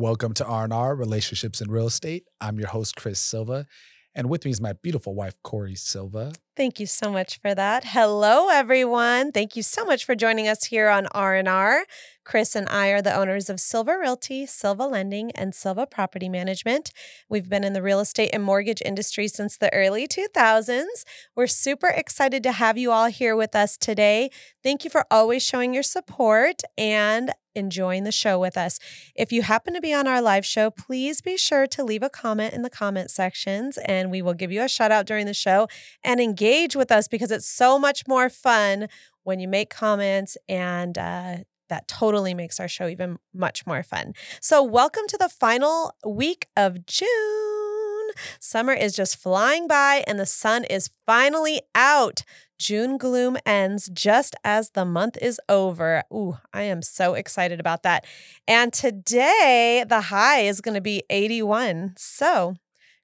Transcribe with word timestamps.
Welcome 0.00 0.32
to 0.36 0.46
R&R 0.46 0.96
Relationships 0.96 1.60
in 1.60 1.70
Real 1.70 1.88
Estate. 1.88 2.24
I'm 2.40 2.58
your 2.58 2.68
host 2.68 2.96
Chris 2.96 3.20
Silva, 3.20 3.66
and 4.14 4.30
with 4.30 4.46
me 4.46 4.50
is 4.50 4.58
my 4.58 4.72
beautiful 4.72 5.14
wife 5.14 5.36
Corey 5.42 5.74
Silva. 5.74 6.32
Thank 6.56 6.80
you 6.80 6.86
so 6.86 7.12
much 7.12 7.38
for 7.38 7.54
that. 7.54 7.84
Hello 7.84 8.48
everyone. 8.48 9.30
Thank 9.30 9.56
you 9.56 9.62
so 9.62 9.84
much 9.84 10.06
for 10.06 10.14
joining 10.14 10.48
us 10.48 10.64
here 10.64 10.88
on 10.88 11.06
R&R. 11.08 11.84
Chris 12.30 12.54
and 12.54 12.68
I 12.68 12.90
are 12.90 13.02
the 13.02 13.12
owners 13.12 13.50
of 13.50 13.58
Silva 13.58 13.98
Realty, 13.98 14.46
Silva 14.46 14.84
Lending, 14.84 15.32
and 15.32 15.52
Silva 15.52 15.84
Property 15.84 16.28
Management. 16.28 16.92
We've 17.28 17.48
been 17.48 17.64
in 17.64 17.72
the 17.72 17.82
real 17.82 17.98
estate 17.98 18.30
and 18.32 18.44
mortgage 18.44 18.80
industry 18.84 19.26
since 19.26 19.56
the 19.56 19.74
early 19.74 20.06
2000s. 20.06 21.02
We're 21.34 21.48
super 21.48 21.88
excited 21.88 22.44
to 22.44 22.52
have 22.52 22.78
you 22.78 22.92
all 22.92 23.06
here 23.06 23.34
with 23.34 23.56
us 23.56 23.76
today. 23.76 24.30
Thank 24.62 24.84
you 24.84 24.90
for 24.90 25.06
always 25.10 25.42
showing 25.42 25.74
your 25.74 25.82
support 25.82 26.62
and 26.78 27.32
enjoying 27.56 28.04
the 28.04 28.12
show 28.12 28.38
with 28.38 28.56
us. 28.56 28.78
If 29.16 29.32
you 29.32 29.42
happen 29.42 29.74
to 29.74 29.80
be 29.80 29.92
on 29.92 30.06
our 30.06 30.22
live 30.22 30.46
show, 30.46 30.70
please 30.70 31.20
be 31.20 31.36
sure 31.36 31.66
to 31.66 31.82
leave 31.82 32.04
a 32.04 32.08
comment 32.08 32.54
in 32.54 32.62
the 32.62 32.70
comment 32.70 33.10
sections 33.10 33.76
and 33.76 34.08
we 34.08 34.22
will 34.22 34.34
give 34.34 34.52
you 34.52 34.62
a 34.62 34.68
shout 34.68 34.92
out 34.92 35.04
during 35.04 35.26
the 35.26 35.34
show 35.34 35.66
and 36.04 36.20
engage 36.20 36.76
with 36.76 36.92
us 36.92 37.08
because 37.08 37.32
it's 37.32 37.48
so 37.48 37.76
much 37.76 38.06
more 38.06 38.30
fun 38.30 38.86
when 39.24 39.40
you 39.40 39.48
make 39.48 39.68
comments 39.68 40.36
and 40.48 40.96
uh, 40.96 41.38
that 41.70 41.88
totally 41.88 42.34
makes 42.34 42.60
our 42.60 42.68
show 42.68 42.86
even 42.86 43.18
much 43.32 43.66
more 43.66 43.82
fun. 43.82 44.12
So, 44.40 44.62
welcome 44.62 45.04
to 45.08 45.16
the 45.16 45.28
final 45.28 45.94
week 46.06 46.48
of 46.56 46.84
June. 46.86 48.10
Summer 48.38 48.72
is 48.72 48.94
just 48.94 49.16
flying 49.16 49.66
by 49.66 50.04
and 50.06 50.18
the 50.18 50.26
sun 50.26 50.64
is 50.64 50.90
finally 51.06 51.62
out. 51.74 52.22
June 52.58 52.98
gloom 52.98 53.38
ends 53.46 53.88
just 53.90 54.36
as 54.44 54.70
the 54.70 54.84
month 54.84 55.16
is 55.22 55.40
over. 55.48 56.02
Ooh, 56.12 56.36
I 56.52 56.62
am 56.62 56.82
so 56.82 57.14
excited 57.14 57.58
about 57.58 57.82
that. 57.84 58.04
And 58.46 58.72
today, 58.72 59.84
the 59.88 60.02
high 60.02 60.40
is 60.40 60.60
going 60.60 60.74
to 60.74 60.82
be 60.82 61.02
81. 61.08 61.94
So, 61.96 62.56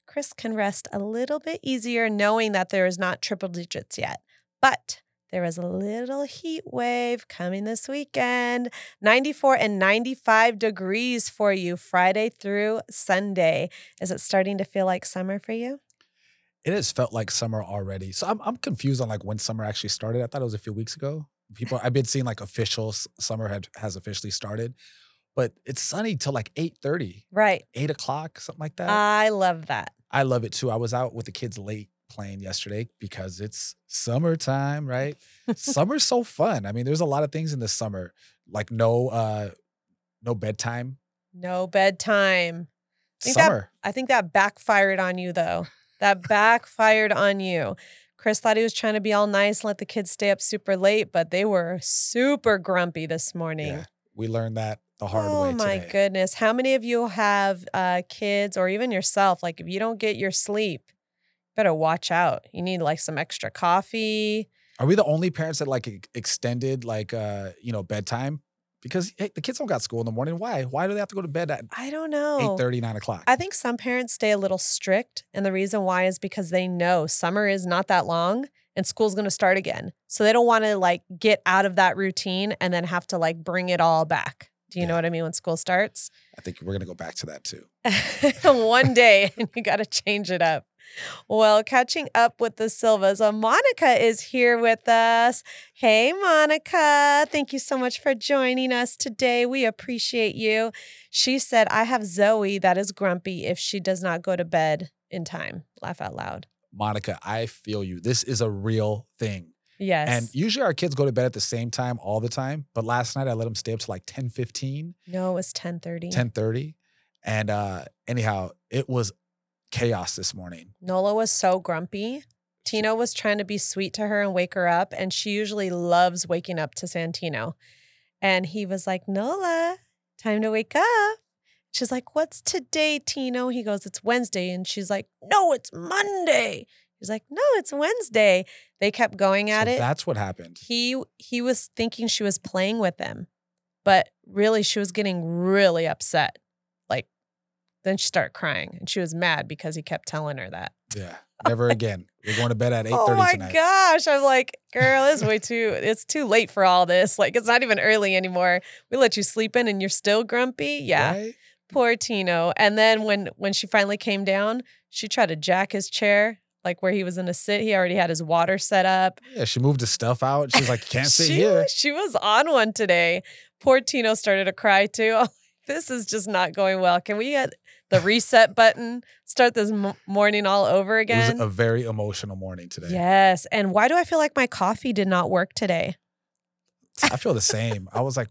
Chris 0.06 0.32
can 0.32 0.54
rest 0.54 0.88
a 0.92 0.98
little 0.98 1.38
bit 1.38 1.60
easier 1.62 2.10
knowing 2.10 2.52
that 2.52 2.68
there 2.68 2.86
is 2.86 2.98
not 2.98 3.22
triple 3.22 3.48
digits 3.48 3.96
yet. 3.96 4.20
But 4.60 5.00
there 5.36 5.44
is 5.44 5.58
a 5.58 5.66
little 5.66 6.22
heat 6.22 6.62
wave 6.64 7.28
coming 7.28 7.64
this 7.64 7.88
weekend 7.88 8.70
94 9.02 9.56
and 9.56 9.78
95 9.78 10.58
degrees 10.58 11.28
for 11.28 11.52
you 11.52 11.76
Friday 11.76 12.30
through 12.30 12.80
Sunday. 12.90 13.68
Is 14.00 14.10
it 14.10 14.22
starting 14.22 14.56
to 14.56 14.64
feel 14.64 14.86
like 14.86 15.04
summer 15.04 15.38
for 15.38 15.52
you? 15.52 15.78
It 16.64 16.72
has 16.72 16.90
felt 16.90 17.12
like 17.12 17.30
summer 17.30 17.62
already. 17.62 18.12
So 18.12 18.26
I'm, 18.26 18.40
I'm 18.46 18.56
confused 18.56 19.02
on 19.02 19.10
like 19.10 19.26
when 19.26 19.36
summer 19.36 19.62
actually 19.62 19.90
started. 19.90 20.22
I 20.22 20.26
thought 20.26 20.40
it 20.40 20.46
was 20.46 20.54
a 20.54 20.58
few 20.58 20.72
weeks 20.72 20.96
ago. 20.96 21.26
People, 21.52 21.78
I've 21.82 21.92
been 21.92 22.06
seeing 22.06 22.24
like 22.24 22.40
official 22.40 22.94
summer 23.20 23.46
had, 23.46 23.68
has 23.76 23.94
officially 23.94 24.30
started, 24.30 24.72
but 25.34 25.52
it's 25.66 25.82
sunny 25.82 26.16
till 26.16 26.32
like 26.32 26.50
8.30. 26.54 27.24
Right. 27.30 27.64
8 27.74 27.90
o'clock, 27.90 28.40
something 28.40 28.60
like 28.60 28.76
that. 28.76 28.88
I 28.88 29.28
love 29.28 29.66
that. 29.66 29.92
I 30.10 30.22
love 30.22 30.44
it 30.44 30.52
too. 30.52 30.70
I 30.70 30.76
was 30.76 30.94
out 30.94 31.14
with 31.14 31.26
the 31.26 31.32
kids 31.32 31.58
late 31.58 31.90
playing 32.08 32.40
yesterday 32.40 32.88
because 32.98 33.40
it's 33.40 33.74
summertime, 33.86 34.86
right? 34.86 35.16
Summer's 35.54 36.04
so 36.04 36.22
fun. 36.22 36.66
I 36.66 36.72
mean, 36.72 36.84
there's 36.84 37.00
a 37.00 37.06
lot 37.06 37.22
of 37.22 37.32
things 37.32 37.52
in 37.52 37.60
the 37.60 37.68
summer, 37.68 38.12
like 38.50 38.70
no 38.70 39.08
uh 39.08 39.50
no 40.22 40.34
bedtime. 40.34 40.98
No 41.34 41.66
bedtime. 41.66 42.68
I 43.20 43.24
think 43.24 43.34
summer. 43.34 43.70
That, 43.82 43.88
I 43.88 43.92
think 43.92 44.08
that 44.08 44.32
backfired 44.32 45.00
on 45.00 45.18
you 45.18 45.32
though. 45.32 45.66
That 46.00 46.28
backfired 46.28 47.12
on 47.12 47.40
you. 47.40 47.76
Chris 48.16 48.40
thought 48.40 48.56
he 48.56 48.62
was 48.62 48.72
trying 48.72 48.94
to 48.94 49.00
be 49.00 49.12
all 49.12 49.26
nice 49.26 49.60
and 49.60 49.68
let 49.68 49.78
the 49.78 49.86
kids 49.86 50.10
stay 50.10 50.30
up 50.30 50.40
super 50.40 50.76
late, 50.76 51.12
but 51.12 51.30
they 51.30 51.44
were 51.44 51.78
super 51.80 52.58
grumpy 52.58 53.06
this 53.06 53.34
morning. 53.34 53.68
Yeah, 53.68 53.84
we 54.14 54.26
learned 54.28 54.56
that 54.56 54.80
the 54.98 55.06
hard 55.06 55.30
oh, 55.30 55.42
way. 55.42 55.48
Oh 55.50 55.52
my 55.52 55.78
today. 55.78 55.88
goodness. 55.92 56.34
How 56.34 56.52
many 56.52 56.74
of 56.74 56.84
you 56.84 57.08
have 57.08 57.64
uh, 57.74 58.02
kids 58.08 58.56
or 58.56 58.68
even 58.68 58.90
yourself? 58.90 59.42
Like, 59.42 59.60
if 59.60 59.68
you 59.68 59.78
don't 59.78 59.98
get 59.98 60.16
your 60.16 60.30
sleep, 60.30 60.82
better 61.56 61.74
watch 61.74 62.10
out. 62.10 62.44
You 62.52 62.62
need 62.62 62.80
like 62.80 63.00
some 63.00 63.18
extra 63.18 63.50
coffee. 63.50 64.48
Are 64.78 64.86
we 64.86 64.94
the 64.94 65.04
only 65.04 65.30
parents 65.30 65.58
that 65.60 65.68
like 65.68 66.08
extended 66.14 66.84
like 66.84 67.14
uh 67.14 67.50
you 67.60 67.72
know 67.72 67.82
bedtime? 67.82 68.40
Because 68.82 69.12
hey, 69.16 69.30
the 69.34 69.40
kids 69.40 69.58
don't 69.58 69.66
got 69.66 69.82
school 69.82 70.00
in 70.00 70.06
the 70.06 70.12
morning. 70.12 70.38
Why? 70.38 70.62
Why 70.62 70.86
do 70.86 70.92
they 70.92 71.00
have 71.00 71.08
to 71.08 71.14
go 71.14 71.22
to 71.22 71.28
bed 71.28 71.50
at 71.50 71.64
I 71.76 71.90
don't 71.90 72.10
know. 72.10 72.54
8 72.54 72.58
30, 72.58 72.80
9 72.80 72.96
o'clock? 72.96 73.24
I 73.26 73.34
think 73.34 73.54
some 73.54 73.76
parents 73.76 74.12
stay 74.12 74.30
a 74.30 74.38
little 74.38 74.58
strict. 74.58 75.24
And 75.34 75.44
the 75.44 75.52
reason 75.52 75.82
why 75.82 76.04
is 76.04 76.18
because 76.18 76.50
they 76.50 76.68
know 76.68 77.06
summer 77.06 77.48
is 77.48 77.66
not 77.66 77.88
that 77.88 78.06
long 78.06 78.46
and 78.76 78.86
school's 78.86 79.14
gonna 79.14 79.30
start 79.30 79.56
again. 79.56 79.92
So 80.06 80.22
they 80.22 80.32
don't 80.32 80.46
want 80.46 80.64
to 80.64 80.76
like 80.76 81.02
get 81.18 81.40
out 81.46 81.64
of 81.64 81.76
that 81.76 81.96
routine 81.96 82.54
and 82.60 82.72
then 82.72 82.84
have 82.84 83.06
to 83.08 83.18
like 83.18 83.42
bring 83.42 83.70
it 83.70 83.80
all 83.80 84.04
back. 84.04 84.50
Do 84.70 84.78
you 84.78 84.82
yeah. 84.82 84.88
know 84.88 84.94
what 84.96 85.06
I 85.06 85.10
mean 85.10 85.22
when 85.22 85.32
school 85.32 85.56
starts? 85.56 86.10
I 86.36 86.42
think 86.42 86.60
we're 86.60 86.72
gonna 86.72 86.84
go 86.84 86.94
back 86.94 87.14
to 87.16 87.26
that 87.26 87.44
too. 87.44 87.64
One 88.44 88.94
day 88.94 89.32
and 89.38 89.48
you 89.56 89.62
gotta 89.62 89.86
change 89.86 90.30
it 90.30 90.42
up. 90.42 90.66
Well, 91.28 91.62
catching 91.62 92.08
up 92.14 92.40
with 92.40 92.56
the 92.56 92.68
Silvas, 92.68 93.20
uh, 93.20 93.32
Monica 93.32 94.02
is 94.02 94.20
here 94.20 94.58
with 94.58 94.88
us. 94.88 95.42
Hey, 95.74 96.12
Monica. 96.12 97.26
Thank 97.30 97.52
you 97.52 97.58
so 97.58 97.76
much 97.76 98.00
for 98.00 98.14
joining 98.14 98.72
us 98.72 98.96
today. 98.96 99.46
We 99.46 99.64
appreciate 99.64 100.34
you. 100.34 100.72
She 101.10 101.38
said, 101.38 101.68
I 101.68 101.84
have 101.84 102.04
Zoe 102.04 102.58
that 102.58 102.78
is 102.78 102.92
grumpy 102.92 103.46
if 103.46 103.58
she 103.58 103.80
does 103.80 104.02
not 104.02 104.22
go 104.22 104.36
to 104.36 104.44
bed 104.44 104.90
in 105.10 105.24
time. 105.24 105.64
Laugh 105.82 106.00
out 106.00 106.14
loud. 106.14 106.46
Monica, 106.72 107.18
I 107.22 107.46
feel 107.46 107.82
you. 107.82 108.00
This 108.00 108.22
is 108.22 108.40
a 108.40 108.50
real 108.50 109.06
thing. 109.18 109.52
Yes. 109.78 110.08
And 110.08 110.34
usually 110.34 110.64
our 110.64 110.74
kids 110.74 110.94
go 110.94 111.04
to 111.04 111.12
bed 111.12 111.26
at 111.26 111.32
the 111.32 111.40
same 111.40 111.70
time 111.70 111.98
all 112.02 112.20
the 112.20 112.28
time. 112.28 112.66
But 112.74 112.84
last 112.84 113.16
night 113.16 113.28
I 113.28 113.34
let 113.34 113.44
them 113.44 113.54
stay 113.54 113.72
up 113.72 113.80
to 113.80 113.90
like 113.90 114.02
10 114.06 114.30
15. 114.30 114.94
No, 115.08 115.32
it 115.32 115.34
was 115.34 115.52
10 115.52 115.80
30. 115.80 116.10
10 116.10 116.30
30. 116.30 116.74
And 117.24 117.50
uh 117.50 117.84
anyhow, 118.06 118.50
it 118.70 118.88
was 118.88 119.12
chaos 119.76 120.16
this 120.16 120.34
morning. 120.34 120.70
Nola 120.80 121.14
was 121.14 121.30
so 121.30 121.60
grumpy. 121.60 122.24
Tino 122.64 122.94
was 122.94 123.12
trying 123.12 123.36
to 123.38 123.44
be 123.44 123.58
sweet 123.58 123.92
to 123.94 124.06
her 124.06 124.22
and 124.22 124.32
wake 124.32 124.54
her 124.54 124.66
up, 124.66 124.94
and 124.96 125.12
she 125.12 125.30
usually 125.30 125.68
loves 125.68 126.26
waking 126.26 126.58
up 126.58 126.74
to 126.76 126.86
Santino. 126.86 127.52
And 128.22 128.46
he 128.46 128.64
was 128.64 128.86
like, 128.86 129.06
Nola, 129.06 129.76
time 130.18 130.40
to 130.42 130.50
wake 130.50 130.74
up. 130.74 131.18
She's 131.72 131.92
like, 131.92 132.14
What's 132.14 132.40
today, 132.40 132.98
Tino? 132.98 133.48
He 133.48 133.62
goes, 133.62 133.84
It's 133.84 134.02
Wednesday. 134.02 134.50
And 134.50 134.66
she's 134.66 134.88
like, 134.88 135.08
No, 135.22 135.52
it's 135.52 135.70
Monday. 135.74 136.66
He's 136.98 137.10
like, 137.10 137.24
No, 137.28 137.42
it's 137.56 137.72
Wednesday. 137.72 138.46
They 138.80 138.90
kept 138.90 139.18
going 139.18 139.50
at 139.50 139.66
so 139.66 139.74
it. 139.74 139.78
That's 139.78 140.06
what 140.06 140.16
happened. 140.16 140.56
He 140.58 141.00
he 141.18 141.42
was 141.42 141.68
thinking 141.76 142.08
she 142.08 142.22
was 142.22 142.38
playing 142.38 142.78
with 142.78 142.98
him, 142.98 143.26
but 143.84 144.08
really 144.26 144.62
she 144.62 144.78
was 144.78 144.90
getting 144.90 145.22
really 145.22 145.86
upset. 145.86 146.38
Then 147.86 147.96
she 147.96 148.06
started 148.08 148.32
crying 148.34 148.76
and 148.80 148.90
she 148.90 148.98
was 148.98 149.14
mad 149.14 149.46
because 149.46 149.76
he 149.76 149.82
kept 149.82 150.08
telling 150.08 150.38
her 150.38 150.50
that. 150.50 150.72
Yeah. 150.96 151.14
Never 151.46 151.68
again. 151.68 152.06
We're 152.26 152.34
going 152.36 152.48
to 152.48 152.54
bed 152.56 152.72
at 152.72 152.86
8 152.88 152.90
30 152.90 152.96
Oh 152.98 153.14
my 153.14 153.32
tonight. 153.32 153.52
gosh. 153.52 154.06
I'm 154.08 154.24
like, 154.24 154.56
girl, 154.72 155.04
it's 155.06 155.22
way 155.22 155.38
too 155.38 155.72
it's 155.76 156.04
too 156.04 156.24
late 156.26 156.50
for 156.50 156.64
all 156.64 156.84
this. 156.84 157.16
Like 157.18 157.36
it's 157.36 157.46
not 157.46 157.62
even 157.62 157.78
early 157.78 158.16
anymore. 158.16 158.60
We 158.90 158.96
let 158.96 159.16
you 159.16 159.22
sleep 159.22 159.54
in 159.54 159.68
and 159.68 159.80
you're 159.80 159.88
still 159.88 160.24
grumpy. 160.24 160.80
Yeah. 160.82 161.12
Right? 161.12 161.34
Poor 161.72 161.94
Tino. 161.96 162.52
And 162.56 162.76
then 162.76 163.04
when 163.04 163.28
when 163.36 163.52
she 163.52 163.66
finally 163.68 163.96
came 163.96 164.24
down, 164.24 164.62
she 164.90 165.06
tried 165.06 165.28
to 165.28 165.36
jack 165.36 165.70
his 165.70 165.88
chair 165.88 166.40
like 166.64 166.82
where 166.82 166.90
he 166.90 167.04
was 167.04 167.16
in 167.18 167.28
a 167.28 167.34
sit. 167.34 167.60
He 167.60 167.76
already 167.76 167.94
had 167.94 168.10
his 168.10 168.20
water 168.22 168.58
set 168.58 168.84
up. 168.86 169.20
Yeah, 169.36 169.44
she 169.44 169.60
moved 169.60 169.78
the 169.78 169.86
stuff 169.86 170.24
out. 170.24 170.50
She's 170.56 170.68
like, 170.68 170.80
You 170.92 171.00
can't 171.00 171.06
sit 171.18 171.28
she, 171.28 171.34
here. 171.34 171.64
She 171.68 171.92
was 171.92 172.16
on 172.16 172.50
one 172.50 172.72
today. 172.72 173.22
Poor 173.60 173.80
Tino 173.80 174.14
started 174.14 174.46
to 174.46 174.52
cry 174.52 174.86
too. 174.86 175.22
Oh, 175.68 175.72
this 175.72 175.90
is 175.90 176.06
just 176.06 176.28
not 176.28 176.52
going 176.54 176.80
well. 176.80 177.00
Can 177.00 177.16
we 177.16 177.30
get 177.30 177.52
the 177.90 178.00
reset 178.00 178.54
button, 178.54 179.02
start 179.24 179.54
this 179.54 179.70
m- 179.70 179.94
morning 180.06 180.46
all 180.46 180.64
over 180.64 180.98
again. 180.98 181.30
It 181.30 181.34
was 181.34 181.40
a 181.40 181.48
very 181.48 181.84
emotional 181.84 182.36
morning 182.36 182.68
today. 182.68 182.88
Yes. 182.90 183.46
And 183.46 183.72
why 183.72 183.88
do 183.88 183.96
I 183.96 184.04
feel 184.04 184.18
like 184.18 184.34
my 184.36 184.46
coffee 184.46 184.92
did 184.92 185.08
not 185.08 185.30
work 185.30 185.52
today? 185.52 185.96
I 187.02 187.16
feel 187.16 187.34
the 187.34 187.40
same. 187.40 187.88
I 187.92 188.00
was 188.00 188.16
like, 188.16 188.28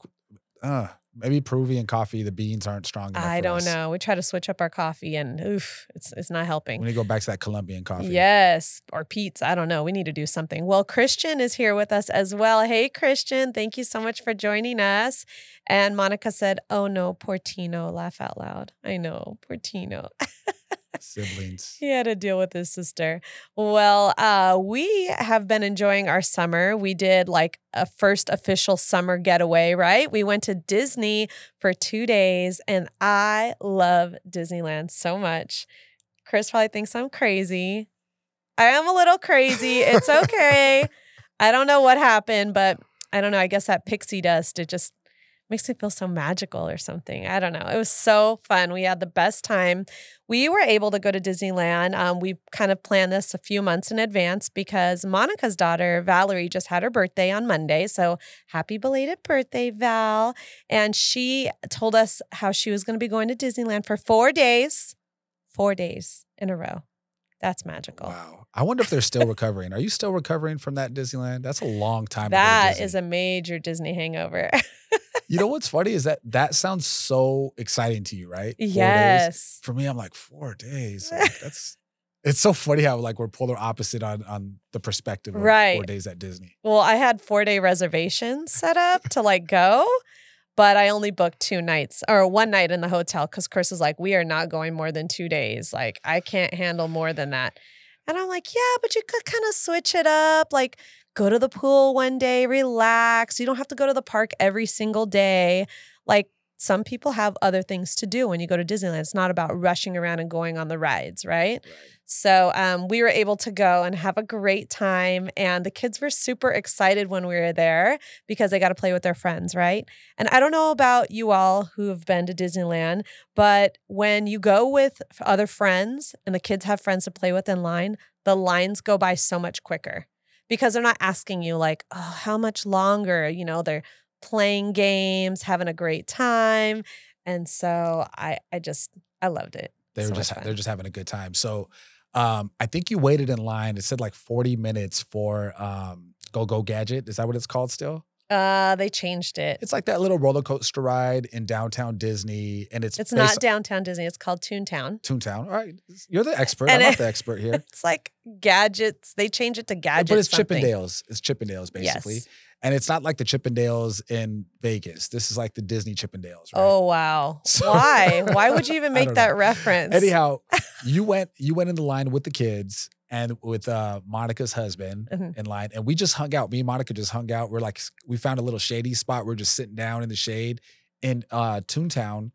uh, 0.62 0.88
maybe 1.16 1.42
Peruvian 1.42 1.88
coffee, 1.88 2.24
the 2.24 2.32
beans 2.32 2.68
aren't 2.68 2.86
strong 2.86 3.10
enough. 3.10 3.24
I 3.24 3.42
don't 3.42 3.58
us. 3.58 3.66
know. 3.66 3.90
We 3.90 4.00
try 4.00 4.16
to 4.16 4.22
switch 4.22 4.50
up 4.50 4.62
our 4.62 4.70
coffee 4.70 5.16
and 5.16 5.40
oof, 5.42 5.88
it's 5.96 6.14
it's 6.18 6.30
not 6.30 6.46
helping. 6.46 6.82
We 6.82 6.88
need 6.88 6.94
to 6.94 6.96
go 6.98 7.04
back 7.04 7.22
to 7.22 7.32
that 7.32 7.40
Colombian 7.40 7.84
coffee. 7.84 8.08
Yes. 8.08 8.82
Or 8.92 9.06
Pete's. 9.06 9.42
I 9.42 9.56
don't 9.56 9.68
know. 9.68 9.84
We 9.84 9.92
need 9.92 10.06
to 10.06 10.12
do 10.12 10.26
something. 10.26 10.66
Well, 10.66 10.84
Christian 10.84 11.40
is 11.40 11.56
here 11.56 11.76
with 11.76 11.92
us 11.92 12.10
as 12.10 12.36
well. 12.36 12.64
Hey, 12.64 12.90
Christian. 12.90 13.54
Thank 13.54 13.78
you 13.78 13.84
so 13.84 14.00
much 14.00 14.22
for 14.22 14.34
joining 14.34 14.80
us. 14.80 15.26
And 15.68 15.96
Monica 15.96 16.32
said, 16.32 16.60
Oh 16.70 16.88
no, 16.88 17.14
Portino. 17.14 17.92
Laugh 17.92 18.20
out 18.22 18.38
loud. 18.38 18.74
I 18.84 18.98
know, 18.98 19.38
Portino. 19.48 20.10
siblings. 21.00 21.78
He 21.80 21.90
had 21.90 22.04
to 22.04 22.16
deal 22.16 22.38
with 22.38 22.54
his 22.54 22.72
sister. 22.72 23.22
Well, 23.56 24.14
uh, 24.18 24.58
we 24.62 25.08
have 25.18 25.48
been 25.48 25.64
enjoying 25.64 26.08
our 26.10 26.22
summer. 26.22 26.76
We 26.76 26.94
did 26.94 27.30
like 27.30 27.60
a 27.74 27.86
first 27.86 28.30
official 28.30 28.78
summer 28.78 29.18
getaway, 29.18 29.74
right? 29.74 30.12
We 30.12 30.24
went 30.24 30.44
to 30.44 30.56
Disney 30.56 31.30
for 31.60 31.74
two 31.74 32.06
days, 32.06 32.62
and 32.68 32.90
I 33.02 33.56
love 33.62 34.16
Disneyland 34.30 34.92
so 34.92 35.18
much. 35.18 35.68
Chris 36.26 36.52
probably 36.52 36.70
thinks 36.70 36.96
I'm 36.96 37.10
crazy. 37.10 37.88
I 38.58 38.66
am 38.66 38.88
a 38.88 38.94
little 38.94 39.18
crazy. 39.18 39.80
It's 39.80 40.10
okay. 40.24 40.88
I 41.40 41.52
don't 41.52 41.68
know 41.68 41.82
what 41.82 41.98
happened, 41.98 42.54
but 42.54 42.80
I 43.12 43.22
don't 43.22 43.32
know. 43.32 43.40
I 43.40 43.48
guess 43.48 43.68
that 43.68 43.86
pixie 43.86 44.22
dust, 44.22 44.60
it 44.60 44.70
just 44.70 44.94
makes 45.50 45.68
me 45.70 45.76
feel 45.80 45.90
so 45.90 46.08
magical 46.08 46.68
or 46.68 46.78
something. 46.78 47.28
I 47.28 47.40
don't 47.40 47.54
know. 47.54 47.68
It 47.68 47.78
was 47.78 47.90
so 47.90 48.40
fun. 48.44 48.74
We 48.74 48.84
had 48.84 49.00
the 49.00 49.06
best 49.06 49.44
time. 49.44 49.86
We 50.28 50.50
were 50.50 50.60
able 50.60 50.92
to 50.92 51.00
go 51.00 51.12
to 51.12 51.20
Disneyland. 51.20 51.96
Um, 51.96 52.20
we 52.20 52.36
kind 52.52 52.72
of 52.72 52.82
planned 52.82 53.12
this 53.12 53.34
a 53.34 53.38
few 53.38 53.62
months 53.62 53.92
in 53.92 54.00
advance 54.00 54.50
because 54.50 55.06
Monica's 55.06 55.56
daughter, 55.56 56.02
Valerie, 56.02 56.50
just 56.50 56.68
had 56.68 56.84
her 56.84 56.90
birthday 56.90 57.32
on 57.32 57.46
Monday. 57.46 57.88
So 57.88 58.18
happy 58.48 58.78
belated 58.78 59.20
birthday, 59.24 59.70
Val. 59.70 60.36
And 60.70 60.96
she 60.96 61.50
told 61.70 61.96
us 61.96 62.22
how 62.32 62.52
she 62.52 62.72
was 62.72 62.84
going 62.84 62.96
to 62.96 63.04
be 63.04 63.08
going 63.08 63.28
to 63.28 63.36
Disneyland 63.36 63.86
for 63.86 63.98
four 63.98 64.32
days, 64.32 64.96
four 65.50 65.76
days 65.76 66.26
in 66.38 66.50
a 66.50 66.58
row. 66.58 66.84
That's 67.46 67.64
magical. 67.64 68.08
Wow. 68.08 68.48
I 68.56 68.64
wonder 68.64 68.82
if 68.82 68.90
they're 68.90 69.02
still 69.02 69.28
recovering. 69.28 69.72
Are 69.72 69.80
you 69.80 69.90
still 69.90 70.12
recovering 70.12 70.58
from 70.58 70.76
that 70.76 70.96
Disneyland? 70.96 71.44
That's 71.44 71.62
a 71.62 71.66
long 71.66 72.08
time. 72.08 72.32
That 72.32 72.82
is 72.82 72.96
a 72.96 73.04
major 73.04 73.60
Disney 73.60 73.94
hangover. 73.94 74.50
you 75.28 75.38
know 75.38 75.46
what's 75.54 75.68
funny 75.68 75.92
is 75.92 76.06
that 76.06 76.18
that 76.24 76.56
sounds 76.56 76.88
so 76.88 77.54
exciting 77.56 78.04
to 78.06 78.16
you, 78.16 78.28
right? 78.28 78.56
Four 78.58 78.68
yes. 78.68 79.36
Days. 79.36 79.60
For 79.62 79.76
me, 79.76 79.86
I'm 79.86 79.96
like 79.96 80.16
four 80.16 80.56
days. 80.56 81.12
Like, 81.12 81.40
that's 81.44 81.78
it's 82.24 82.40
so 82.40 82.52
funny 82.52 82.82
how 82.82 82.98
like 82.98 83.20
we're 83.20 83.28
polar 83.28 83.58
opposite 83.60 84.02
on 84.02 84.24
on 84.24 84.58
the 84.74 84.80
perspective 84.80 85.36
of 85.36 85.44
right. 85.44 85.78
four 85.78 85.84
days 85.84 86.08
at 86.08 86.18
Disney. 86.18 86.58
Well, 86.64 86.80
I 86.80 86.96
had 86.96 87.22
four 87.22 87.46
day 87.46 87.60
reservations 87.60 88.54
set 88.54 88.76
up 88.76 89.04
to 89.10 89.22
like 89.22 89.46
go, 89.46 89.88
but 90.56 90.78
I 90.78 90.90
only 90.90 91.12
booked 91.12 91.40
two 91.40 91.62
nights 91.62 92.04
or 92.08 92.28
one 92.28 92.50
night 92.50 92.72
in 92.72 92.82
the 92.82 92.90
hotel 92.90 93.28
because 93.28 93.48
Chris 93.48 93.72
is 93.72 93.82
like, 93.82 94.00
we 94.00 94.16
are 94.16 94.24
not 94.24 94.50
going 94.50 94.74
more 94.74 94.92
than 94.92 95.08
two 95.08 95.28
days. 95.28 95.74
Like 95.74 96.00
I 96.04 96.20
can't 96.22 96.54
handle 96.54 96.88
more 96.88 97.14
than 97.14 97.32
that. 97.32 97.60
And 98.08 98.18
I'm 98.18 98.28
like, 98.28 98.54
yeah, 98.54 98.78
but 98.82 98.96
you 98.96 99.02
could 99.08 99.26
kind 99.26 99.44
of 99.50 99.56
switch 99.56 99.96
it 99.96 100.08
up. 100.08 100.54
Like 100.54 100.78
go 101.16 101.30
to 101.30 101.40
the 101.40 101.50
pool 101.50 101.94
one 101.94 102.18
day, 102.18 102.46
relax. 102.46 103.40
You 103.40 103.46
don't 103.46 103.58
have 103.58 103.68
to 103.70 103.76
go 103.76 103.88
to 103.88 103.94
the 103.94 104.02
park 104.02 104.32
every 104.40 104.66
single 104.66 105.06
day. 105.06 105.66
Like 106.06 106.28
some 106.58 106.84
people 106.84 107.14
have 107.14 107.38
other 107.42 107.62
things 107.62 107.96
to 107.96 108.08
do 108.08 108.28
when 108.28 108.40
you 108.40 108.48
go 108.48 108.58
to 108.58 108.64
Disneyland. 108.64 109.00
It's 109.00 109.14
not 109.14 109.32
about 109.32 109.60
rushing 109.60 109.98
around 109.98 110.20
and 110.20 110.30
going 110.30 110.58
on 110.58 110.68
the 110.68 110.80
rides, 110.80 111.26
right? 111.26 111.60
right. 111.64 111.66
So 112.06 112.52
um, 112.56 112.88
we 112.88 113.02
were 113.02 113.10
able 113.10 113.36
to 113.38 113.52
go 113.52 113.84
and 113.84 113.96
have 113.96 114.18
a 114.18 114.24
great 114.24 114.70
time. 114.70 115.30
And 115.36 115.66
the 115.66 115.72
kids 115.72 116.00
were 116.00 116.10
super 116.10 116.52
excited 116.52 117.10
when 117.10 117.28
we 117.28 117.36
were 117.36 117.52
there 117.52 118.00
because 118.28 118.52
they 118.52 118.60
got 118.60 118.70
to 118.70 118.76
play 118.76 118.94
with 118.94 119.04
their 119.04 119.14
friends, 119.14 119.56
right? 119.56 119.86
And 120.18 120.30
I 120.30 120.40
don't 120.40 120.52
know 120.52 120.72
about 120.72 121.12
you 121.12 121.32
all 121.32 121.72
who 121.76 121.90
have 121.90 122.06
been 122.06 122.26
to 122.28 122.34
Disneyland, 122.34 123.06
but 123.36 123.78
when 123.88 124.28
you 124.28 124.40
go 124.40 124.68
with 124.68 125.02
other 125.22 125.48
friends 125.48 126.16
and 126.26 126.34
the 126.34 126.40
kids 126.40 126.66
have 126.66 126.80
friends 126.80 127.06
to 127.06 127.12
play 127.12 127.34
with 127.34 127.50
in 127.50 127.62
line, 127.64 127.98
the 128.24 128.36
lines 128.36 128.82
go 128.82 128.98
by 128.98 129.16
so 129.16 129.40
much 129.40 129.64
quicker 129.64 130.08
because 130.48 130.74
they're 130.74 130.84
not 130.84 130.98
asking 131.00 131.42
you, 131.42 131.58
like, 131.58 131.86
oh, 131.92 132.20
how 132.24 132.38
much 132.38 132.66
longer? 132.66 133.28
You 133.28 133.46
know, 133.46 133.62
they're 133.62 133.84
playing 134.26 134.74
games, 134.74 135.44
having 135.44 135.68
a 135.68 135.74
great 135.74 136.08
time. 136.08 136.84
And 137.26 137.48
so 137.48 138.08
I, 138.18 138.40
I 138.52 138.60
just, 138.60 138.90
I 139.22 139.28
loved 139.28 139.56
it. 139.56 139.72
They 139.94 140.02
were 140.04 140.10
so 140.10 140.16
just, 140.16 140.44
they're 140.44 140.54
just 140.54 140.68
having 140.68 140.86
a 140.86 140.90
good 140.90 141.08
time. 141.08 141.34
So, 141.34 141.70
um, 142.16 142.52
I 142.60 142.66
think 142.66 142.90
you 142.90 142.98
waited 142.98 143.30
in 143.30 143.38
line. 143.38 143.78
It 143.78 143.84
said 143.84 144.00
like 144.00 144.14
40 144.14 144.56
minutes 144.56 145.04
for 145.04 145.54
um, 145.62 146.16
Go 146.32 146.46
Go 146.46 146.62
Gadget. 146.64 147.08
Is 147.10 147.18
that 147.18 147.28
what 147.28 147.36
it's 147.36 147.46
called 147.46 147.72
still? 147.72 148.06
Uh, 148.30 148.76
they 148.76 148.90
changed 148.90 149.38
it. 149.38 149.60
It's 149.62 149.72
like 149.72 149.86
that 149.86 150.02
little 150.02 150.18
roller 150.18 150.42
coaster 150.42 150.82
ride 150.82 151.26
in 151.26 151.46
downtown 151.46 151.98
Disney, 151.98 152.68
and 152.72 152.84
it's 152.84 152.98
it's 152.98 153.14
not 153.14 153.40
downtown 153.40 153.84
Disney. 153.84 154.06
It's 154.06 154.18
called 154.18 154.42
Toontown. 154.42 155.02
Toontown. 155.04 155.46
All 155.46 155.52
right, 155.52 155.76
you're 156.10 156.24
the 156.24 156.38
expert. 156.40 156.70
And 156.70 156.82
I'm 156.82 156.88
it, 156.88 156.92
not 156.92 156.98
the 156.98 157.08
expert 157.08 157.40
here. 157.40 157.54
It's 157.76 157.84
like 157.84 158.12
gadgets. 158.40 159.14
They 159.14 159.30
change 159.30 159.58
it 159.60 159.68
to 159.68 159.76
gadgets. 159.76 160.10
But 160.10 160.20
it's 160.20 160.30
something. 160.30 160.64
Chippendales. 160.64 161.04
It's 161.08 161.22
Chippendales 161.22 161.72
basically. 161.72 162.16
Yes. 162.16 162.28
And 162.64 162.74
it's 162.74 162.90
not 162.90 163.04
like 163.04 163.18
the 163.18 163.26
Chippendales 163.26 164.02
in 164.10 164.46
Vegas. 164.62 165.10
This 165.10 165.30
is 165.30 165.38
like 165.38 165.54
the 165.54 165.62
Disney 165.62 165.94
Chippendales. 165.94 166.54
Right? 166.54 166.56
Oh 166.56 166.82
wow! 166.82 167.42
So, 167.46 167.70
Why? 167.70 168.24
Why 168.26 168.50
would 168.50 168.68
you 168.68 168.74
even 168.78 168.94
make 168.94 169.14
that 169.14 169.32
know. 169.32 169.36
reference? 169.36 169.94
Anyhow, 169.94 170.40
you 170.84 171.04
went 171.04 171.30
you 171.38 171.54
went 171.54 171.70
in 171.70 171.76
the 171.76 171.84
line 171.84 172.10
with 172.10 172.24
the 172.24 172.32
kids 172.32 172.90
and 173.10 173.38
with 173.42 173.68
uh, 173.68 174.02
Monica's 174.06 174.54
husband 174.54 175.10
mm-hmm. 175.12 175.40
in 175.40 175.46
line, 175.46 175.70
and 175.74 175.86
we 175.86 175.96
just 175.96 176.16
hung 176.16 176.34
out. 176.34 176.52
Me 176.52 176.60
and 176.60 176.68
Monica 176.68 176.94
just 176.94 177.12
hung 177.12 177.32
out. 177.32 177.50
We're 177.50 177.60
like, 177.60 177.80
we 178.06 178.18
found 178.18 178.40
a 178.40 178.42
little 178.42 178.60
shady 178.60 178.94
spot. 178.94 179.26
We're 179.26 179.36
just 179.36 179.56
sitting 179.56 179.76
down 179.76 180.04
in 180.04 180.10
the 180.10 180.16
shade 180.16 180.62
in 181.02 181.24
uh, 181.32 181.62
Toontown. 181.68 182.32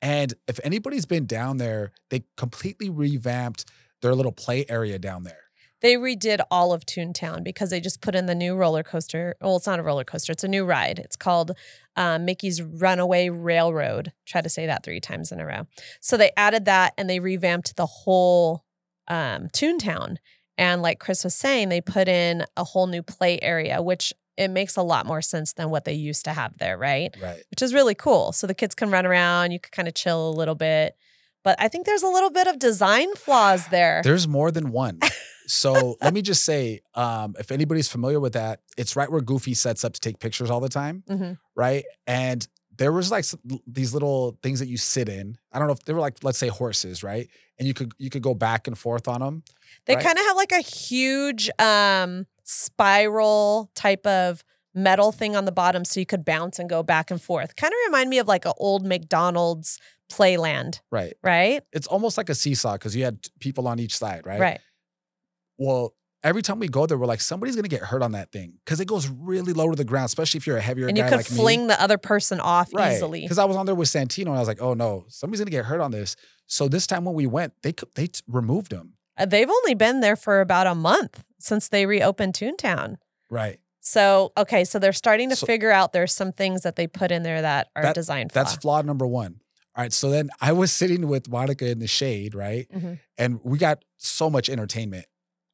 And 0.00 0.34
if 0.48 0.58
anybody's 0.64 1.06
been 1.06 1.26
down 1.26 1.58
there, 1.58 1.92
they 2.10 2.24
completely 2.36 2.90
revamped 2.90 3.64
their 4.00 4.14
little 4.14 4.32
play 4.32 4.66
area 4.68 4.98
down 4.98 5.22
there. 5.22 5.38
They 5.80 5.94
redid 5.94 6.40
all 6.50 6.72
of 6.72 6.86
Toontown 6.86 7.42
because 7.42 7.70
they 7.70 7.80
just 7.80 8.00
put 8.00 8.14
in 8.14 8.26
the 8.26 8.36
new 8.36 8.54
roller 8.54 8.84
coaster. 8.84 9.34
Well, 9.40 9.56
it's 9.56 9.66
not 9.66 9.80
a 9.80 9.82
roller 9.82 10.04
coaster; 10.04 10.32
it's 10.32 10.44
a 10.44 10.48
new 10.48 10.64
ride. 10.64 11.00
It's 11.00 11.16
called 11.16 11.52
um, 11.96 12.24
Mickey's 12.24 12.62
Runaway 12.62 13.28
Railroad. 13.28 14.12
Try 14.24 14.40
to 14.40 14.48
say 14.48 14.66
that 14.66 14.84
three 14.84 15.00
times 15.00 15.32
in 15.32 15.40
a 15.40 15.46
row. 15.46 15.66
So 16.00 16.16
they 16.16 16.30
added 16.36 16.66
that 16.66 16.94
and 16.96 17.10
they 17.10 17.18
revamped 17.18 17.76
the 17.76 17.86
whole 17.86 18.64
um, 19.08 19.48
Toontown. 19.48 20.16
And 20.58 20.82
like 20.82 20.98
Chris 20.98 21.24
was 21.24 21.34
saying, 21.34 21.68
they 21.68 21.80
put 21.80 22.08
in 22.08 22.44
a 22.56 22.64
whole 22.64 22.86
new 22.86 23.02
play 23.02 23.38
area, 23.40 23.82
which 23.82 24.12
it 24.36 24.48
makes 24.48 24.76
a 24.76 24.82
lot 24.82 25.06
more 25.06 25.22
sense 25.22 25.52
than 25.52 25.70
what 25.70 25.84
they 25.84 25.92
used 25.92 26.24
to 26.24 26.32
have 26.32 26.58
there, 26.58 26.78
right? 26.78 27.14
Right. 27.20 27.42
Which 27.50 27.62
is 27.62 27.74
really 27.74 27.94
cool. 27.94 28.32
So 28.32 28.46
the 28.46 28.54
kids 28.54 28.74
can 28.74 28.90
run 28.90 29.06
around, 29.06 29.52
you 29.52 29.60
can 29.60 29.70
kind 29.72 29.88
of 29.88 29.94
chill 29.94 30.28
a 30.28 30.32
little 30.32 30.54
bit. 30.54 30.96
But 31.44 31.56
I 31.60 31.68
think 31.68 31.86
there's 31.86 32.04
a 32.04 32.08
little 32.08 32.30
bit 32.30 32.46
of 32.46 32.58
design 32.58 33.14
flaws 33.16 33.68
there. 33.68 34.00
There's 34.04 34.28
more 34.28 34.50
than 34.50 34.70
one. 34.70 35.00
So 35.46 35.96
let 36.00 36.14
me 36.14 36.22
just 36.22 36.44
say, 36.44 36.80
um, 36.94 37.34
if 37.38 37.50
anybody's 37.50 37.88
familiar 37.88 38.20
with 38.20 38.34
that, 38.34 38.60
it's 38.78 38.96
right 38.96 39.10
where 39.10 39.20
Goofy 39.20 39.54
sets 39.54 39.84
up 39.84 39.92
to 39.94 40.00
take 40.00 40.18
pictures 40.18 40.50
all 40.50 40.60
the 40.60 40.68
time, 40.68 41.02
mm-hmm. 41.08 41.32
right? 41.54 41.84
And 42.06 42.46
there 42.76 42.92
was 42.92 43.10
like 43.10 43.24
these 43.66 43.92
little 43.92 44.38
things 44.42 44.60
that 44.60 44.68
you 44.68 44.76
sit 44.76 45.08
in. 45.08 45.36
I 45.52 45.58
don't 45.58 45.68
know 45.68 45.74
if 45.74 45.84
they 45.84 45.92
were 45.92 46.00
like, 46.00 46.18
let's 46.22 46.38
say 46.38 46.48
horses, 46.48 47.02
right? 47.02 47.28
And 47.62 47.68
you 47.68 47.74
could 47.74 47.92
you 47.96 48.10
could 48.10 48.22
go 48.22 48.34
back 48.34 48.66
and 48.66 48.76
forth 48.76 49.06
on 49.06 49.20
them. 49.20 49.44
They 49.86 49.94
right? 49.94 50.04
kind 50.04 50.18
of 50.18 50.24
have 50.24 50.36
like 50.36 50.50
a 50.50 50.62
huge 50.62 51.48
um, 51.60 52.26
spiral 52.42 53.70
type 53.76 54.04
of 54.04 54.42
metal 54.74 55.12
thing 55.12 55.36
on 55.36 55.44
the 55.44 55.52
bottom, 55.52 55.84
so 55.84 56.00
you 56.00 56.06
could 56.06 56.24
bounce 56.24 56.58
and 56.58 56.68
go 56.68 56.82
back 56.82 57.12
and 57.12 57.22
forth. 57.22 57.54
Kind 57.54 57.72
of 57.72 57.78
remind 57.86 58.10
me 58.10 58.18
of 58.18 58.26
like 58.26 58.46
an 58.46 58.52
old 58.56 58.84
McDonald's 58.84 59.78
playland. 60.10 60.80
Right. 60.90 61.14
Right. 61.22 61.62
It's 61.72 61.86
almost 61.86 62.18
like 62.18 62.28
a 62.28 62.34
seesaw 62.34 62.72
because 62.72 62.96
you 62.96 63.04
had 63.04 63.28
people 63.38 63.68
on 63.68 63.78
each 63.78 63.96
side, 63.96 64.26
right? 64.26 64.40
Right. 64.40 64.60
Well, 65.56 65.94
every 66.24 66.42
time 66.42 66.58
we 66.58 66.68
go 66.68 66.86
there, 66.86 66.98
we're 66.98 67.06
like, 67.06 67.20
somebody's 67.20 67.56
gonna 67.56 67.68
get 67.68 67.82
hurt 67.82 68.02
on 68.02 68.12
that 68.12 68.32
thing 68.32 68.54
because 68.64 68.80
it 68.80 68.86
goes 68.86 69.08
really 69.08 69.52
low 69.52 69.70
to 69.70 69.76
the 69.76 69.84
ground, 69.84 70.06
especially 70.06 70.38
if 70.38 70.46
you're 70.46 70.56
a 70.56 70.62
heavier 70.62 70.86
and 70.86 70.96
you 70.96 71.04
could 71.04 71.26
fling 71.26 71.66
the 71.66 71.80
other 71.80 71.98
person 71.98 72.40
off 72.40 72.72
right. 72.72 72.92
easily. 72.92 73.22
Because 73.22 73.38
I 73.38 73.44
was 73.44 73.56
on 73.56 73.66
there 73.66 73.74
with 73.74 73.88
Santino 73.88 74.26
and 74.26 74.36
I 74.36 74.38
was 74.38 74.48
like, 74.48 74.62
oh 74.62 74.74
no, 74.74 75.04
somebody's 75.08 75.40
gonna 75.40 75.50
get 75.50 75.64
hurt 75.64 75.80
on 75.80 75.90
this. 75.90 76.16
So 76.46 76.68
this 76.68 76.86
time 76.86 77.04
when 77.04 77.14
we 77.14 77.26
went, 77.26 77.54
they 77.62 77.74
they 77.94 78.08
removed 78.26 78.70
them. 78.70 78.94
Uh, 79.16 79.26
they've 79.26 79.50
only 79.50 79.74
been 79.74 80.00
there 80.00 80.16
for 80.16 80.40
about 80.40 80.66
a 80.66 80.74
month 80.74 81.24
since 81.38 81.68
they 81.68 81.86
reopened 81.86 82.34
Toontown. 82.34 82.96
Right. 83.30 83.58
So 83.80 84.32
okay, 84.36 84.64
so 84.64 84.78
they're 84.78 84.92
starting 84.92 85.30
to 85.30 85.36
so, 85.36 85.46
figure 85.46 85.72
out 85.72 85.92
there's 85.92 86.14
some 86.14 86.32
things 86.32 86.62
that 86.62 86.76
they 86.76 86.86
put 86.86 87.10
in 87.10 87.22
there 87.22 87.42
that 87.42 87.68
are 87.74 87.82
that, 87.82 87.94
designed. 87.94 88.30
That's 88.30 88.54
flaw 88.56 88.82
number 88.82 89.06
one. 89.06 89.40
All 89.74 89.82
right. 89.82 89.92
So 89.92 90.10
then 90.10 90.28
I 90.40 90.52
was 90.52 90.70
sitting 90.72 91.08
with 91.08 91.30
Monica 91.30 91.68
in 91.68 91.78
the 91.78 91.86
shade, 91.86 92.34
right? 92.34 92.66
Mm-hmm. 92.72 92.94
And 93.16 93.40
we 93.42 93.58
got 93.58 93.84
so 93.96 94.28
much 94.28 94.50
entertainment 94.50 95.06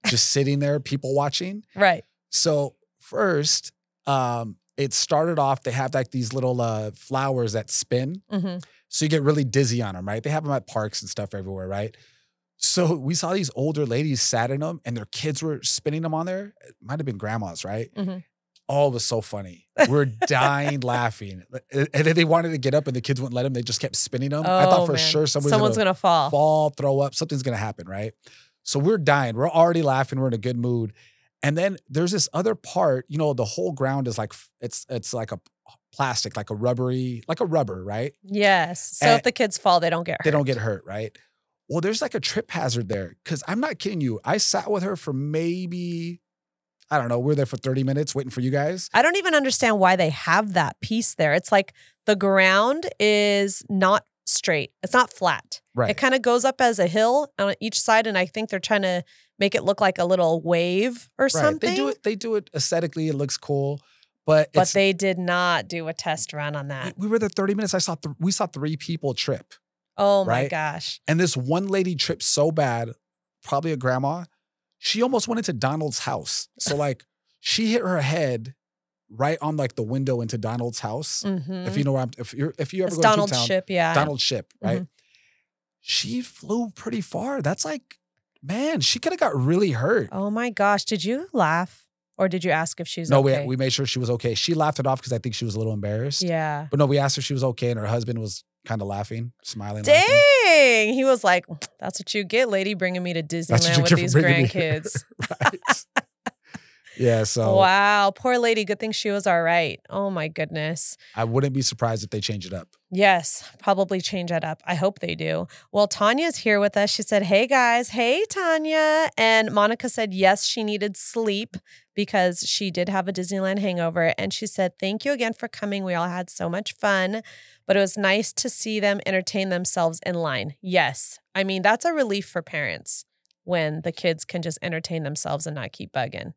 just 0.09 0.31
sitting 0.31 0.59
there, 0.59 0.81
people 0.81 1.15
watching. 1.15 1.65
Right. 1.75 2.05
So 2.31 2.75
first, 3.01 3.73
um, 4.07 4.57
it 4.77 4.93
started 4.93 5.39
off. 5.39 5.63
They 5.63 5.73
have 5.73 5.95
like 5.95 6.11
these 6.11 6.33
little 6.33 6.61
uh, 6.61 6.91
flowers 6.93 7.53
that 7.53 7.71
spin, 7.71 8.23
mm-hmm. 8.31 8.59
so 8.89 9.05
you 9.05 9.09
get 9.09 9.23
really 9.23 9.45
dizzy 9.45 9.83
on 9.83 9.95
them. 9.95 10.07
Right? 10.07 10.23
They 10.23 10.31
have 10.31 10.45
them 10.45 10.53
at 10.53 10.67
parks 10.67 11.03
and 11.03 11.11
stuff 11.11 11.35
everywhere. 11.35 11.69
Right? 11.69 11.97
So 12.57 12.97
we 12.97 13.15
saw 13.15 13.35
these 13.35 13.51
older 13.55 13.87
ladies 13.87 14.21
sat 14.21 14.51
in 14.51 14.61
them, 14.61 14.81
and 14.85 14.97
their 14.97 15.07
kids 15.07 15.43
were 15.43 15.63
spinning 15.63 16.03
them 16.03 16.15
on 16.15 16.27
there. 16.27 16.55
It 16.67 16.75
might 16.83 16.99
have 16.99 17.07
been 17.07 17.19
grandmas, 17.19 17.65
right? 17.65 17.93
Mm-hmm. 17.95 18.19
Oh, 18.71 18.89
it 18.89 18.95
was 18.95 19.07
so 19.07 19.23
funny. 19.23 19.67
We 19.89 19.97
are 19.97 20.05
dying 20.05 20.81
laughing. 20.81 21.43
And 21.73 21.89
then 21.93 22.15
they 22.15 22.25
wanted 22.25 22.51
to 22.51 22.59
get 22.59 22.75
up 22.75 22.87
and 22.87 22.95
the 22.95 23.01
kids 23.01 23.19
wouldn't 23.19 23.35
let 23.35 23.45
them. 23.45 23.55
They 23.55 23.63
just 23.63 23.81
kept 23.81 23.97
spinning 23.97 24.29
them. 24.31 24.45
Oh, 24.45 24.59
I 24.59 24.65
thought 24.65 24.81
oh, 24.81 24.87
for 24.87 24.93
man. 24.93 25.01
sure 25.01 25.27
someone's 25.27 25.53
gonna, 25.53 25.75
gonna, 25.75 25.95
fall. 25.95 26.29
Fall, 26.29 26.71
throw 26.71 27.01
up, 27.01 27.15
something's 27.15 27.43
gonna 27.43 27.57
happen, 27.57 27.89
right? 27.89 28.13
So 28.69 28.79
we're 28.79 28.99
dying. 28.99 29.35
We're 29.35 29.49
already 29.49 29.81
laughing. 29.81 30.21
We're 30.21 30.27
in 30.27 30.35
a 30.35 30.39
good 30.39 30.59
mood. 30.59 30.93
And 31.43 31.57
then 31.57 31.79
there's 31.89 32.13
this 32.13 32.29
other 32.35 32.55
part, 32.55 33.07
you 33.09 33.17
know, 33.17 33.33
the 33.33 33.47
whole 33.47 33.73
ground 33.73 34.07
is 34.07 34.19
like 34.19 34.35
it's 34.61 34.85
it's 34.91 35.15
like 35.15 35.33
a 35.33 35.41
plastic, 35.91 36.37
like 36.37 36.51
a 36.51 36.55
rubbery, 36.55 37.23
like 37.27 37.41
a 37.41 37.47
rubber, 37.47 37.83
right? 37.83 38.13
Yes. 38.23 38.99
So 38.99 39.07
and 39.07 39.17
if 39.17 39.23
the 39.23 39.33
kids 39.33 39.57
fall, 39.57 39.81
they 39.81 39.89
don't 39.89 40.05
get 40.05 40.19
hurt. 40.19 40.25
They 40.25 40.31
don't 40.31 40.45
get 40.45 40.59
hurt, 40.59 40.85
right? 40.85 41.17
Well, 41.71 41.81
there's 41.81 42.03
like 42.03 42.15
a 42.15 42.21
trip 42.21 42.51
hazard 42.51 42.91
there. 42.91 43.17
Cause 43.25 43.43
I'm 43.49 43.61
not 43.61 43.79
kidding 43.79 44.03
you. 44.03 44.21
I 44.23 44.37
sat 44.37 44.71
with 44.71 44.83
her 44.83 44.97
for 44.97 45.15
maybe, 45.15 46.21
I 46.91 46.99
don't 46.99 47.09
know, 47.09 47.21
we 47.21 47.33
are 47.33 47.37
there 47.37 47.47
for 47.47 47.57
30 47.57 47.85
minutes 47.85 48.15
waiting 48.15 48.31
for 48.31 48.43
you 48.43 48.51
guys. 48.51 48.91
I 48.93 49.01
don't 49.01 49.17
even 49.17 49.35
understand 49.35 49.79
why 49.79 49.97
they 49.97 50.11
have 50.11 50.53
that 50.53 50.79
piece 50.83 51.15
there. 51.15 51.33
It's 51.33 51.51
like 51.51 51.73
the 52.05 52.17
ground 52.17 52.85
is 53.01 53.63
not 53.71 54.05
straight. 54.29 54.73
It's 54.83 54.93
not 54.93 55.13
flat. 55.13 55.61
Right. 55.75 55.91
It 55.91 55.97
kind 55.97 56.15
of 56.15 56.23
goes 56.23 56.45
up 56.45 56.61
as 56.61 56.79
a 56.79 56.87
hill 56.87 57.33
on 57.39 57.55
each 57.61 57.81
side, 57.81 58.07
and 58.07 58.19
I 58.19 58.27
think 58.27 58.51
they're 58.51 58.61
trying 58.61 58.83
to 58.83 59.03
make 59.39 59.55
it 59.55 59.65
look 59.65 59.81
like 59.81 59.99
a 59.99 60.05
little 60.05 60.41
wave 60.43 61.09
or 61.19 61.25
right. 61.25 61.33
something. 61.33 61.71
They 61.71 61.77
do 61.77 61.89
it. 61.89 62.03
They 62.03 62.15
do 62.15 62.35
it 62.37 62.51
aesthetically. 62.55 63.09
It 63.09 63.15
looks 63.15 63.37
cool. 63.37 63.81
But 64.27 64.53
But 64.53 64.69
they 64.69 64.93
did 64.93 65.19
not 65.19 65.69
do 65.69 65.89
a 65.89 65.95
test 65.95 66.35
run 66.35 66.55
on 66.55 66.69
that. 66.69 66.99
we 66.99 67.09
were 67.09 67.19
there 67.19 67.31
30 67.31 67.55
minutes. 67.55 67.73
I 67.73 67.79
saw 67.79 67.95
th- 67.95 68.15
we 68.19 68.31
saw 68.31 68.47
three 68.47 68.77
people 68.77 69.15
trip. 69.15 69.55
Oh 69.97 70.25
my 70.25 70.43
right? 70.43 70.51
gosh. 70.51 71.01
And 71.09 71.19
this 71.19 71.37
one 71.37 71.67
lady 71.67 71.95
tripped 71.95 72.23
so 72.23 72.51
bad, 72.53 72.91
probably 73.43 73.73
a 73.73 73.77
grandma, 73.77 74.25
she 74.77 75.03
almost 75.03 75.29
went 75.29 75.39
into 75.39 75.53
Donald's 75.55 76.01
house. 76.01 76.49
So 76.59 76.77
like 76.85 77.05
she 77.41 77.73
hit 77.73 77.81
her 77.83 78.01
head 78.03 78.55
right 79.11 79.39
on 79.41 79.57
like 79.57 79.75
the 79.75 79.83
window 79.83 80.21
into 80.21 80.39
Donald's 80.39 80.81
house. 80.81 81.23
hmm 81.23 81.51
If 81.67 81.77
you 81.77 81.85
know 81.85 81.93
where 81.93 82.03
I'm 82.03 82.11
if 82.19 82.35
you're 82.35 82.55
if 82.59 82.73
you 82.75 82.83
ever 82.83 82.89
it's 82.89 82.97
go 82.97 83.03
Donald 83.03 83.29
to 83.29 83.35
town, 83.35 83.47
Ship, 83.47 83.65
yeah. 83.69 83.95
Donald's 83.95 84.23
ship, 84.23 84.53
right? 84.63 84.83
Mhm. 84.83 84.89
She 85.81 86.21
flew 86.21 86.71
pretty 86.71 87.01
far. 87.01 87.41
That's 87.41 87.65
like, 87.65 87.99
man, 88.43 88.81
she 88.81 88.99
could 88.99 89.13
have 89.13 89.21
got 89.21 89.35
really 89.35 89.71
hurt. 89.71 90.09
Oh 90.13 90.31
my 90.31 90.51
gosh. 90.51 90.85
Did 90.85 91.05
you 91.05 91.29
laugh? 91.33 91.85
Or 92.19 92.29
did 92.29 92.43
you 92.45 92.51
ask 92.51 92.81
if 92.81 92.89
she's 92.89 93.09
no, 93.11 93.21
okay? 93.21 93.43
we 93.43 93.47
we 93.51 93.57
made 93.57 93.73
sure 93.73 93.87
she 93.87 94.01
was 94.01 94.11
okay. 94.11 94.35
She 94.35 94.53
laughed 94.53 94.81
it 94.81 94.87
off 94.89 95.01
because 95.01 95.13
I 95.13 95.19
think 95.19 95.37
she 95.37 95.45
was 95.45 95.55
a 95.55 95.59
little 95.59 95.73
embarrassed. 95.73 96.21
yeah. 96.21 96.67
But 96.69 96.79
no, 96.81 96.87
we 96.87 96.99
asked 96.99 97.15
her 97.15 97.21
if 97.21 97.25
she 97.25 97.33
was 97.33 97.45
okay, 97.45 97.71
and 97.71 97.79
her 97.79 97.87
husband 97.87 98.19
was 98.19 98.43
kind 98.67 98.83
of 98.83 98.89
laughing, 98.89 99.33
smiling. 99.45 99.85
laughing. 99.85 100.03
Dang. 100.45 100.95
He 100.95 101.05
was 101.05 101.23
like, 101.23 101.47
that's 101.79 102.01
what 102.01 102.13
you 102.15 102.25
get, 102.25 102.49
lady, 102.49 102.75
bringing 102.75 103.05
me 103.05 103.13
to 103.13 103.23
Disneyland 103.23 103.83
with 103.83 103.97
these 103.97 104.15
grandkids. 104.17 105.05
right. 105.41 105.61
Yeah, 106.99 107.25
so 107.25 107.57
Wow. 107.57 108.11
Poor 108.11 108.39
lady. 108.39 108.65
Good 108.65 108.81
thing 108.81 108.93
she 108.93 109.11
was 109.11 109.27
all 109.27 109.43
right. 109.43 109.81
Oh 109.89 110.11
my 110.11 110.29
goodness. 110.29 110.97
I 111.15 111.25
wouldn't 111.25 111.53
be 111.53 111.63
surprised 111.63 112.05
if 112.05 112.11
they 112.11 112.21
change 112.21 112.47
it 112.47 112.53
up. 112.53 112.69
Yes, 112.91 113.45
probably 113.59 114.01
change 114.01 114.31
that 114.31 114.45
up. 114.45 114.63
I 114.65 114.75
hope 114.75 115.01
they 115.01 115.15
do. 115.15 115.47
Well, 115.73 115.87
Tanya's 115.87 116.39
here 116.39 116.59
with 116.59 116.77
us. 116.77 116.91
She 116.91 117.03
said, 117.03 117.25
Hey 117.25 117.47
guys, 117.47 117.91
hey 117.91 118.25
Tanya. 118.29 119.11
And 119.19 119.53
Monica 119.53 119.89
said, 119.89 120.15
Yes, 120.15 120.45
she 120.47 120.65
needed 120.65 120.97
sleep 120.97 121.57
because 121.95 122.41
she 122.49 122.71
did 122.71 122.89
have 122.89 123.09
a 123.09 123.13
Disneyland 123.13 123.59
hangover. 123.59 124.15
And 124.17 124.33
she 124.33 124.47
said, 124.47 124.79
Thank 124.79 125.05
you 125.05 125.13
again 125.13 125.35
for 125.35 125.49
coming. 125.49 125.85
We 125.85 125.95
all 125.95 126.09
had 126.09 126.31
so 126.31 126.49
much 126.49 126.75
fun, 126.75 127.23
but 127.67 127.77
it 127.77 127.81
was 127.81 127.99
nice 127.99 128.33
to 128.35 128.49
see 128.49 128.81
them 128.81 129.01
entertain 129.05 129.51
themselves 129.51 130.01
in 130.07 130.15
line. 130.15 130.55
Yes. 130.63 131.19
I 131.35 131.45
mean, 131.45 131.63
that's 131.63 131.85
a 131.85 131.93
relief 131.93 132.27
for 132.27 132.41
parents 132.41 133.05
when 133.45 133.81
the 133.83 133.93
kids 133.93 134.25
can 134.25 134.43
just 134.43 134.59
entertain 134.63 135.03
themselves 135.03 135.47
and 135.47 135.55
not 135.57 135.73
keep 135.73 135.93
bugging. 135.93 136.33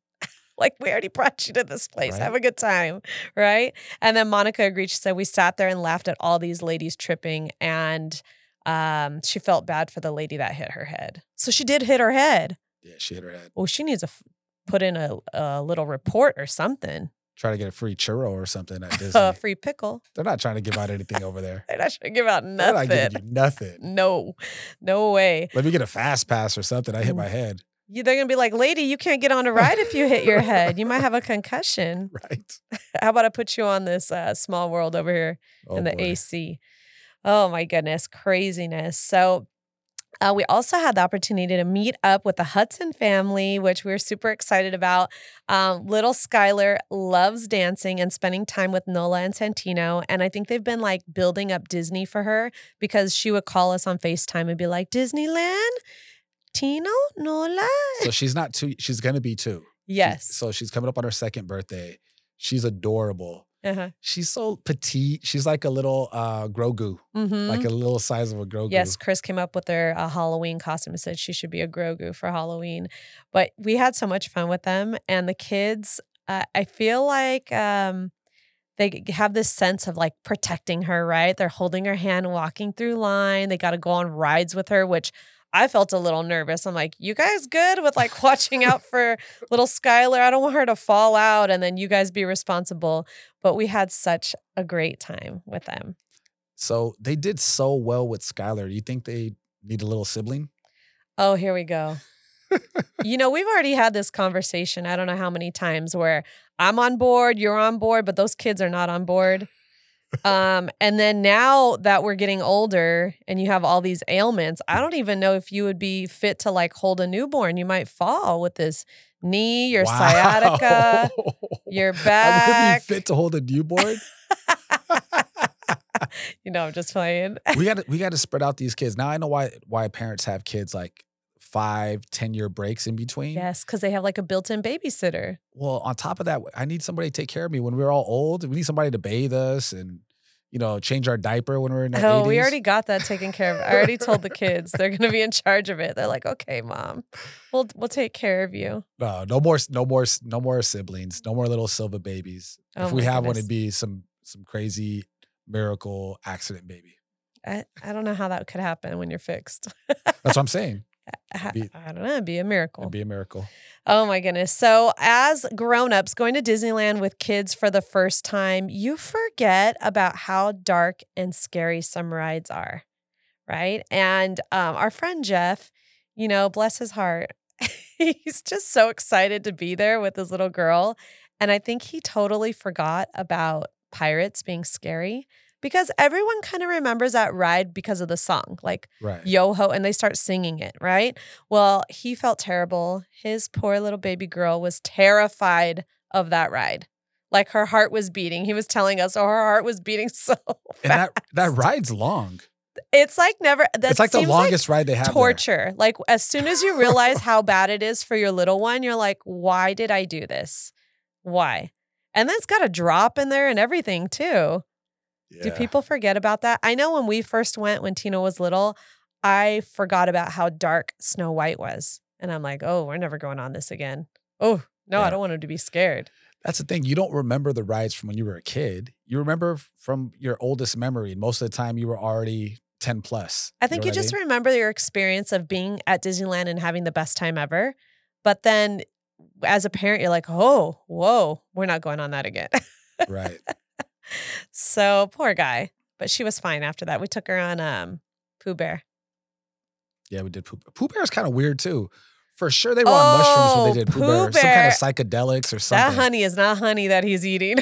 Like, 0.61 0.75
we 0.79 0.89
already 0.89 1.09
brought 1.09 1.45
you 1.47 1.53
to 1.55 1.63
this 1.65 1.87
place. 1.89 2.13
Right. 2.13 2.21
Have 2.21 2.35
a 2.35 2.39
good 2.39 2.55
time. 2.55 3.01
Right. 3.35 3.73
And 4.01 4.15
then 4.15 4.29
Monica 4.29 4.63
agreed. 4.63 4.89
She 4.89 4.95
said, 4.95 5.17
We 5.17 5.25
sat 5.25 5.57
there 5.57 5.67
and 5.67 5.81
laughed 5.81 6.07
at 6.07 6.15
all 6.21 6.39
these 6.39 6.61
ladies 6.61 6.95
tripping. 6.95 7.51
And 7.59 8.21
um, 8.65 9.19
she 9.25 9.39
felt 9.39 9.65
bad 9.65 9.91
for 9.91 9.99
the 9.99 10.11
lady 10.11 10.37
that 10.37 10.53
hit 10.53 10.71
her 10.71 10.85
head. 10.85 11.23
So 11.35 11.51
she 11.51 11.63
did 11.65 11.81
hit 11.81 11.99
her 11.99 12.11
head. 12.11 12.57
Yeah, 12.81 12.93
she 12.97 13.15
hit 13.15 13.23
her 13.23 13.31
head. 13.31 13.49
Well, 13.55 13.65
she 13.65 13.83
needs 13.83 13.99
to 14.01 14.05
f- 14.07 14.23
put 14.67 14.81
in 14.81 14.95
a, 14.95 15.17
a 15.33 15.61
little 15.61 15.85
report 15.85 16.35
or 16.37 16.45
something. 16.45 17.09
Try 17.35 17.51
to 17.51 17.57
get 17.57 17.67
a 17.67 17.71
free 17.71 17.95
churro 17.95 18.31
or 18.31 18.45
something 18.45 18.83
at 18.83 18.91
Disney. 18.99 19.19
A 19.19 19.33
free 19.33 19.55
pickle. 19.55 20.03
They're 20.13 20.23
not 20.23 20.39
trying 20.39 20.55
to 20.55 20.61
give 20.61 20.77
out 20.77 20.91
anything 20.91 21.23
over 21.23 21.41
there. 21.41 21.65
They're 21.69 21.77
not 21.79 21.91
trying 21.99 22.13
to 22.13 22.19
give 22.19 22.27
out 22.27 22.43
They're 22.43 22.51
not 22.51 22.73
nothing. 22.75 22.89
giving 23.11 23.25
you 23.27 23.33
nothing. 23.33 23.77
No, 23.81 24.33
no 24.79 25.11
way. 25.11 25.49
Let 25.55 25.65
me 25.65 25.71
get 25.71 25.81
a 25.81 25.87
fast 25.87 26.27
pass 26.27 26.55
or 26.57 26.61
something. 26.63 26.93
I 26.95 27.03
hit 27.03 27.15
my 27.15 27.27
head. 27.27 27.61
You, 27.93 28.03
they're 28.03 28.15
going 28.15 28.27
to 28.27 28.31
be 28.31 28.37
like, 28.37 28.53
lady, 28.53 28.83
you 28.83 28.95
can't 28.95 29.21
get 29.21 29.33
on 29.33 29.47
a 29.47 29.51
ride 29.51 29.77
if 29.77 29.93
you 29.93 30.07
hit 30.07 30.23
your 30.23 30.39
head. 30.39 30.79
You 30.79 30.85
might 30.85 31.01
have 31.01 31.13
a 31.13 31.21
concussion. 31.21 32.09
Right. 32.31 32.59
How 33.01 33.09
about 33.09 33.25
I 33.25 33.29
put 33.29 33.57
you 33.57 33.65
on 33.65 33.85
this 33.85 34.11
uh, 34.11 34.33
small 34.33 34.69
world 34.69 34.95
over 34.95 35.11
here? 35.11 35.39
Oh, 35.67 35.75
and 35.75 35.87
the 35.87 35.91
boy. 35.91 36.03
AC. 36.03 36.59
Oh 37.25 37.49
my 37.49 37.65
goodness, 37.65 38.07
craziness. 38.07 38.97
So 38.97 39.47
uh, 40.21 40.33
we 40.35 40.43
also 40.45 40.77
had 40.77 40.95
the 40.95 41.01
opportunity 41.01 41.55
to 41.55 41.63
meet 41.63 41.95
up 42.03 42.25
with 42.25 42.35
the 42.35 42.43
Hudson 42.43 42.93
family, 42.93 43.57
which 43.59 43.83
we 43.83 43.91
are 43.91 43.97
super 43.97 44.29
excited 44.29 44.73
about. 44.73 45.09
Um, 45.49 45.87
little 45.87 46.13
Skylar 46.13 46.77
loves 46.89 47.47
dancing 47.47 47.99
and 47.99 48.13
spending 48.13 48.45
time 48.45 48.71
with 48.71 48.83
Nola 48.87 49.21
and 49.21 49.33
Santino. 49.33 50.03
And 50.07 50.21
I 50.21 50.29
think 50.29 50.47
they've 50.47 50.63
been 50.63 50.81
like 50.81 51.01
building 51.11 51.51
up 51.51 51.67
Disney 51.67 52.05
for 52.05 52.23
her 52.23 52.51
because 52.79 53.15
she 53.15 53.31
would 53.31 53.45
call 53.45 53.71
us 53.71 53.87
on 53.87 53.97
FaceTime 53.97 54.47
and 54.47 54.57
be 54.57 54.67
like, 54.67 54.91
Disneyland? 54.91 55.69
Tino? 56.53 56.89
Nola? 57.17 57.67
So 58.01 58.11
she's 58.11 58.35
not 58.35 58.53
two. 58.53 58.73
She's 58.79 58.99
gonna 59.01 59.21
be 59.21 59.35
two. 59.35 59.63
Yes. 59.87 60.33
So 60.35 60.51
she's 60.51 60.71
coming 60.71 60.87
up 60.87 60.97
on 60.97 61.03
her 61.03 61.11
second 61.11 61.47
birthday. 61.47 61.97
She's 62.37 62.63
adorable. 62.65 63.47
Uh-huh. 63.63 63.89
She's 63.99 64.27
so 64.29 64.55
petite. 64.55 65.21
She's 65.23 65.45
like 65.45 65.65
a 65.65 65.69
little 65.69 66.09
uh 66.11 66.47
Grogu, 66.47 66.97
Mhm. 67.15 67.47
like 67.47 67.63
a 67.63 67.69
little 67.69 67.99
size 67.99 68.31
of 68.31 68.39
a 68.39 68.45
Grogu. 68.45 68.71
Yes, 68.71 68.95
Chris 68.95 69.21
came 69.21 69.37
up 69.37 69.55
with 69.55 69.67
her 69.67 69.93
uh, 69.95 70.09
Halloween 70.09 70.57
costume 70.59 70.93
and 70.93 70.99
said 70.99 71.19
she 71.19 71.31
should 71.33 71.51
be 71.51 71.61
a 71.61 71.67
Grogu 71.67 72.15
for 72.15 72.31
Halloween. 72.31 72.87
But 73.31 73.51
we 73.57 73.75
had 73.77 73.95
so 73.95 74.07
much 74.07 74.29
fun 74.29 74.47
with 74.49 74.63
them, 74.63 74.97
and 75.07 75.29
the 75.29 75.35
kids. 75.35 75.99
Uh, 76.27 76.43
I 76.55 76.63
feel 76.63 77.05
like 77.05 77.51
um, 77.51 78.11
they 78.77 79.03
have 79.09 79.33
this 79.33 79.49
sense 79.51 79.87
of 79.87 79.95
like 79.97 80.13
protecting 80.23 80.83
her. 80.83 81.05
Right? 81.05 81.37
They're 81.37 81.47
holding 81.49 81.85
her 81.85 81.95
hand, 81.95 82.31
walking 82.31 82.73
through 82.73 82.95
line. 82.95 83.49
They 83.49 83.57
got 83.57 83.71
to 83.71 83.77
go 83.77 83.91
on 83.91 84.07
rides 84.07 84.55
with 84.55 84.69
her, 84.69 84.85
which. 84.87 85.11
I 85.53 85.67
felt 85.67 85.91
a 85.93 85.99
little 85.99 86.23
nervous. 86.23 86.65
I'm 86.65 86.73
like, 86.73 86.95
you 86.97 87.13
guys 87.13 87.47
good 87.47 87.81
with 87.83 87.95
like 87.95 88.23
watching 88.23 88.63
out 88.63 88.83
for 88.83 89.17
little 89.49 89.67
Skylar? 89.67 90.19
I 90.19 90.31
don't 90.31 90.41
want 90.41 90.55
her 90.55 90.65
to 90.65 90.75
fall 90.75 91.15
out 91.15 91.49
and 91.51 91.61
then 91.61 91.77
you 91.77 91.87
guys 91.87 92.11
be 92.11 92.25
responsible. 92.25 93.07
But 93.41 93.55
we 93.55 93.67
had 93.67 93.91
such 93.91 94.35
a 94.55 94.63
great 94.63 94.99
time 94.99 95.41
with 95.45 95.65
them. 95.65 95.95
So 96.55 96.95
they 96.99 97.15
did 97.15 97.39
so 97.39 97.73
well 97.73 98.07
with 98.07 98.21
Skylar. 98.21 98.67
Do 98.67 98.73
you 98.73 98.81
think 98.81 99.05
they 99.05 99.33
need 99.63 99.81
a 99.81 99.85
little 99.85 100.05
sibling? 100.05 100.49
Oh, 101.17 101.35
here 101.35 101.53
we 101.53 101.63
go. 101.63 101.97
you 103.03 103.17
know, 103.17 103.29
we've 103.29 103.47
already 103.47 103.73
had 103.73 103.93
this 103.93 104.09
conversation. 104.09 104.85
I 104.85 104.95
don't 104.95 105.07
know 105.07 105.17
how 105.17 105.29
many 105.29 105.51
times 105.51 105.95
where 105.95 106.23
I'm 106.59 106.77
on 106.79 106.97
board, 106.97 107.39
you're 107.39 107.57
on 107.57 107.79
board, 107.79 108.05
but 108.05 108.15
those 108.15 108.35
kids 108.35 108.61
are 108.61 108.69
not 108.69 108.89
on 108.89 109.05
board. 109.05 109.47
Um, 110.25 110.69
and 110.79 110.99
then 110.99 111.21
now 111.21 111.77
that 111.77 112.03
we're 112.03 112.15
getting 112.15 112.41
older 112.41 113.15
and 113.27 113.41
you 113.41 113.47
have 113.47 113.63
all 113.63 113.81
these 113.81 114.03
ailments, 114.07 114.61
I 114.67 114.79
don't 114.79 114.95
even 114.95 115.19
know 115.19 115.35
if 115.35 115.51
you 115.51 115.63
would 115.63 115.79
be 115.79 116.05
fit 116.07 116.39
to 116.39 116.51
like 116.51 116.73
hold 116.73 116.99
a 116.99 117.07
newborn. 117.07 117.57
You 117.57 117.65
might 117.65 117.87
fall 117.87 118.41
with 118.41 118.55
this 118.55 118.85
knee, 119.21 119.69
your 119.69 119.85
sciatica, 119.85 121.09
your 121.67 121.93
back. 121.93 122.49
I 122.49 122.71
wouldn't 122.71 122.87
be 122.87 122.93
fit 122.95 123.05
to 123.07 123.15
hold 123.15 123.35
a 123.35 123.41
newborn. 123.41 123.97
you 126.43 126.51
know, 126.51 126.65
I'm 126.65 126.73
just 126.73 126.91
playing. 126.93 127.37
we 127.55 127.65
got 127.65 127.77
to 127.77 127.85
we 127.87 127.97
got 127.97 128.11
to 128.11 128.17
spread 128.17 128.43
out 128.43 128.57
these 128.57 128.75
kids. 128.75 128.97
Now 128.97 129.09
I 129.09 129.17
know 129.17 129.27
why 129.27 129.51
why 129.67 129.87
parents 129.87 130.25
have 130.25 130.43
kids 130.43 130.73
like 130.73 131.03
five, 131.51 132.05
10 132.11 132.33
year 132.33 132.49
breaks 132.49 132.87
in 132.87 132.95
between. 132.95 133.33
yes, 133.33 133.63
because 133.65 133.81
they 133.81 133.91
have 133.91 134.03
like 134.03 134.17
a 134.17 134.23
built-in 134.23 134.61
babysitter. 134.61 135.37
Well, 135.53 135.77
on 135.79 135.95
top 135.95 136.19
of 136.19 136.25
that, 136.25 136.41
I 136.55 136.65
need 136.65 136.81
somebody 136.83 137.09
to 137.09 137.11
take 137.21 137.29
care 137.29 137.45
of 137.45 137.51
me 137.51 137.59
when 137.59 137.75
we're 137.75 137.91
all 137.91 138.05
old. 138.07 138.47
We 138.47 138.55
need 138.55 138.65
somebody 138.65 138.91
to 138.91 138.97
bathe 138.99 139.33
us 139.33 139.73
and 139.73 139.99
you 140.49 140.59
know 140.59 140.79
change 140.79 141.07
our 141.07 141.15
diaper 141.17 141.59
when 141.61 141.71
we're 141.71 141.85
in 141.85 141.95
our 141.95 142.01
Oh, 142.05 142.23
80s. 142.23 142.27
we 142.27 142.39
already 142.39 142.59
got 142.59 142.87
that 142.87 143.01
taken 143.05 143.31
care 143.31 143.55
of. 143.55 143.61
I 143.61 143.73
already 143.73 143.97
told 143.97 144.21
the 144.21 144.29
kids 144.29 144.71
they're 144.71 144.89
going 144.89 145.01
to 145.01 145.09
be 145.09 145.21
in 145.21 145.31
charge 145.31 145.69
of 145.69 145.79
it. 145.79 145.95
They're 145.95 146.07
like, 146.07 146.25
"Okay, 146.25 146.61
mom, 146.61 147.03
we'll 147.53 147.67
we'll 147.75 147.87
take 147.87 148.13
care 148.13 148.43
of 148.43 148.53
you." 148.53 148.83
no, 148.99 149.23
no 149.27 149.39
more, 149.39 149.57
no 149.69 149.85
more, 149.85 150.05
no 150.23 150.41
more 150.41 150.61
siblings. 150.61 151.21
No 151.25 151.33
more 151.33 151.47
little 151.47 151.67
Silva 151.69 151.99
babies. 151.99 152.57
Oh 152.75 152.87
if 152.87 152.91
we 152.91 153.03
have 153.03 153.25
one, 153.25 153.37
it'd 153.37 153.47
be 153.49 153.69
some 153.71 154.03
some 154.23 154.43
crazy 154.43 155.03
miracle 155.47 156.17
accident 156.25 156.67
baby. 156.67 156.95
I, 157.45 157.63
I 157.83 157.91
don't 157.93 158.03
know 158.03 158.13
how 158.13 158.27
that 158.27 158.45
could 158.47 158.61
happen 158.61 158.97
when 158.99 159.09
you're 159.09 159.19
fixed. 159.19 159.67
That's 159.87 160.21
what 160.23 160.37
I'm 160.37 160.47
saying. 160.47 160.83
I, 161.33 161.51
Be- 161.51 161.69
I 161.73 161.91
don't 161.91 162.03
know. 162.03 162.11
It'd 162.11 162.25
be 162.25 162.37
a 162.37 162.43
miracle. 162.43 162.83
It'd 162.83 162.91
be 162.91 163.01
a 163.01 163.05
miracle. 163.05 163.47
Oh 163.85 164.05
my 164.05 164.19
goodness. 164.19 164.51
So, 164.51 164.91
as 164.97 165.45
grown-ups 165.55 166.13
going 166.13 166.33
to 166.35 166.41
Disneyland 166.41 166.99
with 166.99 167.19
kids 167.19 167.53
for 167.53 167.71
the 167.71 167.81
first 167.81 168.23
time, 168.25 168.69
you 168.69 168.97
forget 168.97 169.75
about 169.81 170.15
how 170.15 170.51
dark 170.51 171.01
and 171.17 171.33
scary 171.33 171.81
some 171.81 172.13
rides 172.13 172.51
are, 172.51 172.83
right? 173.47 173.83
And 173.89 174.39
um, 174.51 174.75
our 174.75 174.91
friend 174.91 175.23
Jeff, 175.23 175.71
you 176.15 176.27
know, 176.27 176.49
bless 176.49 176.77
his 176.77 176.91
heart, 176.91 177.31
he's 177.97 178.41
just 178.41 178.71
so 178.71 178.89
excited 178.89 179.43
to 179.45 179.51
be 179.53 179.75
there 179.75 179.99
with 179.99 180.15
his 180.15 180.31
little 180.31 180.49
girl, 180.49 180.97
and 181.39 181.51
I 181.51 181.59
think 181.59 181.81
he 181.83 182.01
totally 182.01 182.51
forgot 182.51 183.07
about 183.15 183.67
pirates 183.91 184.43
being 184.43 184.63
scary 184.63 185.27
because 185.61 185.91
everyone 185.97 186.41
kind 186.41 186.63
of 186.63 186.69
remembers 186.69 187.13
that 187.13 187.33
ride 187.33 187.73
because 187.73 188.01
of 188.01 188.07
the 188.07 188.17
song, 188.17 188.57
like 188.63 188.89
Right. 189.01 189.25
yo 189.25 189.53
ho 189.53 189.67
and 189.69 189.83
they 189.85 189.91
start 189.91 190.17
singing 190.17 190.59
it 190.59 190.75
right 190.81 191.17
well 191.49 191.83
he 191.89 192.15
felt 192.15 192.39
terrible 192.39 193.03
his 193.23 193.47
poor 193.47 193.79
little 193.79 193.99
baby 193.99 194.27
girl 194.27 194.59
was 194.61 194.79
terrified 194.81 195.85
of 196.11 196.29
that 196.31 196.51
ride 196.51 196.87
like 197.31 197.49
her 197.49 197.65
heart 197.67 197.91
was 197.91 198.09
beating 198.09 198.45
he 198.45 198.53
was 198.53 198.67
telling 198.67 198.99
us 198.99 199.15
oh 199.15 199.23
her 199.23 199.41
heart 199.41 199.63
was 199.63 199.79
beating 199.79 200.09
so 200.27 200.35
And 200.83 200.91
that 200.91 201.19
that 201.33 201.51
ride's 201.51 201.91
long. 201.91 202.39
it's 202.91 203.17
like 203.17 203.35
never 203.41 203.65
that 203.79 203.91
it's 203.91 203.99
like 203.99 204.11
the 204.11 204.21
longest 204.21 204.67
ride 204.69 204.87
they 204.87 204.95
have. 204.95 205.07
there. 205.07 205.13
torture 205.13 205.73
like 205.77 205.95
as 206.07 206.23
soon 206.23 206.47
as 206.47 206.61
you 206.61 206.77
realize 206.77 207.19
how 207.19 207.41
bad 207.41 207.69
it 207.69 207.81
is 207.83 208.03
for 208.03 208.15
your 208.15 208.31
little 208.31 208.59
one 208.59 208.83
you're 208.83 208.95
like 208.95 209.19
why 209.23 209.73
did 209.73 209.91
i 209.91 210.05
do 210.05 210.25
this 210.27 210.71
why 211.23 211.71
and 212.13 212.27
then 212.27 212.35
it's 212.37 212.45
got 212.45 212.63
a 212.63 212.69
drop 212.69 213.17
in 213.17 213.29
there 213.29 213.47
and 213.49 213.59
everything 213.59 214.07
too 214.07 214.63
do 215.41 215.51
people 215.51 215.81
forget 215.81 216.17
about 216.17 216.41
that? 216.41 216.59
I 216.63 216.75
know 216.75 216.93
when 216.93 217.07
we 217.07 217.21
first 217.21 217.57
went 217.57 217.81
when 217.81 217.95
Tina 217.95 218.19
was 218.21 218.39
little, 218.39 218.77
I 219.23 219.61
forgot 219.73 220.09
about 220.09 220.31
how 220.31 220.49
dark 220.49 220.93
Snow 220.99 221.31
White 221.31 221.59
was. 221.59 222.01
And 222.19 222.31
I'm 222.31 222.41
like, 222.41 222.61
oh, 222.63 222.85
we're 222.85 222.97
never 222.97 223.17
going 223.17 223.39
on 223.39 223.53
this 223.53 223.71
again. 223.71 224.07
Oh, 224.39 224.63
No, 224.87 225.01
I 225.01 225.09
don't 225.09 225.19
want 225.19 225.33
him 225.33 225.41
to 225.41 225.47
be 225.47 225.57
scared. 225.57 226.11
That's 226.43 226.57
the 226.57 226.65
thing. 226.65 226.83
You 226.83 226.95
don't 226.95 227.11
remember 227.13 227.53
the 227.53 227.63
rides 227.63 227.93
from 227.93 228.07
when 228.07 228.17
you 228.17 228.25
were 228.25 228.35
a 228.35 228.41
kid. 228.41 228.93
You 229.05 229.19
remember 229.19 229.57
from 229.77 230.11
your 230.17 230.37
oldest 230.39 230.75
memory. 230.75 231.11
And 231.11 231.21
most 231.21 231.41
of 231.41 231.49
the 231.49 231.55
time, 231.55 231.77
you 231.77 231.87
were 231.87 231.99
already 231.99 232.57
10 232.79 233.01
plus. 233.03 233.53
I 233.61 233.67
think 233.67 233.81
know 233.81 233.85
you 233.85 233.89
what 233.91 233.97
I 233.97 234.01
just 234.01 234.13
mean? 234.13 234.23
remember 234.23 234.55
your 234.55 234.69
experience 234.69 235.31
of 235.31 235.47
being 235.47 235.79
at 235.85 236.03
Disneyland 236.03 236.47
and 236.47 236.59
having 236.59 236.83
the 236.83 236.91
best 236.91 237.15
time 237.15 237.37
ever. 237.37 237.75
But 238.23 238.41
then 238.43 238.81
as 239.43 239.65
a 239.65 239.69
parent, 239.69 240.01
you're 240.01 240.09
like, 240.09 240.29
oh, 240.29 240.79
whoa, 240.87 241.41
we're 241.53 241.67
not 241.67 241.81
going 241.81 241.99
on 241.99 242.11
that 242.11 242.25
again. 242.25 242.49
right. 243.07 243.39
So 244.51 245.09
poor 245.11 245.33
guy. 245.33 245.71
But 245.99 246.09
she 246.09 246.23
was 246.23 246.39
fine 246.39 246.63
after 246.63 246.85
that. 246.85 246.99
We 246.99 247.07
took 247.07 247.27
her 247.27 247.37
on 247.39 247.59
um 247.59 247.99
Pooh 248.43 248.55
Bear. 248.55 248.83
Yeah, 250.09 250.23
we 250.23 250.29
did 250.29 250.45
Pooh, 250.45 250.59
Pooh 250.75 250.87
Bear 250.87 251.03
is 251.03 251.09
kind 251.09 251.27
of 251.27 251.33
weird 251.33 251.59
too. 251.59 251.89
For 252.35 252.49
sure, 252.49 252.73
they 252.73 252.83
were 252.83 252.89
on 252.89 253.19
mushrooms 253.19 253.51
when 253.55 253.59
Oh, 253.59 253.73
they 253.73 253.79
did 253.79 253.87
Pooh, 253.87 253.99
Pooh 254.01 254.29
Bear. 254.29 254.41
Some 254.41 254.41
kind 254.41 254.67
of 254.67 254.73
psychedelics 254.73 255.53
or 255.53 255.59
something. 255.59 255.95
That 255.95 256.01
honey 256.01 256.23
is 256.23 256.35
not 256.35 256.57
honey 256.57 256.87
that 256.87 257.03
he's 257.03 257.25
eating. 257.25 257.57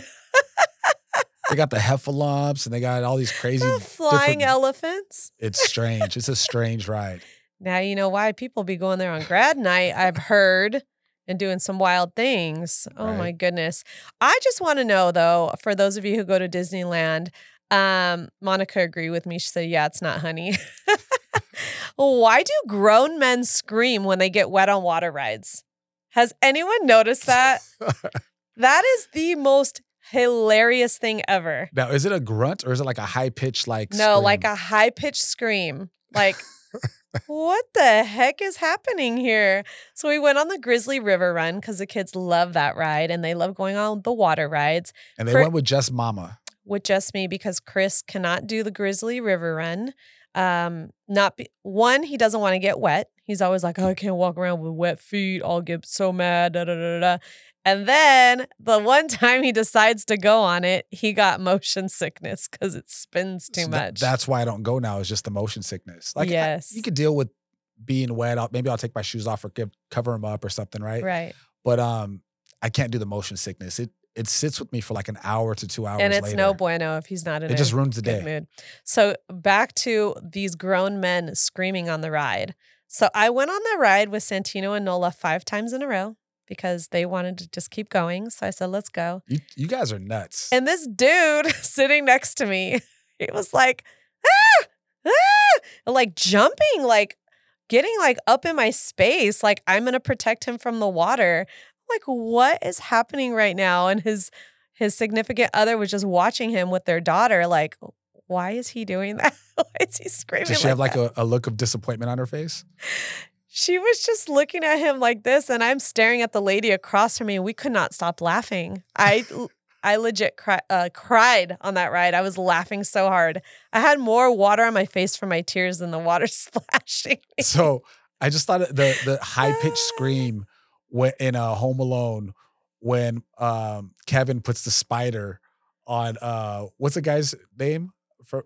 They 1.49 1.55
got 1.55 1.71
the 1.71 1.77
heffalumps 1.77 2.65
and 2.67 2.73
they 2.73 2.79
got 2.79 3.03
all 3.03 3.17
these 3.17 3.31
crazy. 3.39 3.65
The 3.65 3.79
flying 3.79 4.43
elephants. 4.43 5.31
It's 5.39 5.67
strange. 5.67 6.15
it's 6.15 6.29
a 6.29 6.35
strange 6.35 6.87
ride. 6.87 7.21
Now 7.59 7.79
you 7.79 7.95
know 7.95 8.07
why 8.07 8.31
people 8.33 8.63
be 8.63 8.77
going 8.77 8.99
there 8.99 9.11
on 9.11 9.23
grad 9.23 9.57
night, 9.57 9.93
I've 9.95 10.15
heard, 10.15 10.83
and 11.29 11.37
doing 11.37 11.59
some 11.59 11.77
wild 11.79 12.15
things. 12.15 12.87
Oh 12.97 13.13
my 13.13 13.31
goodness. 13.31 13.83
I 14.19 14.37
just 14.43 14.59
want 14.59 14.79
to 14.79 14.83
know 14.83 15.11
though, 15.11 15.53
for 15.61 15.75
those 15.75 15.95
of 15.95 16.03
you 16.03 16.15
who 16.15 16.23
go 16.25 16.39
to 16.39 16.49
Disneyland, 16.49 17.29
um, 17.71 18.29
Monica 18.41 18.81
agreed 18.81 19.11
with 19.11 19.27
me. 19.27 19.37
She 19.37 19.47
said, 19.47 19.69
Yeah, 19.69 19.85
it's 19.85 20.01
not 20.01 20.21
honey. 20.21 20.55
why 21.95 22.41
do 22.41 22.51
grown 22.67 23.19
men 23.19 23.43
scream 23.43 24.03
when 24.03 24.17
they 24.17 24.29
get 24.29 24.49
wet 24.49 24.69
on 24.69 24.81
water 24.81 25.11
rides? 25.11 25.63
Has 26.09 26.33
anyone 26.41 26.87
noticed 26.87 27.27
that? 27.27 27.61
that 28.57 28.83
is 28.83 29.07
the 29.13 29.35
most 29.35 29.81
hilarious 30.09 30.97
thing 30.97 31.21
ever. 31.27 31.69
Now, 31.73 31.91
is 31.91 32.05
it 32.05 32.11
a 32.11 32.19
grunt 32.19 32.65
or 32.65 32.71
is 32.71 32.81
it 32.81 32.85
like 32.85 32.97
a 32.97 33.05
high 33.05 33.29
pitched 33.29 33.67
like? 33.67 33.93
No, 33.93 34.19
like 34.19 34.43
a 34.43 34.55
high 34.55 34.89
pitched 34.89 35.21
scream. 35.21 35.91
Like, 36.11 36.37
what 37.27 37.65
the 37.73 38.03
heck 38.03 38.41
is 38.41 38.57
happening 38.57 39.17
here? 39.17 39.63
So 39.93 40.09
we 40.09 40.19
went 40.19 40.37
on 40.37 40.47
the 40.47 40.59
Grizzly 40.59 40.99
River 40.99 41.33
run 41.33 41.55
because 41.59 41.79
the 41.79 41.87
kids 41.87 42.15
love 42.15 42.53
that 42.53 42.75
ride 42.75 43.11
and 43.11 43.23
they 43.23 43.33
love 43.33 43.55
going 43.55 43.75
on 43.75 44.01
the 44.03 44.13
water 44.13 44.47
rides 44.47 44.93
and 45.17 45.27
they 45.27 45.31
for- 45.31 45.41
went 45.41 45.53
with 45.53 45.65
just 45.65 45.91
Mama. 45.91 46.39
with 46.65 46.83
just 46.83 47.13
me 47.13 47.27
because 47.27 47.59
Chris 47.59 48.01
cannot 48.01 48.45
do 48.47 48.63
the 48.63 48.71
Grizzly 48.71 49.19
River 49.19 49.55
run. 49.55 49.93
Um, 50.35 50.91
not 51.07 51.37
be, 51.37 51.47
one, 51.63 52.03
he 52.03 52.15
doesn't 52.15 52.39
want 52.39 52.53
to 52.53 52.59
get 52.59 52.79
wet. 52.79 53.09
He's 53.23 53.41
always 53.41 53.63
like, 53.63 53.77
oh, 53.79 53.87
I 53.89 53.93
can't 53.95 54.15
walk 54.15 54.37
around 54.37 54.59
with 54.61 54.73
wet 54.73 54.99
feet. 54.99 55.41
I'll 55.43 55.61
get 55.61 55.85
so 55.85 56.11
mad. 56.11 56.53
Da, 56.53 56.63
da, 56.65 56.75
da, 56.75 56.99
da. 56.99 57.17
And 57.65 57.87
then 57.87 58.47
the 58.59 58.79
one 58.79 59.07
time 59.07 59.43
he 59.43 59.51
decides 59.51 60.05
to 60.05 60.17
go 60.17 60.41
on 60.41 60.63
it, 60.63 60.85
he 60.91 61.13
got 61.13 61.39
motion 61.41 61.89
sickness 61.89 62.47
because 62.47 62.73
it 62.75 62.89
spins 62.89 63.49
too 63.49 63.63
So 63.63 63.67
that- 63.69 63.93
much. 63.93 63.99
that's 63.99 64.27
why 64.27 64.41
I 64.41 64.45
don't 64.45 64.63
go 64.63 64.79
now. 64.79 64.99
Is 64.99 65.09
just 65.09 65.25
the 65.25 65.31
motion 65.31 65.61
sickness. 65.61 66.13
Like, 66.15 66.29
I- 66.29 66.31
Yes. 66.31 66.71
you 66.73 66.81
could 66.81 66.93
deal 66.93 67.15
with 67.15 67.29
being 67.83 68.15
wet. 68.15 68.37
I'll, 68.37 68.49
maybe 68.51 68.69
I'll 68.69 68.77
take 68.77 68.95
my 68.95 69.01
shoes 69.01 69.27
off 69.27 69.43
or 69.45 69.49
give, 69.49 69.69
cover 69.91 70.11
them 70.11 70.25
up 70.25 70.43
or 70.43 70.49
something, 70.49 70.81
right? 70.81 71.03
right. 71.03 71.33
But 71.63 71.79
um, 71.79 72.21
I 72.61 72.69
can't 72.69 72.91
do 72.91 72.97
the 72.97 73.05
motion 73.05 73.37
sickness. 73.37 73.79
It 73.79 73.89
it 74.15 74.27
sits 74.27 74.59
with 74.59 74.71
me 74.73 74.81
for 74.81 74.95
like 74.95 75.07
an 75.07 75.17
hour 75.23 75.55
to 75.55 75.67
two 75.67 75.85
hours. 75.85 76.01
and 76.01 76.11
it's 76.13 76.33
no 76.33 76.53
bueno 76.53 76.97
if 76.97 77.05
he's 77.05 77.23
not 77.25 77.41
in 77.43 77.51
It 77.51 77.55
just 77.57 77.71
ruins 77.71 77.95
the 77.95 78.01
day. 78.01 78.21
mood. 78.21 78.47
So 78.83 79.15
back 79.31 79.73
to 79.75 80.15
these 80.21 80.55
grown 80.55 80.99
men 80.99 81.35
screaming 81.35 81.89
on 81.89 82.01
the 82.01 82.11
ride. 82.11 82.55
So 82.87 83.09
I 83.13 83.29
went 83.29 83.49
on 83.51 83.61
the 83.71 83.77
ride 83.79 84.09
with 84.09 84.23
Santino 84.23 84.75
and 84.75 84.83
Nola 84.83 85.11
five 85.11 85.45
times 85.45 85.71
in 85.73 85.81
a 85.83 85.87
row 85.87 86.17
because 86.49 86.87
they 86.87 87.05
wanted 87.05 87.37
to 87.37 87.49
just 87.51 87.69
keep 87.69 87.89
going. 87.89 88.29
So 88.31 88.47
I 88.47 88.49
said, 88.49 88.65
let's 88.65 88.89
go. 88.89 89.21
You 89.27 89.39
you 89.55 89.67
guys 89.67 89.93
are 89.93 89.99
nuts. 89.99 90.49
And 90.51 90.67
this 90.67 90.85
dude 90.85 91.47
sitting 91.61 92.03
next 92.03 92.33
to 92.35 92.45
me, 92.45 92.79
he 93.19 93.29
was 93.31 93.53
like, 93.53 93.85
ah, 94.25 94.65
ah, 95.07 95.91
like 95.91 96.15
jumping, 96.15 96.83
like 96.83 97.17
getting 97.69 97.95
like 97.99 98.17
up 98.27 98.45
in 98.45 98.55
my 98.55 98.71
space, 98.71 99.43
like 99.43 99.61
I'm 99.67 99.85
gonna 99.85 99.99
protect 100.01 100.43
him 100.43 100.57
from 100.57 100.79
the 100.79 100.89
water. 100.89 101.45
Like, 101.89 102.03
what 102.05 102.59
is 102.63 102.79
happening 102.79 103.33
right 103.33 103.55
now? 103.55 103.87
And 103.87 104.01
his 104.01 104.31
his 104.73 104.95
significant 104.95 105.51
other 105.53 105.77
was 105.77 105.91
just 105.91 106.05
watching 106.05 106.49
him 106.49 106.69
with 106.69 106.85
their 106.85 107.01
daughter, 107.01 107.47
like, 107.47 107.77
why 108.27 108.51
is 108.51 108.69
he 108.69 108.85
doing 108.85 109.17
that? 109.17 109.35
why 109.55 109.63
is 109.81 109.97
he 109.97 110.09
screaming? 110.09 110.47
Does 110.47 110.61
she 110.61 110.67
have 110.67 110.79
like 110.79 110.95
a, 110.95 111.11
a 111.15 111.25
look 111.25 111.47
of 111.47 111.57
disappointment 111.57 112.09
on 112.09 112.17
her 112.17 112.25
face? 112.25 112.65
She 113.51 113.79
was 113.79 114.03
just 114.05 114.29
looking 114.29 114.63
at 114.63 114.77
him 114.77 114.99
like 114.99 115.23
this, 115.23 115.49
and 115.49 115.63
I'm 115.63 115.79
staring 115.79 116.21
at 116.21 116.33
the 116.33 116.41
lady 116.41 116.69
across 116.69 117.17
from 117.17 117.27
me, 117.27 117.35
and 117.35 117.43
we 117.43 117.53
could 117.53 117.71
not 117.71 117.93
stop 117.93 118.21
laughing. 118.21 118.83
I, 118.95 119.25
I 119.83 119.95
legit 119.95 120.37
cry, 120.37 120.59
uh, 120.69 120.89
cried 120.93 121.57
on 121.61 121.73
that 121.73 121.91
ride. 121.91 122.13
I 122.13 122.21
was 122.21 122.37
laughing 122.37 122.83
so 122.83 123.07
hard. 123.07 123.41
I 123.73 123.79
had 123.79 123.99
more 123.99 124.35
water 124.35 124.63
on 124.63 124.73
my 124.73 124.85
face 124.85 125.15
from 125.15 125.29
my 125.29 125.41
tears 125.41 125.79
than 125.79 125.89
the 125.91 125.99
water 125.99 126.27
splashing. 126.27 127.17
me. 127.37 127.43
So 127.43 127.83
I 128.21 128.29
just 128.29 128.45
thought 128.45 128.59
the 128.59 128.95
the 129.05 129.19
high 129.21 129.53
pitched 129.61 129.77
scream 129.95 130.45
when 130.89 131.13
in 131.19 131.35
uh, 131.35 131.55
Home 131.55 131.79
Alone 131.79 132.33
when 132.79 133.23
um, 133.37 133.91
Kevin 134.05 134.41
puts 134.41 134.63
the 134.63 134.71
spider 134.71 135.39
on 135.87 136.17
uh, 136.21 136.65
what's 136.77 136.95
the 136.95 137.01
guy's 137.01 137.33
name 137.57 137.91
for 138.25 138.45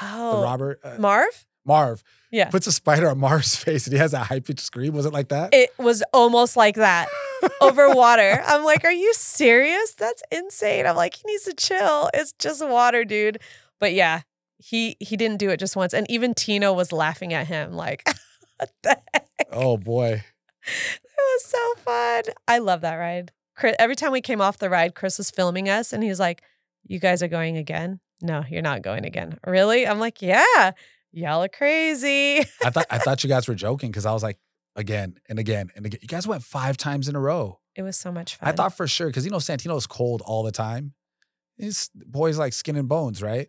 the 0.00 0.06
Oh, 0.06 0.42
Robert 0.42 0.80
uh, 0.84 0.96
Marv? 0.98 1.46
Marv 1.64 2.02
Yeah. 2.30 2.50
puts 2.50 2.66
a 2.66 2.72
spider 2.72 3.08
on 3.08 3.18
Marv's 3.18 3.56
face 3.64 3.86
and 3.86 3.92
he 3.92 3.98
has 3.98 4.12
a 4.14 4.18
high 4.24 4.40
pitched 4.40 4.60
scream. 4.60 4.94
Was 4.94 5.06
it 5.06 5.12
like 5.12 5.28
that? 5.28 5.54
It 5.54 5.70
was 5.78 6.02
almost 6.12 6.56
like 6.56 6.76
that 6.76 7.08
over 7.60 7.90
water. 7.94 8.42
I'm 8.46 8.64
like, 8.64 8.84
are 8.84 8.92
you 8.92 9.12
serious? 9.14 9.94
That's 9.94 10.22
insane. 10.30 10.86
I'm 10.86 10.96
like, 10.96 11.14
he 11.14 11.22
needs 11.26 11.44
to 11.44 11.54
chill. 11.54 12.10
It's 12.14 12.32
just 12.38 12.66
water, 12.66 13.04
dude. 13.04 13.38
But 13.80 13.92
yeah, 13.94 14.22
he 14.58 14.96
he 15.00 15.16
didn't 15.16 15.38
do 15.38 15.50
it 15.50 15.58
just 15.58 15.76
once. 15.76 15.92
And 15.92 16.10
even 16.10 16.32
Tino 16.34 16.72
was 16.72 16.92
laughing 16.92 17.32
at 17.34 17.46
him, 17.46 17.72
like, 17.74 18.02
what 18.58 18.70
the 18.82 18.96
heck? 19.12 19.28
oh 19.52 19.76
boy. 19.76 20.22
It 20.66 21.00
was 21.18 21.44
so 21.44 21.74
fun. 21.82 22.22
I 22.48 22.58
love 22.58 22.80
that 22.82 22.94
ride. 22.96 23.32
Chris, 23.56 23.76
every 23.78 23.96
time 23.96 24.12
we 24.12 24.20
came 24.20 24.40
off 24.40 24.58
the 24.58 24.70
ride, 24.70 24.94
Chris 24.94 25.18
was 25.18 25.30
filming 25.30 25.68
us 25.68 25.92
and 25.92 26.02
he's 26.02 26.18
like, 26.20 26.42
You 26.86 26.98
guys 26.98 27.22
are 27.22 27.28
going 27.28 27.56
again? 27.56 28.00
No, 28.22 28.44
you're 28.48 28.62
not 28.62 28.82
going 28.82 29.04
again. 29.04 29.38
Really? 29.46 29.86
I'm 29.86 29.98
like, 30.00 30.22
Yeah, 30.22 30.72
y'all 31.14 31.42
are 31.42 31.48
crazy. 31.48 32.40
I 32.64 32.70
thought 32.70 32.86
I 32.90 32.98
thought 32.98 33.24
you 33.24 33.28
guys 33.28 33.48
were 33.48 33.54
joking 33.54 33.90
because 33.90 34.06
I 34.06 34.12
was 34.12 34.22
like 34.22 34.38
again 34.76 35.16
and 35.28 35.38
again 35.38 35.70
and 35.74 35.86
again. 35.86 36.00
You 36.02 36.08
guys 36.08 36.26
went 36.26 36.42
five 36.42 36.76
times 36.76 37.08
in 37.08 37.16
a 37.16 37.20
row. 37.20 37.60
It 37.74 37.82
was 37.82 37.96
so 37.96 38.12
much 38.12 38.36
fun. 38.36 38.48
I 38.48 38.52
thought 38.52 38.76
for 38.76 38.86
sure 38.86 39.06
because 39.06 39.24
you 39.24 39.30
know 39.30 39.38
Santino's 39.38 39.86
cold 39.86 40.22
all 40.24 40.42
the 40.42 40.52
time. 40.52 40.94
His 41.56 41.90
boy's 41.94 42.36
like 42.36 42.52
skin 42.52 42.76
and 42.76 42.88
bones, 42.88 43.22
right? 43.22 43.48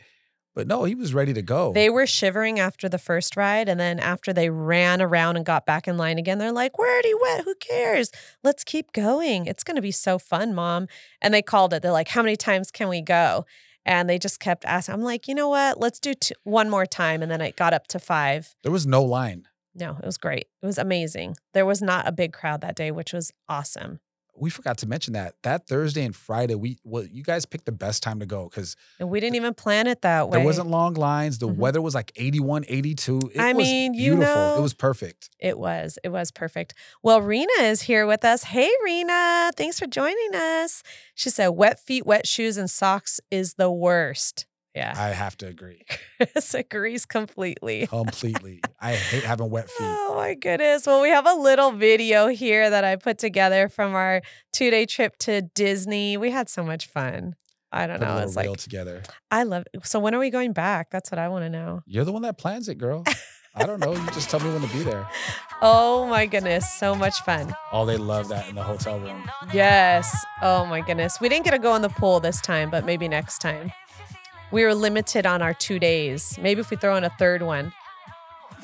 But 0.56 0.68
no, 0.68 0.86
he 0.86 0.96
was 0.96 1.14
ready 1.14 1.34
to 1.34 1.42
go. 1.42 1.74
They 1.74 1.90
were 1.90 2.08
shivering 2.08 2.60
after 2.60 2.88
the 2.88 2.98
first 2.98 3.36
ride. 3.36 3.68
And 3.68 3.78
then 3.78 4.00
after 4.00 4.32
they 4.32 4.50
ran 4.50 5.02
around 5.02 5.36
and 5.36 5.46
got 5.46 5.66
back 5.66 5.86
in 5.86 5.98
line 5.98 6.18
again, 6.18 6.38
they're 6.38 6.54
like, 6.54 6.78
Where 6.78 6.92
already 6.92 7.14
wet? 7.14 7.44
Who 7.44 7.56
cares? 7.56 8.10
Let's 8.42 8.64
keep 8.64 8.94
going. 8.94 9.48
It's 9.48 9.66
going 9.66 9.76
to 9.76 9.82
be 9.82 9.92
so 9.92 10.18
fun, 10.18 10.56
mom. 10.56 10.88
And 11.22 11.34
they 11.34 11.42
called 11.42 11.74
it. 11.74 11.82
They're 11.82 11.92
like, 11.92 12.08
How 12.08 12.24
many 12.24 12.38
times 12.38 12.72
can 12.72 12.88
we 12.88 13.02
go? 13.02 13.46
And 13.86 14.10
they 14.10 14.18
just 14.18 14.40
kept 14.40 14.66
asking. 14.66 14.94
I'm 14.96 15.02
like, 15.04 15.28
You 15.28 15.36
know 15.36 15.50
what? 15.50 15.80
Let's 15.80 16.00
do 16.00 16.14
two, 16.14 16.34
one 16.44 16.70
more 16.70 16.86
time. 16.86 17.22
And 17.22 17.32
then 17.32 17.42
it 17.42 17.56
got 17.56 17.74
up 17.74 17.88
to 17.88 18.00
five. 18.00 18.56
there 18.64 18.72
was 18.72 18.86
no 18.88 19.04
line. 19.04 19.48
No, 19.78 19.98
it 20.02 20.06
was 20.06 20.18
great. 20.18 20.48
It 20.62 20.66
was 20.66 20.78
amazing. 20.78 21.36
There 21.54 21.66
was 21.66 21.82
not 21.82 22.08
a 22.08 22.14
big 22.14 22.32
crowd 22.32 22.62
that 22.62 22.76
day, 22.76 22.92
which 22.92 23.12
was 23.12 23.34
awesome. 23.50 24.00
We 24.38 24.50
forgot 24.50 24.78
to 24.80 24.88
mention 24.88 25.14
that 25.14 25.36
that 25.44 25.68
Thursday 25.68 26.04
and 26.04 26.16
Friday, 26.16 26.56
we 26.56 26.78
well, 26.84 27.04
you 27.06 27.24
guys 27.24 27.46
picked 27.46 27.66
the 27.66 27.72
best 27.72 28.04
time 28.04 28.20
to 28.20 28.26
go 28.26 28.50
because 28.50 28.76
And 29.00 29.10
we 29.10 29.20
didn't 29.20 29.36
even 29.36 29.54
plan 29.54 29.88
it 29.88 30.02
that 30.02 30.30
way. 30.30 30.38
there 30.38 30.46
wasn't 30.46 30.70
long 30.70 30.94
lines. 30.96 31.38
The 31.40 31.48
Mhm. 31.48 31.56
weather 31.58 31.82
was 31.82 31.96
like 31.96 32.12
81, 32.16 32.66
82. 32.68 33.20
It 33.34 33.40
I 33.40 33.54
was 33.54 33.66
mean, 33.66 33.94
you 33.94 34.12
beautiful. 34.16 34.36
know- 34.36 34.58
it 34.58 34.62
was 34.62 34.74
perfect. 34.74 35.30
It 35.40 35.58
was. 35.58 35.98
It 36.04 36.10
was 36.10 36.32
perfect. 36.32 36.74
Well, 37.02 37.22
Rena 37.22 37.52
is 37.62 37.84
here 37.84 38.06
with 38.06 38.26
us. 38.26 38.44
Hey, 38.44 38.70
Rena. 38.84 39.52
Thanks 39.56 39.80
for 39.80 39.88
joining 39.88 40.36
us. 40.36 40.84
She 41.14 41.30
said, 41.30 41.50
wet 41.50 41.80
feet, 41.80 42.06
wet 42.06 42.28
shoes, 42.28 42.58
and 42.58 42.70
socks 42.70 43.20
is 43.32 43.54
the 43.54 43.72
worst. 43.72 44.46
Yeah. 44.76 44.94
I 44.96 45.10
have 45.10 45.38
to 45.38 45.48
agree 45.48 45.84
Chris 46.18 46.54
agrees 46.54 47.06
completely. 47.06 47.88
completely. 47.88 48.62
I 48.80 48.96
hate 48.96 49.24
having 49.24 49.50
wet 49.50 49.70
feet. 49.70 49.86
Oh 49.88 50.16
my 50.16 50.34
goodness. 50.34 50.86
Well, 50.86 51.02
we 51.02 51.10
have 51.10 51.26
a 51.26 51.34
little 51.34 51.72
video 51.72 52.28
here 52.28 52.70
that 52.70 52.84
I 52.84 52.98
put 52.98 53.18
together 53.18 53.70
from 53.70 53.96
our 53.96 54.22
two 54.54 54.70
day 54.70 54.86
trip 54.86 55.18
to 55.20 55.42
Disney. 55.42 56.18
We 56.18 56.32
had 56.32 56.50
so 56.50 56.64
much 56.64 56.88
fun. 56.88 57.36
I 57.72 57.88
don't 57.88 58.00
Put 58.00 58.08
know. 58.08 58.18
It's 58.20 58.36
like, 58.36 58.58
together. 58.58 59.04
I 59.32 59.44
love 59.44 59.64
it. 59.74 59.86
So, 59.86 60.00
when 60.00 60.16
are 60.16 60.20
we 60.20 60.30
going 60.30 60.54
back? 60.54 60.90
That's 60.92 61.12
what 61.12 61.20
I 61.20 61.28
want 61.28 61.44
to 61.44 61.50
know. 61.50 61.82
You're 61.86 62.06
the 62.06 62.14
one 62.14 62.22
that 62.22 62.38
plans 62.38 62.70
it, 62.70 62.76
girl. 62.76 63.04
I 63.54 63.66
don't 63.66 63.80
know. 63.80 63.92
You 63.94 64.06
just 64.08 64.30
tell 64.30 64.40
me 64.40 64.52
when 64.52 64.62
to 64.62 64.74
be 64.76 64.84
there. 64.84 65.08
Oh 65.62 66.06
my 66.08 66.26
goodness. 66.26 66.70
So 66.70 66.94
much 66.94 67.22
fun. 67.22 67.56
Oh, 67.72 67.86
they 67.86 67.96
love 67.96 68.28
that 68.28 68.50
in 68.50 68.56
the 68.56 68.62
hotel 68.62 69.00
room. 69.00 69.24
Yes. 69.54 70.14
Oh 70.42 70.66
my 70.66 70.82
goodness. 70.82 71.22
We 71.22 71.30
didn't 71.30 71.46
get 71.46 71.52
to 71.52 71.60
go 71.60 71.76
in 71.76 71.82
the 71.82 71.90
pool 71.90 72.20
this 72.20 72.42
time, 72.42 72.70
but 72.70 72.86
maybe 72.86 73.08
next 73.08 73.40
time. 73.40 73.72
We 74.52 74.64
were 74.64 74.74
limited 74.74 75.26
on 75.26 75.42
our 75.42 75.54
two 75.54 75.80
days. 75.80 76.38
Maybe 76.42 76.62
if 76.62 76.70
we 76.70 76.78
throw 76.78 76.96
in 76.96 77.04
a 77.04 77.10
third 77.10 77.42
one. 77.42 77.74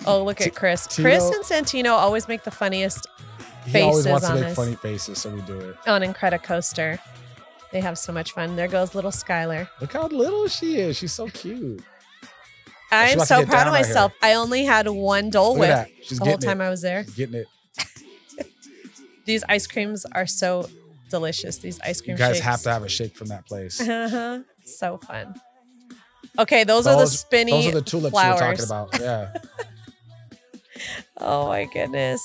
Oh, 0.06 0.24
look 0.24 0.42
at 0.42 0.56
Chris. 0.56 0.88
Tino- 0.88 1.08
Chris 1.10 1.30
and 1.30 1.44
Santino 1.66 1.92
always 1.92 2.28
make 2.28 2.44
the 2.44 2.52
funniest 2.52 3.08
faces 3.66 3.74
he 3.74 3.82
always 3.82 4.08
wants 4.08 4.26
to 4.28 4.32
on 4.34 4.40
make 4.40 4.50
us. 4.50 4.56
funny 4.56 4.76
faces, 4.76 5.22
so 5.22 5.30
we 5.30 5.42
do 5.42 5.60
it. 5.60 5.76
on 5.88 6.02
Incredicoaster. 6.02 7.00
They 7.72 7.82
have 7.82 7.98
so 7.98 8.12
much 8.12 8.32
fun. 8.34 8.56
There 8.56 8.68
goes 8.68 8.96
little 8.96 9.12
Skylar. 9.12 9.70
Look 9.80 9.94
how 9.94 10.08
little 10.08 10.48
she 10.48 10.78
is. 10.78 10.98
She's 10.98 11.14
so 11.14 11.28
cute. 11.28 11.84
I'm 12.92 13.20
so 13.22 13.46
proud 13.46 13.68
of 13.68 13.74
right 13.74 13.82
myself. 13.86 14.12
I 14.22 14.34
only 14.34 14.66
had 14.66 14.88
one 14.88 15.30
Dole 15.30 15.58
Whip. 15.58 15.88
She's 16.04 16.20
the 16.20 16.26
whole 16.26 16.38
time 16.38 16.60
it. 16.60 16.66
I 16.66 16.70
was 16.70 16.82
there. 16.82 17.06
She's 17.06 17.16
getting 17.16 17.36
it. 17.36 17.48
These 19.26 19.44
ice 19.48 19.68
creams 19.68 20.06
are 20.12 20.28
so 20.28 20.68
delicious. 21.10 21.60
These 21.60 21.80
ice 21.82 22.02
cream 22.02 22.14
You 22.16 22.18
guys 22.18 22.36
shakes. 22.38 22.46
have 22.46 22.62
to 22.64 22.72
have 22.72 22.84
a 22.84 22.90
shake 22.90 23.16
from 23.16 23.28
that 23.28 23.46
place. 23.46 23.80
Uh-huh. 23.80 24.40
so 24.66 24.98
fun. 24.98 25.40
Okay, 26.40 26.64
those, 26.64 26.88
are 26.88 26.94
the 26.96 27.00
Those- 27.02 27.20
spinny 27.20 27.52
Those 27.52 27.68
are 27.68 27.72
the 27.72 27.82
tulips 27.82 28.12
flowers. 28.12 28.40
you 28.40 28.46
were 28.48 28.56
talking 28.56 28.66
about. 28.66 29.00
Yeah. 29.02 29.34
Oh 31.18 31.48
my 31.48 31.66
goodness. 31.66 32.20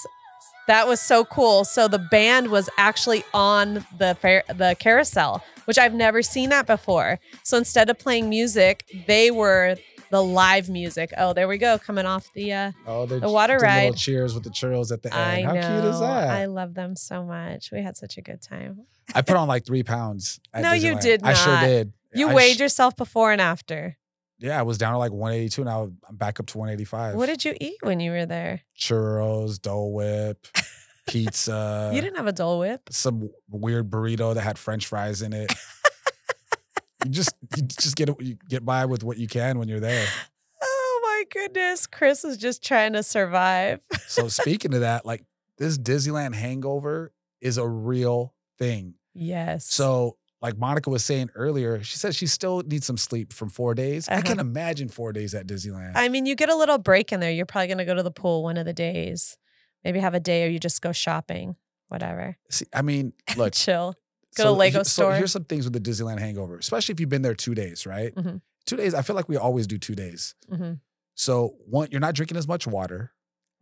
That 0.68 0.88
was 0.88 1.00
so 1.00 1.24
cool. 1.24 1.64
So 1.64 1.86
the 1.88 1.98
band 1.98 2.48
was 2.50 2.68
actually 2.78 3.24
on 3.34 3.84
the 3.98 4.16
fair, 4.20 4.42
the 4.48 4.74
carousel, 4.78 5.44
which 5.66 5.78
I've 5.78 5.94
never 5.94 6.22
seen 6.22 6.48
that 6.50 6.66
before. 6.66 7.18
So 7.44 7.56
instead 7.58 7.90
of 7.90 7.98
playing 7.98 8.28
music, 8.30 8.84
they 9.06 9.30
were 9.30 9.76
the 10.10 10.22
live 10.22 10.68
music. 10.68 11.12
Oh, 11.18 11.34
there 11.34 11.46
we 11.48 11.58
go, 11.58 11.78
coming 11.78 12.06
off 12.06 12.32
the. 12.34 12.52
Uh, 12.52 12.72
Oh, 12.86 13.06
The 13.06 13.28
water 13.30 13.58
ride. 13.58 13.96
cheers 13.96 14.34
with 14.34 14.44
the 14.44 14.50
churros 14.50 14.90
at 14.90 15.02
the 15.02 15.14
I 15.14 15.36
end. 15.40 15.46
How 15.46 15.52
know. 15.52 15.60
cute 15.82 15.92
is 15.94 16.00
that? 16.00 16.28
I 16.30 16.46
love 16.46 16.74
them 16.74 16.96
so 16.96 17.22
much. 17.24 17.70
We 17.70 17.82
had 17.82 17.96
such 17.96 18.16
a 18.16 18.22
good 18.22 18.40
time. 18.40 18.86
I 19.14 19.22
put 19.22 19.36
on 19.36 19.46
like 19.48 19.66
three 19.66 19.82
pounds. 19.82 20.40
at 20.54 20.62
No, 20.62 20.72
you 20.72 20.94
Disneyland. 20.94 21.00
did 21.02 21.22
I 21.22 21.32
sure 21.34 21.60
did. 21.60 21.92
You 22.12 22.28
I 22.28 22.34
weighed 22.34 22.56
sh- 22.56 22.60
yourself 22.60 22.96
before 22.96 23.32
and 23.32 23.40
after. 23.40 23.96
Yeah, 24.38 24.58
I 24.58 24.62
was 24.62 24.76
down 24.78 24.92
to 24.92 24.98
like 24.98 25.12
182. 25.12 25.64
Now 25.64 25.90
I'm 26.08 26.16
back 26.16 26.38
up 26.40 26.46
to 26.46 26.58
185. 26.58 27.14
What 27.14 27.26
did 27.26 27.44
you 27.44 27.54
eat 27.60 27.78
when 27.82 28.00
you 28.00 28.10
were 28.10 28.26
there? 28.26 28.60
Churros, 28.78 29.60
Dole 29.60 29.92
Whip, 29.94 30.46
pizza. 31.06 31.90
you 31.94 32.00
didn't 32.00 32.16
have 32.16 32.26
a 32.26 32.32
Dole 32.32 32.58
Whip. 32.58 32.82
some 32.90 33.30
weird 33.50 33.90
burrito 33.90 34.34
that 34.34 34.42
had 34.42 34.58
French 34.58 34.86
fries 34.86 35.22
in 35.22 35.32
it. 35.32 35.52
you 37.04 37.10
just 37.10 37.34
you 37.56 37.62
just 37.62 37.96
get 37.96 38.08
you 38.20 38.36
get 38.48 38.64
by 38.64 38.84
with 38.84 39.02
what 39.04 39.16
you 39.16 39.26
can 39.26 39.58
when 39.58 39.68
you're 39.68 39.80
there. 39.80 40.06
Oh 40.62 41.00
my 41.02 41.24
goodness. 41.30 41.86
Chris 41.86 42.24
is 42.24 42.36
just 42.36 42.62
trying 42.62 42.92
to 42.92 43.02
survive. 43.02 43.80
So 44.06 44.28
speaking 44.28 44.74
of 44.74 44.80
that, 44.80 45.06
like 45.06 45.22
this 45.58 45.78
Disneyland 45.78 46.34
hangover 46.34 47.12
is 47.40 47.56
a 47.56 47.66
real 47.66 48.34
thing. 48.58 48.94
Yes. 49.14 49.64
So 49.66 50.18
like 50.42 50.56
Monica 50.58 50.90
was 50.90 51.04
saying 51.04 51.30
earlier, 51.34 51.82
she 51.82 51.96
said 51.96 52.14
she 52.14 52.26
still 52.26 52.62
needs 52.66 52.86
some 52.86 52.96
sleep 52.96 53.32
from 53.32 53.48
four 53.48 53.74
days. 53.74 54.08
I 54.08 54.14
Uh-huh. 54.14 54.22
can 54.22 54.38
imagine 54.40 54.88
four 54.88 55.12
days 55.12 55.34
at 55.34 55.46
Disneyland. 55.46 55.92
I 55.94 56.08
mean, 56.08 56.26
you 56.26 56.34
get 56.34 56.48
a 56.50 56.54
little 56.54 56.78
break 56.78 57.12
in 57.12 57.20
there. 57.20 57.30
You're 57.30 57.46
probably 57.46 57.68
going 57.68 57.78
to 57.78 57.84
go 57.84 57.94
to 57.94 58.02
the 58.02 58.10
pool 58.10 58.42
one 58.42 58.56
of 58.56 58.66
the 58.66 58.72
days. 58.74 59.36
Maybe 59.84 59.98
have 60.00 60.14
a 60.14 60.20
day 60.20 60.44
or 60.44 60.48
you 60.48 60.58
just 60.58 60.82
go 60.82 60.92
shopping, 60.92 61.56
whatever. 61.88 62.36
See, 62.50 62.66
I 62.74 62.82
mean, 62.82 63.12
look, 63.36 63.54
Chill. 63.54 63.94
Go 64.36 64.44
to 64.44 64.50
Lego 64.50 64.78
he- 64.80 64.84
store. 64.84 65.12
So 65.12 65.16
here's 65.18 65.32
some 65.32 65.44
things 65.44 65.64
with 65.64 65.72
the 65.72 65.80
Disneyland 65.80 66.18
hangover, 66.18 66.58
especially 66.58 66.92
if 66.92 67.00
you've 67.00 67.08
been 67.08 67.22
there 67.22 67.34
two 67.34 67.54
days, 67.54 67.86
right? 67.86 68.14
Mhm. 68.14 68.42
Two 68.66 68.76
days. 68.76 68.92
I 68.94 69.00
feel 69.02 69.16
like 69.16 69.28
we 69.30 69.36
always 69.38 69.66
do 69.66 69.78
two 69.78 69.94
days. 69.94 70.34
hmm 70.50 70.74
So 71.14 71.56
one, 71.66 71.88
you're 71.90 72.00
not 72.00 72.14
drinking 72.14 72.36
as 72.36 72.46
much 72.46 72.66
water. 72.66 73.12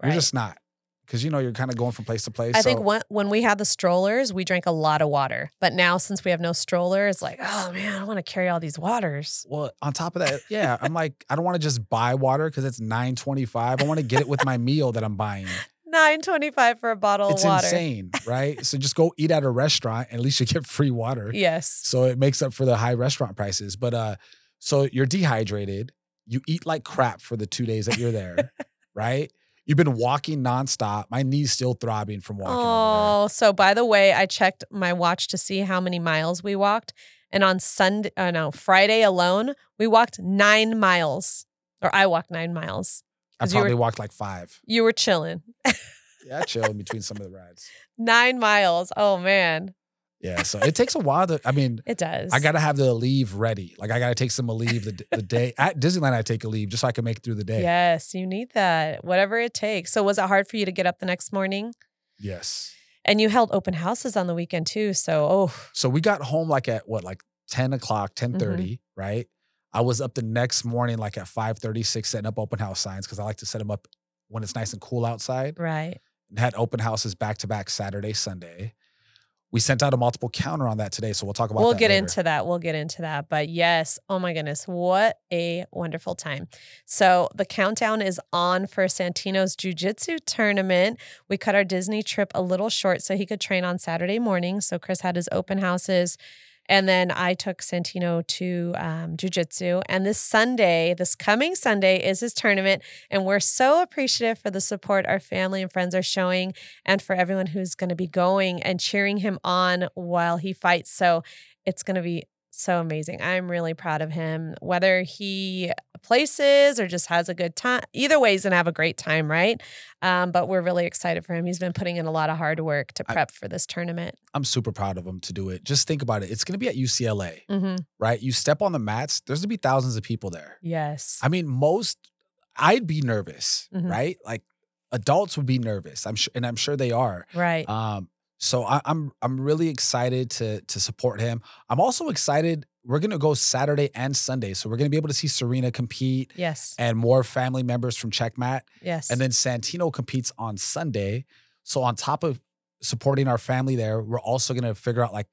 Right. 0.02 0.08
You're 0.08 0.16
just 0.20 0.34
not. 0.34 0.58
Because 1.06 1.24
you 1.24 1.30
know 1.30 1.38
you're 1.38 1.52
kind 1.52 1.70
of 1.70 1.76
going 1.76 1.92
from 1.92 2.04
place 2.04 2.24
to 2.24 2.30
place. 2.30 2.54
I 2.54 2.60
so, 2.60 2.70
think 2.70 2.80
when, 2.80 3.02
when 3.08 3.28
we 3.28 3.42
had 3.42 3.58
the 3.58 3.64
strollers, 3.64 4.32
we 4.32 4.44
drank 4.44 4.66
a 4.66 4.70
lot 4.70 5.02
of 5.02 5.08
water. 5.08 5.50
But 5.60 5.72
now, 5.72 5.98
since 5.98 6.24
we 6.24 6.30
have 6.30 6.40
no 6.40 6.52
stroller, 6.52 7.08
it's 7.08 7.22
like, 7.22 7.38
oh 7.42 7.72
man, 7.72 8.00
I 8.00 8.04
want 8.04 8.18
to 8.18 8.22
carry 8.22 8.48
all 8.48 8.60
these 8.60 8.78
waters. 8.78 9.46
Well, 9.48 9.70
on 9.82 9.92
top 9.92 10.16
of 10.16 10.20
that, 10.20 10.40
yeah, 10.48 10.76
I'm 10.80 10.94
like, 10.94 11.24
I 11.28 11.36
don't 11.36 11.44
want 11.44 11.56
to 11.56 11.62
just 11.62 11.88
buy 11.88 12.14
water 12.14 12.48
because 12.48 12.64
it's 12.64 12.80
9.25. 12.80 13.82
I 13.82 13.84
want 13.84 14.00
to 14.00 14.06
get 14.06 14.20
it 14.20 14.28
with 14.28 14.44
my 14.44 14.56
meal 14.56 14.92
that 14.92 15.04
I'm 15.04 15.16
buying. 15.16 15.46
Nine 15.86 16.22
twenty-five 16.22 16.80
for 16.80 16.90
a 16.90 16.96
bottle 16.96 17.30
it's 17.30 17.44
of 17.44 17.50
water. 17.50 17.66
insane, 17.66 18.10
right? 18.26 18.66
so 18.66 18.76
just 18.76 18.96
go 18.96 19.12
eat 19.16 19.30
at 19.30 19.44
a 19.44 19.48
restaurant 19.48 20.08
and 20.10 20.18
at 20.18 20.24
least 20.24 20.40
you 20.40 20.46
get 20.46 20.66
free 20.66 20.90
water. 20.90 21.30
Yes. 21.32 21.82
So 21.84 22.02
it 22.02 22.18
makes 22.18 22.42
up 22.42 22.52
for 22.52 22.64
the 22.64 22.76
high 22.76 22.94
restaurant 22.94 23.36
prices. 23.36 23.76
But 23.76 23.94
uh, 23.94 24.16
so 24.58 24.88
you're 24.90 25.06
dehydrated. 25.06 25.92
You 26.26 26.40
eat 26.48 26.66
like 26.66 26.82
crap 26.82 27.20
for 27.20 27.36
the 27.36 27.46
two 27.46 27.64
days 27.64 27.86
that 27.86 27.96
you're 27.96 28.10
there, 28.10 28.50
right? 28.94 29.30
You've 29.66 29.78
been 29.78 29.94
walking 29.96 30.42
nonstop. 30.42 31.04
My 31.10 31.22
knee's 31.22 31.52
still 31.52 31.74
throbbing 31.74 32.20
from 32.20 32.36
walking. 32.38 32.56
Oh, 32.58 33.28
so 33.28 33.52
by 33.52 33.72
the 33.74 33.84
way, 33.84 34.12
I 34.12 34.26
checked 34.26 34.64
my 34.70 34.92
watch 34.92 35.28
to 35.28 35.38
see 35.38 35.60
how 35.60 35.80
many 35.80 35.98
miles 35.98 36.42
we 36.42 36.54
walked, 36.54 36.92
and 37.32 37.42
on 37.42 37.58
Sunday, 37.60 38.10
uh, 38.16 38.30
no, 38.30 38.50
Friday 38.50 39.02
alone, 39.02 39.54
we 39.78 39.86
walked 39.86 40.18
nine 40.20 40.78
miles, 40.78 41.46
or 41.80 41.94
I 41.94 42.06
walked 42.06 42.30
nine 42.30 42.52
miles. 42.52 43.02
I 43.40 43.46
you 43.46 43.58
were- 43.58 43.76
walked 43.76 43.98
like 43.98 44.12
five. 44.12 44.60
You 44.66 44.82
were 44.82 44.92
chilling. 44.92 45.42
Yeah, 46.26 46.40
I 46.40 46.42
chill 46.44 46.64
in 46.64 46.78
between 46.78 47.02
some 47.02 47.16
of 47.18 47.22
the 47.24 47.30
rides. 47.30 47.68
Nine 47.98 48.38
miles. 48.38 48.90
Oh 48.96 49.18
man, 49.18 49.74
Yeah, 50.24 50.42
so 50.42 50.58
it 50.58 50.74
takes 50.74 50.94
a 50.94 50.98
while 51.00 51.26
to. 51.26 51.38
I 51.44 51.52
mean, 51.52 51.80
it 51.86 51.98
does. 51.98 52.32
I 52.32 52.40
gotta 52.40 52.58
have 52.58 52.76
the 52.78 52.84
Aleve 52.84 53.32
ready. 53.34 53.76
Like 53.78 53.90
I 53.90 53.98
gotta 53.98 54.14
take 54.14 54.30
some 54.30 54.46
Aleve 54.46 54.84
the, 54.84 55.04
the 55.10 55.22
day 55.22 55.52
at 55.58 55.78
Disneyland. 55.78 56.14
I 56.14 56.22
take 56.22 56.42
a 56.44 56.46
Aleve 56.46 56.68
just 56.70 56.80
so 56.80 56.88
I 56.88 56.92
can 56.92 57.04
make 57.04 57.18
it 57.18 57.22
through 57.24 57.34
the 57.34 57.44
day. 57.44 57.60
Yes, 57.60 58.14
you 58.14 58.26
need 58.26 58.50
that. 58.54 59.04
Whatever 59.04 59.38
it 59.38 59.52
takes. 59.52 59.92
So 59.92 60.02
was 60.02 60.16
it 60.18 60.22
hard 60.24 60.48
for 60.48 60.56
you 60.56 60.64
to 60.64 60.72
get 60.72 60.86
up 60.86 60.98
the 60.98 61.04
next 61.06 61.30
morning? 61.30 61.74
Yes. 62.18 62.74
And 63.04 63.20
you 63.20 63.28
held 63.28 63.50
open 63.52 63.74
houses 63.74 64.16
on 64.16 64.26
the 64.26 64.34
weekend 64.34 64.66
too. 64.66 64.94
So 64.94 65.28
oh, 65.30 65.54
So 65.74 65.90
we 65.90 66.00
got 66.00 66.22
home 66.22 66.48
like 66.48 66.68
at 66.68 66.88
what, 66.88 67.04
like 67.04 67.22
ten 67.48 67.74
o'clock, 67.74 68.14
ten 68.14 68.32
Mm-hmm. 68.32 68.74
right? 68.96 69.26
I 69.74 69.82
was 69.82 70.00
up 70.00 70.14
the 70.14 70.22
next 70.22 70.64
morning 70.64 70.96
like 70.96 71.18
at 71.18 71.28
five 71.28 71.58
thirty 71.58 71.82
six 71.82 72.08
setting 72.08 72.26
up 72.26 72.38
open 72.38 72.58
house 72.60 72.80
signs 72.80 73.06
because 73.06 73.18
I 73.18 73.24
like 73.24 73.36
to 73.38 73.46
set 73.46 73.58
them 73.58 73.70
up 73.70 73.86
when 74.28 74.42
it's 74.42 74.54
nice 74.54 74.72
and 74.72 74.80
cool 74.80 75.04
outside. 75.04 75.58
right. 75.58 75.98
And 76.30 76.38
had 76.38 76.54
open 76.54 76.80
houses 76.80 77.14
back 77.14 77.36
to 77.38 77.46
back 77.46 77.68
Saturday, 77.68 78.14
Sunday. 78.14 78.72
We 79.54 79.60
sent 79.60 79.84
out 79.84 79.94
a 79.94 79.96
multiple 79.96 80.30
counter 80.30 80.66
on 80.66 80.78
that 80.78 80.90
today, 80.90 81.12
so 81.12 81.26
we'll 81.26 81.32
talk 81.32 81.52
about. 81.52 81.60
We'll 81.60 81.74
get 81.74 81.90
later. 81.90 81.98
into 81.98 82.24
that. 82.24 82.44
We'll 82.44 82.58
get 82.58 82.74
into 82.74 83.02
that. 83.02 83.28
But 83.28 83.48
yes, 83.48 84.00
oh 84.08 84.18
my 84.18 84.32
goodness, 84.32 84.66
what 84.66 85.20
a 85.32 85.64
wonderful 85.70 86.16
time. 86.16 86.48
So 86.86 87.28
the 87.36 87.44
countdown 87.44 88.02
is 88.02 88.20
on 88.32 88.66
for 88.66 88.86
Santino's 88.86 89.54
Jiu 89.54 89.72
Jitsu 89.72 90.18
tournament. 90.26 90.98
We 91.28 91.36
cut 91.36 91.54
our 91.54 91.62
Disney 91.62 92.02
trip 92.02 92.32
a 92.34 92.42
little 92.42 92.68
short 92.68 93.00
so 93.02 93.16
he 93.16 93.26
could 93.26 93.40
train 93.40 93.62
on 93.62 93.78
Saturday 93.78 94.18
morning. 94.18 94.60
So 94.60 94.76
Chris 94.76 95.02
had 95.02 95.14
his 95.14 95.28
open 95.30 95.58
houses. 95.58 96.18
And 96.68 96.88
then 96.88 97.10
I 97.10 97.34
took 97.34 97.60
Santino 97.60 98.26
to 98.26 98.74
um, 98.76 99.16
Jiu 99.16 99.28
Jitsu. 99.28 99.82
And 99.86 100.06
this 100.06 100.18
Sunday, 100.18 100.94
this 100.96 101.14
coming 101.14 101.54
Sunday, 101.54 102.02
is 102.02 102.20
his 102.20 102.32
tournament. 102.32 102.82
And 103.10 103.24
we're 103.24 103.40
so 103.40 103.82
appreciative 103.82 104.38
for 104.38 104.50
the 104.50 104.60
support 104.60 105.06
our 105.06 105.20
family 105.20 105.62
and 105.62 105.72
friends 105.72 105.94
are 105.94 106.02
showing 106.02 106.54
and 106.84 107.02
for 107.02 107.14
everyone 107.14 107.46
who's 107.46 107.74
going 107.74 107.90
to 107.90 107.96
be 107.96 108.06
going 108.06 108.62
and 108.62 108.80
cheering 108.80 109.18
him 109.18 109.38
on 109.44 109.88
while 109.94 110.38
he 110.38 110.52
fights. 110.52 110.90
So 110.90 111.22
it's 111.64 111.82
going 111.82 111.96
to 111.96 112.02
be 112.02 112.24
so 112.50 112.80
amazing. 112.80 113.20
I'm 113.20 113.50
really 113.50 113.74
proud 113.74 114.00
of 114.00 114.12
him. 114.12 114.54
Whether 114.60 115.02
he 115.02 115.72
places 116.04 116.78
or 116.78 116.86
just 116.86 117.06
has 117.06 117.28
a 117.28 117.34
good 117.34 117.56
time, 117.56 117.82
either 117.92 118.20
way, 118.20 118.32
he's 118.32 118.44
going 118.44 118.52
to 118.52 118.56
have 118.56 118.68
a 118.68 118.72
great 118.72 118.96
time, 118.96 119.28
right? 119.28 119.60
Um, 120.02 120.30
but 120.30 120.46
we're 120.48 120.62
really 120.62 120.86
excited 120.86 121.24
for 121.24 121.34
him. 121.34 121.44
He's 121.46 121.58
been 121.58 121.72
putting 121.72 121.96
in 121.96 122.06
a 122.06 122.10
lot 122.12 122.30
of 122.30 122.36
hard 122.38 122.60
work 122.60 122.92
to 122.92 123.04
I- 123.08 123.12
prep 123.12 123.30
for 123.32 123.48
this 123.48 123.66
tournament. 123.66 124.14
I'm 124.34 124.44
super 124.44 124.70
proud 124.70 124.98
of 124.98 125.06
him 125.06 125.18
to 125.20 125.32
do 125.32 125.48
it. 125.50 125.64
Just 125.64 125.88
think 125.88 126.02
about 126.02 126.22
it. 126.22 126.30
It's 126.30 126.44
gonna 126.44 126.58
be 126.58 126.68
at 126.68 126.76
UCLA, 126.76 127.40
hmm 127.48 127.76
right? 127.98 128.20
You 128.20 128.30
step 128.32 128.62
on 128.62 128.72
the 128.72 128.78
mats, 128.78 129.20
there's 129.26 129.40
gonna 129.40 129.48
be 129.48 129.56
thousands 129.56 129.96
of 129.96 130.02
people 130.02 130.30
there. 130.30 130.58
Yes. 130.62 131.18
I 131.22 131.28
mean, 131.28 131.48
most 131.48 131.98
I'd 132.56 132.86
be 132.86 133.00
nervous, 133.00 133.68
Mhm. 133.74 133.90
right? 133.90 134.16
Like 134.24 134.42
adults 134.92 135.36
would 135.36 135.46
be 135.46 135.58
nervous. 135.58 136.06
I'm 136.06 136.14
sure, 136.14 136.30
and 136.36 136.46
I'm 136.46 136.56
sure 136.56 136.76
they 136.76 136.92
are. 136.92 137.26
right. 137.34 137.68
Um, 137.68 138.08
so 138.44 138.64
I, 138.64 138.80
I'm 138.84 139.10
I'm 139.22 139.40
really 139.40 139.68
excited 139.68 140.30
to 140.32 140.60
to 140.60 140.78
support 140.80 141.20
him. 141.20 141.40
I'm 141.70 141.80
also 141.80 142.08
excited. 142.10 142.66
We're 142.84 142.98
gonna 142.98 143.18
go 143.18 143.32
Saturday 143.32 143.88
and 143.94 144.14
Sunday, 144.14 144.52
so 144.52 144.68
we're 144.68 144.76
gonna 144.76 144.90
be 144.90 144.98
able 144.98 145.08
to 145.08 145.14
see 145.14 145.28
Serena 145.28 145.72
compete 145.72 146.32
yes. 146.36 146.74
and 146.78 146.98
more 146.98 147.24
family 147.24 147.62
members 147.62 147.96
from 147.96 148.10
Checkmat. 148.10 148.60
Yes. 148.82 149.10
And 149.10 149.18
then 149.18 149.30
Santino 149.30 149.90
competes 149.90 150.30
on 150.36 150.58
Sunday. 150.58 151.24
So 151.62 151.82
on 151.82 151.96
top 151.96 152.22
of 152.22 152.38
supporting 152.82 153.28
our 153.28 153.38
family 153.38 153.76
there, 153.76 154.02
we're 154.02 154.20
also 154.20 154.52
gonna 154.52 154.74
figure 154.74 155.02
out 155.02 155.14
like 155.14 155.28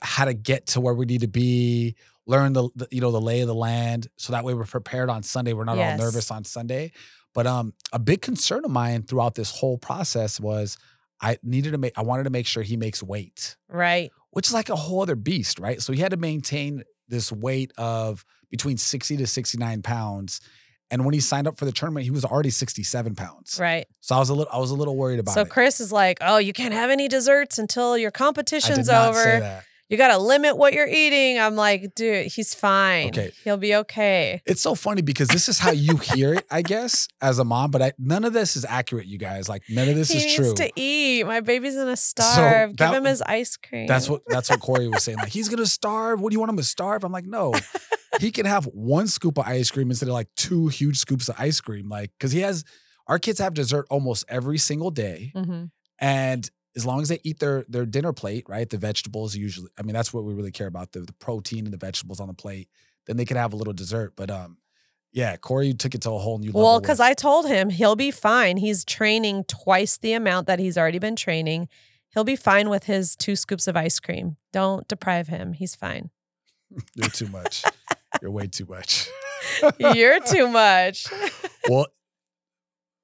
how 0.00 0.24
to 0.24 0.32
get 0.32 0.68
to 0.68 0.80
where 0.80 0.94
we 0.94 1.04
need 1.04 1.20
to 1.20 1.28
be, 1.28 1.96
learn 2.26 2.54
the, 2.54 2.70
the 2.74 2.88
you 2.90 3.02
know 3.02 3.10
the 3.10 3.20
lay 3.20 3.42
of 3.42 3.48
the 3.48 3.54
land, 3.54 4.08
so 4.16 4.32
that 4.32 4.42
way 4.42 4.54
we're 4.54 4.64
prepared 4.64 5.10
on 5.10 5.22
Sunday. 5.22 5.52
We're 5.52 5.64
not 5.64 5.76
Yes. 5.76 6.00
all 6.00 6.06
nervous 6.06 6.30
on 6.30 6.44
Sunday. 6.44 6.92
But 7.34 7.46
um, 7.46 7.74
a 7.92 7.98
big 7.98 8.22
concern 8.22 8.64
of 8.64 8.70
mine 8.70 9.02
throughout 9.02 9.34
this 9.34 9.50
whole 9.50 9.76
process 9.76 10.40
was 10.40 10.78
I 11.20 11.38
needed 11.42 11.72
to 11.72 11.78
make 11.78 11.96
I 11.96 12.02
wanted 12.02 12.24
to 12.24 12.30
make 12.30 12.46
sure 12.46 12.62
he 12.62 12.76
makes 12.76 13.02
weight, 13.02 13.56
right. 13.68 14.10
which 14.30 14.48
is 14.48 14.54
like 14.54 14.68
a 14.68 14.76
whole 14.76 15.02
other 15.02 15.16
beast, 15.16 15.58
right? 15.58 15.80
So 15.82 15.92
he 15.92 16.00
had 16.00 16.10
to 16.10 16.16
maintain 16.16 16.84
this 17.08 17.32
weight 17.32 17.72
of 17.76 18.24
between 18.50 18.76
60 18.76 19.16
to 19.16 19.26
69 19.26 19.82
pounds. 19.82 20.40
And 20.90 21.04
when 21.04 21.12
he 21.12 21.20
signed 21.20 21.46
up 21.46 21.58
for 21.58 21.66
the 21.66 21.72
tournament, 21.72 22.04
he 22.04 22.10
was 22.10 22.24
already 22.24 22.48
67 22.50 23.14
pounds. 23.14 23.58
Right. 23.60 23.86
So 24.00 24.14
I 24.14 24.18
was 24.18 24.30
a 24.30 24.34
little 24.34 24.52
I 24.52 24.58
was 24.58 24.70
a 24.70 24.74
little 24.74 24.96
worried 24.96 25.20
about 25.20 25.34
So 25.34 25.42
it. 25.42 25.48
So 25.48 25.52
Chris 25.52 25.80
is 25.80 25.92
like, 25.92 26.18
"Oh, 26.20 26.38
you 26.38 26.52
can't 26.52 26.72
have 26.72 26.90
any 26.90 27.08
desserts 27.08 27.58
until 27.58 27.98
your 27.98 28.10
competition's 28.10 28.88
over." 28.88 29.62
You 29.88 29.96
got 29.96 30.08
to 30.08 30.18
limit 30.18 30.56
what 30.56 30.72
you're 30.74 30.86
eating. 30.88 31.38
I'm 31.38 31.56
like, 31.56 31.94
dude, 31.94 32.26
he's 32.26 32.54
fine. 32.54 33.08
Okay. 33.08 33.30
He'll 33.44 33.56
be 33.56 33.74
okay. 33.76 34.42
It's 34.44 34.60
so 34.60 34.74
funny 34.74 35.02
because 35.02 35.28
this 35.28 35.48
is 35.48 35.58
how 35.58 35.70
you 35.70 35.96
hear 35.96 36.34
it, 36.34 36.44
I 36.50 36.62
guess, 36.62 37.08
as 37.22 37.38
a 37.38 37.44
mom. 37.44 37.70
But 37.70 37.82
I, 37.82 37.92
none 37.98 38.24
of 38.24 38.32
this 38.32 38.56
is 38.56 38.64
accurate, 38.64 39.06
you 39.06 39.18
guys. 39.18 39.48
Like 39.48 39.62
none 39.68 39.88
of 39.88 39.94
this 39.94 40.10
he 40.10 40.18
is 40.18 40.24
needs 40.24 40.36
true. 40.36 40.54
to 40.54 40.72
eat. 40.76 41.26
My 41.26 41.40
baby's 41.40 41.74
gonna 41.76 41.96
starve. 41.96 42.76
that- 42.76 42.90
Give 42.90 42.98
him 42.98 43.04
his 43.04 43.22
ice 43.22 43.56
cream. 43.56 43.86
That's 43.86 44.08
what 44.08 44.22
that's 44.28 44.50
what 44.50 44.60
Corey 44.60 44.88
was 44.88 45.04
saying. 45.04 45.18
Like 45.18 45.28
he's 45.32 45.48
gonna 45.48 45.66
starve. 45.66 46.20
What 46.20 46.30
do 46.30 46.34
you 46.34 46.40
want 46.40 46.50
him 46.50 46.56
to 46.58 46.64
starve? 46.64 47.04
I'm 47.04 47.12
like, 47.12 47.26
no. 47.26 47.54
he 48.20 48.30
can 48.30 48.46
have 48.46 48.64
one 48.66 49.06
scoop 49.06 49.38
of 49.38 49.46
ice 49.46 49.70
cream 49.70 49.90
instead 49.90 50.08
of 50.08 50.12
like 50.14 50.28
two 50.36 50.68
huge 50.68 50.98
scoops 50.98 51.28
of 51.28 51.36
ice 51.38 51.60
cream. 51.60 51.88
Like, 51.88 52.10
because 52.18 52.32
he 52.32 52.40
has 52.40 52.64
our 53.06 53.18
kids 53.18 53.38
have 53.38 53.54
dessert 53.54 53.86
almost 53.90 54.24
every 54.28 54.58
single 54.58 54.90
day. 54.90 55.32
hmm 55.34 55.64
And 55.98 56.50
as 56.78 56.86
long 56.86 57.02
as 57.02 57.08
they 57.08 57.18
eat 57.24 57.40
their 57.40 57.64
their 57.68 57.84
dinner 57.84 58.12
plate, 58.12 58.44
right? 58.48 58.70
The 58.70 58.78
vegetables 58.78 59.34
usually, 59.34 59.68
I 59.76 59.82
mean, 59.82 59.94
that's 59.94 60.14
what 60.14 60.24
we 60.24 60.32
really 60.32 60.52
care 60.52 60.68
about, 60.68 60.92
the, 60.92 61.00
the 61.00 61.12
protein 61.14 61.64
and 61.64 61.72
the 61.72 61.78
vegetables 61.78 62.20
on 62.20 62.28
the 62.28 62.34
plate. 62.34 62.68
Then 63.06 63.16
they 63.16 63.24
can 63.24 63.36
have 63.36 63.52
a 63.52 63.56
little 63.56 63.72
dessert. 63.72 64.14
But 64.16 64.30
um, 64.30 64.58
yeah, 65.12 65.36
Corey 65.36 65.74
took 65.74 65.94
it 65.94 66.02
to 66.02 66.12
a 66.12 66.18
whole 66.18 66.38
new 66.38 66.48
level. 66.48 66.62
Well, 66.62 66.80
because 66.80 67.00
I 67.00 67.14
told 67.14 67.48
him 67.48 67.68
he'll 67.70 67.96
be 67.96 68.12
fine. 68.12 68.56
He's 68.56 68.84
training 68.84 69.44
twice 69.48 69.98
the 69.98 70.12
amount 70.12 70.46
that 70.46 70.60
he's 70.60 70.78
already 70.78 71.00
been 71.00 71.16
training. 71.16 71.68
He'll 72.14 72.24
be 72.24 72.36
fine 72.36 72.70
with 72.70 72.84
his 72.84 73.16
two 73.16 73.36
scoops 73.36 73.66
of 73.66 73.76
ice 73.76 73.98
cream. 73.98 74.36
Don't 74.52 74.86
deprive 74.86 75.28
him. 75.28 75.52
He's 75.54 75.74
fine. 75.74 76.10
you're 76.94 77.08
too 77.08 77.28
much. 77.28 77.64
you're 78.22 78.30
way 78.30 78.46
too 78.46 78.66
much. 78.66 79.08
You're 79.78 80.20
too 80.20 80.48
much. 80.52 81.06
well, 81.68 81.86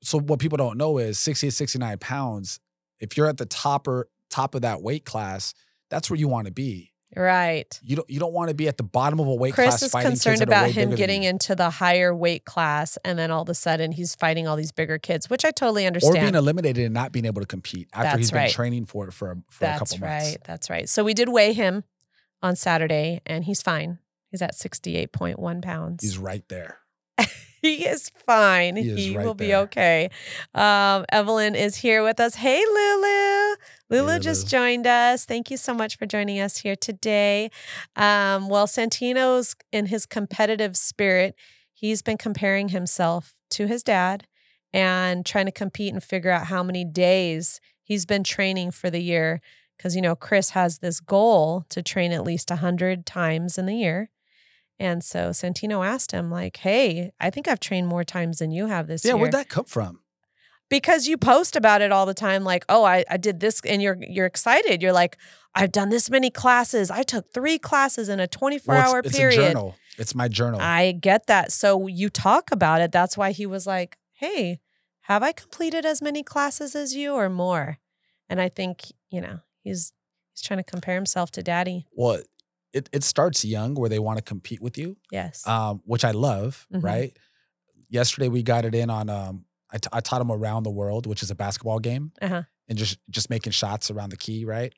so 0.02 0.18
what 0.18 0.38
people 0.38 0.58
don't 0.58 0.76
know 0.76 0.98
is 0.98 1.18
68, 1.18 1.50
69 1.50 1.98
pounds, 1.98 2.60
if 3.00 3.16
you're 3.16 3.28
at 3.28 3.36
the 3.36 3.46
topper 3.46 4.08
top 4.30 4.54
of 4.54 4.62
that 4.62 4.82
weight 4.82 5.04
class, 5.04 5.54
that's 5.90 6.10
where 6.10 6.18
you 6.18 6.28
want 6.28 6.46
to 6.46 6.52
be. 6.52 6.92
right. 7.16 7.78
You 7.82 7.96
don't 7.96 8.10
you 8.10 8.18
don't 8.18 8.32
want 8.32 8.48
to 8.48 8.54
be 8.54 8.66
at 8.66 8.76
the 8.76 8.82
bottom 8.82 9.20
of 9.20 9.28
a 9.28 9.34
weight 9.34 9.54
Chris 9.54 9.68
class 9.68 9.82
is 9.82 9.92
fighting 9.92 10.10
concerned 10.10 10.42
about 10.42 10.70
him 10.70 10.94
getting 10.94 11.22
into 11.22 11.54
the 11.54 11.70
higher 11.70 12.14
weight 12.14 12.44
class 12.44 12.98
and 13.04 13.18
then 13.18 13.30
all 13.30 13.42
of 13.42 13.48
a 13.48 13.54
sudden 13.54 13.92
he's 13.92 14.14
fighting 14.16 14.48
all 14.48 14.56
these 14.56 14.72
bigger 14.72 14.98
kids, 14.98 15.30
which 15.30 15.44
I 15.44 15.50
totally 15.52 15.86
understand. 15.86 16.16
or 16.16 16.20
being 16.20 16.34
eliminated 16.34 16.84
and 16.84 16.94
not 16.94 17.12
being 17.12 17.24
able 17.24 17.40
to 17.40 17.46
compete 17.46 17.88
after 17.92 18.18
he's 18.18 18.30
That's 18.30 18.46
been 18.46 18.54
training 18.54 18.86
for 18.86 19.06
it 19.08 19.12
for 19.12 19.30
a, 19.30 19.36
for 19.48 19.64
a 19.64 19.78
couple 19.78 19.78
months. 19.78 19.90
That's 19.90 19.92
couple 19.92 20.08
right. 20.08 20.22
months. 20.22 20.36
That's 20.46 20.70
right. 20.70 20.88
So 20.88 21.04
we 21.04 21.14
did 21.14 21.28
weigh 21.28 21.52
him 21.52 21.84
on 22.42 22.56
Saturday 22.56 23.20
and 23.26 23.44
he's 23.44 23.62
fine. 23.62 23.98
He's 24.30 24.42
at 24.42 24.54
68.1 24.54 25.62
pounds. 25.62 26.02
He's 26.02 26.18
right 26.18 26.42
there. 26.48 26.78
he 27.62 27.86
is 27.86 28.10
fine. 28.26 28.76
He 28.76 28.82
He, 28.94 29.08
is 29.10 29.16
right 29.16 29.26
will 29.26 29.34
be 29.34 29.54
okay. 29.54 30.10
Um, 30.54 31.04
Evelyn 31.10 31.54
is 31.54 31.76
here 31.76 32.02
with 32.02 32.20
us. 32.20 32.36
Hey, 32.36 32.62
Lulu. 32.64 33.56
Lulu 33.90 34.12
Hey, 34.14 34.18
just 34.18 34.52
Lulu. 34.52 34.62
joined 34.62 34.86
us. 34.86 35.24
Thank 35.24 35.50
you 35.50 35.56
so 35.56 35.74
much 35.74 35.96
for 35.96 36.06
joining 36.06 36.40
us 36.40 36.58
here 36.58 36.76
today. 36.76 37.50
Um, 37.96 38.48
well, 38.48 38.66
Santino's 38.66 39.54
in 39.72 39.86
his 39.86 40.06
competitive 40.06 40.76
spirit, 40.76 41.34
he's 41.72 42.02
been 42.02 42.18
comparing 42.18 42.68
himself 42.68 43.34
to 43.50 43.66
his 43.66 43.82
dad 43.82 44.26
and 44.72 45.24
trying 45.24 45.46
to 45.46 45.52
compete 45.52 45.92
and 45.92 46.02
figure 46.02 46.30
out 46.30 46.46
how 46.46 46.62
many 46.62 46.84
days 46.84 47.60
he's 47.82 48.04
been 48.06 48.24
training 48.24 48.72
for 48.72 48.90
the 48.90 49.00
year. 49.00 49.40
Because, 49.76 49.94
you 49.96 50.02
know, 50.02 50.14
Chris 50.16 50.50
has 50.50 50.78
this 50.78 51.00
goal 51.00 51.64
to 51.68 51.82
train 51.82 52.12
at 52.12 52.24
least 52.24 52.50
100 52.50 53.06
times 53.06 53.58
in 53.58 53.66
the 53.66 53.74
year. 53.76 54.10
And 54.78 55.04
so 55.04 55.30
Santino 55.30 55.86
asked 55.86 56.12
him, 56.12 56.30
like, 56.30 56.56
hey, 56.58 57.12
I 57.20 57.30
think 57.30 57.46
I've 57.46 57.60
trained 57.60 57.86
more 57.86 58.04
times 58.04 58.38
than 58.38 58.50
you 58.50 58.66
have 58.66 58.86
this 58.88 59.04
Yeah, 59.04 59.10
year. 59.10 59.16
Yeah, 59.16 59.20
where'd 59.22 59.32
that 59.34 59.48
come 59.48 59.64
from? 59.66 60.00
because 60.70 61.06
you 61.06 61.16
post 61.16 61.56
about 61.56 61.82
it 61.82 61.92
all 61.92 62.06
the 62.06 62.14
time, 62.14 62.42
like, 62.42 62.64
oh, 62.68 62.84
I, 62.84 63.04
I 63.08 63.16
did 63.16 63.38
this, 63.40 63.60
and 63.64 63.80
you're 63.82 63.98
you're 64.00 64.26
excited. 64.26 64.82
You're 64.82 64.92
like, 64.92 65.16
I've 65.54 65.70
done 65.70 65.90
this 65.90 66.10
many 66.10 66.30
classes. 66.30 66.90
I 66.90 67.02
took 67.02 67.32
three 67.32 67.58
classes 67.58 68.08
in 68.08 68.18
a 68.18 68.26
24 68.26 68.74
well, 68.74 68.90
hour 68.90 68.98
it's, 69.04 69.16
period. 69.16 69.38
a 69.40 69.46
journal. 69.48 69.76
It's 69.98 70.14
my 70.14 70.26
journal. 70.26 70.60
I 70.60 70.92
get 70.92 71.26
that. 71.28 71.52
So 71.52 71.86
you 71.86 72.08
talk 72.08 72.50
about 72.50 72.80
it. 72.80 72.90
That's 72.90 73.16
why 73.16 73.30
he 73.30 73.46
was 73.46 73.66
like, 73.66 73.98
hey, 74.14 74.58
have 75.02 75.22
I 75.22 75.32
completed 75.32 75.84
as 75.86 76.02
many 76.02 76.22
classes 76.24 76.74
as 76.74 76.94
you 76.96 77.14
or 77.14 77.28
more? 77.28 77.78
And 78.28 78.40
I 78.40 78.48
think, 78.48 78.90
you 79.10 79.20
know, 79.20 79.40
he's 79.62 79.92
he's 80.32 80.42
trying 80.42 80.58
to 80.58 80.64
compare 80.64 80.96
himself 80.96 81.30
to 81.32 81.42
daddy. 81.42 81.86
well, 81.94 82.20
it, 82.74 82.88
it 82.92 83.04
starts 83.04 83.44
young 83.44 83.74
where 83.74 83.88
they 83.88 83.98
want 83.98 84.18
to 84.18 84.22
compete 84.22 84.60
with 84.60 84.76
you, 84.76 84.96
Yes. 85.12 85.46
um, 85.46 85.80
which 85.84 86.04
I 86.04 86.10
love, 86.10 86.66
Mhm. 86.72 86.82
right? 86.82 87.16
Yesterday 87.88 88.28
we 88.28 88.42
got 88.42 88.64
it 88.64 88.74
in 88.74 88.90
on 88.90 89.08
um 89.08 89.44
I, 89.72 89.78
t- 89.78 89.88
I 89.92 90.00
taught 90.00 90.20
him 90.20 90.30
around 90.30 90.62
the 90.62 90.70
world, 90.70 91.06
which 91.06 91.22
is 91.22 91.30
a 91.32 91.34
basketball 91.34 91.80
game, 91.80 92.12
Uh-huh. 92.22 92.42
and 92.68 92.78
just 92.78 92.98
just 93.10 93.30
making 93.30 93.52
shots 93.52 93.90
around 93.90 94.10
the 94.10 94.16
key, 94.16 94.44
right? 94.44 94.72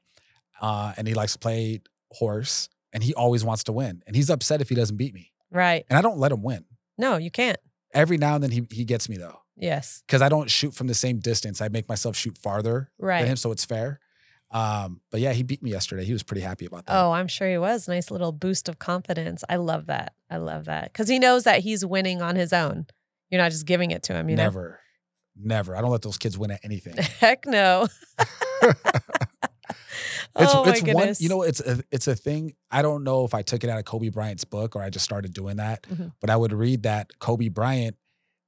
Uh, 0.60 0.94
and 0.96 1.06
he 1.06 1.12
likes 1.14 1.32
to 1.34 1.38
play 1.38 1.80
horse, 2.12 2.68
and 2.92 3.02
he 3.02 3.12
always 3.14 3.44
wants 3.44 3.64
to 3.64 3.72
win, 3.72 4.02
and 4.06 4.16
he's 4.16 4.30
upset 4.30 4.60
if 4.62 4.68
he 4.70 4.74
doesn't 4.74 4.96
beat 4.96 5.12
me, 5.12 5.32
right. 5.50 5.84
and 5.90 5.98
I 5.98 6.02
don't 6.02 6.18
let 6.18 6.32
him 6.32 6.42
win. 6.42 6.64
No, 6.96 7.16
you 7.18 7.30
can't. 7.30 7.58
Every 7.92 8.16
now 8.16 8.34
and 8.36 8.42
then 8.44 8.50
he 8.52 8.66
he 8.70 8.84
gets 8.84 9.08
me 9.08 9.16
though, 9.18 9.40
Yes. 9.56 10.02
because 10.06 10.22
I 10.22 10.28
don't 10.30 10.50
shoot 10.50 10.72
from 10.74 10.86
the 10.86 10.94
same 10.94 11.18
distance. 11.18 11.60
I 11.60 11.68
make 11.68 11.88
myself 11.90 12.16
shoot 12.16 12.38
farther 12.38 12.90
Right. 12.98 13.20
than 13.20 13.32
him, 13.32 13.36
so 13.36 13.52
it's 13.52 13.64
fair. 13.66 14.00
Um, 14.50 15.00
but 15.10 15.20
yeah, 15.20 15.32
he 15.32 15.42
beat 15.42 15.62
me 15.62 15.70
yesterday. 15.72 16.04
He 16.04 16.12
was 16.12 16.22
pretty 16.22 16.40
happy 16.42 16.66
about 16.66 16.86
that. 16.86 16.96
Oh, 16.96 17.12
I'm 17.12 17.28
sure 17.28 17.48
he 17.50 17.58
was. 17.58 17.88
Nice 17.88 18.10
little 18.10 18.32
boost 18.32 18.68
of 18.68 18.78
confidence. 18.78 19.42
I 19.48 19.56
love 19.56 19.86
that. 19.86 20.12
I 20.30 20.36
love 20.36 20.66
that. 20.66 20.92
Because 20.92 21.08
he 21.08 21.18
knows 21.18 21.44
that 21.44 21.60
he's 21.60 21.84
winning 21.84 22.22
on 22.22 22.36
his 22.36 22.52
own. 22.52 22.86
You're 23.30 23.40
not 23.40 23.50
just 23.50 23.66
giving 23.66 23.90
it 23.90 24.04
to 24.04 24.14
him, 24.14 24.30
you 24.30 24.36
never, 24.36 24.78
never. 25.36 25.74
I 25.76 25.80
don't 25.80 25.90
let 25.90 26.02
those 26.02 26.16
kids 26.16 26.38
win 26.38 26.52
at 26.52 26.60
anything. 26.62 26.96
Heck 27.20 27.44
no. 27.46 27.88
It's 30.38 30.52
oh, 30.54 30.64
it's 30.68 30.82
one, 30.82 31.14
you 31.18 31.28
know, 31.30 31.42
it's 31.42 31.60
a 31.60 31.82
it's 31.90 32.06
a 32.08 32.14
thing. 32.14 32.52
I 32.70 32.82
don't 32.82 33.04
know 33.04 33.24
if 33.24 33.32
I 33.32 33.40
took 33.40 33.64
it 33.64 33.70
out 33.70 33.78
of 33.78 33.86
Kobe 33.86 34.10
Bryant's 34.10 34.44
book 34.44 34.76
or 34.76 34.82
I 34.82 34.90
just 34.90 35.04
started 35.04 35.32
doing 35.32 35.56
that, 35.56 35.84
Mhm. 35.84 36.12
but 36.20 36.28
I 36.28 36.36
would 36.36 36.52
read 36.52 36.82
that 36.82 37.18
Kobe 37.20 37.48
Bryant 37.48 37.96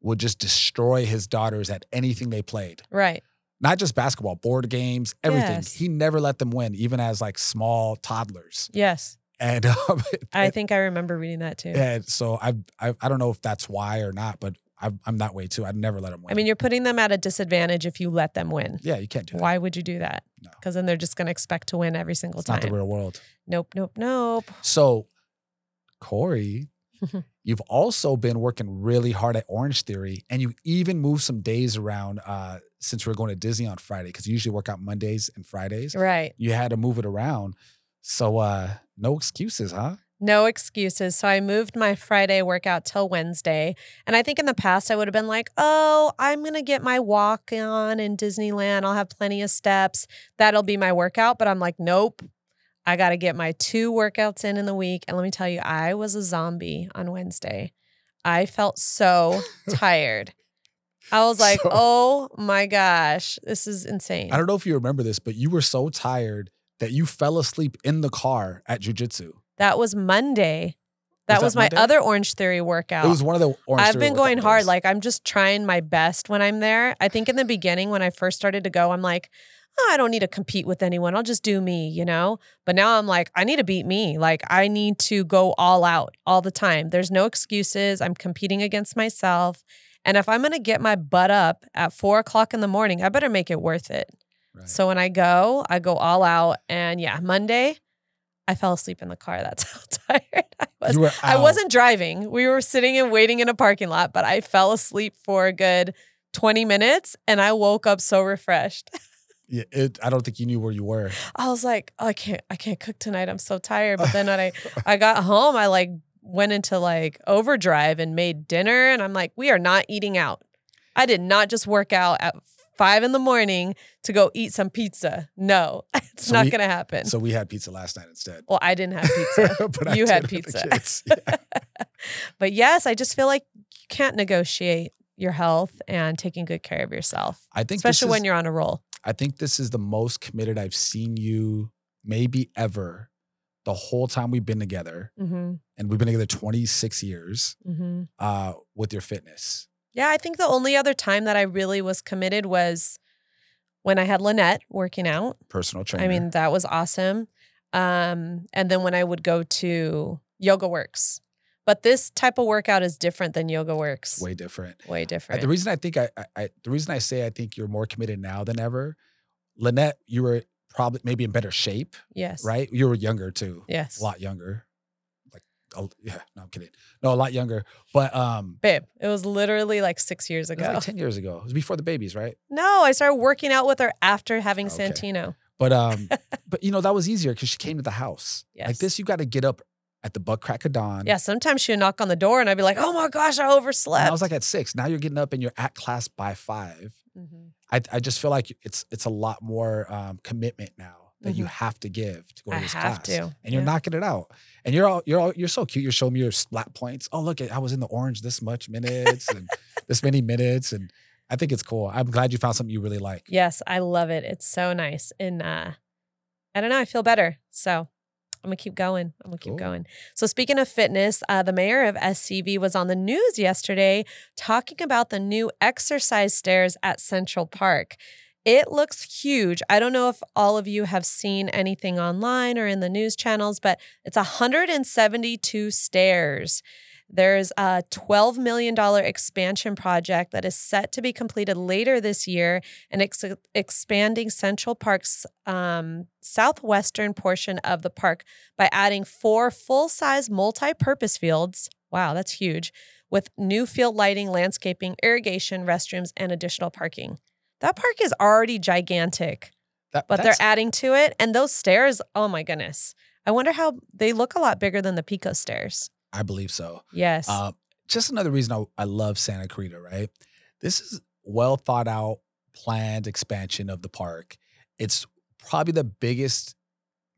would 0.02 0.18
just 0.18 0.38
destroy 0.38 1.06
his 1.06 1.26
daughters 1.26 1.70
at 1.70 1.86
anything 1.90 2.28
they 2.28 2.42
played. 2.42 2.82
Right. 2.90 3.22
Not 3.60 3.78
just 3.78 3.94
basketball, 3.94 4.36
board 4.36 4.68
games, 4.68 5.14
everything. 5.24 5.56
Yes. 5.56 5.72
He 5.72 5.88
never 5.88 6.20
let 6.20 6.38
them 6.38 6.50
win, 6.50 6.74
even 6.76 7.00
as 7.00 7.20
like 7.20 7.38
small 7.38 7.96
toddlers. 7.96 8.70
Yes. 8.72 9.18
And 9.40 9.66
um, 9.66 10.02
I 10.32 10.50
think 10.50 10.70
I 10.72 10.76
remember 10.78 11.16
reading 11.18 11.40
that 11.40 11.58
too. 11.58 11.70
and 11.70 12.04
so 12.04 12.38
I, 12.40 12.54
I 12.80 12.94
I 13.00 13.08
don't 13.08 13.18
know 13.18 13.30
if 13.30 13.40
that's 13.42 13.68
why 13.68 14.00
or 14.00 14.12
not, 14.12 14.38
but 14.40 14.56
I'm 14.80 15.00
I'm 15.06 15.18
that 15.18 15.34
way 15.34 15.46
too. 15.48 15.64
I'd 15.64 15.76
never 15.76 16.00
let 16.00 16.10
them 16.12 16.22
win. 16.22 16.30
I 16.32 16.34
mean, 16.34 16.46
you're 16.46 16.54
putting 16.56 16.82
them 16.84 16.98
at 17.00 17.10
a 17.12 17.16
disadvantage 17.18 17.84
if 17.86 17.98
you 18.00 18.10
let 18.10 18.34
them 18.34 18.50
win. 18.50 18.78
yeah, 18.82 18.96
you 18.98 19.08
can't 19.08 19.26
do 19.26 19.32
that. 19.32 19.42
Why 19.42 19.58
would 19.58 19.76
you 19.76 19.82
do 19.82 19.98
that? 19.98 20.22
No. 20.40 20.50
Because 20.58 20.74
then 20.74 20.86
they're 20.86 20.96
just 20.96 21.16
going 21.16 21.26
to 21.26 21.32
expect 21.32 21.68
to 21.68 21.78
win 21.78 21.96
every 21.96 22.14
single 22.14 22.40
It's 22.40 22.46
time. 22.46 22.56
not 22.60 22.62
the 22.62 22.72
real 22.72 22.86
world. 22.86 23.20
nope, 23.48 23.72
nope, 23.74 23.92
nope. 23.96 24.48
So, 24.62 25.06
Corey, 26.00 26.68
you've 27.44 27.60
also 27.62 28.16
been 28.16 28.40
working 28.40 28.82
really 28.82 29.12
hard 29.12 29.36
at 29.36 29.44
Orange 29.48 29.82
Theory, 29.82 30.24
and 30.30 30.42
you 30.42 30.54
even 30.64 30.98
moved 30.98 31.22
some 31.22 31.40
days 31.40 31.76
around 31.76 32.20
uh, 32.26 32.58
since 32.80 33.06
we're 33.06 33.14
going 33.14 33.30
to 33.30 33.36
Disney 33.36 33.66
on 33.66 33.76
Friday 33.76 34.08
because 34.08 34.26
you 34.26 34.32
usually 34.32 34.54
work 34.54 34.68
out 34.68 34.80
Mondays 34.80 35.30
and 35.34 35.46
Fridays. 35.46 35.94
Right. 35.94 36.34
You 36.36 36.52
had 36.52 36.70
to 36.70 36.76
move 36.76 36.98
it 36.98 37.06
around. 37.06 37.54
So, 38.02 38.38
uh, 38.38 38.70
no 38.96 39.16
excuses, 39.16 39.72
huh? 39.72 39.96
No 40.20 40.46
excuses. 40.46 41.14
So 41.14 41.28
I 41.28 41.40
moved 41.40 41.76
my 41.76 41.94
Friday 41.94 42.42
workout 42.42 42.84
till 42.84 43.08
Wednesday. 43.08 43.76
And 44.06 44.16
I 44.16 44.22
think 44.22 44.38
in 44.40 44.46
the 44.46 44.54
past 44.54 44.90
I 44.90 44.96
would 44.96 45.06
have 45.06 45.12
been 45.12 45.28
like, 45.28 45.48
oh, 45.56 46.12
I'm 46.18 46.40
going 46.40 46.54
to 46.54 46.62
get 46.62 46.82
my 46.82 46.98
walk 46.98 47.52
on 47.52 48.00
in 48.00 48.16
Disneyland. 48.16 48.82
I'll 48.82 48.94
have 48.94 49.10
plenty 49.10 49.42
of 49.42 49.50
steps. 49.50 50.06
That'll 50.36 50.64
be 50.64 50.76
my 50.76 50.92
workout. 50.92 51.38
But 51.38 51.46
I'm 51.46 51.60
like, 51.60 51.76
nope. 51.78 52.22
I 52.88 52.96
got 52.96 53.10
to 53.10 53.18
get 53.18 53.36
my 53.36 53.52
two 53.52 53.92
workouts 53.92 54.44
in 54.46 54.56
in 54.56 54.64
the 54.64 54.74
week. 54.74 55.04
And 55.06 55.14
let 55.16 55.22
me 55.22 55.30
tell 55.30 55.46
you, 55.48 55.60
I 55.60 55.92
was 55.92 56.14
a 56.14 56.22
zombie 56.22 56.88
on 56.94 57.10
Wednesday. 57.10 57.72
I 58.24 58.46
felt 58.46 58.78
so 58.78 59.42
tired. 59.70 60.32
I 61.12 61.26
was 61.26 61.38
like, 61.38 61.60
So- 61.60 61.68
oh 61.70 62.28
my 62.38 62.64
gosh, 62.64 63.38
this 63.42 63.66
is 63.66 63.84
insane. 63.84 64.32
I 64.32 64.38
don't 64.38 64.46
know 64.46 64.54
if 64.54 64.66
you 64.66 64.72
remember 64.72 65.02
this, 65.02 65.18
but 65.18 65.34
you 65.34 65.50
were 65.50 65.60
so 65.60 65.90
tired 65.90 66.50
that 66.80 66.90
you 66.92 67.04
fell 67.04 67.38
asleep 67.38 67.76
in 67.84 68.00
the 68.00 68.08
car 68.08 68.62
at 68.66 68.80
jujitsu. 68.80 69.32
That 69.58 69.78
was 69.78 69.94
Monday. 69.94 70.76
That 71.26 71.40
that 71.40 71.44
was, 71.44 71.54
my 71.54 71.64
Monday? 71.64 71.76
other 71.76 72.00
Orange 72.00 72.32
Theory 72.34 72.62
workout. 72.62 73.04
It 73.04 73.08
was 73.08 73.22
one 73.22 73.34
of 73.34 73.40
the 73.42 73.54
Orange 73.66 73.86
I've 73.86 73.92
Theory 73.96 74.06
been 74.06 74.14
going 74.14 74.38
hard. 74.38 74.60
days. 74.60 74.66
Like 74.66 74.86
I'm 74.86 75.02
just 75.02 75.26
trying 75.26 75.66
my 75.66 75.80
best 75.82 76.30
when 76.30 76.40
I'm 76.40 76.60
there. 76.60 76.96
I 77.00 77.08
think 77.08 77.28
in 77.28 77.36
the 77.36 77.44
beginning 77.44 77.90
when 77.90 78.00
I 78.00 78.08
first 78.08 78.38
started 78.38 78.64
to 78.64 78.70
go, 78.70 78.92
I'm 78.92 79.02
like, 79.02 79.28
oh, 79.78 79.90
I 79.92 79.96
don't 79.96 80.10
need 80.10 80.20
to 80.20 80.28
compete 80.28 80.66
with 80.66 80.82
anyone. 80.82 81.14
I'll 81.14 81.22
just 81.22 81.42
do 81.42 81.60
me, 81.60 81.88
you 81.88 82.04
know? 82.04 82.38
But 82.64 82.74
now 82.74 82.98
I'm 82.98 83.06
like, 83.06 83.30
I 83.34 83.44
need 83.44 83.56
to 83.56 83.64
beat 83.64 83.86
me. 83.86 84.18
Like 84.18 84.42
I 84.48 84.68
need 84.68 84.98
to 85.00 85.24
go 85.24 85.54
all 85.58 85.84
out 85.84 86.16
all 86.26 86.40
the 86.42 86.50
time. 86.50 86.90
There's 86.90 87.10
no 87.10 87.26
excuses. 87.26 88.00
I'm 88.00 88.14
competing 88.14 88.62
against 88.62 88.96
myself. 88.96 89.64
And 90.04 90.16
if 90.16 90.28
I'm 90.28 90.42
gonna 90.42 90.58
get 90.58 90.80
my 90.80 90.96
butt 90.96 91.30
up 91.30 91.64
at 91.74 91.92
four 91.92 92.18
o'clock 92.18 92.54
in 92.54 92.60
the 92.60 92.68
morning, 92.68 93.02
I 93.02 93.08
better 93.08 93.28
make 93.28 93.50
it 93.50 93.60
worth 93.60 93.90
it. 93.90 94.08
Right. 94.54 94.68
So 94.68 94.88
when 94.88 94.98
I 94.98 95.08
go, 95.08 95.64
I 95.68 95.78
go 95.78 95.94
all 95.94 96.22
out. 96.22 96.56
And 96.68 97.00
yeah, 97.00 97.18
Monday, 97.22 97.78
I 98.46 98.54
fell 98.54 98.72
asleep 98.72 99.02
in 99.02 99.08
the 99.08 99.16
car. 99.16 99.38
That's 99.42 99.70
how 99.70 99.80
tired 100.08 100.46
I 100.58 100.66
was. 100.80 101.18
I 101.22 101.36
wasn't 101.36 101.70
driving. 101.70 102.30
We 102.30 102.46
were 102.46 102.60
sitting 102.60 102.96
and 102.96 103.12
waiting 103.12 103.40
in 103.40 103.48
a 103.48 103.54
parking 103.54 103.88
lot, 103.88 104.12
but 104.12 104.24
I 104.24 104.40
fell 104.40 104.72
asleep 104.72 105.14
for 105.22 105.46
a 105.46 105.52
good 105.52 105.94
20 106.32 106.64
minutes 106.64 107.16
and 107.26 107.40
I 107.40 107.52
woke 107.52 107.86
up 107.86 108.00
so 108.00 108.22
refreshed. 108.22 108.90
Yeah, 109.48 109.64
it, 109.72 109.98
I 110.02 110.10
don't 110.10 110.22
think 110.24 110.38
you 110.38 110.46
knew 110.46 110.60
where 110.60 110.72
you 110.72 110.84
were. 110.84 111.10
I 111.34 111.48
was 111.48 111.64
like, 111.64 111.92
oh, 111.98 112.06
I 112.08 112.12
can't, 112.12 112.42
I 112.50 112.56
can't 112.56 112.78
cook 112.78 112.98
tonight. 112.98 113.28
I'm 113.28 113.38
so 113.38 113.58
tired. 113.58 113.98
But 113.98 114.12
then 114.12 114.26
when 114.26 114.38
I, 114.38 114.52
I 114.86 114.96
got 114.98 115.24
home, 115.24 115.56
I 115.56 115.66
like 115.68 115.90
went 116.22 116.52
into 116.52 116.78
like 116.78 117.18
overdrive 117.26 117.98
and 117.98 118.14
made 118.14 118.46
dinner. 118.46 118.90
And 118.90 119.00
I'm 119.02 119.12
like, 119.14 119.32
we 119.36 119.50
are 119.50 119.58
not 119.58 119.86
eating 119.88 120.18
out. 120.18 120.42
I 120.94 121.06
did 121.06 121.20
not 121.22 121.48
just 121.48 121.66
work 121.66 121.92
out 121.94 122.18
at 122.20 122.34
five 122.76 123.02
in 123.02 123.12
the 123.12 123.18
morning 123.18 123.74
to 124.04 124.12
go 124.12 124.30
eat 124.34 124.52
some 124.52 124.68
pizza. 124.68 125.28
No, 125.36 125.82
it's 125.94 126.26
So 126.26 126.34
not 126.34 126.44
we- 126.44 126.50
going 126.50 126.60
to 126.60 126.66
happen. 126.66 127.06
So 127.06 127.18
we 127.18 127.32
had 127.32 127.48
pizza 127.48 127.70
last 127.70 127.96
night 127.96 128.06
instead. 128.08 128.44
well, 128.48 128.58
I 128.60 128.74
didn't 128.74 128.98
have 128.98 129.10
pizza. 129.16 129.68
But 129.84 129.96
You 129.96 130.06
had 130.06 130.28
pizza. 130.28 130.62
Yeah. 131.06 131.36
but 132.38 132.52
yes, 132.52 132.86
I 132.86 132.94
just 132.94 133.14
feel 133.16 133.26
like 133.26 133.44
you 133.54 133.86
can't 133.88 134.16
negotiate 134.16 134.92
your 135.16 135.32
health 135.32 135.80
and 135.88 136.16
taking 136.18 136.44
good 136.44 136.62
care 136.62 136.84
of 136.84 136.92
yourself, 136.92 137.44
I 137.52 137.64
think, 137.64 137.78
especially 137.78 138.10
when 138.10 138.24
you're 138.24 138.34
on 138.36 138.46
a 138.46 138.52
roll. 138.52 138.82
I 139.04 139.12
think 139.12 139.38
this 139.38 139.58
is 139.60 139.70
the 139.70 139.78
most 139.78 140.20
committed 140.20 140.58
I've 140.58 140.74
seen 140.74 141.16
you, 141.16 141.70
maybe 142.04 142.50
ever, 142.56 143.10
the 143.64 143.74
whole 143.74 144.08
time 144.08 144.30
we've 144.30 144.46
been 144.46 144.60
together, 144.60 145.12
Mm-hmm. 145.20 145.54
and 145.76 145.90
we've 145.90 145.98
been 145.98 146.06
together 146.06 146.26
26 146.26 147.02
years 147.02 147.56
Mm-hmm. 147.68 148.02
uh, 148.18 148.52
with 148.74 148.92
your 148.92 149.02
fitness. 149.02 149.68
Yeah, 149.94 150.08
I 150.08 150.16
think 150.16 150.36
the 150.36 150.46
only 150.46 150.76
other 150.76 150.94
time 150.94 151.24
that 151.24 151.36
I 151.36 151.42
really 151.42 151.82
was 151.82 152.00
committed 152.00 152.46
was 152.46 152.98
when 153.82 153.98
I 153.98 154.04
had 154.04 154.20
Lynette 154.20 154.62
working 154.68 155.08
out. 155.08 155.36
Personal 155.48 155.84
trainer. 155.84 156.04
I 156.04 156.08
mean, 156.08 156.30
that 156.30 156.52
was 156.52 156.64
awesome. 156.64 157.26
Um, 157.72 158.44
and 158.52 158.70
then 158.70 158.82
when 158.82 158.94
I 158.94 159.02
would 159.04 159.22
go 159.22 159.42
to 159.42 160.20
Yoga 160.38 160.68
Works. 160.68 161.20
But 161.68 161.82
this 161.82 162.08
type 162.08 162.38
of 162.38 162.46
workout 162.46 162.82
is 162.82 162.96
different 162.96 163.34
than 163.34 163.50
Yoga 163.50 163.76
Works. 163.76 164.22
way 164.22 164.32
different. 164.32 164.88
Way 164.88 165.04
different. 165.04 165.42
The 165.42 165.48
reason 165.48 165.70
I 165.70 165.76
think 165.76 165.98
I, 165.98 166.08
I, 166.16 166.24
I, 166.34 166.48
the 166.64 166.70
reason 166.70 166.94
I 166.94 166.98
say 166.98 167.26
I 167.26 167.28
think 167.28 167.58
you're 167.58 167.68
more 167.68 167.84
committed 167.84 168.18
now 168.18 168.42
than 168.42 168.58
ever, 168.58 168.96
Lynette, 169.54 169.98
you 170.06 170.22
were 170.22 170.44
probably 170.70 171.02
maybe 171.04 171.24
in 171.24 171.30
better 171.30 171.50
shape, 171.50 171.94
yes. 172.14 172.42
right? 172.42 172.70
You 172.72 172.88
were 172.88 172.94
younger 172.94 173.30
too, 173.30 173.64
Yes. 173.68 174.00
a 174.00 174.02
lot 174.02 174.18
younger. 174.18 174.64
Like, 175.30 175.42
a, 175.76 175.86
yeah, 176.02 176.22
no, 176.34 176.44
I'm 176.44 176.48
kidding. 176.48 176.70
No, 177.02 177.12
a 177.12 177.16
lot 177.16 177.34
younger. 177.34 177.66
But 177.92 178.16
um, 178.16 178.56
Babe, 178.62 178.84
it 178.98 179.08
was 179.08 179.26
literally 179.26 179.82
like 179.82 180.00
six 180.00 180.30
years 180.30 180.48
it 180.48 180.56
was 180.56 180.66
ago. 180.68 180.74
like 180.76 180.84
10 180.84 180.96
years 180.96 181.18
ago. 181.18 181.36
It 181.36 181.44
was 181.44 181.52
before 181.52 181.76
the 181.76 181.82
babies, 181.82 182.16
right? 182.16 182.38
no, 182.48 182.82
I 182.82 182.92
started 182.92 183.16
working 183.16 183.52
out 183.52 183.66
with 183.66 183.78
her 183.80 183.92
after 184.00 184.40
having 184.40 184.68
Okay. 184.68 184.88
Santino. 184.88 185.34
But 185.58 185.72
um, 185.74 186.08
but 186.48 186.62
you 186.64 186.70
know 186.70 186.80
that 186.80 186.94
was 186.94 187.10
easier 187.10 187.34
because 187.34 187.50
she 187.50 187.58
came 187.58 187.76
to 187.76 187.82
the 187.82 187.90
house. 187.90 188.46
Yes. 188.54 188.68
Like 188.68 188.78
this, 188.78 188.98
you 188.98 189.04
got 189.04 189.18
to 189.18 189.26
get 189.26 189.44
up 189.44 189.60
at 190.04 190.14
the 190.14 190.20
butt 190.20 190.40
crack 190.40 190.64
of 190.64 190.72
dawn. 190.72 191.04
Yeah, 191.06 191.16
sometimes 191.16 191.60
she 191.60 191.72
would 191.72 191.78
knock 191.80 192.00
on 192.00 192.08
the 192.08 192.16
door 192.16 192.40
and 192.40 192.48
I'd 192.48 192.56
be 192.56 192.62
like, 192.62 192.76
oh 192.78 192.92
my 192.92 193.08
gosh, 193.08 193.38
I 193.38 193.50
overslept. 193.50 194.02
And 194.02 194.08
I 194.08 194.12
was 194.12 194.22
like 194.22 194.32
at 194.32 194.44
six. 194.44 194.74
Now 194.74 194.86
you're 194.86 194.98
getting 194.98 195.18
up 195.18 195.32
and 195.32 195.42
you're 195.42 195.52
at 195.56 195.74
class 195.74 196.08
by 196.08 196.34
five. 196.34 196.92
Mhm. 197.18 197.50
I 197.72 197.80
I 197.92 198.00
just 198.00 198.20
feel 198.20 198.30
like 198.30 198.56
it's 198.62 198.84
it's 198.90 199.04
a 199.06 199.10
lot 199.10 199.42
more 199.42 199.92
um, 199.92 200.18
commitment 200.22 200.70
now 200.78 200.96
that 201.22 201.34
you 201.34 201.46
have 201.46 201.78
to 201.80 201.88
give 201.88 202.32
to 202.36 202.44
go 202.44 202.52
to 202.52 202.60
this 202.60 202.72
have 202.74 203.02
class. 203.02 203.06
to, 203.06 203.34
and 203.42 203.52
you're 203.52 203.60
knocking 203.62 203.92
it 203.92 204.04
out. 204.04 204.30
And 204.64 204.72
you're 204.72 204.86
all 204.86 205.02
you're 205.04 205.18
all 205.18 205.32
you're 205.34 205.48
so 205.48 205.66
cute. 205.66 205.82
You're 205.82 205.90
showing 205.90 206.12
me 206.12 206.20
your 206.20 206.30
splat 206.30 206.72
points. 206.74 207.08
Oh 207.10 207.20
look, 207.20 207.40
I 207.42 207.58
was 207.58 207.72
in 207.72 207.80
the 207.80 207.86
orange 207.88 208.22
this 208.22 208.40
much 208.40 208.68
minutes 208.68 209.28
and 209.28 209.48
this 209.88 210.02
many 210.04 210.22
minutes, 210.22 210.72
and 210.72 210.92
I 211.28 211.34
think 211.34 211.50
it's 211.50 211.64
cool. 211.64 211.90
I'm 211.92 212.08
glad 212.08 212.30
you 212.32 212.38
found 212.38 212.54
something 212.54 212.72
you 212.72 212.80
really 212.80 212.98
like. 213.00 213.24
Yes, 213.28 213.62
I 213.66 213.80
love 213.80 214.10
it. 214.10 214.22
It's 214.22 214.46
so 214.46 214.72
nice. 214.72 215.12
And 215.18 215.42
uh 215.42 215.72
I 216.54 216.60
don't 216.60 216.70
know, 216.70 216.78
I 216.78 216.84
feel 216.84 217.02
better. 217.02 217.38
So 217.50 217.88
I'm 218.48 218.52
gonna 218.52 218.56
keep 218.56 218.74
going. 218.74 219.12
I'm 219.22 219.30
gonna 219.30 219.36
keep 219.38 219.50
Cool. 219.50 219.58
going. 219.58 219.86
So 220.14 220.26
speaking 220.26 220.58
of 220.58 220.68
fitness, 220.68 221.22
uh, 221.28 221.42
the 221.42 221.52
mayor 221.52 221.84
of 221.84 221.96
SCV 221.96 222.56
was 222.56 222.74
on 222.74 222.86
the 222.86 222.96
news 222.96 223.38
yesterday 223.38 224.06
talking 224.36 224.80
about 224.80 225.10
the 225.10 225.18
new 225.18 225.50
exercise 225.60 226.32
stairs 226.32 226.74
at 226.82 226.98
Central 226.98 227.44
Park. 227.44 227.96
It 228.46 228.72
looks 228.72 229.22
huge. 229.22 229.60
I 229.68 229.78
don't 229.78 229.92
know 229.92 230.08
if 230.08 230.22
all 230.34 230.56
of 230.56 230.66
you 230.66 230.84
have 230.84 231.04
seen 231.04 231.50
anything 231.50 231.98
online 232.00 232.56
or 232.56 232.66
in 232.66 232.80
the 232.80 232.88
news 232.88 233.14
channels, 233.14 233.60
but 233.60 233.78
it's 234.06 234.16
172 234.16 235.70
stairs. 235.70 236.62
There's 237.10 237.52
a 237.56 237.82
$12 237.90 238.36
million 238.36 238.76
expansion 239.04 239.74
project 239.74 240.30
that 240.32 240.44
is 240.44 240.56
set 240.56 240.92
to 240.92 241.02
be 241.02 241.12
completed 241.12 241.56
later 241.56 242.00
this 242.00 242.28
year 242.28 242.60
and 242.90 243.00
ex- 243.00 243.24
expanding 243.54 244.28
Central 244.28 244.74
Park's 244.74 245.24
um, 245.46 246.06
southwestern 246.20 247.14
portion 247.14 247.58
of 247.60 247.82
the 247.82 247.90
park 247.90 248.24
by 248.58 248.68
adding 248.72 249.04
four 249.04 249.50
full 249.50 249.88
size 249.88 250.28
multi 250.28 250.74
purpose 250.74 251.16
fields. 251.16 251.70
Wow, 251.90 252.12
that's 252.12 252.32
huge. 252.32 252.72
With 253.10 253.30
new 253.38 253.64
field 253.64 253.96
lighting, 253.96 254.30
landscaping, 254.30 254.96
irrigation, 255.02 255.64
restrooms, 255.64 256.12
and 256.14 256.30
additional 256.30 256.70
parking. 256.70 257.18
That 257.60 257.74
park 257.74 257.96
is 258.02 258.14
already 258.20 258.58
gigantic, 258.58 259.50
That, 259.92 260.06
but 260.08 260.22
they're 260.22 260.34
adding 260.38 260.70
to 260.72 260.94
it. 260.94 261.14
And 261.18 261.34
those 261.34 261.52
stairs, 261.52 262.02
oh 262.14 262.28
my 262.28 262.42
goodness. 262.42 262.94
I 263.24 263.30
wonder 263.30 263.52
how 263.52 263.78
they 263.92 264.12
look 264.12 264.34
a 264.34 264.40
lot 264.40 264.60
bigger 264.60 264.82
than 264.82 264.94
the 264.94 265.02
Pico 265.02 265.32
stairs. 265.32 265.90
I 266.12 266.22
believe 266.22 266.50
so. 266.50 266.82
Yes. 266.92 267.28
Uh, 267.28 267.52
just 267.86 268.10
another 268.10 268.30
reason 268.30 268.52
I, 268.52 268.82
I 268.82 268.84
love 268.84 269.18
Santa 269.18 269.48
Clarita, 269.48 269.80
right? 269.80 270.10
This 270.60 270.80
is 270.80 271.00
well 271.24 271.56
thought 271.56 271.88
out, 271.88 272.18
planned 272.54 273.06
expansion 273.06 273.70
of 273.70 273.82
the 273.82 273.88
park. 273.88 274.36
It's 274.78 275.06
probably 275.46 275.72
the 275.72 275.84
biggest 275.84 276.54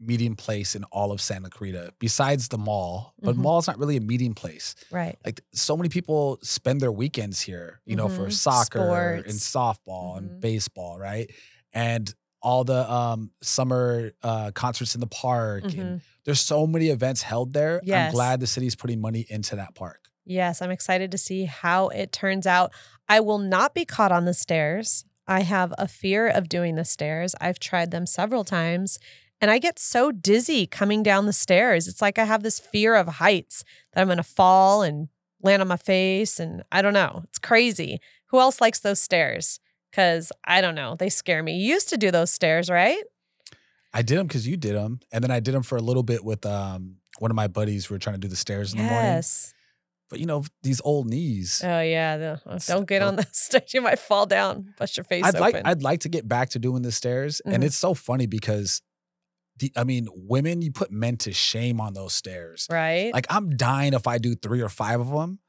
meeting 0.03 0.35
place 0.35 0.75
in 0.75 0.85
all 0.85 1.13
of 1.13 1.21
Santa 1.21 1.51
Clarita, 1.51 1.93
besides 1.99 2.49
the 2.49 2.57
mall. 2.57 3.13
But 3.21 3.35
Mhm. 3.37 3.41
mall's 3.43 3.67
not 3.67 3.79
really 3.79 3.97
a 3.97 4.01
meeting 4.01 4.33
place. 4.35 4.75
right. 4.91 5.19
Like 5.27 5.43
so 5.53 5.77
many 5.77 5.89
people 5.91 6.39
spend 6.43 6.81
their 6.81 6.91
weekends 6.93 7.41
here, 7.43 7.81
you 7.85 7.97
know, 7.97 8.09
for 8.09 8.27
Mhm. 8.29 8.33
soccer 8.33 9.15
and 9.17 9.35
Sports. 9.35 9.51
softball 9.87 10.15
Mhm. 10.15 10.19
and 10.19 10.41
baseball, 10.41 10.99
right? 10.99 11.31
And 11.73 12.13
all 12.43 12.65
the 12.65 12.91
um, 12.91 13.31
summer 13.43 14.13
uh, 14.23 14.51
concerts 14.53 14.95
in 14.95 15.01
the 15.01 15.07
park. 15.07 15.65
Mhm. 15.65 15.79
And 15.81 16.01
there's 16.25 16.41
so 16.41 16.67
many 16.67 16.89
events 16.89 17.23
held 17.23 17.53
there. 17.53 17.81
Yes. 17.85 18.09
I'm 18.09 18.15
glad 18.15 18.41
the 18.41 18.47
city's 18.47 18.75
putting 18.75 19.01
money 19.01 19.27
into 19.29 19.57
that 19.57 19.75
park. 19.75 20.09
Yes, 20.25 20.63
I'm 20.63 20.71
excited 20.71 21.11
to 21.13 21.19
see 21.19 21.45
how 21.45 21.89
it 21.89 22.13
turns 22.13 22.47
out. 22.47 22.73
I 23.09 23.21
will 23.21 23.39
not 23.39 23.75
be 23.75 23.85
caught 23.85 24.13
on 24.13 24.25
the 24.25 24.35
stairs. 24.35 25.05
I 25.27 25.41
have 25.41 25.73
a 25.79 25.89
fear 25.89 26.29
of 26.29 26.49
doing 26.49 26.77
the 26.77 26.85
stairs. 26.85 27.35
I've 27.41 27.59
tried 27.59 27.91
them 27.91 28.07
several 28.07 28.45
times 28.45 28.99
and 29.41 29.51
I 29.51 29.59
get 29.59 29.79
so 29.79 30.13
dizzy 30.13 30.67
coming 30.67 31.03
down 31.03 31.27
the 31.27 31.33
stairs. 31.33 31.89
It's 31.89 32.03
like 32.03 32.19
I 32.19 32.25
have 32.25 32.43
this 32.43 32.59
fear 32.61 32.95
of 32.95 33.07
heights 33.09 33.65
that 33.93 34.01
I'm 34.01 34.09
going 34.09 34.19
to 34.19 34.23
fall 34.23 34.83
and 34.83 35.09
land 35.43 35.63
on 35.63 35.69
my 35.69 35.77
face. 35.79 36.39
And 36.39 36.63
I 36.71 36.83
don't 36.83 36.93
know. 36.93 37.23
It's 37.25 37.39
crazy. 37.39 38.01
Who 38.27 38.39
else 38.39 38.61
likes 38.61 38.81
those 38.81 39.01
stairs? 39.01 39.59
Because 39.91 40.31
I 40.45 40.61
don't 40.61 40.75
know. 40.75 40.97
They 40.97 41.09
scare 41.09 41.43
me. 41.43 41.57
You 41.59 41.75
used 41.75 41.89
to 41.91 41.97
do 41.97 42.11
those 42.11 42.31
stairs, 42.31 42.71
right? 42.71 43.03
I 43.93 44.03
did 44.03 44.19
them 44.19 44.27
because 44.29 44.47
you 44.47 44.57
did 44.57 44.77
them, 44.77 45.01
and 45.13 45.23
then 45.25 45.31
I 45.33 45.41
did 45.41 45.53
them 45.53 45.65
for 45.65 45.77
a 45.77 45.81
little 45.83 46.05
bit 46.05 46.25
with 46.25 46.47
um, 46.47 46.97
one 47.19 47.31
of 47.33 47.35
my 47.35 47.49
buddies. 47.49 47.91
We 47.91 47.95
were 47.95 47.99
trying 47.99 48.15
to 48.15 48.21
do 48.21 48.29
the 48.29 48.37
stairs 48.37 48.73
in 48.73 48.79
the 48.79 48.85
morning, 48.85 49.03
Yes. 49.05 49.53
but 50.09 50.21
you 50.21 50.27
know 50.27 50.45
these 50.63 50.81
old 50.85 51.09
knees. 51.09 51.61
Oh, 51.65 51.81
yeah. 51.81 52.17
the- 52.17 52.65
don't 52.69 52.87
get 52.87 53.03
on 53.03 53.17
the 53.17 53.27
stairs. 53.33 53.75
You 53.75 53.81
might 53.81 53.99
fall 53.99 54.27
down, 54.27 54.75
bust 54.79 54.97
your 54.97 55.03
face 55.05 55.25
I'd 55.25 55.31
open. 55.35 55.41
like 55.41 55.63
I'd 55.65 55.83
like 55.83 56.01
to 56.01 56.09
get 56.09 56.29
back 56.29 56.51
to 56.51 56.61
doing 56.61 56.83
the 56.83 56.93
stairs, 56.93 57.41
and 57.45 57.63
Mhm. 57.65 57.67
it's 57.67 57.77
so 57.77 57.95
funny 57.95 58.27
because, 58.27 58.81
the 59.57 59.73
I 59.77 59.83
mean, 59.83 60.07
women 60.15 60.63
you 60.63 60.71
put 60.71 60.93
men 60.93 61.17
to 61.19 61.33
shame 61.33 61.81
on 61.81 61.93
those 61.95 62.15
stairs. 62.15 62.69
right? 62.71 63.13
Like 63.13 63.27
I'm 63.29 63.57
dying 63.57 63.93
if 63.95 64.07
I 64.07 64.19
do 64.19 64.37
three 64.37 64.61
or 64.61 64.69
five 64.69 65.01
of 65.01 65.11
them. 65.11 65.41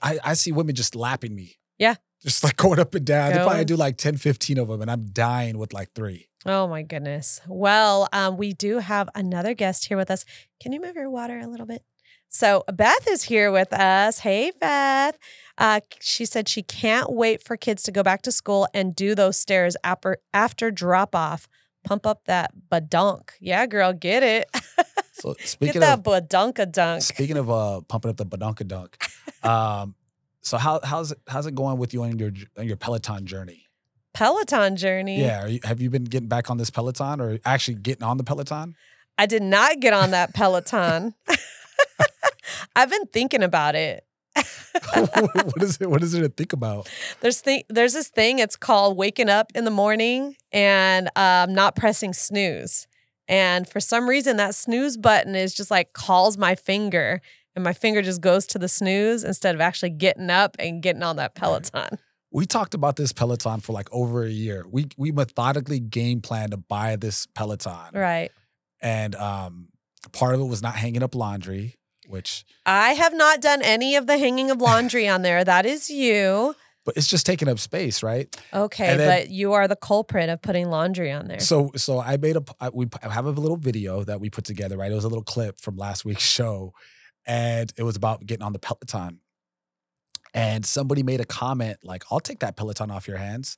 I, 0.00 0.20
I 0.22 0.34
see 0.34 0.52
women 0.52 0.76
just 0.76 0.94
lapping 0.94 1.34
me. 1.34 1.56
Yeah. 1.76 1.96
Just 2.22 2.44
like 2.44 2.56
going 2.56 2.78
up 2.78 2.94
and 2.94 3.04
down. 3.04 3.32
They 3.32 3.38
probably 3.38 3.64
do 3.64 3.76
like 3.76 3.96
10, 3.96 4.16
15 4.16 4.58
of 4.58 4.68
them, 4.68 4.82
and 4.82 4.90
I'm 4.90 5.06
dying 5.06 5.56
with 5.56 5.72
like 5.72 5.92
three. 5.94 6.28
Oh 6.46 6.66
my 6.66 6.82
goodness. 6.82 7.40
Well, 7.46 8.08
um, 8.12 8.36
we 8.36 8.52
do 8.52 8.78
have 8.78 9.08
another 9.14 9.54
guest 9.54 9.86
here 9.86 9.96
with 9.96 10.10
us. 10.10 10.24
Can 10.60 10.72
you 10.72 10.80
move 10.80 10.96
your 10.96 11.10
water 11.10 11.38
a 11.38 11.46
little 11.46 11.66
bit? 11.66 11.82
So 12.28 12.62
Beth 12.72 13.08
is 13.08 13.24
here 13.24 13.50
with 13.50 13.72
us. 13.72 14.20
Hey, 14.20 14.52
Beth. 14.60 15.18
Uh, 15.58 15.80
she 16.00 16.24
said 16.24 16.48
she 16.48 16.62
can't 16.62 17.12
wait 17.12 17.42
for 17.42 17.56
kids 17.56 17.82
to 17.84 17.92
go 17.92 18.02
back 18.02 18.22
to 18.22 18.32
school 18.32 18.68
and 18.72 18.94
do 18.94 19.14
those 19.14 19.36
stairs 19.36 19.76
after 19.82 20.18
after 20.32 20.70
drop 20.70 21.14
off. 21.14 21.48
Pump 21.84 22.06
up 22.06 22.24
that 22.26 22.52
badunk. 22.70 23.30
Yeah, 23.40 23.66
girl, 23.66 23.92
get 23.92 24.22
it. 24.22 24.48
So 25.12 25.34
get 25.38 25.48
speaking 25.48 25.80
that 25.80 25.98
of 25.98 26.04
badunka 26.04 26.70
dunk. 26.70 27.02
speaking 27.02 27.36
of 27.36 27.50
uh 27.50 27.80
pumping 27.82 28.10
up 28.10 28.16
the 28.16 28.26
badunka 28.26 28.66
dunk, 28.66 28.96
um, 29.44 29.94
so 30.42 30.56
how 30.58 30.80
how's 30.82 31.12
it 31.12 31.18
how's 31.28 31.46
it 31.46 31.54
going 31.54 31.78
with 31.78 31.92
you 31.94 32.02
on 32.02 32.18
your 32.18 32.32
on 32.58 32.66
your 32.66 32.76
Peloton 32.76 33.26
journey? 33.26 33.66
Peloton 34.12 34.76
journey. 34.76 35.20
Yeah, 35.20 35.44
are 35.44 35.48
you, 35.48 35.60
have 35.64 35.80
you 35.80 35.90
been 35.90 36.04
getting 36.04 36.28
back 36.28 36.50
on 36.50 36.56
this 36.56 36.70
Peloton 36.70 37.20
or 37.20 37.38
actually 37.44 37.74
getting 37.74 38.02
on 38.02 38.16
the 38.16 38.24
Peloton? 38.24 38.74
I 39.16 39.26
did 39.26 39.42
not 39.42 39.80
get 39.80 39.92
on 39.92 40.10
that 40.12 40.34
Peloton. 40.34 41.14
I've 42.76 42.90
been 42.90 43.06
thinking 43.06 43.42
about 43.42 43.74
it. 43.74 44.04
what 44.94 45.62
is 45.62 45.78
it? 45.80 45.90
What 45.90 46.02
is 46.02 46.14
it 46.14 46.20
to 46.20 46.28
think 46.28 46.52
about? 46.52 46.88
There's 47.20 47.42
th- 47.42 47.66
there's 47.68 47.92
this 47.92 48.08
thing. 48.08 48.38
It's 48.38 48.56
called 48.56 48.96
waking 48.96 49.28
up 49.28 49.52
in 49.54 49.64
the 49.64 49.70
morning 49.70 50.36
and 50.52 51.10
um, 51.16 51.52
not 51.52 51.76
pressing 51.76 52.12
snooze. 52.12 52.86
And 53.28 53.68
for 53.68 53.80
some 53.80 54.08
reason, 54.08 54.36
that 54.38 54.54
snooze 54.54 54.96
button 54.96 55.34
is 55.34 55.54
just 55.54 55.70
like 55.70 55.92
calls 55.92 56.36
my 56.36 56.54
finger, 56.54 57.20
and 57.54 57.64
my 57.64 57.72
finger 57.72 58.02
just 58.02 58.20
goes 58.20 58.46
to 58.48 58.58
the 58.58 58.68
snooze 58.68 59.24
instead 59.24 59.54
of 59.54 59.60
actually 59.60 59.90
getting 59.90 60.30
up 60.30 60.56
and 60.58 60.82
getting 60.82 61.02
on 61.02 61.16
that 61.16 61.34
Peloton. 61.34 61.98
we 62.32 62.46
talked 62.46 62.74
about 62.74 62.96
this 62.96 63.12
Peloton 63.12 63.60
for 63.60 63.72
like 63.72 63.88
over 63.92 64.22
a 64.24 64.30
year. 64.30 64.64
We 64.70 64.86
we 64.96 65.10
methodically 65.12 65.80
game 65.80 66.20
planned 66.20 66.52
to 66.52 66.56
buy 66.56 66.96
this 66.96 67.26
Peloton. 67.34 67.90
Right. 67.92 68.30
And 68.80 69.14
um 69.16 69.68
part 70.12 70.34
of 70.34 70.40
it 70.40 70.44
was 70.44 70.62
not 70.62 70.76
hanging 70.76 71.02
up 71.02 71.14
laundry, 71.14 71.76
which 72.08 72.44
I 72.64 72.92
have 72.92 73.12
not 73.14 73.40
done 73.40 73.62
any 73.62 73.96
of 73.96 74.06
the 74.06 74.16
hanging 74.16 74.50
of 74.50 74.60
laundry 74.60 75.08
on 75.08 75.22
there. 75.22 75.44
That 75.44 75.66
is 75.66 75.90
you. 75.90 76.54
but 76.86 76.96
it's 76.96 77.06
just 77.06 77.26
taking 77.26 77.46
up 77.48 77.58
space, 77.58 78.02
right? 78.02 78.34
Okay, 78.54 78.96
then- 78.96 79.08
but 79.08 79.30
you 79.30 79.52
are 79.52 79.68
the 79.68 79.76
culprit 79.76 80.28
of 80.30 80.40
putting 80.40 80.70
laundry 80.70 81.10
on 81.12 81.26
there. 81.28 81.40
So 81.40 81.72
so 81.76 81.98
I 82.00 82.16
made 82.16 82.36
a 82.36 82.44
I, 82.60 82.70
we 82.72 82.86
have 83.02 83.26
a 83.26 83.30
little 83.30 83.58
video 83.58 84.04
that 84.04 84.20
we 84.20 84.30
put 84.30 84.44
together, 84.44 84.76
right? 84.78 84.90
It 84.90 84.94
was 84.94 85.04
a 85.04 85.08
little 85.08 85.24
clip 85.24 85.60
from 85.60 85.76
last 85.76 86.04
week's 86.04 86.22
show, 86.38 86.72
and 87.30 87.72
it 87.76 87.82
was 87.84 87.96
about 87.96 88.26
getting 88.26 88.42
on 88.44 88.52
the 88.52 88.58
Peloton. 88.58 89.20
And 90.34 90.64
somebody 90.64 91.02
made 91.02 91.20
a 91.20 91.24
comment 91.24 91.78
like, 91.82 92.04
"I'll 92.10 92.20
take 92.20 92.40
that 92.40 92.56
Peloton 92.56 92.90
off 92.90 93.08
your 93.08 93.16
hands." 93.16 93.56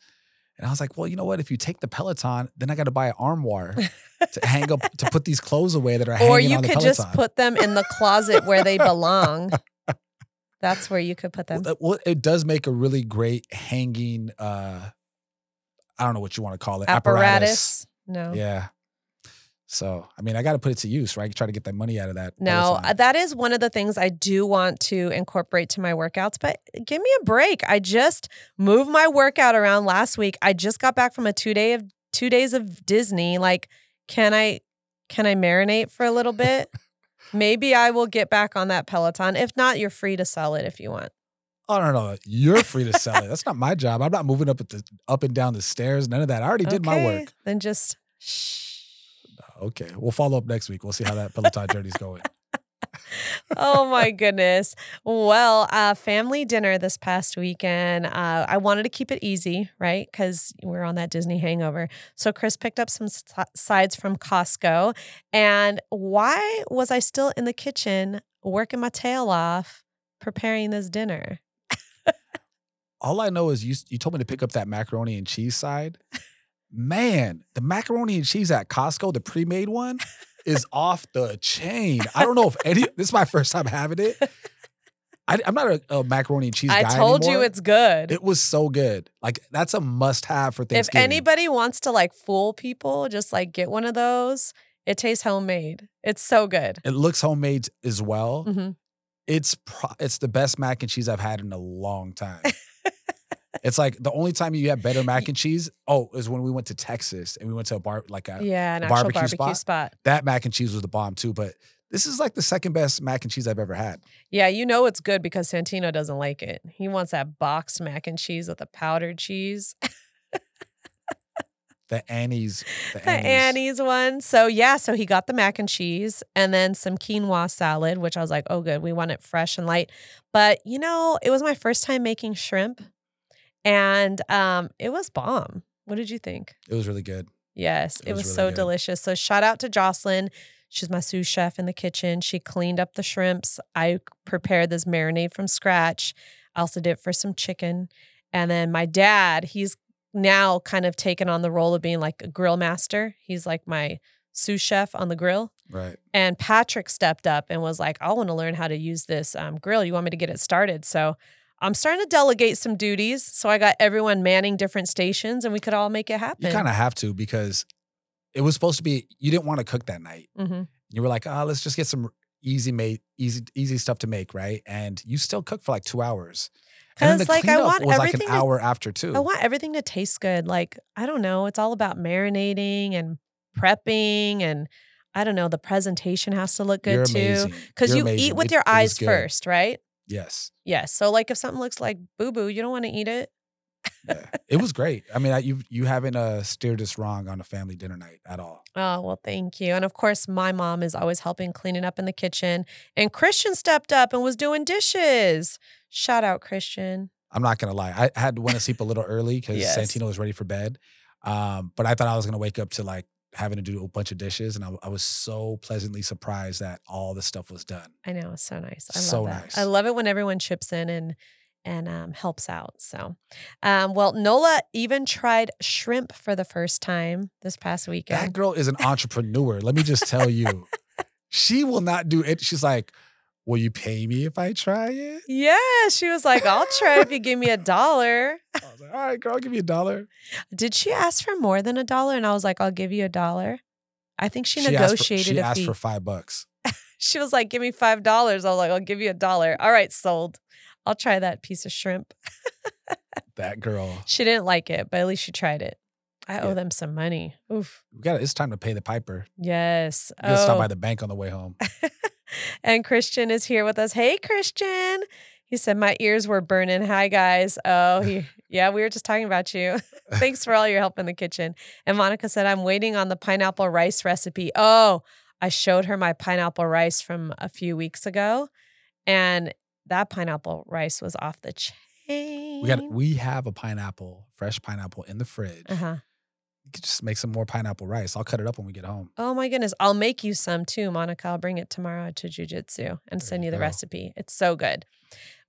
And 0.58 0.66
I 0.66 0.70
was 0.70 0.80
like, 0.80 0.96
"Well, 0.96 1.06
you 1.06 1.16
know 1.16 1.24
what? 1.24 1.40
If 1.40 1.50
you 1.50 1.56
take 1.56 1.80
the 1.80 1.88
Peloton, 1.88 2.48
then 2.56 2.70
I 2.70 2.74
got 2.74 2.84
to 2.84 2.90
buy 2.90 3.08
an 3.08 3.14
armoire 3.18 3.74
to 4.32 4.46
hang 4.46 4.70
up 4.72 4.80
to 4.98 5.10
put 5.10 5.24
these 5.24 5.40
clothes 5.40 5.74
away 5.74 5.96
that 5.98 6.08
are 6.08 6.14
hanging 6.14 6.32
or 6.32 6.40
you 6.40 6.60
could 6.60 6.80
just 6.80 7.00
put 7.12 7.36
them 7.36 7.56
in 7.56 7.74
the 7.74 7.84
closet 7.98 8.44
where 8.46 8.62
they 8.64 8.78
belong. 8.78 9.50
That's 10.60 10.88
where 10.88 11.00
you 11.00 11.14
could 11.14 11.32
put 11.32 11.46
them. 11.48 11.62
that- 11.64 11.78
well, 11.80 11.98
it 12.06 12.22
does 12.22 12.44
make 12.44 12.66
a 12.66 12.70
really 12.70 13.02
great 13.02 13.46
hanging. 13.52 14.30
uh 14.38 14.90
I 15.98 16.04
don't 16.04 16.14
know 16.14 16.20
what 16.20 16.36
you 16.36 16.42
want 16.42 16.58
to 16.58 16.64
call 16.64 16.82
it. 16.82 16.88
Apparatus. 16.88 17.86
No. 18.06 18.32
Yeah. 18.34 18.68
So, 19.72 20.06
I 20.18 20.20
mean, 20.20 20.36
I 20.36 20.42
got 20.42 20.52
to 20.52 20.58
put 20.58 20.72
it 20.72 20.78
to 20.78 20.88
use, 20.88 21.16
right? 21.16 21.34
Try 21.34 21.46
to 21.46 21.52
get 21.52 21.64
that 21.64 21.74
money 21.74 21.98
out 21.98 22.10
of 22.10 22.16
that. 22.16 22.34
No, 22.38 22.78
that 22.94 23.16
is 23.16 23.34
one 23.34 23.54
of 23.54 23.60
the 23.60 23.70
things 23.70 23.96
I 23.96 24.10
do 24.10 24.44
want 24.44 24.80
to 24.80 25.08
incorporate 25.08 25.70
to 25.70 25.80
my 25.80 25.92
workouts, 25.92 26.34
but 26.38 26.60
give 26.84 27.00
me 27.00 27.08
a 27.22 27.24
break. 27.24 27.66
I 27.66 27.78
just 27.78 28.28
moved 28.58 28.90
my 28.90 29.08
workout 29.08 29.54
around 29.54 29.86
last 29.86 30.18
week. 30.18 30.36
I 30.42 30.52
just 30.52 30.78
got 30.78 30.94
back 30.94 31.14
from 31.14 31.26
a 31.26 31.32
2 31.32 31.54
day 31.54 31.72
of 31.72 31.90
2 32.12 32.28
days 32.28 32.52
of 32.52 32.84
Disney. 32.84 33.38
Like, 33.38 33.70
can 34.08 34.34
I 34.34 34.60
can 35.08 35.24
I 35.24 35.34
marinate 35.34 35.90
for 35.90 36.04
a 36.04 36.10
little 36.10 36.34
bit? 36.34 36.68
Maybe 37.32 37.74
I 37.74 37.92
will 37.92 38.06
get 38.06 38.28
back 38.28 38.56
on 38.56 38.68
that 38.68 38.86
Peloton. 38.86 39.36
If 39.36 39.56
not, 39.56 39.78
you're 39.78 39.88
free 39.88 40.16
to 40.16 40.26
sell 40.26 40.54
it 40.54 40.66
if 40.66 40.80
you 40.80 40.90
want. 40.90 41.12
Oh 41.70 41.78
no, 41.78 41.92
no, 41.92 42.16
you're 42.26 42.62
free 42.62 42.84
to 42.84 42.92
sell 42.92 43.24
it. 43.24 43.28
That's 43.30 43.46
not 43.46 43.56
my 43.56 43.74
job. 43.74 44.02
I'm 44.02 44.12
not 44.12 44.26
moving 44.26 44.50
up 44.50 44.60
at 44.60 44.68
the 44.68 44.82
up 45.08 45.22
and 45.22 45.32
down 45.32 45.54
the 45.54 45.62
stairs. 45.62 46.10
None 46.10 46.20
of 46.20 46.28
that. 46.28 46.42
I 46.42 46.46
already 46.46 46.66
did 46.66 46.84
my 46.84 46.96
Okay, 46.96 47.20
work. 47.20 47.32
Then 47.46 47.58
just 47.58 47.96
shh. 48.18 48.71
Okay, 49.62 49.90
we'll 49.96 50.10
follow 50.10 50.36
up 50.36 50.46
next 50.46 50.68
week. 50.68 50.82
We'll 50.82 50.92
see 50.92 51.04
how 51.04 51.14
that 51.14 51.34
Peloton 51.34 51.68
journey's 51.68 51.92
going. 51.92 52.20
oh 53.56 53.88
my 53.88 54.10
goodness. 54.10 54.74
Well, 55.04 55.68
uh, 55.70 55.94
family 55.94 56.44
dinner 56.44 56.78
this 56.78 56.96
past 56.96 57.36
weekend. 57.36 58.06
Uh, 58.06 58.44
I 58.48 58.56
wanted 58.56 58.82
to 58.82 58.88
keep 58.88 59.12
it 59.12 59.20
easy, 59.22 59.70
right? 59.78 60.08
Because 60.10 60.52
we're 60.64 60.82
on 60.82 60.96
that 60.96 61.10
Disney 61.10 61.38
hangover. 61.38 61.88
So 62.16 62.32
Chris 62.32 62.56
picked 62.56 62.80
up 62.80 62.90
some 62.90 63.04
s- 63.04 63.22
sides 63.54 63.94
from 63.94 64.16
Costco. 64.16 64.96
And 65.32 65.80
why 65.90 66.64
was 66.68 66.90
I 66.90 66.98
still 66.98 67.32
in 67.36 67.44
the 67.44 67.52
kitchen 67.52 68.20
working 68.42 68.80
my 68.80 68.88
tail 68.88 69.30
off 69.30 69.84
preparing 70.20 70.70
this 70.70 70.90
dinner? 70.90 71.38
All 73.00 73.20
I 73.20 73.30
know 73.30 73.50
is 73.50 73.64
you 73.64 73.76
you 73.88 73.98
told 73.98 74.14
me 74.14 74.18
to 74.18 74.24
pick 74.24 74.42
up 74.42 74.52
that 74.52 74.66
macaroni 74.66 75.16
and 75.16 75.26
cheese 75.26 75.54
side. 75.54 75.98
Man, 76.72 77.44
the 77.54 77.60
macaroni 77.60 78.16
and 78.16 78.24
cheese 78.24 78.50
at 78.50 78.68
Costco, 78.68 79.12
the 79.12 79.20
pre-made 79.20 79.68
one, 79.68 79.98
is 80.46 80.64
off 80.72 81.06
the 81.12 81.36
chain. 81.40 82.00
I 82.14 82.24
don't 82.24 82.34
know 82.34 82.48
if 82.48 82.56
any. 82.64 82.82
This 82.96 83.08
is 83.08 83.12
my 83.12 83.24
first 83.26 83.52
time 83.52 83.66
having 83.66 83.98
it. 83.98 84.16
I, 85.28 85.38
am 85.46 85.54
not 85.54 85.66
a, 85.68 85.80
a 85.98 86.04
macaroni 86.04 86.46
and 86.48 86.54
cheese 86.56 86.70
I 86.70 86.82
told 86.82 87.24
you 87.24 87.42
it's 87.42 87.60
good. 87.60 88.10
It 88.10 88.22
was 88.22 88.40
so 88.42 88.68
good. 88.68 89.10
Like 89.22 89.38
that's 89.50 89.72
a 89.72 89.80
must-have 89.80 90.54
for 90.54 90.64
Thanksgiving. 90.64 91.00
if 91.00 91.04
anybody 91.04 91.48
wants 91.48 91.80
to 91.80 91.92
like 91.92 92.12
fool 92.12 92.52
people, 92.52 93.08
just 93.08 93.32
like 93.32 93.52
get 93.52 93.70
one 93.70 93.84
of 93.84 93.94
those. 93.94 94.52
It 94.84 94.96
tastes 94.96 95.22
homemade. 95.22 95.88
It's 96.02 96.22
so 96.22 96.48
good. 96.48 96.78
it 96.84 96.90
looks 96.90 97.20
homemade 97.20 97.68
as 97.84 98.02
well. 98.02 98.42
hmm 98.44 98.70
It's 99.28 99.54
pro- 99.64 99.94
it's 100.00 100.18
the 100.18 100.26
best 100.28 100.58
mac 100.58 100.82
and 100.82 100.90
cheese 100.90 101.08
I've 101.08 101.20
had 101.20 101.40
in 101.40 101.52
a 101.52 101.58
long 101.58 102.14
time. 102.14 102.42
it's 103.62 103.78
like 103.78 103.96
the 104.02 104.10
only 104.12 104.32
time 104.32 104.54
you 104.54 104.70
have 104.70 104.82
better 104.82 105.02
mac 105.04 105.28
and 105.28 105.36
cheese. 105.36 105.70
Oh, 105.86 106.10
is 106.14 106.28
when 106.28 106.42
we 106.42 106.50
went 106.50 106.68
to 106.68 106.74
Texas 106.74 107.36
and 107.36 107.48
we 107.48 107.54
went 107.54 107.66
to 107.68 107.76
a 107.76 107.80
bar 107.80 108.04
like 108.08 108.28
a 108.28 108.38
Yeah, 108.42 108.76
an 108.76 108.88
barbecue 108.88 109.12
barbecue, 109.20 109.28
spot? 109.36 109.56
spot. 109.56 109.94
that 110.04 110.24
mac 110.24 110.44
and 110.44 110.54
cheese 110.54 110.72
was 110.72 110.82
the 110.82 110.88
bomb 110.88 111.14
too. 111.14 111.32
But 111.32 111.54
this 111.90 112.06
is 112.06 112.18
like 112.18 112.32
the 112.34 112.40
second 112.42 112.72
best 112.72 113.02
mac 113.02 113.24
and 113.24 113.30
cheese 113.30 113.46
I've 113.46 113.58
ever 113.58 113.74
had. 113.74 114.00
Yeah, 114.30 114.48
you 114.48 114.64
know 114.64 114.86
it's 114.86 115.00
good 115.00 115.22
because 115.22 115.50
Santino 115.50 115.92
doesn't 115.92 116.16
like 116.16 116.42
it. 116.42 116.62
He 116.70 116.88
wants 116.88 117.10
that 117.10 117.38
boxed 117.38 117.80
mac 117.82 118.06
and 118.06 118.18
cheese 118.18 118.48
with 118.48 118.58
the 118.58 118.66
powdered 118.66 119.18
cheese, 119.18 119.74
The 121.88 122.10
Annie's, 122.10 122.64
the, 122.94 123.00
the 123.00 123.10
Annie's. 123.10 123.26
Annie's 123.26 123.82
one. 123.82 124.20
So 124.22 124.46
yeah, 124.46 124.78
so 124.78 124.94
he 124.94 125.04
got 125.04 125.26
the 125.26 125.34
mac 125.34 125.58
and 125.58 125.68
cheese 125.68 126.22
and 126.34 126.54
then 126.54 126.72
some 126.72 126.96
quinoa 126.96 127.50
salad, 127.50 127.98
which 127.98 128.16
I 128.16 128.22
was 128.22 128.30
like, 128.30 128.46
oh 128.48 128.62
good, 128.62 128.80
we 128.80 128.94
want 128.94 129.10
it 129.10 129.20
fresh 129.20 129.58
and 129.58 129.66
light. 129.66 129.92
But 130.32 130.60
you 130.64 130.78
know, 130.78 131.18
it 131.22 131.28
was 131.28 131.42
my 131.42 131.52
first 131.54 131.84
time 131.84 132.02
making 132.02 132.32
shrimp, 132.32 132.80
and 133.64 134.20
um, 134.30 134.70
it 134.78 134.92
was 134.92 135.10
bomb. 135.10 135.62
What 135.84 135.96
did 135.96 136.10
you 136.10 136.18
think? 136.18 136.54
It 136.68 136.74
was 136.74 136.86
really 136.88 137.02
good. 137.02 137.28
Yes, 137.54 138.00
It 138.00 138.08
it, 138.08 138.12
was 138.12 138.18
was, 138.20 138.26
really 138.26 138.34
so 138.34 138.48
good. 138.48 138.56
delicious. 138.56 139.00
So 139.00 139.14
shout 139.14 139.42
out 139.42 139.58
to 139.60 139.68
Jocelyn. 139.68 140.30
She's 140.68 140.88
my 140.88 141.00
sous 141.00 141.26
chef 141.26 141.58
in 141.58 141.66
the 141.66 141.72
kitchen. 141.72 142.20
She 142.22 142.38
cleaned 142.38 142.80
up 142.80 142.94
the 142.94 143.02
shrimps. 143.02 143.60
I 143.74 143.98
prepared 144.24 144.70
this 144.70 144.86
marinade 144.86 145.34
from 145.34 145.46
scratch. 145.46 146.14
I 146.56 146.60
also 146.60 146.80
did 146.80 146.92
it 146.92 147.00
for 147.00 147.12
some 147.12 147.34
chicken. 147.34 147.88
And 148.32 148.50
then 148.50 148.72
my 148.72 148.86
dad, 148.86 149.44
he's 149.44 149.76
now 150.14 150.60
kind 150.60 150.86
of 150.86 150.96
taken 150.96 151.28
on 151.28 151.42
the 151.42 151.50
role 151.50 151.74
of 151.74 151.82
being 151.82 152.00
like 152.00 152.22
a 152.22 152.28
grill 152.28 152.56
master. 152.56 153.16
He's 153.20 153.44
like 153.46 153.66
my 153.66 153.98
sous 154.32 154.62
chef 154.62 154.94
on 154.94 155.08
the 155.08 155.16
grill. 155.16 155.52
Right. 155.70 155.96
And 156.14 156.38
Patrick 156.38 156.88
stepped 156.88 157.26
up 157.26 157.46
and 157.50 157.60
was 157.60 157.78
like, 157.78 157.98
I 158.00 158.12
want 158.12 158.28
to 158.30 158.34
learn 158.34 158.54
how 158.54 158.68
to 158.68 158.76
use 158.76 159.04
this 159.04 159.34
um, 159.34 159.56
grill. 159.56 159.84
You 159.84 159.92
want 159.92 160.04
me 160.04 160.10
to 160.10 160.16
get 160.16 160.30
it 160.30 160.40
started? 160.40 160.86
So 160.86 161.16
I'm 161.62 161.74
starting 161.74 162.00
to 162.02 162.08
delegate 162.08 162.58
some 162.58 162.76
duties. 162.76 163.24
So 163.24 163.48
I 163.48 163.56
got 163.58 163.76
everyone 163.78 164.22
manning 164.22 164.56
different 164.56 164.88
stations 164.88 165.44
and 165.44 165.52
we 165.54 165.60
could 165.60 165.74
all 165.74 165.88
make 165.90 166.10
it 166.10 166.18
happen. 166.18 166.44
You 166.44 166.52
kind 166.52 166.66
of 166.68 166.74
have 166.74 166.94
to 166.96 167.14
because 167.14 167.64
it 168.34 168.40
was 168.40 168.54
supposed 168.54 168.78
to 168.78 168.82
be. 168.82 169.06
You 169.18 169.30
didn't 169.30 169.46
want 169.46 169.58
to 169.60 169.64
cook 169.64 169.86
that 169.86 170.02
night. 170.02 170.28
hmm 170.36 170.62
You 170.90 171.02
were 171.02 171.08
like, 171.08 171.26
oh, 171.26 171.44
let's 171.44 171.62
just 171.62 171.76
get 171.76 171.86
some 171.86 172.10
easy 172.42 172.72
made, 172.72 173.00
easy, 173.16 173.42
easy 173.54 173.78
stuff 173.78 173.98
to 173.98 174.08
make, 174.08 174.34
right? 174.34 174.60
And 174.66 175.00
you 175.06 175.16
still 175.18 175.42
cook 175.42 175.62
for 175.62 175.70
like 175.70 175.84
two 175.84 176.02
hours. 176.02 176.50
And 177.00 177.08
then 177.08 177.18
Because 177.18 177.42
the 177.42 177.48
like 177.48 177.60
I 177.60 177.62
want 177.62 177.84
was 177.84 177.96
like 177.98 178.14
an 178.14 178.22
everything 178.22 178.28
to 178.28 178.34
hour 178.34 178.60
after 178.60 178.90
too. 178.90 179.14
I 179.14 179.20
want 179.20 179.42
everything 179.42 179.72
to 179.74 179.82
taste 179.82 180.20
good. 180.20 180.46
Like, 180.48 180.76
I 180.96 181.06
don't 181.06 181.22
know. 181.22 181.46
It's 181.46 181.58
all 181.58 181.72
about 181.72 181.96
marinating 181.96 182.94
and 182.94 183.18
prepping 183.56 184.42
and 184.42 184.66
I 185.14 185.24
don't 185.24 185.34
know. 185.34 185.48
The 185.48 185.58
presentation 185.58 186.32
has 186.32 186.56
to 186.56 186.64
look 186.64 186.82
good 186.82 186.92
You're 186.92 187.04
too. 187.04 187.46
Because 187.68 187.94
You're 187.94 188.02
amazing. 188.02 188.30
eat 188.30 188.36
with 188.36 188.46
It- 188.46 188.52
your 188.52 188.62
eyes 188.66 188.98
first, 188.98 189.46
right? 189.46 189.78
Yes. 190.06 190.50
Yes. 190.64 190.92
So 190.92 191.10
like 191.10 191.30
if 191.30 191.38
something 191.38 191.60
looks 191.60 191.80
like 191.80 191.98
boo 192.18 192.32
boo, 192.32 192.48
you 192.48 192.62
don't 192.62 192.72
want 192.72 192.84
to 192.84 192.90
eat 192.90 193.08
it. 193.08 193.30
Yeah. 194.08 194.26
it 194.48 194.60
was 194.60 194.72
great. 194.72 195.04
I 195.14 195.18
mean, 195.18 195.32
I, 195.32 195.38
you 195.38 195.60
you 195.68 195.84
haven't 195.86 196.14
uh, 196.16 196.42
steered 196.42 196.80
us 196.80 196.98
wrong 196.98 197.28
on 197.28 197.40
a 197.40 197.44
family 197.44 197.74
dinner 197.76 197.96
night 197.96 198.20
at 198.26 198.38
all. 198.38 198.62
Oh, 198.76 199.00
well, 199.00 199.20
thank 199.24 199.60
you. 199.60 199.74
And 199.74 199.84
of 199.84 199.92
course, 199.92 200.28
my 200.28 200.52
mom 200.52 200.82
is 200.82 200.94
always 200.94 201.20
helping 201.20 201.52
cleaning 201.52 201.84
up 201.84 201.98
in 201.98 202.04
the 202.04 202.12
kitchen. 202.12 202.64
And 202.96 203.12
Christian 203.12 203.54
stepped 203.54 203.92
up 203.92 204.12
and 204.12 204.22
was 204.22 204.36
doing 204.36 204.64
dishes. 204.64 205.58
Shout 205.88 206.22
out, 206.24 206.40
Christian. 206.40 207.10
I'm 207.32 207.42
not 207.42 207.58
gonna 207.58 207.72
lie. 207.74 208.10
I 208.14 208.20
had 208.20 208.36
to 208.36 208.42
went 208.42 208.56
to 208.56 208.60
sleep 208.62 208.80
a 208.80 208.84
little 208.84 209.04
early 209.04 209.40
because 209.40 209.56
Yes. 209.56 209.76
Santino 209.76 210.06
was 210.06 210.18
ready 210.18 210.32
for 210.32 210.44
bed. 210.44 210.78
Um, 211.22 211.72
but 211.76 211.86
I 211.86 211.94
thought 211.94 212.08
I 212.08 212.16
was 212.16 212.24
gonna 212.26 212.38
wake 212.38 212.58
up 212.58 212.70
to 212.70 212.82
like 212.84 213.06
having 213.34 213.56
to 213.56 213.62
do 213.62 213.82
a 213.84 213.88
bunch 213.88 214.12
of 214.12 214.18
dishes, 214.18 214.56
and 214.56 214.64
I, 214.64 214.70
I 214.82 214.88
was 214.88 215.02
so 215.02 215.56
pleasantly 215.62 216.02
surprised 216.02 216.60
that 216.60 216.80
all 216.86 217.14
the 217.14 217.22
stuff 217.22 217.50
was 217.50 217.64
done. 217.64 217.92
I 218.06 218.12
know 218.12 218.30
it's 218.32 218.42
so 218.42 218.58
nice. 218.60 218.88
I 218.94 218.98
love 218.98 219.04
So 219.04 219.24
that. 219.26 219.42
nice. 219.44 219.58
I 219.58 219.64
love 219.64 219.86
it 219.86 219.94
when 219.94 220.06
everyone 220.06 220.38
chips 220.38 220.72
in 220.72 220.88
and 220.88 221.16
and 221.64 221.88
um, 221.88 222.12
helps 222.12 222.48
out. 222.48 222.74
So, 222.78 223.14
um, 223.62 223.94
well, 223.94 224.12
Nola 224.14 224.62
even 224.72 225.06
tried 225.06 225.52
shrimp 225.60 226.12
for 226.12 226.34
the 226.34 226.44
first 226.44 226.82
time 226.82 227.30
this 227.42 227.56
past 227.56 227.86
weekend. 227.86 228.20
That 228.20 228.32
girl 228.32 228.52
is 228.52 228.66
an 228.66 228.74
entrepreneur. 228.80 229.60
Let 229.60 229.76
me 229.76 229.84
just 229.84 230.08
tell 230.08 230.28
you, 230.28 230.66
she 231.28 231.62
will 231.62 231.80
not 231.80 232.08
do 232.08 232.20
it. 232.24 232.40
She's 232.40 232.64
like, 232.64 232.92
"Will 233.46 233.58
you 233.58 233.70
pay 233.70 234.06
me 234.06 234.24
if 234.24 234.38
I 234.38 234.52
try 234.52 234.90
it?" 234.90 235.22
Yeah, 235.28 235.88
she 235.90 236.08
was 236.08 236.24
like, 236.24 236.44
"I'll 236.46 236.66
try 236.78 237.00
if 237.00 237.10
you 237.10 237.18
give 237.18 237.38
me 237.38 237.50
a 237.50 237.56
dollar." 237.56 238.38
I 238.54 238.60
was 238.72 238.80
like, 238.80 238.94
"All 238.94 239.00
right, 239.00 239.20
girl, 239.20 239.34
I'll 239.34 239.38
give 239.40 239.52
you 239.52 239.60
a 239.60 239.62
dollar." 239.64 240.06
Did 240.54 240.74
she 240.74 240.92
ask 240.92 241.24
for 241.24 241.36
more 241.36 241.62
than 241.62 241.76
a 241.76 241.84
dollar? 241.84 242.16
And 242.16 242.26
I 242.26 242.32
was 242.32 242.44
like, 242.44 242.60
"I'll 242.60 242.70
give 242.70 242.92
you 242.92 243.04
a 243.04 243.08
dollar." 243.08 243.58
I 244.18 244.28
think 244.28 244.46
she, 244.46 244.60
asked 244.60 244.66
for- 244.68 244.72
negotiated 244.72 245.26
she 245.26 245.40
asked 245.40 245.60
fee. 245.60 245.66
for 245.66 245.74
five 245.74 246.04
bucks. 246.04 246.46
she 246.98 247.18
was 247.18 247.32
like, 247.32 247.48
"Give 247.50 247.60
me 247.62 247.72
five 247.72 248.02
dollars." 248.02 248.44
I 248.44 248.50
was 248.50 248.58
like, 248.58 248.70
"I'll 248.70 248.80
give 248.80 249.00
you 249.00 249.10
a 249.10 249.14
dollar." 249.14 249.56
All 249.60 249.72
right, 249.72 249.92
sold. 249.92 250.38
I'll 250.86 250.94
try 250.94 251.18
that 251.18 251.42
piece 251.42 251.64
of 251.66 251.72
shrimp. 251.72 252.12
That 253.36 253.60
girl. 253.60 254.02
She 254.06 254.24
didn't 254.24 254.44
like 254.44 254.68
it, 254.68 254.88
but 254.90 255.00
at 255.00 255.06
least 255.06 255.22
she 255.22 255.32
tried 255.32 255.62
it. 255.62 255.78
I 256.28 256.40
owe 256.40 256.48
Yeah. 256.48 256.54
them 256.54 256.70
some 256.70 256.94
money. 256.94 257.34
Oof. 257.52 257.82
We 257.92 258.00
got. 258.00 258.20
It's 258.20 258.34
time 258.34 258.50
to 258.50 258.58
pay 258.58 258.74
the 258.74 258.82
piper. 258.82 259.26
Yes. 259.38 260.12
You 260.22 260.28
gotta 260.28 260.42
stop 260.42 260.56
Oh. 260.56 260.58
by 260.58 260.66
the 260.68 260.76
bank 260.76 261.02
on 261.02 261.08
the 261.08 261.14
way 261.14 261.30
home. 261.30 261.56
And 262.62 262.84
Christian 262.84 263.30
is 263.30 263.44
here 263.44 263.64
with 263.64 263.78
us. 263.78 263.92
Hey, 263.92 264.18
Christian. 264.18 265.02
He 265.46 265.56
said, 265.58 265.76
My 265.76 265.96
ears 266.00 266.26
were 266.26 266.40
burning. 266.40 266.82
Hi, 266.86 267.08
guys. 267.08 267.58
Oh, 267.64 268.00
he, 268.00 268.26
yeah, 268.48 268.70
we 268.70 268.80
were 268.80 268.88
just 268.88 269.04
talking 269.04 269.26
about 269.26 269.52
you. 269.52 269.78
Thanks 270.14 270.44
for 270.44 270.54
all 270.54 270.66
your 270.66 270.78
help 270.80 270.98
in 270.98 271.06
the 271.06 271.12
kitchen. 271.12 271.54
And 271.86 271.98
Monica 271.98 272.28
said, 272.28 272.46
I'm 272.46 272.62
waiting 272.62 272.96
on 272.96 273.08
the 273.08 273.16
pineapple 273.16 273.68
rice 273.68 274.04
recipe. 274.04 274.50
Oh, 274.56 275.02
I 275.42 275.48
showed 275.48 275.86
her 275.86 275.96
my 275.96 276.12
pineapple 276.12 276.66
rice 276.66 277.00
from 277.00 277.34
a 277.38 277.48
few 277.48 277.76
weeks 277.76 278.06
ago, 278.06 278.48
and 279.06 279.52
that 279.86 280.08
pineapple 280.08 280.64
rice 280.68 281.02
was 281.02 281.16
off 281.20 281.40
the 281.40 281.52
chain. 281.52 282.62
We 282.62 282.68
got 282.68 282.90
we 282.90 283.14
have 283.14 283.46
a 283.46 283.52
pineapple, 283.52 284.28
fresh 284.34 284.60
pineapple 284.62 285.02
in 285.04 285.18
the 285.18 285.24
fridge. 285.24 285.66
Uh-huh. 285.68 285.96
Just 286.80 287.02
make 287.02 287.16
some 287.18 287.32
more 287.32 287.44
pineapple 287.46 287.86
rice. 287.86 288.16
I'll 288.16 288.24
cut 288.24 288.40
it 288.40 288.46
up 288.46 288.58
when 288.58 288.66
we 288.66 288.72
get 288.72 288.84
home. 288.84 289.10
Oh 289.18 289.34
my 289.34 289.48
goodness. 289.48 289.74
I'll 289.80 289.94
make 289.94 290.24
you 290.24 290.34
some 290.34 290.64
too, 290.64 290.90
Monica. 290.90 291.28
I'll 291.28 291.38
bring 291.38 291.58
it 291.58 291.70
tomorrow 291.70 292.10
to 292.12 292.28
jujitsu 292.28 292.98
and 293.08 293.20
There 293.20 293.26
send 293.26 293.44
you 293.44 293.50
the 293.50 293.56
go. 293.58 293.62
recipe. 293.62 294.12
It's 294.16 294.32
so 294.34 294.56
good. 294.56 294.84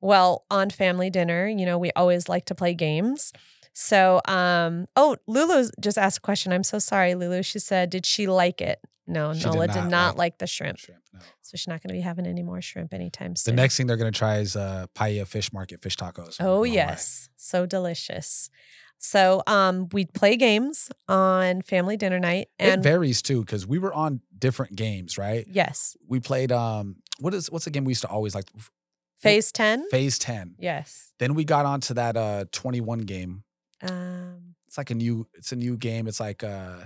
Well, 0.01 0.45
on 0.51 0.69
family 0.69 1.09
dinner, 1.09 1.47
you 1.47 1.65
know, 1.65 1.77
we 1.77 1.91
always 1.95 2.27
like 2.27 2.45
to 2.45 2.55
play 2.55 2.73
games. 2.73 3.31
So, 3.73 4.21
um, 4.27 4.85
oh, 4.95 5.17
Lulu 5.27 5.69
just 5.79 5.97
asked 5.97 6.17
a 6.19 6.21
question. 6.21 6.51
I'm 6.53 6.63
so 6.63 6.77
sorry, 6.79 7.15
Lulu. 7.15 7.41
She 7.41 7.59
said, 7.59 7.89
Did 7.89 8.05
she 8.05 8.27
like 8.27 8.61
it? 8.61 8.79
No, 9.05 9.33
She 9.33 9.45
Nola 9.45 9.67
did 9.67 9.75
not 9.75 9.89
not 9.89 10.07
like 10.11 10.17
like 10.17 10.37
the 10.37 10.47
shrimp. 10.47 10.77
Shrimp. 10.77 11.01
No. 11.13 11.19
So 11.41 11.57
she's 11.57 11.67
not 11.67 11.81
going 11.83 11.89
to 11.89 11.93
be 11.93 11.99
having 12.01 12.25
any 12.25 12.41
more 12.41 12.61
shrimp 12.61 12.93
anytime 12.93 13.35
soon. 13.35 13.53
The 13.55 13.61
next 13.61 13.75
thing 13.75 13.85
they're 13.87 13.97
gonna 13.97 14.11
try 14.11 14.37
is 14.37 14.55
uh 14.55 14.85
Paella 14.95 15.27
Fish 15.27 15.51
Market 15.51 15.81
fish 15.81 15.97
tacos. 15.97 16.37
Oh 16.39 16.63
yes, 16.63 17.27
so 17.35 17.65
delicious. 17.65 18.49
So 19.05 19.43
um 19.47 19.89
we 19.91 20.05
play 20.05 20.37
games 20.37 20.89
on 21.09 21.61
family 21.61 21.97
dinner 21.97 22.19
night 22.19 22.47
It 22.57 22.69
and 22.69 22.81
varies 22.83 23.21
too, 23.21 23.41
because 23.41 23.67
we 23.67 23.77
were 23.77 23.93
on 23.93 24.21
different 24.37 24.75
games, 24.77 25.17
right? 25.17 25.45
yes, 25.49 25.95
We 26.07 26.19
played 26.21 26.51
um 26.53 26.95
what 27.19 27.33
is 27.33 27.51
what's 27.51 27.65
the 27.65 27.71
game 27.71 27.83
we 27.83 27.91
used 27.91 28.01
to 28.03 28.07
always 28.07 28.33
like 28.33 28.45
phase 29.17 29.51
10. 29.51 29.89
phase 29.89 30.17
10. 30.19 30.55
Yes. 30.57 31.11
Then 31.19 31.33
we 31.35 31.43
got 31.43 31.65
onto 31.65 31.93
that 31.95 32.15
uh 32.15 32.45
21 32.53 32.99
game. 32.99 33.43
Um 33.81 34.55
It's 34.67 34.77
like 34.77 34.89
a 34.89 34.95
new 34.95 35.27
it's 35.33 35.51
a 35.51 35.57
new 35.57 35.75
game. 35.77 36.07
It's 36.07 36.21
like 36.21 36.41
uh 36.43 36.77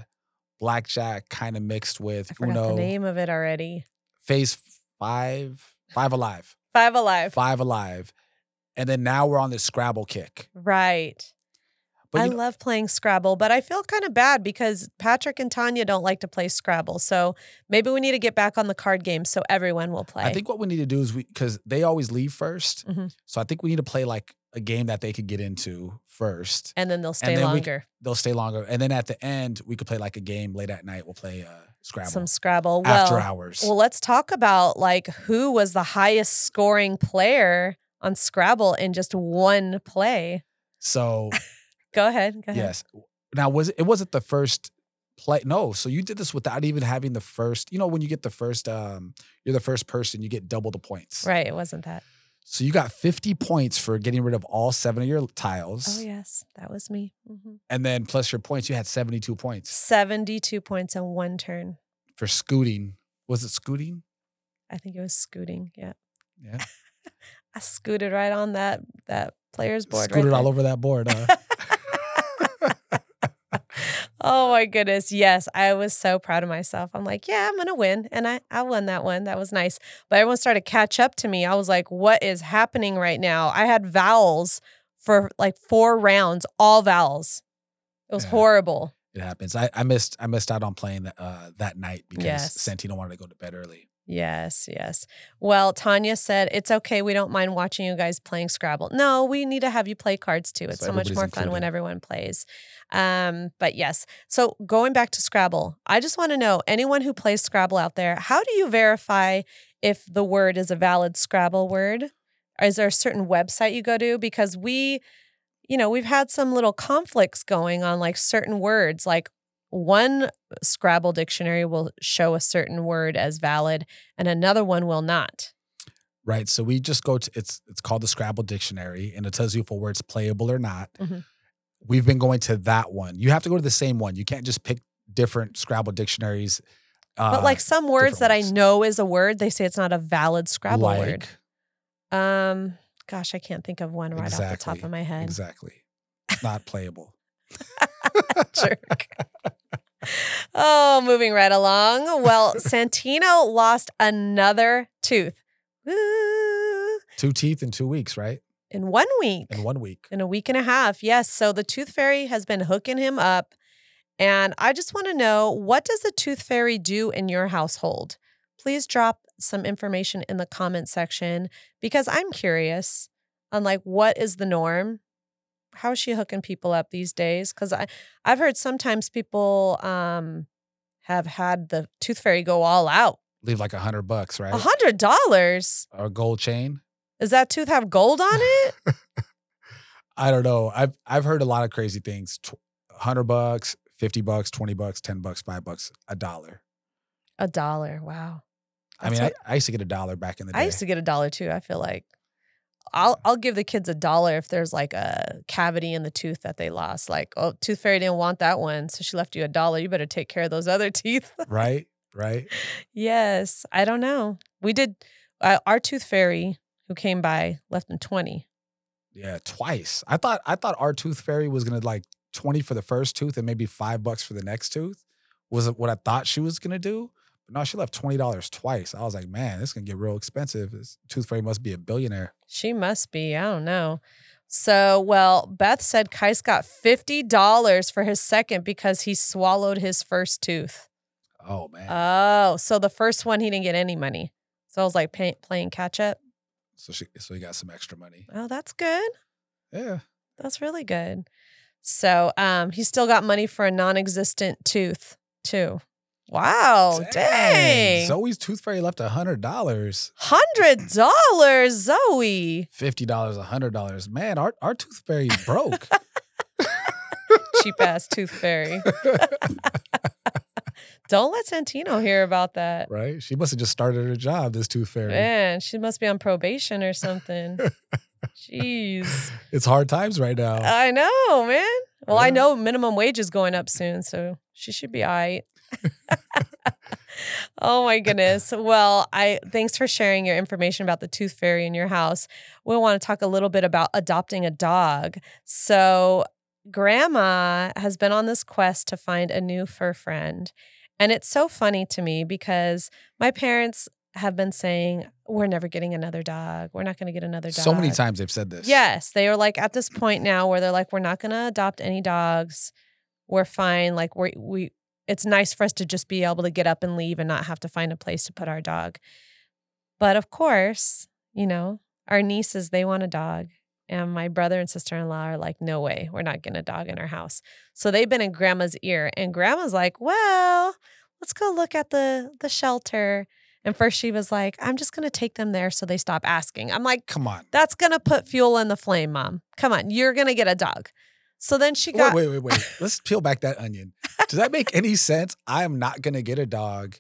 blackjack 0.59 1.29
kind 1.29 1.55
of 1.55 1.61
mixed 1.61 1.99
with 1.99 2.31
I 2.31 2.33
forgot 2.33 2.57
Uno. 2.57 2.67
the 2.69 2.81
name 2.81 3.03
of 3.03 3.17
it 3.17 3.29
already. 3.29 3.85
Phase 4.25 4.57
five, 4.99 5.63
five 5.93 6.11
alive. 6.11 6.55
Five 6.73 6.95
Alive. 6.95 7.33
Five 7.33 7.59
alive. 7.59 8.11
And 8.75 8.87
then 8.89 9.01
now 9.01 9.25
we're 9.25 9.39
on 9.39 9.49
this 9.49 9.63
Scrabble 9.63 10.05
kick. 10.05 10.49
Right. 10.53 11.31
But 12.11 12.21
I 12.21 12.27
know, 12.27 12.35
love 12.37 12.57
playing 12.59 12.87
Scrabble, 12.87 13.35
but 13.35 13.51
I 13.51 13.59
feel 13.61 13.83
kind 13.83 14.03
of 14.03 14.13
bad 14.13 14.43
because 14.43 14.89
Patrick 14.97 15.39
and 15.39 15.51
Tanya 15.51 15.83
don't 15.85 16.03
like 16.03 16.19
to 16.21 16.27
play 16.27 16.47
Scrabble. 16.47 16.99
So 16.99 17.35
maybe 17.69 17.89
we 17.89 17.99
need 17.99 18.11
to 18.13 18.19
get 18.19 18.33
back 18.35 18.57
on 18.57 18.67
the 18.67 18.75
card 18.75 19.03
game 19.03 19.25
so 19.25 19.41
everyone 19.49 19.91
will 19.91 20.05
play. 20.05 20.23
I 20.23 20.33
think 20.33 20.47
what 20.47 20.59
we 20.59 20.67
need 20.67 20.77
to 20.77 20.85
do 20.85 21.01
is 21.01 21.13
we 21.13 21.23
because 21.23 21.59
they 21.65 21.83
always 21.83 22.11
leave 22.11 22.31
1st 22.33 22.85
Mhm. 22.87 23.11
So 23.25 23.41
I 23.41 23.43
think 23.43 23.61
we 23.63 23.69
need 23.69 23.75
to 23.77 23.83
play 23.83 24.05
like 24.05 24.35
a 24.53 24.59
game 24.61 24.85
that 24.87 25.01
they 25.01 25.11
could 25.13 25.27
get 25.27 25.39
into 25.39 25.99
first. 26.05 26.73
and 26.77 26.89
then 26.89 27.01
they'll 27.01 27.13
stay 27.13 27.35
then 27.35 27.37
we 27.51 27.53
longer. 27.55 27.85
They'll 28.01 28.15
stay 28.15 28.33
longer. 28.33 28.63
And 28.63 28.81
then 28.81 28.91
at 28.91 29.05
the 29.07 29.23
end, 29.23 29.61
we 29.65 29.75
could 29.75 29.85
play 29.87 29.97
like 29.97 30.15
a 30.17 30.21
game 30.21 30.53
late 30.53 30.69
at 30.69 30.83
night. 30.85 31.05
We'll 31.05 31.13
play 31.13 31.43
uh 31.43 31.51
Scrabble 31.83 32.11
Some 32.11 32.27
Scrabble. 32.27 32.81
Well, 32.83 32.93
after 32.93 33.19
hours. 33.19 33.61
Well, 33.63 33.75
let's 33.75 33.99
talk 33.99 34.31
about 34.31 34.79
like 34.79 35.07
who 35.07 35.51
was 35.51 35.73
the 35.73 35.83
highest 35.83 36.33
scoring 36.41 36.97
player 36.97 37.77
on 38.01 38.15
Scrabble 38.15 38.73
in 38.75 38.93
just 38.93 39.13
one 39.13 39.79
play. 39.85 40.43
so 40.79 41.29
Go 41.97 42.07
ahead. 42.07 42.35
Go 42.45 42.51
ahead. 42.51 42.63
yes. 42.63 42.83
Now 43.35 43.49
was 43.49 43.69
it, 43.69 43.75
it 43.79 43.83
wasn't 43.83 44.11
the 44.11 44.21
first 44.21 44.71
play? 45.19 45.41
No. 45.43 45.71
So 45.73 45.89
you 45.89 46.01
did 46.03 46.17
this 46.17 46.31
without 46.33 46.63
even 46.63 46.83
having 46.83 47.13
the 47.13 47.21
first. 47.21 47.71
You 47.73 47.79
know 47.79 47.87
when 47.87 48.01
you 48.03 48.07
get 48.07 48.21
the 48.21 48.29
first, 48.29 48.69
um, 48.69 49.13
you're 49.43 49.53
the 49.53 49.59
first 49.59 49.87
person, 49.87 50.21
you 50.21 50.29
get 50.29 50.47
double 50.47 50.69
the 50.71 50.79
points. 50.79 51.25
Right. 51.25 51.47
It 51.47 51.55
wasn't 51.55 51.85
that. 51.85 52.03
So 52.49 52.63
you 52.63 52.71
got 52.71 52.91
50 52.93 53.33
points 53.33 53.77
for 53.77 53.97
getting 53.97 54.21
rid 54.23 54.33
of 54.35 54.45
all 54.45 54.71
seven 54.71 55.03
of 55.03 55.09
your 55.09 55.27
tiles, 55.35 55.99
Oh, 55.99 56.01
yes. 56.01 56.45
That 56.55 56.71
was 56.71 56.89
me. 56.89 57.13
hmm 57.27 57.55
and 57.69 57.83
then 57.85 58.05
plus 58.05 58.31
your 58.31 58.39
points, 58.39 58.69
you 58.69 58.75
had 58.75 58.87
72 58.87 59.35
points 59.35 59.69
72 59.71 60.61
points 60.61 60.95
in 60.95 61.03
one 61.03 61.37
turn. 61.37 61.77
for 62.15 62.27
scooting. 62.27 62.95
Was 63.27 63.43
it 63.43 63.49
scooting? 63.49 64.03
I 64.71 64.77
think 64.77 64.95
it 64.95 65.01
was 65.01 65.13
scooting. 65.13 65.71
Yeah. 65.75 65.93
Yeah. 66.41 66.63
I 67.55 67.59
scooted 67.59 68.13
right 68.13 68.31
on 68.31 68.53
that 68.53 68.81
that 69.07 69.33
player's 69.51 69.85
board. 69.85 70.05
Scooted 70.09 70.31
right 70.31 70.37
all 70.37 70.47
over 70.47 70.63
that 70.63 70.79
board. 70.79 71.09
Huh? 71.11 71.35
oh 74.21 74.49
my 74.51 74.65
goodness. 74.65 75.11
Yes. 75.11 75.47
I 75.53 75.73
was 75.73 75.93
so 75.93 76.19
proud 76.19 76.43
of 76.43 76.49
myself. 76.49 76.91
I'm 76.93 77.03
like, 77.03 77.27
yeah, 77.27 77.47
I'm 77.49 77.57
gonna 77.57 77.75
win. 77.75 78.07
And 78.11 78.27
I, 78.27 78.41
I 78.51 78.61
won 78.63 78.85
that 78.87 79.03
one. 79.03 79.25
That 79.25 79.37
was 79.37 79.51
nice. 79.51 79.79
But 80.09 80.17
everyone 80.19 80.37
started 80.37 80.65
to 80.65 80.69
catch 80.71 80.99
up 80.99 81.15
to 81.15 81.27
me. 81.27 81.45
I 81.45 81.55
was 81.55 81.69
like, 81.69 81.89
what 81.91 82.23
is 82.23 82.41
happening 82.41 82.95
right 82.97 83.19
now? 83.19 83.49
I 83.49 83.65
had 83.65 83.85
vowels 83.85 84.61
for 84.99 85.29
like 85.37 85.57
four 85.57 85.97
rounds, 85.97 86.45
all 86.59 86.81
vowels. 86.81 87.41
It 88.09 88.15
was 88.15 88.23
Yeah. 88.25 88.29
horrible. 88.31 88.93
it 89.13 89.21
happens. 89.21 89.55
I, 89.55 89.69
I 89.73 89.83
missed 89.83 90.15
I 90.19 90.27
missed 90.27 90.51
out 90.51 90.61
on 90.63 90.73
playing 90.75 91.07
uh, 91.17 91.51
that 91.57 91.77
night 91.77 92.05
because 92.09 92.25
Yes. 92.25 92.57
Santino 92.57 92.95
wanted 92.95 93.11
to 93.11 93.17
go 93.17 93.25
to 93.25 93.35
bed 93.35 93.53
early. 93.55 93.89
Yes, 94.07 94.69
yes. 94.71 95.05
Well, 95.41 95.73
Tanya 95.73 96.15
said 96.15 96.47
it's 96.53 96.71
okay. 96.71 97.01
We 97.01 97.13
don't 97.13 97.29
mind 97.29 97.53
watching 97.53 97.85
you 97.85 97.95
guys 97.97 98.21
playing 98.21 98.47
Scrabble. 98.47 98.89
No, 98.93 99.25
we 99.25 99.45
need 99.45 99.59
to 99.59 99.69
have 99.69 99.85
you 99.85 99.95
play 99.95 100.15
cards 100.15 100.53
too. 100.53 100.65
It's 100.65 100.79
So 100.79 100.87
so, 100.87 100.93
much 100.93 101.13
more 101.13 101.27
fun 101.27 101.51
when 101.51 101.63
everyone 101.63 101.99
plays. 101.99 102.45
Um, 102.93 103.49
but 103.59 103.75
yes. 103.75 104.05
So 104.29 104.55
going 104.65 104.93
back 104.93 105.11
to 105.11 105.21
Scrabble, 105.21 105.77
I 105.85 105.99
just 105.99 106.17
want 106.17 106.31
to 106.31 106.37
know 106.37 106.61
anyone 106.67 107.01
who 107.01 107.13
plays 107.13 107.41
Scrabble 107.41 107.77
out 107.77 107.95
there, 107.95 108.15
how 108.15 108.41
do 108.43 108.51
you 108.53 108.69
verify 108.69 109.41
if 109.81 110.05
the 110.09 110.23
word 110.23 110.57
is 110.57 110.71
a 110.71 110.75
valid 110.75 111.17
Scrabble 111.17 111.67
word? 111.67 112.03
Or 112.61 112.67
is 112.67 112.77
there 112.77 112.87
a 112.87 112.91
certain 112.91 113.27
website 113.27 113.73
you 113.73 113.81
go 113.81 113.97
to? 113.97 114.17
Because 114.17 114.55
we, 114.55 115.01
you 115.67 115.77
know, 115.77 115.89
we've 115.89 116.05
had 116.05 116.31
some 116.31 116.53
little 116.53 116.73
conflicts 116.73 117.43
going 117.43 117.83
on 117.83 117.99
like 117.99 118.15
certain 118.15 118.59
words, 118.59 119.05
like 119.05 119.29
one 119.69 120.29
Scrabble 120.63 121.11
dictionary 121.13 121.65
will 121.65 121.91
show 122.01 122.35
a 122.35 122.39
certain 122.39 122.85
word 122.85 123.17
as 123.17 123.37
valid 123.37 123.85
and 124.17 124.27
another 124.27 124.63
one 124.63 124.87
will 124.87 125.01
not. 125.01 125.51
Right. 126.25 126.47
So 126.49 126.63
we 126.63 126.79
just 126.79 127.03
go 127.03 127.17
to 127.17 127.31
it's 127.35 127.61
it's 127.67 127.81
called 127.81 128.01
the 128.03 128.07
Scrabble 128.07 128.43
Dictionary 128.43 129.13
and 129.15 129.25
it 129.25 129.33
tells 129.33 129.55
you 129.55 129.61
if 129.61 129.71
a 129.71 129.75
word's 129.75 130.01
playable 130.01 130.51
or 130.51 130.59
not. 130.59 130.89
Mhm. 130.99 131.23
We've 131.85 132.05
been 132.05 132.17
going 132.17 132.39
to 132.41 132.57
that 132.57 132.91
one. 132.91 133.17
You 133.19 133.29
have 133.31 133.43
to 133.43 133.49
go 133.49 133.55
to 133.55 133.61
the 133.61 133.69
same 133.69 133.97
one. 133.99 134.15
You 134.15 134.25
can't 134.25 134.45
just 134.45 134.63
pick 134.63 134.79
different 135.13 135.57
Scrabble 135.57 135.91
dictionaries. 135.93 136.59
Uh, 137.17 137.31
But 137.31 137.43
like 137.43 137.59
some 137.59 137.87
words 137.87 138.19
that 138.19 138.29
I 138.31 138.41
know 138.41 138.83
is 138.83 138.99
a 138.99 139.05
word, 139.05 139.39
they 139.39 139.49
say 139.49 139.63
it's 139.65 139.77
not 139.77 139.93
a 139.93 139.97
valid 139.97 140.47
Scrabble 140.49 140.83
like, 140.83 141.27
word. 142.11 142.19
Um, 142.19 142.77
gosh, 143.07 143.33
I 143.33 143.39
can't 143.39 143.63
think 143.63 143.79
of 143.81 143.93
one 143.93 144.13
right 144.13 144.25
off 144.33 144.37
the 144.37 144.57
top 144.57 144.75
Exactly. 144.75 144.83
of 144.83 144.91
my 144.91 145.01
head. 145.03 145.23
Exactly. 145.23 145.73
Not 146.43 146.65
playable. 146.65 147.13
Jerk. 148.53 149.07
oh, 150.55 151.01
moving 151.05 151.33
right 151.33 151.51
along. 151.51 152.23
Well, 152.23 152.53
Santino 152.57 153.51
lost 153.51 153.91
another 153.99 154.89
tooth. 155.01 155.41
Woo. 155.85 156.99
Two 157.17 157.31
teeth 157.31 157.63
in 157.63 157.71
two 157.71 157.87
weeks, 157.87 158.17
right? 158.17 158.39
In 158.69 158.87
one 158.87 159.07
week. 159.19 159.47
In 159.49 159.63
one 159.63 159.79
week. 159.79 160.07
In 160.11 160.21
a 160.21 160.27
week 160.27 160.49
and 160.49 160.57
a 160.57 160.63
half. 160.63 161.01
Yes. 161.01 161.29
So 161.29 161.51
the 161.51 161.63
tooth 161.63 161.89
fairy 161.89 162.25
has 162.25 162.45
been 162.45 162.61
hooking 162.61 162.97
him 162.97 163.17
up. 163.17 163.53
And 164.19 164.53
I 164.57 164.73
just 164.73 164.93
want 164.93 165.07
to 165.07 165.13
know 165.13 165.51
what 165.51 165.85
does 165.85 166.01
the 166.01 166.11
tooth 166.11 166.41
fairy 166.41 166.77
do 166.77 167.11
in 167.11 167.29
your 167.29 167.47
household? 167.47 168.17
Please 168.59 168.87
drop 168.87 169.21
some 169.39 169.65
information 169.65 170.23
in 170.27 170.37
the 170.37 170.45
comment 170.45 170.89
section 170.89 171.49
because 171.79 172.07
I'm 172.07 172.31
curious 172.31 173.09
on 173.51 173.63
like 173.63 173.81
what 173.83 174.17
is 174.17 174.37
the 174.37 174.45
norm? 174.45 174.99
How 175.77 175.91
is 175.91 175.99
she 175.99 176.13
hooking 176.13 176.41
people 176.41 176.71
up 176.73 176.91
these 176.91 177.13
days? 177.13 177.53
Because 177.53 177.71
I 177.73 177.87
I've 178.25 178.39
heard 178.39 178.57
sometimes 178.57 179.09
people 179.09 179.79
um 179.81 180.47
have 181.03 181.25
had 181.25 181.69
the 181.69 181.87
tooth 182.01 182.19
fairy 182.19 182.43
go 182.43 182.63
all 182.63 182.87
out. 182.87 183.19
Leave 183.43 183.59
like 183.59 183.73
a 183.73 183.79
hundred 183.79 184.03
bucks, 184.03 184.39
right? 184.39 184.53
A 184.53 184.57
hundred 184.57 184.97
dollars. 184.97 185.87
Or 185.91 186.05
a 186.05 186.09
gold 186.09 186.39
chain. 186.39 186.81
Does 187.19 187.29
that 187.31 187.49
tooth 187.49 187.67
have 187.69 187.89
gold 187.89 188.19
on 188.21 188.27
it? 188.41 188.75
I 190.17 190.31
don't 190.31 190.43
know. 190.43 190.71
I've 190.75 190.97
I've 191.05 191.23
heard 191.23 191.41
a 191.41 191.45
lot 191.45 191.63
of 191.63 191.69
crazy 191.69 191.99
things. 191.99 192.39
Hundred 192.91 193.25
bucks, 193.25 193.75
fifty 193.97 194.21
bucks, 194.21 194.49
twenty 194.49 194.73
bucks, 194.73 194.99
ten 195.01 195.19
bucks, 195.19 195.41
five 195.41 195.63
bucks, 195.63 195.91
a 196.07 196.15
dollar. 196.15 196.61
A 197.39 197.47
dollar. 197.47 197.99
Wow. 198.01 198.41
I 198.99 199.11
mean, 199.11 199.21
what- 199.21 199.33
I, 199.45 199.51
I 199.51 199.55
used 199.55 199.67
to 199.67 199.71
get 199.71 199.81
a 199.81 199.85
dollar 199.85 200.15
back 200.15 200.39
in 200.39 200.47
the 200.47 200.53
day. 200.53 200.59
I 200.59 200.63
used 200.65 200.79
to 200.79 200.87
get 200.87 200.97
a 200.97 201.03
dollar 201.03 201.29
too. 201.29 201.51
I 201.51 201.59
feel 201.59 201.77
like 201.79 202.05
I'll 202.93 203.19
I'll 203.25 203.37
give 203.37 203.55
the 203.55 203.63
kids 203.63 203.89
a 203.89 203.95
dollar 203.95 204.37
if 204.37 204.47
there's 204.47 204.73
like 204.73 204.93
a 204.93 205.41
cavity 205.47 205.93
in 205.93 206.03
the 206.03 206.11
tooth 206.11 206.41
that 206.41 206.57
they 206.57 206.69
lost. 206.69 207.09
Like, 207.09 207.33
oh, 207.37 207.53
tooth 207.61 207.79
fairy 207.79 207.99
didn't 207.99 208.17
want 208.17 208.39
that 208.39 208.59
one, 208.59 208.89
so 208.89 209.03
she 209.03 209.17
left 209.17 209.35
you 209.35 209.43
a 209.43 209.47
dollar. 209.47 209.79
You 209.79 209.89
better 209.89 210.05
take 210.05 210.29
care 210.29 210.43
of 210.43 210.49
those 210.49 210.67
other 210.67 210.89
teeth. 210.91 211.31
right, 211.47 211.87
right. 212.13 212.47
yes, 212.93 213.65
I 213.71 213.85
don't 213.85 213.99
know. 213.99 214.37
We 214.61 214.73
did 214.73 214.95
uh, 215.41 215.59
our 215.65 215.79
tooth 215.79 216.03
fairy 216.03 216.57
who 216.87 216.95
came 216.95 217.21
by 217.21 217.59
left 217.69 217.87
them 217.87 217.99
twenty. 217.99 218.47
Yeah, 219.13 219.39
twice. 219.43 220.03
I 220.07 220.17
thought 220.17 220.41
I 220.45 220.55
thought 220.55 220.75
our 220.77 220.93
tooth 220.93 221.19
fairy 221.21 221.47
was 221.47 221.63
gonna 221.63 221.85
like 221.85 222.03
twenty 222.33 222.61
for 222.61 222.73
the 222.73 222.81
first 222.81 223.15
tooth 223.15 223.37
and 223.37 223.45
maybe 223.45 223.65
five 223.65 224.03
bucks 224.03 224.23
for 224.23 224.33
the 224.33 224.43
next 224.43 224.69
tooth. 224.69 225.03
Was 225.49 225.67
it 225.67 225.79
what 225.79 225.89
I 225.89 225.95
thought 225.95 226.27
she 226.27 226.39
was 226.39 226.59
gonna 226.59 226.79
do? 226.79 227.11
But 227.47 227.53
no, 227.59 227.63
she 227.63 227.77
left 227.77 227.93
twenty 227.93 228.17
dollars 228.17 228.49
twice. 228.49 228.93
I 228.93 229.01
was 229.01 229.15
like, 229.15 229.27
man, 229.27 229.59
this 229.59 229.69
is 229.69 229.73
gonna 229.73 229.85
get 229.85 229.97
real 229.97 230.17
expensive. 230.17 230.71
This 230.71 230.97
Tooth 231.07 231.27
Fairy 231.27 231.41
must 231.41 231.63
be 231.63 231.73
a 231.73 231.77
billionaire. 231.77 232.33
She 232.47 232.73
must 232.73 233.11
be. 233.11 233.35
I 233.35 233.43
don't 233.43 233.65
know. 233.65 234.01
So, 234.49 235.01
well, 235.01 235.45
Beth 235.45 235.81
said 235.81 236.09
Kais 236.09 236.41
got 236.41 236.63
$50 236.63 237.91
for 237.91 238.03
his 238.03 238.21
second 238.21 238.63
because 238.63 239.01
he 239.01 239.13
swallowed 239.13 239.79
his 239.79 240.01
first 240.03 240.41
tooth. 240.41 240.87
Oh 241.45 241.67
man. 241.67 241.87
Oh, 241.89 242.55
so 242.57 242.79
the 242.79 242.89
first 242.89 243.25
one 243.25 243.39
he 243.41 243.49
didn't 243.49 243.63
get 243.63 243.75
any 243.75 243.95
money. 243.95 244.31
So 244.69 244.81
I 244.81 244.85
was 244.85 244.95
like 244.95 245.11
pay- 245.11 245.35
playing 245.41 245.69
catch 245.71 245.99
up. 245.99 246.19
so 246.75 246.93
she 246.93 247.07
so 247.17 247.33
he 247.33 247.39
got 247.39 247.55
some 247.55 247.69
extra 247.69 247.97
money. 247.97 248.27
Oh, 248.33 248.47
that's 248.47 248.73
good. 248.73 249.11
Yeah. 249.73 249.99
That's 250.37 250.61
really 250.61 250.83
good. 250.83 251.27
So 251.81 252.31
um, 252.37 252.71
he 252.71 252.83
still 252.83 253.07
got 253.07 253.23
money 253.23 253.47
for 253.47 253.65
a 253.65 253.71
non-existent 253.71 254.63
tooth 254.65 255.17
too. 255.43 255.79
Wow, 256.29 256.99
dang! 257.11 258.05
Zoe's 258.05 258.37
Tooth 258.37 258.59
Fairy 258.61 258.81
left 258.81 258.99
a 258.99 259.09
hundred 259.09 259.39
dollars. 259.39 260.11
Hundred 260.17 260.89
dollars, 260.89 261.89
Zoe. 261.89 262.67
Fifty 262.71 263.05
dollars, 263.05 263.37
a 263.37 263.43
hundred 263.43 263.71
dollars. 263.73 264.09
Man, 264.09 264.37
our, 264.37 264.53
our 264.61 264.75
Tooth 264.75 265.03
Fairy 265.07 265.29
broke. 265.45 265.87
Cheap 267.63 267.75
ass 267.79 268.07
tooth 268.07 268.29
fairy. 268.29 268.81
Don't 271.09 271.31
let 271.31 271.45
Santino 271.47 272.01
hear 272.01 272.23
about 272.23 272.55
that. 272.55 272.91
right? 272.91 273.23
She 273.23 273.35
must 273.35 273.51
have 273.51 273.59
just 273.59 273.71
started 273.71 274.05
her 274.05 274.15
job, 274.17 274.53
this 274.53 274.67
Tooth 274.67 274.89
Fairy. 274.89 275.11
Man, 275.11 275.61
she 275.61 275.77
must 275.77 275.99
be 276.01 276.07
on 276.07 276.19
probation 276.19 276.83
or 276.83 276.91
something. 276.93 277.57
Jeez. 278.49 279.31
It's 279.53 279.65
hard 279.65 279.87
times 279.87 280.19
right 280.19 280.37
now. 280.37 280.57
I 280.61 280.91
know, 280.91 281.45
man. 281.47 281.65
Well, 282.07 282.17
I 282.17 282.29
know 282.29 282.55
minimum 282.55 282.95
wage 282.95 283.19
is 283.19 283.29
going 283.29 283.55
up 283.55 283.69
soon, 283.69 284.03
so 284.03 284.37
she 284.53 284.71
should 284.73 284.91
be 284.91 285.03
all 285.03 285.09
right. 285.11 285.43
Oh 287.61 287.85
my 287.85 287.99
goodness. 287.99 288.53
Well, 288.55 289.07
I 289.11 289.39
thanks 289.51 289.77
for 289.77 289.87
sharing 289.87 290.25
your 290.25 290.37
information 290.37 290.83
about 290.83 290.99
the 290.99 291.07
tooth 291.07 291.33
fairy 291.33 291.65
in 291.65 291.73
your 291.73 291.87
house. 291.87 292.27
We 292.65 292.77
want 292.77 293.01
to 293.01 293.05
talk 293.05 293.21
a 293.21 293.27
little 293.27 293.49
bit 293.49 293.63
about 293.63 293.89
adopting 293.93 294.45
a 294.45 294.51
dog. 294.51 295.17
So, 295.45 296.25
grandma 296.69 297.71
has 297.75 297.97
been 297.97 298.11
on 298.11 298.25
this 298.25 298.43
quest 298.43 298.87
to 298.89 298.97
find 298.97 299.31
a 299.31 299.41
new 299.41 299.65
fur 299.65 299.93
friend. 299.93 300.51
And 300.99 301.11
it's 301.11 301.27
so 301.27 301.47
funny 301.47 301.85
to 301.91 302.01
me 302.01 302.23
because 302.23 302.89
my 303.19 303.31
parents 303.31 303.87
have 304.15 304.35
been 304.35 304.51
saying, 304.51 305.05
We're 305.27 305.47
never 305.47 305.67
getting 305.67 305.93
another 305.93 306.23
dog. 306.23 306.71
We're 306.73 306.83
not 306.83 306.97
going 306.97 307.07
to 307.07 307.13
get 307.13 307.23
another 307.23 307.49
dog. 307.49 307.63
so 307.63 307.73
many 307.73 307.91
times 307.91 308.19
they've 308.19 308.31
said 308.31 308.49
this. 308.49 308.67
Yes, 308.67 309.11
they 309.11 309.27
are 309.27 309.37
like 309.37 309.57
at 309.57 309.73
this 309.73 309.89
point 309.89 310.23
now 310.23 310.47
where 310.47 310.59
they're 310.59 310.71
like, 310.71 310.91
we're 310.91 310.99
not 310.99 311.19
going 311.19 311.31
to 311.31 311.47
adopt 311.47 311.81
any 311.81 312.01
dogs. 312.01 312.71
We're 313.27 313.45
fine. 313.45 313.95
Like 313.95 314.15
we 314.15 314.33
we, 314.37 314.71
it's 315.07 315.25
nice 315.25 315.53
for 315.53 315.63
us 315.63 315.73
to 315.73 315.85
just 315.85 316.07
be 316.07 316.23
able 316.23 316.43
to 316.43 316.49
get 316.51 316.67
up 316.67 316.83
and 316.83 316.97
leave 316.97 317.19
and 317.19 317.27
not 317.27 317.45
have 317.45 317.59
to 317.61 317.69
find 317.69 317.91
a 317.91 317.97
place 317.97 318.25
to 318.25 318.33
put 318.33 318.47
our 318.47 318.61
dog. 318.61 318.97
But 319.99 320.15
of 320.15 320.29
course, 320.29 321.07
you 321.33 321.47
know, 321.47 321.79
our 322.07 322.21
nieces 322.21 322.69
they 322.69 322.85
want 322.85 323.03
a 323.03 323.07
dog, 323.07 323.47
and 323.89 324.11
my 324.13 324.27
brother 324.27 324.59
and 324.59 324.69
sister 324.69 324.95
in 324.97 325.07
law 325.07 325.23
are 325.23 325.37
like, 325.37 325.57
no 325.61 325.79
way, 325.81 326.09
we're 326.11 326.21
not 326.21 326.41
getting 326.41 326.57
a 326.57 326.63
dog 326.63 326.87
in 326.87 326.99
our 326.99 327.07
house. 327.07 327.41
So 327.73 327.89
they've 327.89 328.09
been 328.09 328.21
in 328.21 328.31
grandma's 328.31 328.75
ear, 328.83 329.09
and 329.17 329.33
grandma's 329.33 329.73
like, 329.73 329.99
well, 330.01 330.75
let's 331.21 331.33
go 331.33 331.51
look 331.55 331.73
at 331.73 331.89
the 331.89 332.31
the 332.39 332.49
shelter. 332.49 333.27
And 333.63 333.75
first 333.75 333.97
she 333.97 334.11
was 334.11 334.31
like, 334.31 334.55
I'm 334.61 334.77
just 334.77 334.93
gonna 334.93 335.09
take 335.09 335.35
them 335.35 335.51
there 335.51 335.69
so 335.71 335.85
they 335.85 335.97
stop 335.97 336.21
asking. 336.25 336.71
I'm 336.71 336.83
like, 336.83 337.05
Come 337.05 337.27
on. 337.27 337.45
that's 337.51 337.75
gonna 337.75 337.99
put 337.99 338.27
fuel 338.27 338.57
in 338.57 338.67
the 338.67 338.77
flame, 338.77 339.11
mom. 339.11 339.41
Come 339.57 339.73
on, 339.73 339.89
you're 339.89 340.13
gonna 340.13 340.35
get 340.35 340.47
a 340.47 340.55
dog. 340.55 340.89
So 341.39 341.57
then 341.57 341.75
she 341.75 341.91
Wait, 341.91 341.97
got 341.97 342.15
wait, 342.15 342.27
wait, 342.27 342.43
wait. 342.43 342.59
Let's 342.79 342.99
peel 342.99 343.21
back 343.21 343.41
that 343.41 343.59
onion. 343.59 343.93
Does 344.27 344.37
that 344.39 344.51
make 344.51 344.75
any 344.75 344.95
sense? 344.95 345.35
I 345.45 345.63
am 345.63 345.79
not 345.79 346.01
gonna 346.01 346.21
get 346.21 346.39
a 346.39 346.45
dog, 346.45 346.95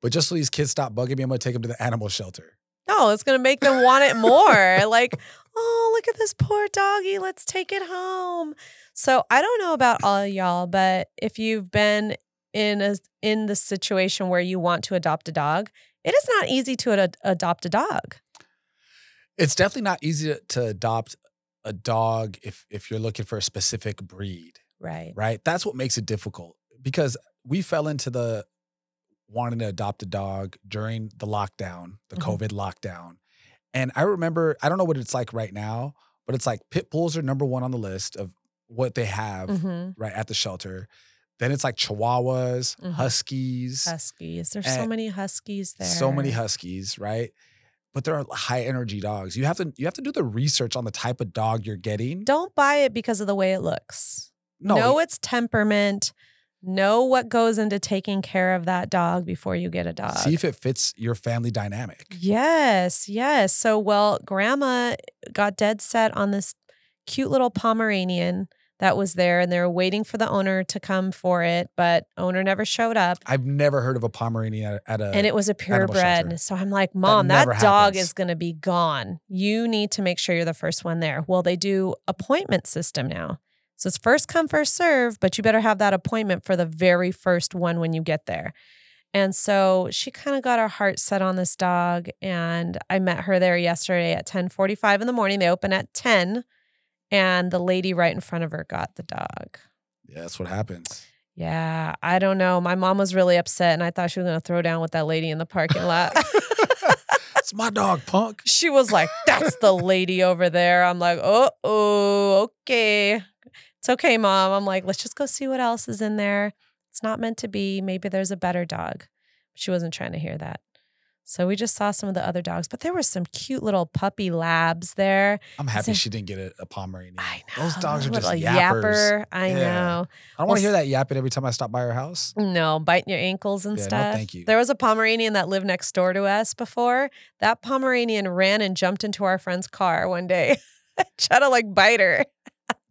but 0.00 0.12
just 0.12 0.28
so 0.28 0.34
these 0.34 0.50
kids 0.50 0.70
stop 0.70 0.94
bugging 0.94 1.16
me, 1.18 1.22
I'm 1.22 1.28
gonna 1.28 1.38
take 1.38 1.52
them 1.52 1.62
to 1.62 1.68
the 1.68 1.82
animal 1.82 2.08
shelter. 2.08 2.58
no, 2.88 3.10
it's 3.10 3.22
gonna 3.22 3.38
make 3.38 3.60
them 3.60 3.82
want 3.82 4.04
it 4.04 4.16
more. 4.16 4.86
like, 4.88 5.14
oh, 5.56 5.90
look 5.94 6.08
at 6.08 6.16
this 6.18 6.34
poor 6.34 6.66
doggy. 6.72 7.18
Let's 7.18 7.44
take 7.44 7.70
it 7.72 7.82
home. 7.86 8.54
So 8.94 9.24
I 9.30 9.40
don't 9.42 9.60
know 9.60 9.72
about 9.74 10.02
all 10.02 10.22
of 10.22 10.28
y'all, 10.28 10.66
but 10.66 11.08
if 11.20 11.38
you've 11.38 11.70
been 11.70 12.16
in 12.52 12.80
a 12.82 12.96
in 13.22 13.46
the 13.46 13.56
situation 13.56 14.28
where 14.28 14.40
you 14.40 14.58
want 14.58 14.84
to 14.84 14.94
adopt 14.94 15.28
a 15.28 15.32
dog, 15.32 15.70
it 16.04 16.14
is 16.14 16.28
not 16.28 16.48
easy 16.48 16.76
to 16.76 16.92
ad- 16.92 17.16
adopt 17.22 17.64
a 17.64 17.68
dog. 17.68 18.16
It's 19.38 19.54
definitely 19.54 19.82
not 19.82 19.98
easy 20.02 20.28
to, 20.28 20.40
to 20.48 20.66
adopt 20.66 21.16
a 21.64 21.72
dog 21.72 22.38
if 22.42 22.66
if 22.70 22.90
you're 22.90 23.00
looking 23.00 23.24
for 23.24 23.38
a 23.38 23.42
specific 23.42 23.98
breed, 24.02 24.58
Right. 24.80 25.12
right? 25.14 25.40
That's 25.44 25.64
what 25.66 25.76
makes 25.76 25.96
it 25.98 26.06
difficult 26.06 26.56
because 26.80 27.16
we 27.44 27.62
fell 27.62 27.86
into 27.88 28.10
the 28.10 28.44
wanting 29.28 29.58
to 29.60 29.66
adopt 29.66 30.02
a 30.02 30.06
dog 30.06 30.56
during 30.66 31.10
the 31.16 31.26
lockdown, 31.26 31.98
the 32.10 32.16
Mhm. 32.16 32.22
COVID 32.38 32.48
lockdown. 32.52 33.16
And 33.72 33.90
I 33.96 34.02
remember, 34.02 34.56
I 34.62 34.68
don't 34.68 34.76
know 34.78 34.84
what 34.84 34.98
it's 34.98 35.14
like 35.14 35.32
right 35.32 35.52
now, 35.52 35.94
but 36.26 36.34
it's 36.34 36.46
like 36.46 36.60
pit 36.70 36.90
bulls 36.90 37.16
are 37.16 37.22
number 37.22 37.44
one 37.44 37.62
on 37.62 37.70
the 37.70 37.78
list 37.78 38.16
of 38.16 38.34
what 38.66 38.94
they 38.94 39.06
have 39.06 39.48
hmm 39.48 39.90
right 39.96 40.12
at 40.12 40.26
the 40.26 40.34
shelter. 40.34 40.88
Then 41.38 41.50
it's 41.52 41.64
like 41.64 41.76
chihuahuas, 41.76 42.76
Mhm. 42.80 42.92
huskies, 42.92 43.84
Huskies. 43.84 44.50
There's 44.50 44.66
so 44.66 44.86
many 44.86 45.08
huskies 45.08 45.74
there. 45.78 45.88
so 45.88 46.12
many 46.12 46.30
huskies, 46.30 46.98
right? 46.98 47.32
But 47.94 48.04
they're 48.04 48.24
high 48.30 48.62
energy 48.62 49.00
dogs. 49.00 49.36
You 49.36 49.44
have 49.44 49.58
to 49.58 49.72
you 49.76 49.84
have 49.84 49.94
to 49.94 50.00
do 50.02 50.12
the 50.12 50.24
research 50.24 50.76
on 50.76 50.84
the 50.84 50.90
type 50.90 51.20
of 51.20 51.32
dog 51.32 51.66
you're 51.66 51.76
getting. 51.76 52.24
Don't 52.24 52.54
buy 52.54 52.76
it 52.76 52.94
because 52.94 53.20
of 53.20 53.26
the 53.26 53.34
way 53.34 53.52
it 53.52 53.60
looks. 53.60 54.30
no, 54.60 54.76
know 54.76 54.98
its 54.98 55.18
temperament, 55.20 56.12
know 56.62 57.02
what 57.04 57.28
goes 57.28 57.58
into 57.58 57.78
taking 57.78 58.22
care 58.22 58.54
of 58.54 58.64
that 58.64 58.88
dog 58.88 59.26
before 59.26 59.54
you 59.56 59.68
get 59.68 59.86
a 59.86 59.92
dog. 59.92 60.16
see 60.16 60.32
if 60.32 60.44
it 60.44 60.54
fits 60.54 60.94
your 60.96 61.14
family 61.14 61.50
dynamic. 61.50 62.06
yes, 62.18 63.08
yes. 63.08 63.54
So, 63.54 63.78
well, 63.78 64.18
grandma 64.24 64.96
got 65.32 65.56
dead 65.56 65.80
set 65.82 66.16
on 66.16 66.30
this 66.30 66.54
cute 67.06 67.30
little 67.30 67.50
Pomeranian 67.50 68.48
that 68.82 68.96
was 68.96 69.14
there, 69.14 69.38
and 69.38 69.50
they 69.50 69.60
were 69.60 69.70
waiting 69.70 70.02
for 70.02 70.18
the 70.18 70.28
owner 70.28 70.64
to 70.64 70.80
come 70.80 71.12
for 71.12 71.44
it, 71.44 71.70
but 71.76 72.06
owner 72.18 72.42
never 72.42 72.64
showed 72.64 72.96
up. 72.96 73.18
I've 73.24 73.46
never 73.46 73.80
heard 73.80 73.96
of 73.96 74.02
a 74.02 74.08
Pomeranian 74.08 74.74
at, 74.74 74.82
at 74.86 75.00
a 75.00 75.14
and 75.14 75.24
it 75.24 75.36
was 75.36 75.48
a 75.48 75.54
purebred. 75.54 76.40
So 76.40 76.56
I'm 76.56 76.68
like, 76.68 76.92
Mom, 76.92 77.28
that, 77.28 77.46
never 77.46 77.60
dog 77.60 77.94
happens. 77.94 78.02
is 78.02 78.12
going 78.12 78.26
to 78.26 78.34
be 78.34 78.52
gone. 78.52 79.20
You 79.28 79.68
need 79.68 79.92
to 79.92 80.02
make 80.02 80.18
sure 80.18 80.34
you're 80.34 80.44
the 80.44 80.52
first 80.52 80.84
one 80.84 80.98
there. 80.98 81.24
Well, 81.28 81.44
they 81.44 81.54
do 81.54 81.94
appointment 82.08 82.66
system 82.66 83.06
now. 83.06 83.38
So 83.76 83.86
it's 83.86 83.98
first 83.98 84.26
come, 84.26 84.48
first 84.48 84.74
serve, 84.74 85.20
but 85.20 85.38
you 85.38 85.42
better 85.42 85.60
have 85.60 85.78
that 85.78 85.94
appointment 85.94 86.44
for 86.44 86.56
the 86.56 86.66
very 86.66 87.12
first 87.12 87.54
one 87.54 87.78
when 87.78 87.92
you 87.92 88.02
get 88.02 88.26
there. 88.26 88.52
And 89.14 89.32
so 89.32 89.90
she 89.92 90.10
kind 90.10 90.36
of 90.36 90.42
got 90.42 90.58
her 90.58 90.66
heart 90.66 90.98
set 90.98 91.22
on 91.22 91.36
this 91.36 91.54
dog. 91.54 92.08
And 92.20 92.78
I 92.90 92.98
met 92.98 93.20
her 93.20 93.38
there 93.38 93.56
yesterday 93.56 94.10
at 94.10 94.26
1045 94.26 95.02
in 95.02 95.06
the 95.06 95.12
morning. 95.12 95.38
They 95.38 95.48
open 95.48 95.72
at 95.72 95.94
10. 95.94 96.42
And 97.12 97.50
the 97.50 97.58
lady 97.58 97.94
right 97.94 98.14
in 98.14 98.20
front 98.20 98.42
of 98.42 98.52
her 98.52 98.64
got 98.68 98.96
the 98.96 99.02
dog. 99.02 99.58
yeah, 100.08 100.22
that's 100.22 100.38
what 100.38 100.48
happens. 100.48 101.06
Yeah, 101.34 101.94
I 102.02 102.18
don't 102.18 102.38
know. 102.38 102.60
My 102.60 102.74
mom 102.74 102.98
was 102.98 103.14
really 103.14 103.36
upset, 103.36 103.74
and 103.74 103.82
I 103.82 103.90
thought 103.90 104.10
she 104.10 104.20
was 104.20 104.26
going 104.26 104.40
to 104.40 104.44
throw 104.44 104.60
down 104.60 104.82
with 104.82 104.92
that 104.92 105.06
lady 105.06 105.30
in 105.30 105.38
the 105.38 105.46
parking 105.46 105.82
lot. 105.84 106.12
it's 107.36 107.54
my 107.54 107.70
dog, 107.70 108.04
punk. 108.06 108.42
she 108.46 108.68
was 108.68 108.92
like, 108.92 109.08
"That's 109.26 109.56
the 109.56 109.72
lady 109.72 110.22
over 110.22 110.50
there." 110.50 110.84
I'm 110.84 110.98
like, 110.98 111.18
"Oh, 111.22 111.50
oh, 111.64 112.50
okay, 112.66 113.22
it's 113.78 113.88
okay, 113.88 114.18
mom." 114.18 114.52
I'm 114.52 114.66
like, 114.66 114.84
"Let's 114.84 115.02
just 115.02 115.16
go 115.16 115.24
see 115.24 115.48
what 115.48 115.60
else 115.60 115.88
is 115.88 116.02
in 116.02 116.16
there. 116.16 116.52
It's 116.90 117.02
not 117.02 117.20
meant 117.20 117.38
to 117.38 117.48
be. 117.48 117.80
Maybe 117.80 118.10
there's 118.10 118.30
a 118.30 118.36
better 118.36 118.66
dog." 118.66 119.06
She 119.54 119.70
wasn't 119.70 119.94
trying 119.94 120.12
to 120.12 120.18
hear 120.18 120.36
that. 120.36 120.60
So 121.24 121.46
we 121.46 121.56
just 121.56 121.74
saw 121.76 121.92
some 121.92 122.08
of 122.08 122.14
the 122.14 122.26
other 122.26 122.42
dogs, 122.42 122.68
but 122.68 122.80
there 122.80 122.92
were 122.92 123.02
some 123.02 123.24
cute 123.26 123.62
little 123.62 123.86
puppy 123.86 124.30
labs 124.30 124.94
there. 124.94 125.38
I'm 125.58 125.66
happy 125.68 125.84
So- 125.84 125.92
she 125.94 126.10
didn't 126.10 126.26
get 126.26 126.38
a, 126.38 126.52
a 126.58 126.66
Pomeranian. 126.66 127.14
I 127.18 127.42
know 127.56 127.62
Those 127.62 127.76
dogs 127.76 128.06
are 128.06 128.10
just 128.10 128.26
yappers. 128.28 128.82
yapper. 128.82 129.24
I 129.32 129.46
Yeah. 129.48 129.54
know. 129.56 130.06
I 130.38 130.42
don't 130.42 130.48
want 130.48 130.58
to 130.58 130.62
hear 130.62 130.72
that 130.72 130.88
yapping 130.88 131.16
every 131.16 131.30
time 131.30 131.44
I 131.44 131.50
stop 131.52 131.70
by 131.70 131.80
her 131.82 131.92
house. 131.94 132.34
No, 132.36 132.80
biting 132.80 133.10
your 133.10 133.20
ankles 133.20 133.64
and 133.64 133.78
Yeah, 133.78 133.84
no, 133.84 133.88
stuff. 133.88 134.14
thank 134.14 134.34
you. 134.34 134.44
There 134.44 134.58
was 134.58 134.68
a 134.68 134.74
Pomeranian 134.74 135.32
that 135.34 135.48
lived 135.48 135.64
next 135.64 135.92
door 135.94 136.12
to 136.12 136.24
us 136.24 136.54
before. 136.54 137.08
That 137.40 137.62
Pomeranian 137.62 138.28
ran 138.28 138.60
and 138.60 138.76
jumped 138.76 139.04
into 139.04 139.24
our 139.24 139.38
friend's 139.38 139.68
car 139.68 140.08
one 140.08 140.26
day, 140.26 140.58
tried 141.18 141.38
to 141.40 141.48
like 141.48 141.72
bite 141.72 142.00
her. 142.00 142.26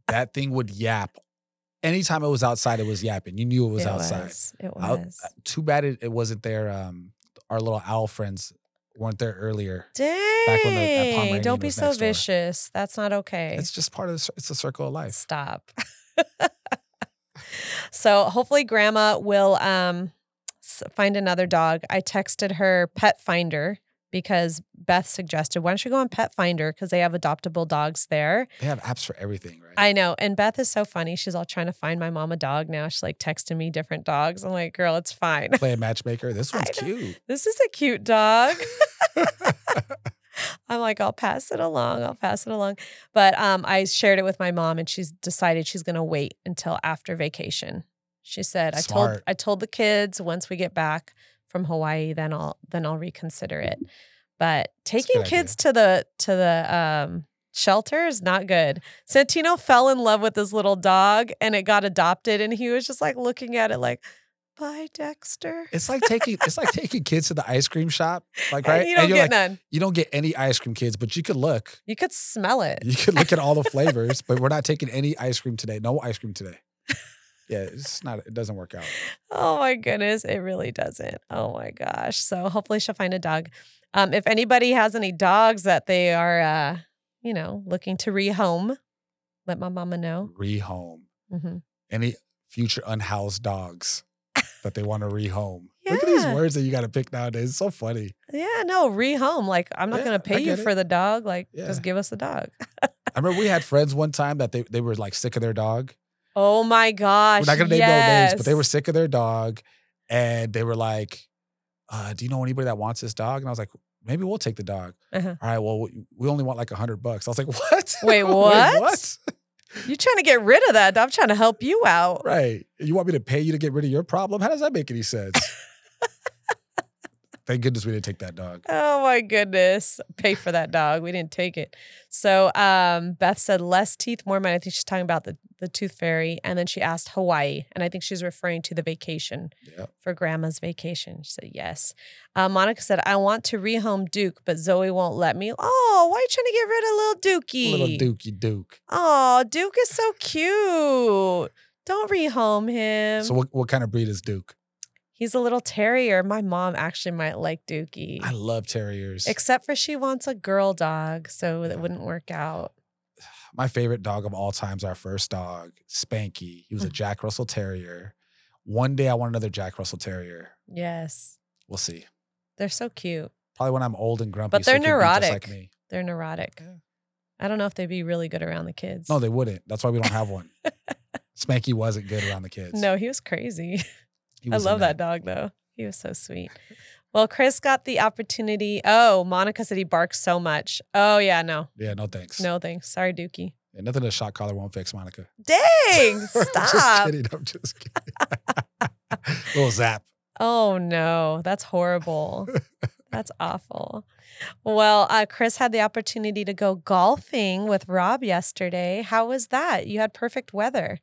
that 0.07 0.33
thing 0.33 0.51
would 0.51 0.69
yap. 0.71 1.17
Anytime 1.83 2.23
it 2.23 2.27
was 2.29 2.43
outside, 2.43 2.79
it 2.79 2.85
was 2.85 3.03
yapping. 3.03 3.37
You 3.37 3.45
knew 3.45 3.67
it 3.67 3.71
was 3.71 3.83
it 3.83 3.89
outside. 3.89 4.23
Was. 4.23 4.53
It 4.59 4.71
I- 4.79 4.91
was. 4.95 5.19
Too 5.43 5.61
bad 5.63 5.83
it, 5.83 5.99
it 6.01 6.11
wasn't 6.11 6.43
there. 6.43 6.71
Um, 6.71 7.11
our 7.51 7.59
little 7.59 7.83
owl 7.85 8.07
friends 8.07 8.51
weren't 8.97 9.19
there 9.19 9.33
earlier. 9.33 9.85
Dang! 9.93 10.17
the- 10.47 11.39
Don't 11.43 11.61
be 11.61 11.69
so 11.69 11.85
next 11.87 11.97
door. 11.97 12.07
vicious. 12.07 12.71
That's 12.73 12.97
not 12.97 13.13
okay. 13.13 13.55
It's 13.59 13.71
just 13.71 13.91
part 13.91 14.09
of 14.09 14.15
the, 14.15 14.29
it's 14.37 14.49
a 14.49 14.55
circle 14.55 14.87
of 14.87 14.93
life. 14.93 15.11
Stop. 15.13 15.69
so 17.91 18.25
hopefully, 18.25 18.63
Grandma 18.63 19.19
will 19.19 19.55
um 19.55 20.11
find 20.93 21.15
another 21.17 21.45
dog. 21.45 21.81
I 21.89 22.01
texted 22.01 22.53
her 22.53 22.89
pet 22.95 23.21
finder 23.21 23.77
because 24.11 24.61
Beth 24.75 25.07
suggested, 25.07 25.61
why 25.61 25.71
don't 25.71 25.83
you 25.83 25.91
go 25.91 25.97
on 25.97 26.09
Pet 26.09 26.33
Finder 26.33 26.71
because 26.71 26.89
they 26.89 26.99
have 26.99 27.13
adoptable 27.13 27.67
dogs 27.67 28.07
there. 28.07 28.47
They 28.59 28.67
have 28.67 28.81
apps 28.81 29.05
for 29.05 29.15
everything, 29.17 29.61
right? 29.61 29.73
I 29.77 29.93
know. 29.93 30.15
And 30.19 30.35
Beth 30.35 30.59
is 30.59 30.69
so 30.69 30.85
funny. 30.85 31.15
She's 31.15 31.33
all 31.33 31.45
trying 31.45 31.67
to 31.67 31.73
find 31.73 31.99
my 31.99 32.09
mom 32.09 32.31
a 32.31 32.37
dog 32.37 32.69
now. 32.69 32.87
She's 32.89 33.03
like 33.03 33.17
texting 33.19 33.57
me 33.57 33.69
different 33.69 34.03
dogs. 34.03 34.43
I'm 34.43 34.51
like, 34.51 34.73
girl, 34.73 34.97
it's 34.97 35.11
fine. 35.11 35.49
Play 35.53 35.73
a 35.73 35.77
matchmaker. 35.77 36.33
This 36.33 36.53
one's 36.53 36.69
cute. 36.71 37.19
This 37.27 37.47
is 37.47 37.59
a 37.65 37.69
cute 37.69 38.03
dog. 38.03 38.55
I'm 40.69 40.79
like, 40.79 41.01
I'll 41.01 41.13
pass 41.13 41.51
it 41.51 41.59
along. 41.59 42.03
I'll 42.03 42.15
pass 42.15 42.47
it 42.47 42.53
along. 42.53 42.77
But 43.13 43.37
um, 43.39 43.63
I 43.67 43.83
shared 43.85 44.19
it 44.19 44.23
with 44.23 44.39
my 44.39 44.51
mom, 44.51 44.79
and 44.79 44.87
she's 44.87 45.11
decided 45.11 45.67
she's 45.67 45.83
going 45.83 45.95
to 45.95 46.03
wait 46.03 46.35
until 46.45 46.79
after 46.83 47.15
vacation. 47.15 47.83
She 48.23 48.43
said, 48.43 48.75
"I 48.75 48.81
told 48.81 49.21
I 49.27 49.33
told 49.33 49.59
the 49.59 49.67
kids 49.67 50.21
once 50.21 50.49
we 50.49 50.55
get 50.55 50.73
back 50.73 51.13
from 51.51 51.65
Hawaii, 51.65 52.13
then 52.13 52.33
I'll 52.33 52.57
then 52.69 52.85
I'll 52.85 52.97
reconsider 52.97 53.59
it." 53.59 53.79
But 54.39 54.69
taking 54.85 55.21
kids 55.23 55.55
to 55.57 55.71
the 55.71 56.05
to 56.19 56.31
the 56.35 56.75
um, 56.75 57.25
shelter 57.53 58.07
is 58.07 58.21
not 58.21 58.47
good. 58.47 58.81
Santino 59.07 59.59
fell 59.59 59.89
in 59.89 59.99
love 59.99 60.21
with 60.21 60.33
this 60.33 60.51
little 60.51 60.75
dog, 60.75 61.31
and 61.39 61.53
it 61.53 61.63
got 61.63 61.83
adopted, 61.83 62.41
and 62.41 62.51
he 62.51 62.69
was 62.69 62.87
just 62.87 63.01
like 63.01 63.17
looking 63.17 63.55
at 63.55 63.69
it 63.69 63.77
like, 63.77 64.03
"Bye, 64.59 64.87
Dexter." 64.93 65.67
It's 65.71 65.89
like 65.89 66.01
taking 66.03 66.37
it's 66.43 66.57
like 66.57 66.71
taking 66.71 67.03
kids 67.03 67.27
to 67.27 67.35
the 67.35 67.47
ice 67.47 67.67
cream 67.67 67.89
shop, 67.89 68.25
like 68.51 68.67
right. 68.67 68.81
And 68.81 68.89
you 68.89 68.95
don't 68.95 69.09
you're 69.09 69.17
get 69.17 69.21
like, 69.23 69.31
none. 69.31 69.59
you 69.69 69.79
don't 69.79 69.93
get 69.93 70.09
any 70.11 70.35
ice 70.35 70.57
cream 70.57 70.73
kids, 70.73 70.95
but 70.95 71.15
you 71.15 71.21
could 71.21 71.35
look. 71.35 71.79
You 71.85 71.95
could 71.95 72.11
smell 72.11 72.61
it. 72.61 72.79
You 72.83 72.95
could 72.95 73.13
look 73.13 73.31
at 73.31 73.37
all 73.37 73.53
the 73.53 73.63
flavors, 73.69 74.23
but 74.23 74.39
we're 74.39 74.49
not 74.49 74.65
taking 74.65 74.89
any 74.89 75.15
ice 75.19 75.39
cream 75.39 75.55
today. 75.55 75.79
No 75.79 75.99
ice 75.99 76.17
cream 76.17 76.33
today. 76.33 76.57
Yeah, 77.49 77.59
it's 77.63 78.03
not. 78.03 78.19
It 78.19 78.33
doesn't 78.33 78.55
work 78.55 78.73
out. 78.75 78.85
Oh 79.29 79.57
my 79.59 79.75
goodness, 79.75 80.23
it 80.23 80.37
really 80.37 80.71
doesn't. 80.71 81.17
Oh 81.29 81.53
my 81.53 81.71
gosh. 81.71 82.17
So 82.17 82.47
hopefully 82.49 82.79
she'll 82.79 82.95
find 82.95 83.13
a 83.13 83.19
dog. 83.19 83.49
Um, 83.93 84.13
if 84.13 84.25
anybody 84.25 84.71
has 84.71 84.95
any 84.95 85.11
dogs 85.11 85.63
that 85.63 85.85
they 85.85 86.13
are, 86.13 86.39
uh, 86.41 86.77
you 87.21 87.33
know, 87.33 87.61
looking 87.65 87.97
to 87.97 88.11
rehome, 88.11 88.77
let 89.47 89.59
my 89.59 89.69
mama 89.69 89.97
know. 89.97 90.29
Rehome. 90.39 91.01
hmm 91.29 91.57
Any 91.89 92.15
future 92.47 92.83
unhoused 92.87 93.43
dogs 93.43 94.03
that 94.63 94.73
they 94.75 94.83
want 94.83 95.01
to 95.03 95.09
rehome. 95.09 95.67
Look 95.89 96.03
at 96.03 96.07
these 96.07 96.25
words 96.27 96.53
that 96.55 96.61
you 96.61 96.71
got 96.71 96.81
to 96.81 96.89
pick 96.89 97.11
nowadays. 97.11 97.49
It's 97.49 97.57
so 97.57 97.69
funny. 97.69 98.11
Yeah, 98.31 98.63
no, 98.65 98.89
rehome. 98.89 99.45
Like 99.47 99.67
I'm 99.75 99.89
not 99.89 99.99
Yeah, 99.99 100.03
gonna 100.05 100.15
I 100.15 100.19
pay 100.19 100.39
you 100.39 100.53
it. 100.53 100.59
for 100.59 100.73
the 100.73 100.83
dog. 100.85 101.25
Like 101.25 101.49
Yeah. 101.53 101.67
just 101.67 101.81
give 101.81 101.97
us 101.97 102.09
the 102.09 102.17
dog. 102.17 102.47
I 102.81 102.89
remember 103.19 103.37
we 103.39 103.47
had 103.47 103.63
friends 103.71 103.93
one 103.93 104.11
time 104.13 104.37
that 104.37 104.53
they, 104.53 104.61
they 104.63 104.79
were 104.79 104.95
like 104.95 105.15
sick 105.15 105.35
of 105.35 105.41
their 105.41 105.53
dog. 105.53 105.93
Oh 106.35 106.63
my 106.63 106.91
gosh. 106.91 107.41
We're 107.45 107.51
not 107.53 107.57
gonna 107.57 107.69
name 107.69 107.79
no 107.79 107.87
names, 107.87 108.33
but 108.35 108.45
they 108.45 108.53
were 108.53 108.63
sick 108.63 108.87
of 108.87 108.93
their 108.93 109.07
dog, 109.07 109.61
and 110.09 110.51
they 110.53 110.63
were 110.63 110.75
like, 110.75 111.27
uh, 111.89 112.13
"Do 112.13 112.25
you 112.25 112.29
know 112.31 112.43
anybody 112.43 112.65
that 112.65 112.77
wants 112.77 113.01
this 113.01 113.13
dog?" 113.13 113.41
And 113.41 113.49
I 113.49 113.51
was 113.51 113.59
like, 113.59 113.69
"Maybe 114.03 114.23
we'll 114.23 114.37
take 114.37 114.55
the 114.55 114.63
dog." 114.63 114.93
Uh-huh. 115.11 115.35
All 115.41 115.49
right, 115.49 115.59
well, 115.59 115.87
we- 116.17 116.29
only 116.29 116.43
want 116.43 116.57
like 116.57 116.71
a 116.71 116.75
hundred 116.75 116.97
bucks. 117.03 117.27
I 117.27 117.31
was 117.31 117.37
like, 117.37 117.47
"What? 117.71 117.95
Wait, 118.03 118.23
what? 118.23 118.79
what? 118.81 119.17
You 119.87 119.95
trying 119.95 120.17
to 120.17 120.23
get 120.23 120.41
rid 120.41 120.65
of 120.67 120.73
that? 120.73 120.97
I'm 120.97 121.09
trying 121.09 121.29
to 121.29 121.35
help 121.35 121.63
you 121.63 121.81
out. 121.85 122.23
Right? 122.25 122.65
You 122.79 122.93
want 122.95 123.07
me 123.07 123.13
to 123.13 123.19
pay 123.21 123.39
you 123.39 123.53
to 123.53 123.57
get 123.57 123.71
rid 123.71 123.85
of 123.85 123.91
your 123.91 124.03
problem? 124.03 124.41
How 124.41 124.49
does 124.49 124.61
that 124.61 124.73
make 124.73 124.89
any 124.91 125.03
sense?" 125.03 125.35
Thank 127.51 127.63
goodness 127.63 127.85
we 127.85 127.91
didn't 127.91 128.05
take 128.05 128.19
that 128.19 128.35
dog. 128.35 128.63
Oh 128.69 129.01
my 129.01 129.19
goodness. 129.19 129.99
Pay 130.15 130.35
for 130.35 130.53
that 130.53 130.71
dog. 130.71 131.03
We 131.03 131.11
didn't 131.11 131.31
take 131.31 131.57
it. 131.57 131.75
So 132.07 132.49
um, 132.55 133.11
Beth 133.13 133.39
said 133.39 133.59
less 133.59 133.97
teeth, 133.97 134.21
more 134.25 134.39
money. 134.39 134.55
I 134.55 134.59
think 134.59 134.73
she's 134.73 134.85
talking 134.85 135.03
about 135.03 135.25
the, 135.25 135.35
the 135.59 135.67
tooth 135.67 135.91
fairy. 135.99 136.39
And 136.45 136.57
then 136.57 136.65
she 136.65 136.79
asked 136.79 137.09
Hawaii. 137.09 137.65
And 137.73 137.83
I 137.83 137.89
think 137.89 138.05
she's 138.05 138.23
referring 138.23 138.61
to 138.61 138.73
the 138.73 138.81
vacation 138.81 139.49
Yeah. 139.77 139.87
for 139.99 140.13
grandma's 140.13 140.59
vacation. 140.59 141.23
She 141.23 141.31
said 141.31 141.51
yes. 141.53 141.93
Uh, 142.37 142.47
Monica 142.47 142.81
said, 142.81 143.01
I 143.05 143.17
want 143.17 143.43
to 143.45 143.57
rehome 143.59 144.09
Duke, 144.09 144.39
but 144.45 144.57
Zoe 144.57 144.89
won't 144.89 145.15
let 145.17 145.35
me. 145.35 145.51
Oh, 145.59 146.07
why 146.09 146.19
are 146.19 146.21
you 146.21 146.27
trying 146.29 146.45
to 146.45 146.53
get 146.53 146.69
rid 146.69 146.83
of 146.85 146.95
little 146.95 147.41
Dookie? 147.41 147.71
Little 147.99 148.13
Dookie 148.15 148.39
Duke. 148.39 148.79
Oh, 148.89 149.43
Duke 149.49 149.75
is 149.81 149.89
so 149.89 150.13
cute. 150.21 151.51
Don't 151.85 152.09
rehome 152.09 152.71
him. 152.71 153.25
So 153.25 153.33
what, 153.33 153.49
what 153.51 153.67
kind 153.67 153.83
of 153.83 153.91
breed 153.91 154.07
is 154.07 154.21
Duke? 154.21 154.55
He's 155.21 155.35
a 155.35 155.39
little 155.39 155.59
terrier. 155.59 156.23
My 156.23 156.41
mom 156.41 156.73
actually 156.75 157.11
might 157.11 157.37
like 157.37 157.67
Dookie. 157.67 158.23
I 158.23 158.31
love 158.31 158.65
terriers. 158.65 159.27
Except 159.27 159.67
for 159.67 159.75
she 159.75 159.95
wants 159.95 160.25
a 160.25 160.33
girl 160.33 160.73
dog, 160.73 161.29
so 161.29 161.67
that 161.67 161.79
wouldn't 161.79 162.01
work 162.01 162.31
out. 162.31 162.73
My 163.55 163.67
favorite 163.67 164.01
dog 164.01 164.25
of 164.25 164.33
all 164.33 164.51
time 164.51 164.77
is 164.77 164.83
our 164.83 164.95
first 164.95 165.29
dog, 165.29 165.73
Spanky. 165.87 166.65
He 166.67 166.73
was 166.73 166.83
a. 166.83 166.89
Jack 167.01 167.21
Russell 167.21 167.45
Terrier. 167.45 168.15
One 168.63 168.95
day 168.95 169.09
I 169.09 169.13
want 169.13 169.29
another 169.29 169.49
Jack 169.49 169.77
Russell 169.77 169.99
Terrier. 169.99 170.57
Yes. 170.67 171.37
We'll 171.67 171.77
see. 171.77 172.07
They're 172.57 172.67
so 172.67 172.89
cute. 172.89 173.31
Probably 173.57 173.73
when 173.73 173.83
I'm 173.83 173.95
old 173.95 174.23
and 174.23 174.33
grumpy. 174.33 174.57
But 174.57 174.65
they're 174.65 174.73
he 174.73 174.79
can 174.79 174.81
be 174.81 174.87
just 174.87 174.97
neurotic. 174.97 175.31
like 175.33 175.49
me. 175.49 175.69
They're 175.91 176.01
neurotic. 176.01 176.57
Yeah. 176.59 176.73
I 177.39 177.47
don't 177.47 177.59
know 177.59 177.67
if 177.67 177.75
they'd 177.75 177.85
be 177.85 178.01
really 178.01 178.27
good 178.27 178.41
around 178.41 178.65
the 178.65 178.73
kids. 178.73 179.07
No, 179.07 179.19
they 179.19 179.29
wouldn't. 179.29 179.67
That's 179.67 179.83
why 179.83 179.91
we 179.91 179.99
don't 179.99 180.11
have 180.11 180.29
one. 180.29 180.49
Spanky 181.37 181.75
wasn't 181.75 182.07
good 182.07 182.23
around 182.23 182.41
the 182.41 182.49
kids. 182.49 182.81
no, 182.81 182.97
he 182.97 183.07
was 183.07 183.19
crazy. 183.19 183.83
I 184.51 184.57
love 184.57 184.79
that 184.79 184.97
dog 184.97 185.23
though. 185.25 185.51
He 185.75 185.85
was 185.85 185.95
so 185.97 186.13
sweet. 186.13 186.51
Well, 187.13 187.27
Chris 187.27 187.59
got 187.59 187.83
the 187.85 187.99
opportunity. 187.99 188.81
Oh, 188.85 189.23
Monica 189.23 189.65
said 189.65 189.77
he 189.77 189.83
barks 189.83 190.19
so 190.19 190.39
much. 190.39 190.81
Oh 190.93 191.17
yeah, 191.17 191.41
no. 191.41 191.67
Yeah, 191.77 191.93
no 191.93 192.07
thanks. 192.07 192.39
No 192.39 192.59
thanks. 192.59 192.89
Sorry, 192.89 193.13
Dookie. 193.13 193.53
Yeah, 193.73 193.81
nothing 193.81 194.03
a 194.03 194.11
shot 194.11 194.33
collar 194.33 194.53
won't 194.53 194.73
fix, 194.73 194.93
Monica. 194.93 195.27
Dang, 195.43 195.59
I'm 196.21 196.21
just 196.21 197.05
kidding. 197.05 197.25
I'm 197.31 197.45
just 197.45 197.79
kidding. 197.79 198.89
Little 199.55 199.71
zap. 199.71 200.03
Oh 200.39 200.77
no, 200.77 201.41
that's 201.43 201.65
horrible. 201.65 202.47
that's 203.11 203.31
awful. 203.39 204.05
Well, 204.63 205.07
uh, 205.09 205.25
Chris 205.29 205.57
had 205.57 205.71
the 205.71 205.81
opportunity 205.81 206.43
to 206.45 206.53
go 206.53 206.75
golfing 206.75 207.67
with 207.67 207.87
Rob 207.87 208.23
yesterday. 208.23 209.03
How 209.05 209.27
was 209.27 209.47
that? 209.47 209.87
You 209.87 209.99
had 209.99 210.13
perfect 210.13 210.53
weather. 210.53 210.99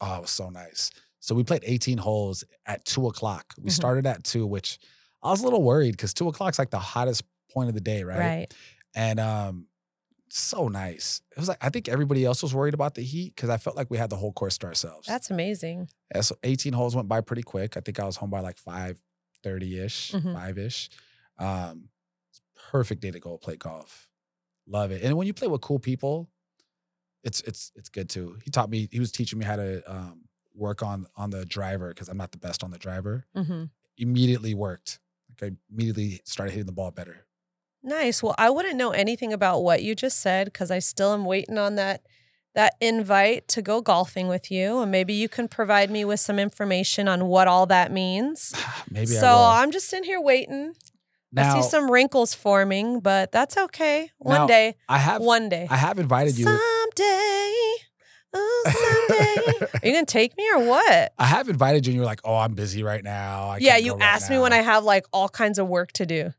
Oh, 0.00 0.16
it 0.16 0.22
was 0.22 0.30
so 0.30 0.48
nice. 0.48 0.90
So 1.22 1.36
we 1.36 1.44
played 1.44 1.62
18 1.64 1.98
holes 1.98 2.42
at 2.66 2.84
two 2.84 3.06
o'clock. 3.06 3.54
We 3.56 3.70
Mhm. 3.70 3.74
started 3.74 4.06
at 4.06 4.24
two, 4.24 4.44
which 4.44 4.80
I 5.22 5.30
was 5.30 5.40
a 5.40 5.44
little 5.44 5.62
worried 5.62 5.92
because 5.92 6.12
two 6.12 6.26
o'clock's 6.26 6.58
like 6.58 6.70
the 6.70 6.80
hottest 6.80 7.22
point 7.48 7.68
of 7.68 7.74
the 7.76 7.80
day, 7.80 8.02
right? 8.02 8.18
Right. 8.18 8.54
And 8.94 9.20
um, 9.20 9.68
so 10.28 10.66
nice. 10.66 11.20
It 11.30 11.38
was 11.38 11.46
like 11.48 11.58
I 11.64 11.68
think 11.70 11.88
everybody 11.88 12.24
else 12.24 12.42
was 12.42 12.52
worried 12.52 12.74
about 12.74 12.96
the 12.96 13.02
heat 13.02 13.36
because 13.36 13.50
I 13.50 13.56
felt 13.56 13.76
like 13.76 13.88
we 13.88 13.98
had 13.98 14.10
the 14.10 14.16
whole 14.16 14.32
course 14.32 14.58
to 14.58 14.66
ourselves. 14.66 15.06
That's 15.06 15.30
amazing. 15.30 15.90
So 16.20 16.34
18 16.42 16.72
holes 16.72 16.96
went 16.96 17.06
by 17.06 17.20
pretty 17.20 17.42
quick. 17.44 17.76
I 17.76 17.80
think 17.80 18.00
I 18.00 18.04
was 18.04 18.16
home 18.16 18.30
by 18.30 18.40
like 18.40 18.58
5:30ish, 18.58 20.12
Mhm. 20.12 20.34
5ish. 20.34 20.88
Um, 21.38 21.90
perfect 22.72 23.00
day 23.00 23.12
to 23.12 23.20
go 23.20 23.38
play 23.38 23.56
golf. 23.56 24.10
Love 24.66 24.90
it. 24.90 25.02
And 25.02 25.16
when 25.16 25.26
you 25.28 25.34
play 25.34 25.46
with 25.48 25.60
cool 25.60 25.78
people, 25.78 26.30
it's 27.22 27.40
it's 27.42 27.70
it's 27.76 27.88
good 27.88 28.08
too. 28.08 28.38
He 28.44 28.50
taught 28.50 28.70
me, 28.70 28.88
he 28.90 28.98
was 28.98 29.12
teaching 29.12 29.38
me 29.38 29.44
how 29.44 29.54
to 29.56 29.82
um 29.88 30.24
work 30.54 30.82
on 30.82 31.06
on 31.16 31.30
the 31.30 31.44
driver 31.44 31.88
because 31.88 32.08
I'm 32.08 32.16
not 32.16 32.32
the 32.32 32.38
best 32.38 32.62
on 32.64 32.70
the 32.70 32.78
driver. 32.78 33.26
hmm 33.34 33.64
Immediately 33.98 34.54
worked. 34.54 34.98
Like 35.40 35.52
I 35.52 35.56
immediately 35.72 36.20
started 36.24 36.52
hitting 36.52 36.66
the 36.66 36.72
ball 36.72 36.90
better. 36.90 37.26
Nice. 37.82 38.22
Well, 38.22 38.34
I 38.38 38.48
wouldn't 38.50 38.76
know 38.76 38.90
anything 38.92 39.32
about 39.32 39.60
what 39.62 39.82
you 39.82 39.94
just 39.94 40.20
said 40.20 40.46
because 40.46 40.70
I 40.70 40.78
still 40.78 41.12
am 41.12 41.24
waiting 41.24 41.58
on 41.58 41.74
that 41.76 42.02
that 42.54 42.74
invite 42.80 43.48
to 43.48 43.62
go 43.62 43.80
golfing 43.80 44.28
with 44.28 44.50
you, 44.50 44.80
and 44.80 44.90
maybe 44.90 45.14
you 45.14 45.28
can 45.28 45.48
provide 45.48 45.90
me 45.90 46.04
with 46.04 46.20
some 46.20 46.38
information 46.38 47.08
on 47.08 47.26
what 47.26 47.48
all 47.48 47.64
that 47.66 47.90
means. 47.90 48.52
Maybe 48.90 49.06
so. 49.06 49.34
I'm 49.34 49.70
just 49.70 49.90
in 49.94 50.04
here 50.04 50.20
waiting. 50.20 50.74
now, 51.32 51.56
I 51.56 51.62
see 51.62 51.68
some 51.70 51.90
wrinkles 51.90 52.34
forming, 52.34 53.00
but 53.00 53.32
that's 53.32 53.56
okay. 53.56 54.10
One 54.18 54.40
Now, 54.40 54.46
day, 54.46 54.76
I 54.86 54.98
have 54.98 55.22
one 55.22 55.48
day. 55.48 55.66
I 55.70 55.76
have 55.76 55.98
invited 55.98 56.36
you. 56.36 56.44
Someday. 56.44 57.74
Oh, 58.34 59.06
someday. 59.08 59.66
Are 59.82 59.86
you 59.86 59.92
gonna 59.92 60.06
take 60.06 60.36
me 60.36 60.48
or 60.52 60.60
what? 60.66 61.12
I 61.18 61.26
have 61.26 61.48
invited 61.48 61.86
you 61.86 61.90
and 61.90 61.96
you're 61.96 62.06
like, 62.06 62.20
oh, 62.24 62.36
I'm 62.36 62.54
busy 62.54 62.82
right 62.82 63.02
now. 63.02 63.48
I 63.50 63.58
yeah, 63.58 63.76
you 63.76 63.92
right 63.92 64.02
asked 64.02 64.30
me 64.30 64.38
when. 64.38 64.52
I 64.52 64.58
have 64.62 64.84
like 64.84 65.06
all 65.12 65.28
kinds 65.28 65.58
of 65.58 65.68
work 65.68 65.92
to 65.92 66.06
do. 66.06 66.32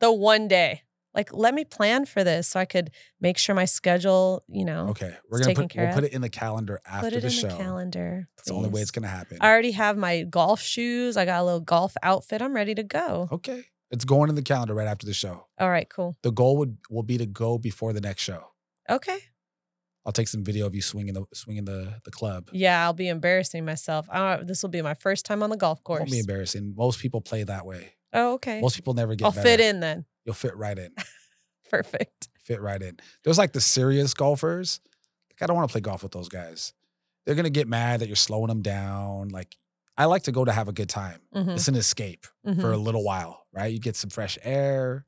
The 0.00 0.12
one 0.12 0.48
day. 0.48 0.82
Like, 1.14 1.30
let 1.34 1.52
me 1.52 1.64
plan 1.66 2.06
for 2.06 2.24
this 2.24 2.48
so 2.48 2.58
I 2.58 2.64
could 2.64 2.90
make 3.20 3.36
sure 3.36 3.54
my 3.54 3.66
schedule, 3.66 4.42
you 4.48 4.64
know, 4.64 4.88
Okay, 4.90 5.14
we're 5.28 5.40
gonna 5.40 5.54
put 5.54 5.76
we'll 5.76 5.92
put 5.92 6.04
it 6.04 6.12
in 6.14 6.22
the 6.22 6.30
calendar 6.30 6.80
after 6.86 7.08
put 7.08 7.12
it 7.18 7.20
the 7.20 7.26
in 7.26 7.32
show. 7.32 7.48
the 7.48 7.56
calendar. 7.56 8.28
It's 8.38 8.48
the 8.48 8.54
only 8.54 8.70
way 8.70 8.80
it's 8.80 8.90
gonna 8.92 9.08
happen. 9.08 9.36
I 9.42 9.50
already 9.50 9.72
have 9.72 9.98
my 9.98 10.22
golf 10.22 10.62
shoes. 10.62 11.18
I 11.18 11.26
got 11.26 11.42
a 11.42 11.44
little 11.44 11.60
golf 11.60 11.94
outfit. 12.02 12.40
I'm 12.40 12.54
ready 12.54 12.74
to 12.76 12.82
go. 12.82 13.28
Okay, 13.30 13.64
it's 13.90 14.06
going 14.06 14.30
in 14.30 14.36
the 14.36 14.42
calendar 14.42 14.72
right 14.72 14.88
after 14.88 15.04
the 15.04 15.12
show. 15.12 15.48
All 15.58 15.68
right, 15.68 15.86
cool. 15.90 16.16
The 16.22 16.32
goal 16.32 16.56
would 16.56 16.78
will 16.88 17.02
be 17.02 17.18
to 17.18 17.26
go 17.26 17.58
before 17.58 17.92
the 17.92 18.00
next 18.00 18.22
show. 18.22 18.44
Okay. 18.88 19.18
I'll 20.04 20.12
take 20.12 20.28
some 20.28 20.42
video 20.44 20.66
of 20.66 20.74
you 20.74 20.82
swinging 20.82 21.14
the 21.14 21.24
swinging 21.32 21.64
the 21.64 22.00
the 22.04 22.10
club. 22.10 22.48
Yeah, 22.52 22.82
I'll 22.84 22.92
be 22.92 23.08
embarrassing 23.08 23.64
myself. 23.64 24.08
This 24.44 24.62
will 24.62 24.70
be 24.70 24.82
my 24.82 24.94
first 24.94 25.24
time 25.24 25.42
on 25.42 25.50
the 25.50 25.56
golf 25.56 25.78
It 25.80 25.84
course. 25.84 26.00
Won't 26.00 26.10
be 26.10 26.18
embarrassing. 26.18 26.74
Most 26.76 26.98
people 27.00 27.20
play 27.20 27.44
that 27.44 27.64
way. 27.66 27.94
oh, 28.12 28.34
okay. 28.34 28.60
Most 28.60 28.76
people 28.76 28.94
never 28.94 29.14
get. 29.14 29.24
I'll 29.26 29.30
better. 29.32 29.42
fit 29.48 29.60
in 29.60 29.80
then. 29.80 30.04
You'll 30.24 30.34
fit 30.34 30.56
right 30.56 30.78
in. 30.78 30.90
Perfect. 31.70 32.28
fit 32.44 32.60
right 32.60 32.82
in. 32.82 32.98
There's 33.24 33.38
like 33.38 33.52
the 33.52 33.60
serious 33.60 34.12
golfers. 34.14 34.80
Like 35.30 35.42
I 35.42 35.46
don't 35.46 35.56
want 35.56 35.68
to 35.68 35.72
play 35.72 35.80
golf 35.80 36.02
with 36.02 36.12
those 36.12 36.28
guys. 36.28 36.72
They're 37.24 37.34
gonna 37.36 37.50
get 37.50 37.68
mad 37.68 38.00
that 38.00 38.08
you're 38.08 38.16
slowing 38.16 38.48
them 38.48 38.62
down. 38.62 39.28
Like 39.28 39.56
I 39.96 40.06
like 40.06 40.24
to 40.24 40.32
go 40.32 40.44
to 40.44 40.52
have 40.52 40.68
a 40.68 40.72
good 40.72 40.88
time. 40.88 41.20
Mhm, 41.34 41.54
It's 41.54 41.68
an 41.68 41.74
escape 41.76 42.26
mhm. 42.46 42.60
for 42.60 42.72
a 42.72 42.76
little 42.76 43.04
while, 43.04 43.46
right? 43.52 43.72
You 43.72 43.78
get 43.78 43.94
some 43.96 44.10
fresh 44.10 44.36
air. 44.42 45.06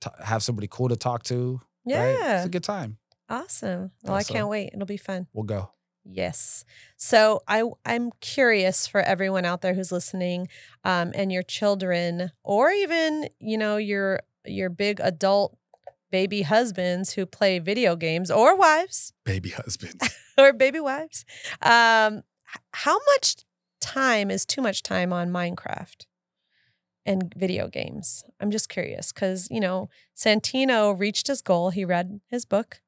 t- 0.00 0.10
have 0.24 0.42
somebody 0.42 0.66
cool 0.70 0.88
to 0.88 0.96
talk 0.96 1.22
to. 1.24 1.60
Right? 1.86 1.94
Yeah. 2.18 2.36
It's 2.38 2.46
a 2.46 2.50
good 2.50 2.64
time. 2.64 2.96
Awesome. 3.30 3.92
Well, 4.02 4.16
I 4.16 4.24
can't 4.24 4.48
wait. 4.48 4.70
It'll 4.74 4.86
be 4.86 4.96
fun. 4.96 5.28
We'll 5.32 5.44
go. 5.44 5.70
Yes. 6.04 6.64
So 6.96 7.42
I 7.46 7.62
I'm 7.84 8.10
curious 8.20 8.86
for 8.86 9.00
everyone 9.00 9.44
out 9.44 9.60
there 9.60 9.74
who's 9.74 9.92
listening, 9.92 10.48
um, 10.84 11.12
and 11.14 11.30
your 11.30 11.44
children, 11.44 12.32
or 12.42 12.70
even 12.70 13.28
you 13.38 13.56
know 13.56 13.76
your 13.76 14.20
your 14.44 14.68
big 14.68 14.98
adult 15.00 15.56
baby 16.10 16.42
husbands 16.42 17.12
who 17.12 17.24
play 17.24 17.60
video 17.60 17.94
games, 17.94 18.30
or 18.30 18.56
wives, 18.56 19.12
Baby 19.24 19.50
husbands. 19.50 20.08
or 20.38 20.52
baby 20.52 20.80
wives. 20.80 21.24
Um, 21.62 22.22
how 22.72 22.98
much 23.14 23.36
time 23.80 24.30
is 24.30 24.44
too 24.44 24.60
much 24.60 24.82
time 24.82 25.12
on 25.12 25.30
Minecraft 25.30 26.06
and 27.06 27.32
video 27.36 27.68
games? 27.68 28.24
I'm 28.40 28.50
just 28.50 28.68
curious 28.68 29.12
because 29.12 29.48
you 29.50 29.60
know 29.60 29.88
Santino 30.16 30.98
reached 30.98 31.28
his 31.28 31.42
goal. 31.42 31.70
He 31.70 31.84
read 31.84 32.20
his 32.28 32.44
book, 32.44 32.80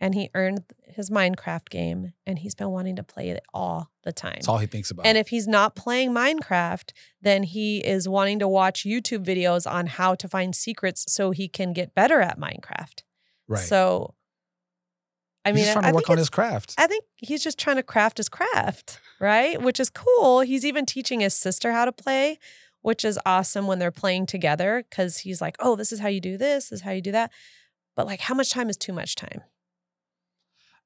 and 0.00 0.14
he 0.14 0.30
earned 0.34 0.64
his 0.86 1.10
Minecraft 1.10 1.68
game, 1.70 2.12
and 2.26 2.38
he's 2.38 2.54
been 2.54 2.70
wanting 2.70 2.96
to 2.96 3.02
play 3.02 3.30
it 3.30 3.42
all 3.52 3.90
the 4.02 4.12
time. 4.12 4.34
That's 4.34 4.48
all 4.48 4.58
he 4.58 4.66
thinks 4.66 4.90
about. 4.90 5.06
And 5.06 5.16
if 5.16 5.28
he's 5.28 5.46
not 5.46 5.74
playing 5.74 6.10
Minecraft, 6.10 6.90
then 7.22 7.42
he 7.42 7.78
is 7.78 8.08
wanting 8.08 8.38
to 8.40 8.48
watch 8.48 8.84
YouTube 8.84 9.24
videos 9.24 9.70
on 9.70 9.86
how 9.86 10.14
to 10.16 10.28
find 10.28 10.54
secrets 10.54 11.04
so 11.08 11.30
he 11.30 11.48
can 11.48 11.72
get 11.72 11.94
better 11.94 12.20
at 12.20 12.38
Minecraft. 12.38 13.02
right. 13.48 13.60
So, 13.60 14.14
I 15.44 15.50
He's 15.50 15.56
mean, 15.56 15.64
just 15.64 15.72
trying 15.74 15.84
I 15.84 15.92
work 15.92 16.10
on 16.10 16.18
his 16.18 16.30
craft. 16.30 16.74
I 16.78 16.86
think 16.86 17.04
he's 17.16 17.42
just 17.42 17.58
trying 17.58 17.76
to 17.76 17.82
craft 17.82 18.16
his 18.16 18.28
craft, 18.28 18.98
right? 19.20 19.60
Which 19.60 19.78
is 19.78 19.90
cool. 19.90 20.40
He's 20.40 20.64
even 20.64 20.86
teaching 20.86 21.20
his 21.20 21.34
sister 21.34 21.72
how 21.72 21.84
to 21.84 21.92
play, 21.92 22.38
which 22.80 23.04
is 23.04 23.18
awesome 23.26 23.66
when 23.66 23.78
they're 23.78 23.90
playing 23.90 24.26
together 24.26 24.84
because 24.88 25.18
he's 25.18 25.42
like, 25.42 25.56
oh, 25.60 25.76
this 25.76 25.92
is 25.92 26.00
how 26.00 26.08
you 26.08 26.20
do 26.20 26.38
this, 26.38 26.68
this 26.70 26.78
is 26.78 26.82
how 26.82 26.92
you 26.92 27.02
do 27.02 27.12
that. 27.12 27.30
But 27.94 28.06
like, 28.06 28.20
how 28.20 28.34
much 28.34 28.50
time 28.50 28.70
is 28.70 28.76
too 28.76 28.92
much 28.92 29.16
time? 29.16 29.42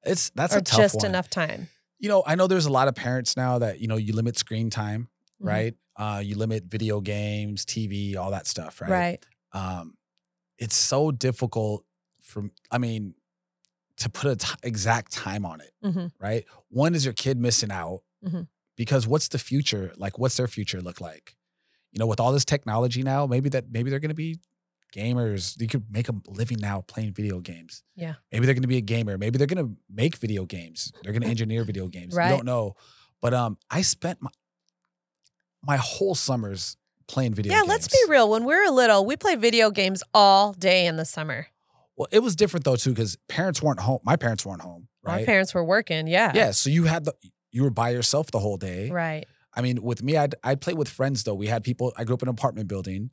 It's 0.03 0.29
that's 0.35 0.55
or 0.55 0.59
a 0.59 0.61
tough 0.61 0.79
just 0.79 0.95
one. 0.95 1.05
enough 1.07 1.29
time? 1.29 1.69
You 1.99 2.09
know, 2.09 2.23
I 2.25 2.35
know 2.35 2.47
there's 2.47 2.65
a 2.65 2.71
lot 2.71 2.87
of 2.87 2.95
parents 2.95 3.35
now 3.35 3.59
that 3.59 3.79
you 3.79 3.87
know 3.87 3.97
you 3.97 4.13
limit 4.13 4.37
screen 4.37 4.69
time, 4.69 5.09
Mhm. 5.41 5.47
right? 5.47 5.75
Uh, 5.97 6.21
you 6.23 6.35
limit 6.37 6.63
video 6.65 7.01
games, 7.01 7.65
TV, 7.65 8.15
all 8.15 8.31
that 8.31 8.47
stuff, 8.47 8.79
right? 8.81 8.89
Right. 8.89 9.25
Um, 9.51 9.97
it's 10.57 10.75
so 10.75 11.11
difficult 11.11 11.83
for. 12.21 12.49
I 12.71 12.77
mean, 12.77 13.15
to 13.97 14.09
put 14.09 14.31
a 14.31 14.35
t- 14.37 14.47
exact 14.63 15.11
time 15.11 15.45
on 15.45 15.59
it, 15.59 15.71
hmm 15.83 16.07
right? 16.19 16.45
One 16.69 16.95
is 16.95 17.03
your 17.03 17.13
kid 17.13 17.37
missing 17.37 17.71
out 17.71 18.03
Mhm. 18.25 18.47
because 18.77 19.05
what's 19.07 19.27
the 19.27 19.39
future 19.39 19.93
like? 19.97 20.17
What's 20.17 20.37
their 20.37 20.47
future 20.47 20.79
look 20.81 21.01
like? 21.01 21.35
You 21.91 21.99
know, 21.99 22.07
with 22.07 22.19
all 22.21 22.31
this 22.31 22.45
technology 22.45 23.03
now, 23.03 23.25
maybe 23.27 23.49
that 23.49 23.71
maybe 23.71 23.89
they're 23.89 23.99
going 23.99 24.09
to 24.09 24.15
be 24.15 24.39
gamers. 24.91 25.59
You 25.59 25.67
could 25.67 25.83
make 25.91 26.09
a 26.09 26.13
living 26.27 26.59
now 26.59 26.81
playing 26.87 27.13
video 27.13 27.39
games. 27.39 27.83
Yeah. 27.95 28.15
Maybe 28.31 28.45
they're 28.45 28.55
going 28.55 28.61
to 28.63 28.67
be 28.67 28.77
a 28.77 28.81
gamer. 28.81 29.17
Maybe 29.17 29.37
they're 29.37 29.47
going 29.47 29.65
to 29.65 29.75
make 29.91 30.15
video 30.17 30.45
games. 30.45 30.91
They're 31.03 31.11
going 31.13 31.23
to 31.23 31.27
engineer 31.27 31.63
video 31.63 31.87
games. 31.97 32.15
Right. 32.15 32.29
You 32.31 32.37
don't 32.37 32.45
know. 32.45 32.75
But 33.21 33.33
um, 33.33 33.57
I 33.69 33.81
spent 33.81 34.21
my 34.21 34.29
my 35.63 35.77
whole 35.77 36.15
summers 36.15 36.77
playing 37.07 37.33
video 37.33 37.51
Yeah, 37.51 37.59
games. 37.59 37.69
let's 37.69 37.87
be 37.87 37.97
real. 38.07 38.29
When 38.29 38.45
we 38.45 38.55
were 38.55 38.69
little, 38.69 39.05
we 39.05 39.17
played 39.17 39.41
video 39.41 39.71
games 39.71 40.01
all 40.13 40.53
day 40.53 40.85
in 40.85 40.95
the 40.95 41.05
summer. 41.05 41.47
Well, 41.97 42.07
it 42.11 42.19
was 42.19 42.35
different 42.35 42.63
though 42.63 42.77
too 42.77 42.91
because 42.91 43.17
parents 43.27 43.61
weren't 43.61 43.81
home. 43.81 43.99
My 44.03 44.15
parents 44.15 44.45
weren't 44.45 44.61
home, 44.61 44.87
right? 45.03 45.25
parents 45.25 45.53
were 45.53 45.65
working. 45.65 46.07
Yeah. 46.07 46.31
Yeah, 46.33 46.51
so 46.51 46.69
you 46.69 46.85
had 46.85 47.03
the 47.05 47.13
you 47.51 47.63
were 47.63 47.71
by 47.71 47.89
yourself 47.89 48.31
the 48.31 48.39
whole 48.39 48.55
day. 48.57 48.89
Right. 48.89 49.25
I 49.53 49.61
mean, 49.61 49.81
with 49.81 50.01
me, 50.01 50.15
I'd 50.15 50.35
I'd 50.43 50.61
play 50.61 50.73
with 50.73 50.87
friends 50.87 51.23
though. 51.23 51.33
We 51.33 51.47
had 51.47 51.63
people. 51.63 51.91
I 51.97 52.05
grew 52.05 52.13
up 52.13 52.21
in 52.21 52.29
an 52.29 52.35
apartment 52.35 52.69
building. 52.69 53.09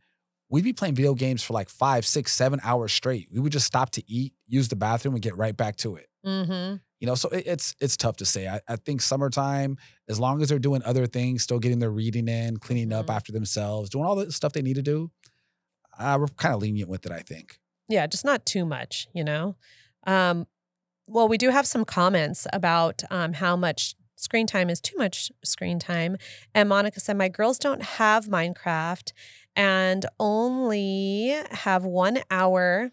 We'd 0.49 0.65
be 0.65 0.73
playing 0.73 0.95
video 0.95 1.15
games 1.15 1.43
for 1.43 1.55
like 1.55 1.69
five, 1.69 2.07
six, 2.07 2.33
seven 2.33 2.61
hours 2.63 2.93
straight. 2.93 3.29
We 3.33 3.41
would 3.41 3.53
just 3.53 3.67
stop 3.67 3.91
to 3.91 4.03
eat, 4.11 4.33
use 4.47 4.69
the 4.69 4.77
bathroom, 4.77 5.15
and 5.15 5.23
get 5.23 5.37
right 5.37 5.57
back 5.57 5.77
to 5.79 5.97
it. 5.97 6.07
Mm-hmm. 6.25 6.77
You 7.01 7.07
know, 7.07 7.15
so 7.17 7.29
it, 7.31 7.47
it's 7.47 7.75
it's 7.81 7.97
tough 7.97 8.17
to 8.19 8.25
say. 8.25 8.47
I, 8.49 8.61
I 8.69 8.77
think 8.77 9.03
summertime, 9.03 9.77
as 10.09 10.21
long 10.21 10.41
as 10.41 10.49
they're 10.49 10.59
doing 10.59 10.83
other 10.85 11.07
things, 11.07 11.43
still 11.43 11.59
getting 11.59 11.79
their 11.81 11.91
reading 11.91 12.29
in, 12.29 12.59
cleaning 12.59 12.93
up 12.93 13.07
Mhm. 13.07 13.17
after 13.17 13.33
themselves, 13.33 13.91
doing 13.91 14.05
all 14.05 14.15
the 14.17 14.31
stuff 14.33 14.53
they 14.53 14.63
need 14.63 14.77
to 14.77 14.83
do, 14.83 15.11
uh, 15.99 16.17
we're 16.21 16.29
kind 16.29 16.55
of 16.55 16.63
lenient 16.63 16.89
with 16.89 17.05
it. 17.07 17.13
I 17.13 17.21
think. 17.21 17.59
Yeah, 17.89 18.07
just 18.07 18.25
not 18.25 18.47
too 18.47 18.65
much, 18.65 19.09
you 19.15 19.23
know? 19.25 19.57
Um, 20.07 20.47
well, 21.07 21.29
we 21.29 21.39
do 21.39 21.51
have 21.51 21.67
some 21.67 21.85
comments 21.85 22.47
about 22.53 23.03
um, 23.11 23.35
how 23.35 23.57
much 23.57 23.95
screen 24.17 24.47
time 24.47 24.69
is 24.71 24.81
too 24.81 24.97
much 24.97 25.31
screen 25.45 25.79
time. 25.79 26.17
And 26.55 26.69
Monica 26.69 27.01
said, 27.01 27.17
My 27.17 27.29
girls 27.29 27.59
don't 27.59 27.83
have 27.83 28.27
Minecraft 28.27 29.13
and 29.55 30.07
only 30.19 31.35
have 31.51 31.85
one 31.85 32.21
hour 32.31 32.93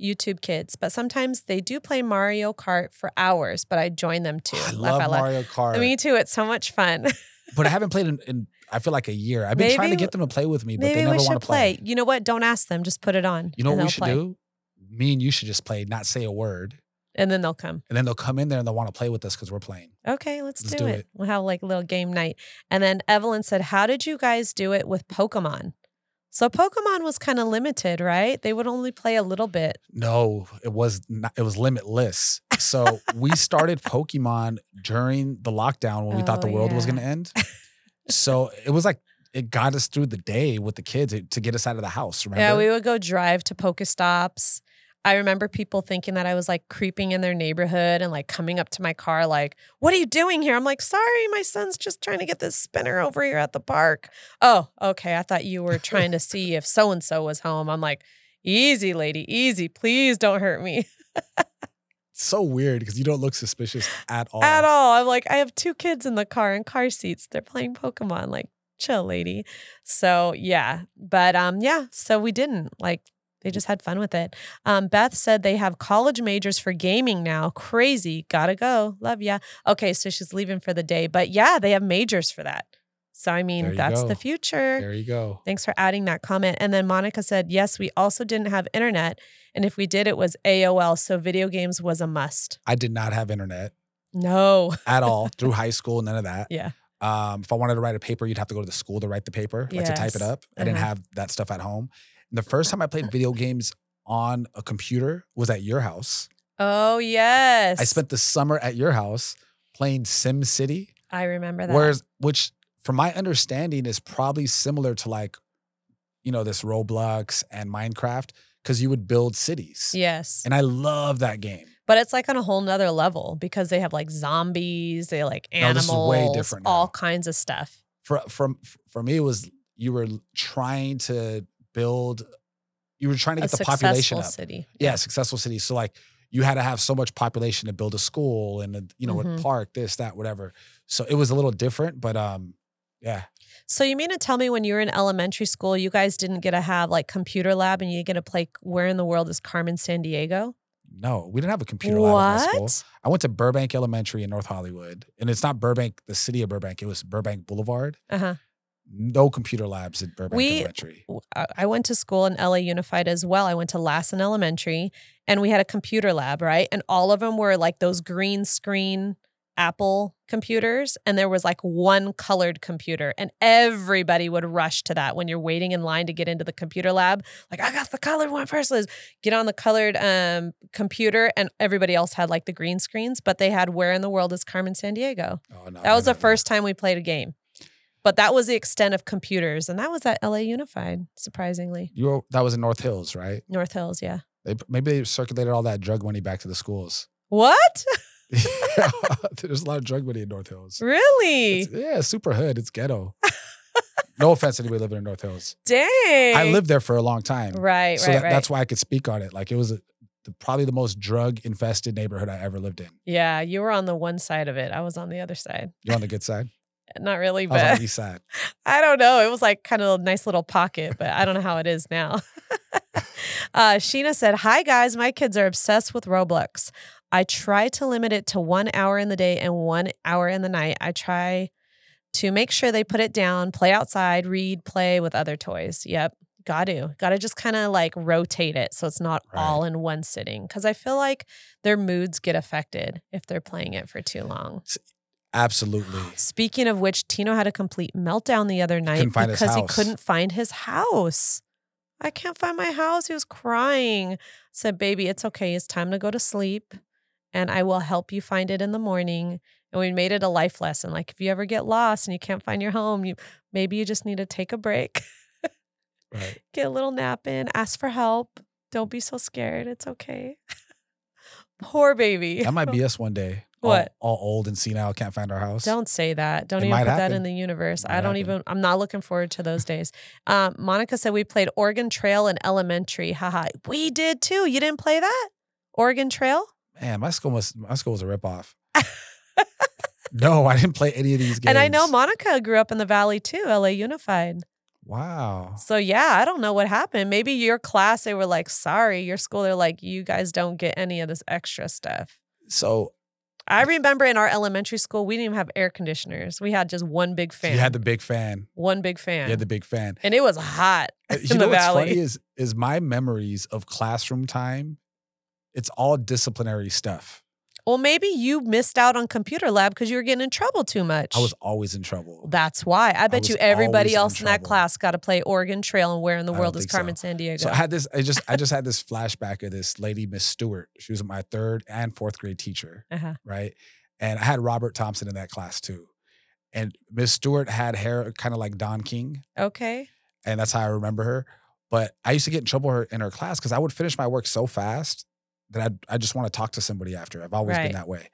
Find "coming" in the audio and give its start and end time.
48.26-48.58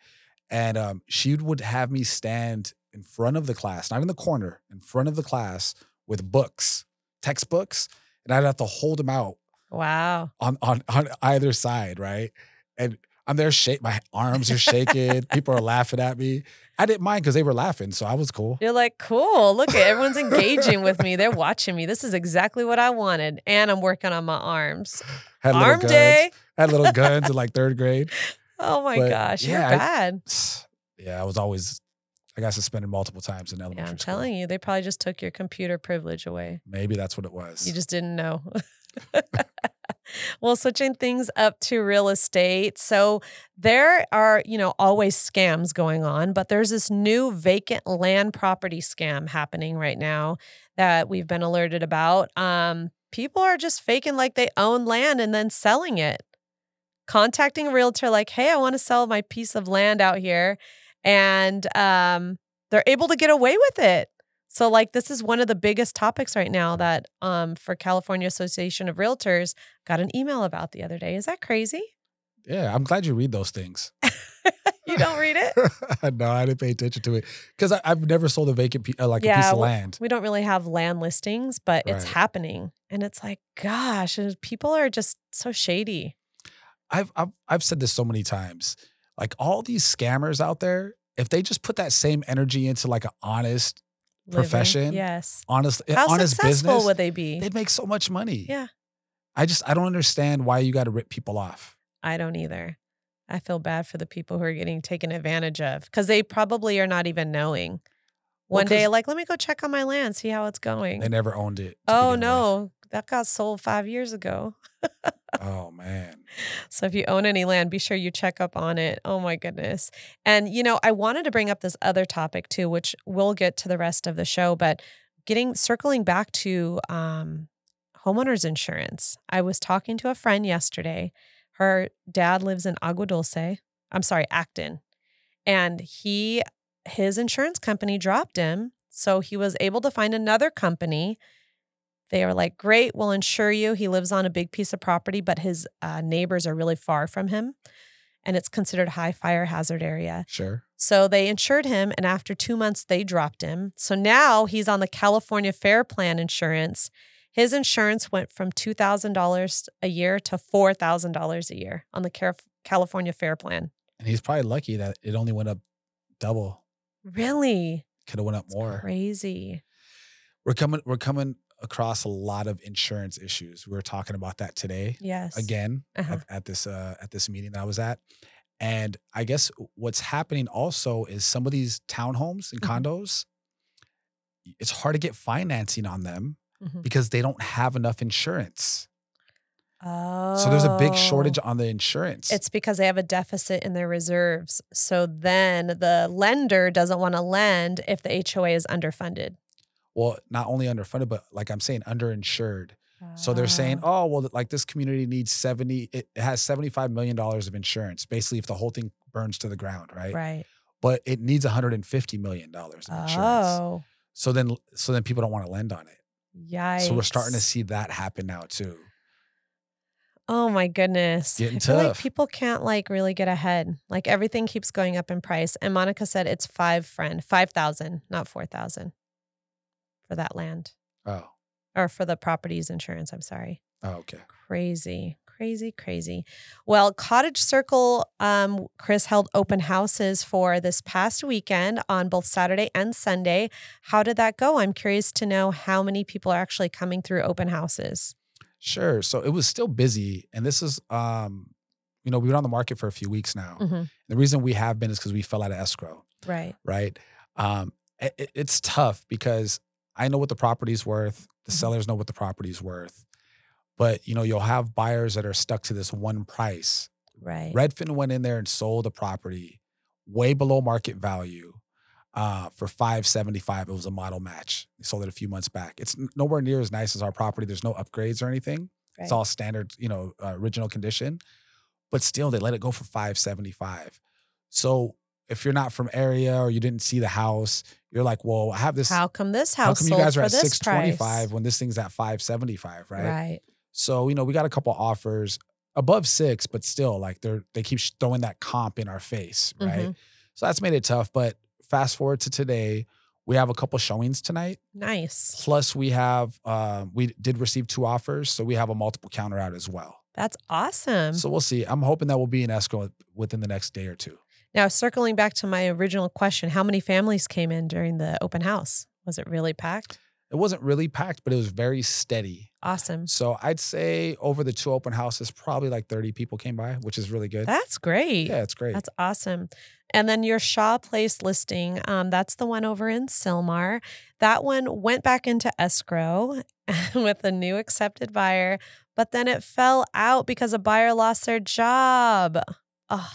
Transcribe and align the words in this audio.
And 0.51 0.77
um, 0.77 1.03
she 1.09 1.35
would 1.35 1.61
have 1.61 1.91
me 1.91 2.03
stand 2.05 2.75
in 2.93 3.03
front 3.03 3.37
of 3.39 3.47
the 3.47 3.55
class, 3.55 3.91
not 3.91 4.03
in 4.03 4.09
the 4.09 4.15
corner, 4.15 4.61
in 4.71 4.81
front 4.81 5.09
of 5.09 5.17
the 5.17 5.23
class 5.23 5.75
with 6.07 6.31
books, 6.31 6.85
textbooks, 7.23 7.89
and 8.25 8.35
I'd 8.35 8.45
have 8.45 8.57
to 8.57 8.65
hold 8.67 8.99
them 8.99 9.09
out 9.09 9.37
Wow. 9.71 10.33
on 10.41 10.59
on 10.61 10.83
on 10.89 11.09
either 11.23 11.53
side, 11.55 11.99
right? 11.99 12.33
And 12.77 12.99
I'm 13.27 13.37
there, 13.37 13.53
shake 13.53 13.83
my 13.83 14.01
arms 14.13 14.51
are 14.51 14.59
shaking. 14.59 15.23
People 15.33 15.55
are 15.55 15.61
laughing 15.61 16.01
at 16.01 16.19
me. 16.19 16.43
I 16.79 16.87
didn't 16.87 17.03
mind 17.03 17.23
because 17.23 17.35
they 17.35 17.43
were 17.45 17.55
laughing, 17.55 17.93
so 17.93 18.05
I 18.07 18.15
was 18.15 18.31
cool. 18.33 18.59
You're 18.61 18.73
like, 18.73 18.99
cool. 18.99 19.55
Look 19.55 19.71
at 19.71 19.77
everyone's 19.77 20.17
engaging 20.17 20.83
with 20.83 21.01
me. 21.03 21.15
They're 21.17 21.31
watching 21.31 21.77
me. 21.77 21.87
This 21.87 22.03
is 22.03 22.15
exactly 22.15 22.65
what 22.65 22.79
I 22.81 22.91
wanted. 22.91 23.41
And 23.47 23.71
I'm 23.71 23.81
working 23.81 24.13
on 24.13 24.25
my 24.25 24.39
arms. 24.39 25.03
Had 25.41 25.55
Arm 25.55 25.81
guns. 25.81 25.93
day. 25.93 26.31
Had 26.59 26.73
little 26.73 26.91
guns 26.93 27.29
in 27.31 27.37
like 27.37 27.53
third 27.53 27.77
grade. 27.77 28.11
Oh 28.59 28.83
my 28.83 28.97
But, 28.99 29.09
gosh. 29.11 29.45
You're 29.45 29.59
yeah, 29.59 29.69
I- 29.69 29.77
bad. 29.77 30.23
Yeah, 30.99 31.21
I 31.21 31.25
was 31.25 31.37
always. 31.37 31.81
I 32.39 32.41
got 32.41 32.55
suspended 32.55 32.89
multiple 32.89 33.21
times 33.21 33.53
in 33.53 33.61
elementary 33.61 33.85
Yeah, 33.85 33.91
I'm 33.91 33.99
school. 33.99 34.15
telling 34.15 34.35
you, 34.35 34.47
they 34.47 34.57
probably 34.57 34.83
just 34.83 35.01
took 35.01 35.21
your 35.21 35.31
computer 35.33 35.79
privilege 35.79 36.27
away. 36.27 36.61
Maybe 36.67 36.95
that's 36.97 37.17
what 37.17 37.27
it 37.27 37.33
was. 37.33 37.67
You 37.67 37.73
just 37.75 37.91
didn't 37.91 38.15
know. 38.17 38.41
well, 40.41 40.57
switching 40.57 40.95
things 40.95 41.31
up 41.37 41.59
to 41.61 41.83
real 41.83 42.09
estate. 42.09 42.79
So 42.79 43.21
there 43.57 44.07
are, 44.13 44.43
you 44.47 44.59
know, 44.59 44.75
always 44.79 45.17
scams 45.17 45.73
going 45.73 46.05
on, 46.05 46.33
but 46.33 46.49
there's 46.49 46.71
this 46.71 46.91
new 46.91 47.33
vacant 47.33 47.87
land 47.87 48.33
property 48.33 48.81
scam 48.81 49.29
happening 49.29 49.77
right 49.77 49.99
now 49.99 50.37
that 50.77 51.09
we've 51.09 51.27
been 51.27 51.43
alerted 51.43 51.83
about. 51.83 52.31
Um, 52.37 52.91
people 53.11 53.43
are 53.43 53.57
just 53.57 53.83
faking 53.83 54.17
like 54.17 54.35
they 54.35 54.49
own 54.57 54.85
land 54.85 55.21
and 55.21 55.35
then 55.35 55.51
selling 55.51 55.99
it. 55.99 56.23
Contacting 57.07 57.69
a 57.69 57.73
realtor 57.73 58.09
like, 58.09 58.31
"Hey, 58.31 58.51
I 58.51 58.57
want 58.57 58.75
to 58.75 58.79
sell 58.79 59.07
my 59.07 59.23
piece 59.23 59.55
of 59.55 59.69
land 59.69 60.01
out 60.01 60.19
here." 60.19 60.57
And 61.05 61.67
um, 61.77 62.39
they're 62.71 62.85
able 62.87 63.09
to 63.09 63.17
get 63.17 63.29
away 63.29 63.57
with 63.57 63.85
it. 63.85 64.09
So 64.53 64.69
like 64.69 64.93
this 64.93 65.11
is 65.11 65.23
one 65.23 65.41
of 65.41 65.47
the 65.47 65.55
biggest 65.55 65.97
topics 65.97 66.37
right 66.37 66.51
now 66.51 66.77
that 66.77 67.07
um 67.23 67.55
for 67.57 67.75
California 67.75 68.27
Association 68.27 68.89
of 68.89 68.97
Realtors 68.97 69.55
got 69.87 69.99
an 69.99 70.15
email 70.15 70.45
about 70.45 70.73
the 70.73 70.83
other 70.83 70.99
day. 70.99 71.17
Is 71.17 71.27
that 71.27 71.41
crazy? 71.41 71.83
yeah, 72.47 72.75
I'm 72.75 72.83
glad 72.85 73.07
you 73.07 73.15
read 73.15 73.33
those 73.33 73.51
things. 73.51 73.93
You 74.85 74.99
don't 74.99 75.19
read 75.19 75.37
it? 75.37 76.15
no, 76.15 76.29
I 76.29 76.45
didn't 76.45 76.59
pay 76.61 76.71
attention 76.73 77.03
to 77.03 77.15
it 77.15 77.25
because 77.57 77.73
I've 77.73 78.05
never 78.07 78.29
sold 78.29 78.49
a 78.49 78.53
vacant 78.53 78.89
uh, 78.99 79.07
like 79.07 79.25
a 79.25 79.33
piece 79.33 79.53
of 79.53 79.59
land. 79.59 79.97
We 80.01 80.09
don't 80.09 80.23
really 80.23 80.43
have 80.43 80.67
land 80.67 81.01
listings, 81.01 81.61
but 81.61 81.85
it's 81.87 82.05
happening. 82.05 82.73
And 82.91 83.03
it's 83.03 83.23
like, 83.23 83.39
gosh, 83.61 84.19
people 84.41 84.71
are 84.71 84.91
just 84.91 85.19
so 85.31 85.53
shady. 85.53 86.17
I've, 86.91 87.13
I've 87.17 87.31
I've 87.49 87.63
said 87.63 87.81
this 87.81 87.93
so 87.93 88.05
many 88.05 88.23
times. 88.23 88.77
Like 89.17 89.35
all 89.39 89.63
these 89.63 89.85
scammers 89.85 90.41
out 90.41 90.61
there, 90.61 90.95
if 91.17 91.29
they 91.29 91.43
just 91.43 91.63
put 91.63 91.77
that 91.77 91.93
same 91.93 92.25
energy 92.27 92.67
into 92.67 92.89
like 92.89 93.05
an 93.05 93.13
honest 93.23 93.82
living. 94.27 94.41
Profession? 94.43 94.93
Yes. 94.93 95.43
honestly, 95.49 95.85
eh, 95.89 95.95
How 95.95 96.09
honest 96.09 96.37
successful 96.37 96.49
business, 96.73 96.85
would 96.85 96.97
they 96.97 97.11
be? 97.11 97.41
they'd 97.41 97.55
make 97.55 97.71
so 97.71 97.85
much 97.87 98.11
money. 98.11 98.47
Yeah. 98.49 98.69
I 99.35 99.47
just 99.47 99.63
I 99.69 99.75
don't 99.75 99.87
understand 99.87 100.45
why 100.45 100.59
you 100.59 100.73
got 100.73 100.85
to 100.85 100.91
rip 100.91 101.09
people 101.09 101.39
off. 101.39 101.77
I 102.03 102.17
don't 102.17 102.37
either. 102.37 102.79
I 103.29 103.39
feel 103.39 103.59
bad 103.59 103.87
for 103.87 103.97
the 103.97 104.05
people 104.07 104.39
who 104.39 104.45
are 104.45 104.53
getting 104.53 104.83
taken 104.83 105.11
advantage 105.13 105.61
of 105.61 105.85
because 105.87 106.07
they 106.07 106.23
probably 106.23 106.79
are 106.81 106.87
not 106.87 107.07
even 107.07 107.31
knowing. 107.31 107.81
Well, 108.49 108.59
One 108.61 108.67
day, 108.67 108.83
'cause- 108.83 108.91
like, 108.93 109.09
let 109.09 109.17
me 109.17 109.25
go 109.25 109.37
check 109.37 109.63
on 109.65 109.71
my 109.71 109.85
land, 109.85 110.15
see 110.17 110.29
how 110.29 110.45
it's 110.47 110.59
going. 110.59 111.01
They 111.01 111.09
never 111.09 111.35
owned 111.35 111.59
it. 111.59 111.79
oh, 111.89 112.15
no, 112.15 112.61
with. 112.82 112.82
That 112.93 113.07
got 113.07 113.27
sold 113.27 113.61
five 113.61 113.89
years 113.89 114.13
ago. 114.13 114.55
Oh 115.41 115.71
man. 115.71 116.19
So 116.71 116.87
if 116.87 116.95
you 116.95 117.05
own 117.09 117.27
any 117.27 117.45
land, 117.45 117.71
be 117.71 117.79
sure 117.79 117.95
you 117.97 118.11
check 118.11 118.41
up 118.41 118.57
on 118.57 118.79
it. 118.79 119.01
Oh 119.05 119.21
my 119.21 119.37
goodness. 119.37 119.91
And 120.25 120.49
you 120.49 120.63
know, 120.63 120.81
I 120.83 120.91
wanted 120.93 121.25
to 121.25 121.31
bring 121.31 121.51
up 121.51 121.61
this 121.61 121.77
other 121.83 122.07
topic 122.07 122.49
too, 122.49 122.71
which 122.71 122.97
we'll 123.05 123.35
get 123.35 123.59
to 123.59 123.69
the 123.69 123.77
rest 123.77 124.07
of 124.07 124.17
the 124.17 124.25
show, 124.25 124.57
but 124.57 124.81
getting 125.27 125.55
circling 125.55 126.05
back 126.05 126.33
to 126.33 126.81
um 126.89 127.49
homeowners 128.07 128.47
insurance. 128.47 129.19
I 129.29 129.43
was 129.43 129.61
talking 129.61 129.99
to 129.99 130.09
a 130.11 130.15
friend 130.15 130.47
yesterday. 130.47 131.13
Her 131.53 131.89
dad 132.11 132.43
lives 132.43 132.65
in 132.65 132.77
Agua 132.81 133.07
Dulce. 133.07 133.59
I'm 133.91 134.03
sorry, 134.03 134.25
Acton. 134.31 134.81
And 135.45 135.83
he 135.83 136.43
his 136.89 137.19
insurance 137.19 137.59
company 137.59 137.99
dropped 137.99 138.37
him, 138.37 138.73
so 138.89 139.21
he 139.21 139.37
was 139.37 139.55
able 139.61 139.83
to 139.83 139.91
find 139.91 140.15
another 140.15 140.51
company 140.51 141.19
they 142.13 142.23
are 142.23 142.35
like, 142.35 142.59
great, 142.59 142.95
we'll 142.95 143.11
insure 143.11 143.51
you. 143.51 143.73
He 143.73 143.89
lives 143.89 144.13
on 144.13 144.27
a 144.27 144.31
big 144.31 144.53
piece 144.53 144.75
of 144.75 144.81
property, 144.81 145.23
but 145.23 145.41
his 145.41 145.67
uh, 145.81 146.03
neighbors 146.03 146.47
are 146.47 146.55
really 146.55 146.77
far 146.77 147.07
from 147.07 147.29
him. 147.29 147.55
And 148.23 148.37
it's 148.37 148.51
considered 148.51 148.91
high 148.91 149.13
fire 149.13 149.47
hazard 149.47 149.83
area. 149.83 150.27
Sure. 150.29 150.63
So 150.77 151.09
they 151.09 151.27
insured 151.27 151.65
him. 151.65 151.91
And 151.97 152.05
after 152.05 152.35
two 152.35 152.57
months, 152.57 152.85
they 152.85 153.03
dropped 153.03 153.41
him. 153.41 153.73
So 153.77 153.95
now 153.95 154.45
he's 154.45 154.69
on 154.69 154.81
the 154.81 154.87
California 154.87 155.53
Fair 155.53 155.85
Plan 155.85 156.19
insurance. 156.19 156.91
His 157.33 157.55
insurance 157.55 158.13
went 158.13 158.31
from 158.31 158.53
$2,000 158.53 159.69
a 159.81 159.89
year 159.89 160.21
to 160.21 160.37
$4,000 160.37 161.51
a 161.51 161.59
year 161.59 161.87
on 161.95 162.03
the 162.03 162.35
California 162.63 163.13
Fair 163.15 163.37
Plan. 163.37 163.71
And 163.99 164.07
he's 164.07 164.21
probably 164.21 164.43
lucky 164.43 164.77
that 164.77 164.99
it 165.03 165.15
only 165.15 165.33
went 165.33 165.49
up 165.49 165.59
double. 166.21 166.63
Really? 167.05 167.87
Could 168.07 168.19
have 168.19 168.27
went 168.27 168.37
up 168.37 168.45
It's 168.45 168.55
more. 168.55 168.81
Crazy. 168.81 169.63
We're 170.45 170.55
coming 170.55 170.81
we're 170.85 170.97
coming 170.97 171.37
across 171.63 172.05
a 172.05 172.09
lot 172.09 172.47
of 172.47 172.61
insurance 172.65 173.19
issues. 173.19 173.67
We 173.67 173.73
were 173.73 173.83
talking 173.83 174.15
about 174.17 174.39
that 174.39 174.57
today 174.57 174.97
Yes. 175.01 175.37
again 175.37 175.85
Uh-huh. 175.97 176.15
at, 176.15 176.25
at 176.29 176.45
this 176.45 176.67
uh 176.67 176.95
at 177.01 177.11
this 177.11 177.29
meeting 177.29 177.53
that 177.53 177.61
I 177.61 177.65
was 177.65 177.79
at. 177.79 177.99
And 178.61 178.97
I 179.15 179.25
guess 179.25 179.51
what's 179.75 180.01
happening 180.01 180.47
also 180.49 181.05
is 181.07 181.25
some 181.25 181.47
of 181.47 181.53
these 181.53 181.81
townhomes 181.89 182.53
and 182.53 182.61
Mhm. 182.61 182.83
condos, 182.83 183.25
it's 184.61 184.71
hard 184.71 184.95
to 184.95 184.99
get 184.99 185.15
financing 185.17 185.87
on 185.87 186.03
them 186.03 186.37
Mhm. 186.63 186.83
because 186.83 187.11
they 187.11 187.23
don't 187.23 187.41
have 187.43 187.75
enough 187.77 188.03
insurance. 188.03 188.89
Oh. 189.85 190.37
So 190.37 190.49
there's 190.49 190.63
a 190.65 190.77
big 190.79 190.95
shortage 190.95 191.41
on 191.43 191.57
the 191.57 191.67
insurance. 191.67 192.31
It's 192.33 192.49
because 192.49 192.77
they 192.79 192.87
have 192.87 192.99
a 192.99 193.03
deficit 193.03 193.65
in 193.65 193.73
their 193.73 193.89
reserves. 193.89 194.61
So 194.73 195.07
then 195.07 195.67
the 195.67 196.07
lender 196.09 196.71
doesn't 196.71 197.01
want 197.01 197.15
to 197.17 197.21
lend 197.21 197.81
if 197.89 198.01
the 198.01 198.11
HOA 198.13 198.51
is 198.55 198.65
underfunded. 198.71 199.35
Well, 199.95 200.19
not 200.31 200.47
only 200.47 200.67
underfunded, 200.67 201.09
but 201.09 201.25
like 201.33 201.51
I'm 201.51 201.61
saying, 201.61 201.83
underinsured. 201.87 202.71
So 203.17 203.35
they're 203.35 203.49
saying, 203.49 203.81
Ah. 203.83 204.03
oh, 204.03 204.07
well, 204.07 204.29
like 204.33 204.49
this 204.51 204.65
community 204.65 205.07
needs 205.07 205.33
70, 205.33 205.89
it 205.93 206.07
has 206.15 206.41
$75 206.41 206.93
million 206.93 207.19
of 207.19 207.55
insurance, 207.55 208.07
basically, 208.07 208.39
if 208.39 208.47
the 208.47 208.55
whole 208.55 208.71
thing 208.71 208.93
burns 209.13 209.39
to 209.39 209.49
the 209.49 209.57
ground, 209.57 209.91
right? 209.93 210.15
right. 210.15 210.45
But 210.81 211.03
it 211.05 211.19
needs 211.19 211.45
$150 211.45 212.21
million 212.21 212.55
of 212.55 212.73
insurance. 212.75 213.17
Oh, 213.19 213.83
So 214.13 214.31
then, 214.31 214.57
so 214.77 214.93
then 214.93 215.03
people 215.03 215.21
don't 215.21 215.33
want 215.33 215.45
to 215.47 215.51
lend 215.51 215.73
on 215.73 215.87
it. 215.89 215.99
yikes. 216.55 216.83
So 216.83 216.95
we're 216.95 217.03
starting 217.03 217.33
to 217.35 217.41
see 217.41 217.63
that 217.63 217.91
happen 217.91 218.27
now 218.27 218.43
too. 218.49 218.79
Oh 220.29 220.49
my 220.49 220.69
goodness. 220.69 221.37
Getting 221.39 221.59
feel 221.61 221.77
like 221.77 221.87
tough. 221.89 222.01
people 222.01 222.27
can't 222.27 222.63
like 222.63 222.89
really 222.89 223.13
get 223.15 223.27
ahead. 223.29 223.77
Like 223.89 224.07
everything 224.07 224.47
keeps 224.47 224.71
going 224.71 224.97
up 224.97 225.11
in 225.11 225.21
price. 225.21 225.57
And 225.57 225.75
Monica 225.75 226.07
said 226.07 226.27
it's 226.29 226.47
five 226.47 226.87
friend, 226.87 227.23
5,000, 227.23 228.03
not 228.09 228.29
4,000 228.29 228.93
for 230.13 230.17
that 230.17 230.37
land 230.37 230.73
Oh, 231.07 231.25
or 231.75 231.89
for 231.89 232.05
the 232.05 232.17
properties 232.19 232.69
insurance. 232.69 233.13
I'm 233.15 233.23
sorry. 233.23 233.63
oh 233.83 233.95
okay. 234.01 234.19
Crazy, 234.47 235.17
crazy, 235.27 235.73
crazy. 235.73 236.25
Well, 236.67 236.93
Cottage 236.93 237.39
Circle, 237.41 238.07
um, 238.21 238.67
Chris 238.79 239.07
held 239.07 239.31
open 239.33 239.61
houses 239.61 240.23
for 240.23 240.61
this 240.61 240.83
past 240.83 241.25
weekend 241.25 241.81
on 241.89 242.11
both 242.11 242.27
Saturday 242.27 242.69
and 242.75 242.95
Sunday. 242.95 243.49
How 243.85 244.03
did 244.03 244.19
that 244.19 244.37
go? 244.37 244.59
I'm 244.59 244.75
curious 244.75 245.11
to 245.13 245.25
know 245.25 245.51
how 245.51 245.83
many 245.83 246.05
people 246.05 246.31
are 246.31 246.39
actually 246.39 246.69
coming 246.69 247.01
through 247.01 247.23
open 247.23 247.49
houses. 247.49 248.15
Sure. 248.59 249.01
So 249.01 249.21
it 249.23 249.31
was 249.31 249.47
still 249.47 249.69
busy. 249.69 250.29
And 250.35 250.45
this 250.45 250.63
is, 250.63 250.79
um, 250.91 251.47
you 252.05 252.11
know, 252.11 252.19
we've 252.19 252.29
been 252.29 252.37
on 252.37 252.43
the 252.43 252.49
market 252.51 252.79
for 252.79 252.87
a 252.89 252.93
few 252.93 253.09
weeks 253.09 253.35
now. 253.35 253.57
Mhm. 253.61 253.89
The 254.11 254.17
reason 254.17 254.43
we 254.43 254.53
have 254.53 254.79
been 254.79 254.91
is 254.91 254.99
because 254.99 255.15
we 255.15 255.23
fell 255.23 255.43
out 255.43 255.51
of 255.53 255.57
escrow. 255.59 256.05
Right. 256.27 256.55
right? 256.65 256.97
Um, 257.37 257.73
it- 257.99 258.31
it's 258.35 258.61
tough 258.61 259.05
because 259.09 259.59
I 259.97 260.09
know 260.09 260.19
what 260.19 260.29
the 260.29 260.37
property's 260.37 260.85
worth. 260.87 261.29
The 261.45 261.53
Mhm. 261.53 261.57
sellers 261.57 261.89
know 261.89 261.95
what 261.95 262.07
the 262.07 262.13
property's 262.13 262.63
worth. 262.63 263.05
But 263.77 264.07
you 264.07 264.15
know, 264.15 264.23
you'll 264.23 264.41
have 264.41 264.75
buyers 264.75 265.15
that 265.15 265.27
are 265.27 265.33
stuck 265.35 265.63
to 265.65 265.75
this 265.75 265.93
one 265.93 266.25
price. 266.25 266.89
Right. 267.21 267.53
Redfin 267.55 267.91
went 267.95 268.13
in 268.13 268.23
there 268.23 268.39
and 268.39 268.47
sold 268.49 268.87
a 268.87 268.91
property 268.91 269.61
way 270.07 270.35
below 270.35 270.61
market 270.61 270.97
value 270.97 271.55
uh, 272.15 272.51
for 272.51 272.69
five 272.69 273.07
seventy 273.07 273.39
five. 273.39 273.69
It 273.69 273.73
was 273.73 273.87
a 273.87 273.91
model 273.91 274.21
match. 274.21 274.69
They 274.79 274.85
sold 274.85 275.03
it 275.03 275.09
a 275.09 275.13
few 275.13 275.29
months 275.29 275.49
back. 275.49 275.81
It's 275.81 275.97
nowhere 276.15 276.43
near 276.43 276.61
as 276.61 276.71
nice 276.71 276.95
as 276.95 277.03
our 277.03 277.13
property. 277.13 277.47
There's 277.47 277.65
no 277.65 277.75
upgrades 277.75 278.23
or 278.23 278.29
anything. 278.29 278.71
It's 278.99 279.11
all 279.13 279.25
standard, 279.25 279.73
you 279.79 279.89
know, 279.89 280.13
uh, 280.23 280.35
original 280.37 280.69
condition. 280.69 281.19
But 281.91 282.03
still, 282.03 282.31
they 282.31 282.39
let 282.39 282.55
it 282.55 282.61
go 282.61 282.71
for 282.71 282.85
five 282.85 283.17
seventy 283.19 283.51
five. 283.53 283.99
So 284.51 284.95
if 285.29 285.45
you're 285.45 285.55
not 285.55 285.73
from 285.73 285.89
area 285.93 286.37
or 286.37 286.51
you 286.51 286.61
didn't 286.61 286.83
see 286.83 286.99
the 286.99 287.09
house, 287.09 287.63
you're 287.91 288.03
like, 288.05 288.25
well, 288.25 288.51
I 288.53 288.59
have 288.59 288.75
this. 288.75 288.89
How 288.89 289.09
come 289.09 289.33
this 289.33 289.55
house? 289.55 289.81
how 289.81 289.89
come 289.89 289.99
you 289.99 290.05
guys 290.05 290.17
are 290.17 290.23
at 290.23 290.33
six 290.33 290.59
twenty 290.59 290.93
five 290.93 291.33
when 291.33 291.43
this 291.43 291.59
thing's 291.59 291.79
at 291.79 291.93
five 291.93 292.21
seventy 292.23 292.57
five, 292.57 292.91
right? 292.91 293.05
Right. 293.05 293.41
So 293.73 294.09
you 294.09 294.15
know, 294.15 294.25
we 294.25 294.33
got 294.33 294.45
a 294.47 294.51
couple 294.51 294.73
offers 294.73 295.39
above 295.75 296.07
six, 296.07 296.47
but 296.47 296.65
still, 296.65 296.99
like 296.99 297.21
they're 297.21 297.43
they 297.55 297.63
keep 297.63 297.81
throwing 298.01 298.21
that 298.23 298.41
comp 298.41 298.79
in 298.79 298.89
our 298.89 299.01
face, 299.01 299.55
right? 299.61 299.89
Mhm. 299.89 299.97
So 300.35 300.47
that's 300.47 300.61
made 300.61 300.75
it 300.75 300.85
tough. 300.85 301.13
But 301.13 301.37
fast 301.69 301.97
forward 301.97 302.21
to 302.21 302.31
today, 302.31 302.87
we 303.27 303.37
have 303.37 303.49
a 303.49 303.55
couple 303.55 303.79
showings 303.79 304.21
tonight. 304.21 304.59
Nice. 304.75 305.41
Plus, 305.45 305.75
we 305.77 305.91
have 305.91 306.39
uh, 306.45 306.87
we 306.93 307.09
did 307.21 307.39
receive 307.39 307.67
two 307.67 307.85
offers, 307.87 308.31
so 308.31 308.45
we 308.45 308.55
have 308.57 308.69
a 308.71 308.75
multiple 308.75 309.09
counter 309.11 309.39
out 309.39 309.55
as 309.55 309.69
well. 309.69 310.01
That's 310.15 310.37
awesome. 310.51 311.15
So 311.15 311.31
we'll 311.31 311.41
see. 311.41 311.65
I'm 311.65 311.81
hoping 311.83 312.09
that 312.09 312.19
we'll 312.19 312.27
be 312.27 312.43
in 312.45 312.51
escrow 312.51 312.91
within 313.15 313.41
the 313.41 313.49
next 313.49 313.73
day 313.73 313.87
or 313.87 313.95
two. 313.95 314.19
Now, 314.55 314.69
circling 314.69 315.17
back 315.17 315.35
to 315.35 315.47
my 315.47 315.69
original 315.69 316.09
question, 316.09 316.51
how 316.51 316.63
many 316.63 316.81
families 316.81 317.27
came 317.27 317.51
in 317.51 317.69
during 317.69 317.99
the 317.99 318.19
open 318.23 318.43
house? 318.43 318.87
Was 319.07 319.19
it 319.19 319.27
really 319.27 319.53
packed? 319.53 319.99
It 320.31 320.37
wasn't 320.37 320.63
really 320.63 320.89
packed, 320.89 321.23
but 321.25 321.35
it 321.35 321.37
was 321.37 321.49
very 321.49 321.83
steady. 321.83 322.53
Awesome. 322.63 323.07
So 323.07 323.37
I'd 323.43 323.61
say 323.61 324.17
over 324.19 324.43
the 324.43 324.53
two 324.53 324.73
open 324.73 324.95
houses, 324.95 325.31
probably 325.31 325.69
like 325.69 325.89
30 325.89 326.13
people 326.13 326.39
came 326.39 326.57
by, 326.57 326.75
which 326.81 326.97
is 326.97 327.11
really 327.11 327.29
good. 327.29 327.47
That's 327.47 327.77
great. 327.77 328.29
yeah, 328.29 328.43
it's 328.43 328.55
great. 328.55 328.73
That's 328.73 328.89
awesome. 328.99 329.49
And 329.93 330.09
then 330.09 330.23
your 330.23 330.39
Shaw 330.39 330.79
Place 330.79 331.21
listing, 331.21 331.81
um, 331.87 332.09
that's 332.09 332.37
the 332.37 332.47
one 332.47 332.65
over 332.65 332.89
in 332.89 333.09
Sylmar. 333.09 333.83
That 334.21 334.43
one 334.43 334.81
went 334.81 335.03
back 335.03 335.27
into 335.27 335.51
escrow 335.61 336.41
with 336.95 337.25
a 337.25 337.31
new 337.33 337.57
accepted 337.59 338.11
buyer, 338.13 338.59
but 338.97 339.13
then 339.13 339.29
it 339.29 339.43
fell 339.45 339.85
out 339.93 340.27
because 340.27 340.55
a 340.55 340.59
buyer 340.59 340.95
lost 340.95 341.27
their 341.27 341.41
job. 341.41 342.39
Oh, 342.89 343.13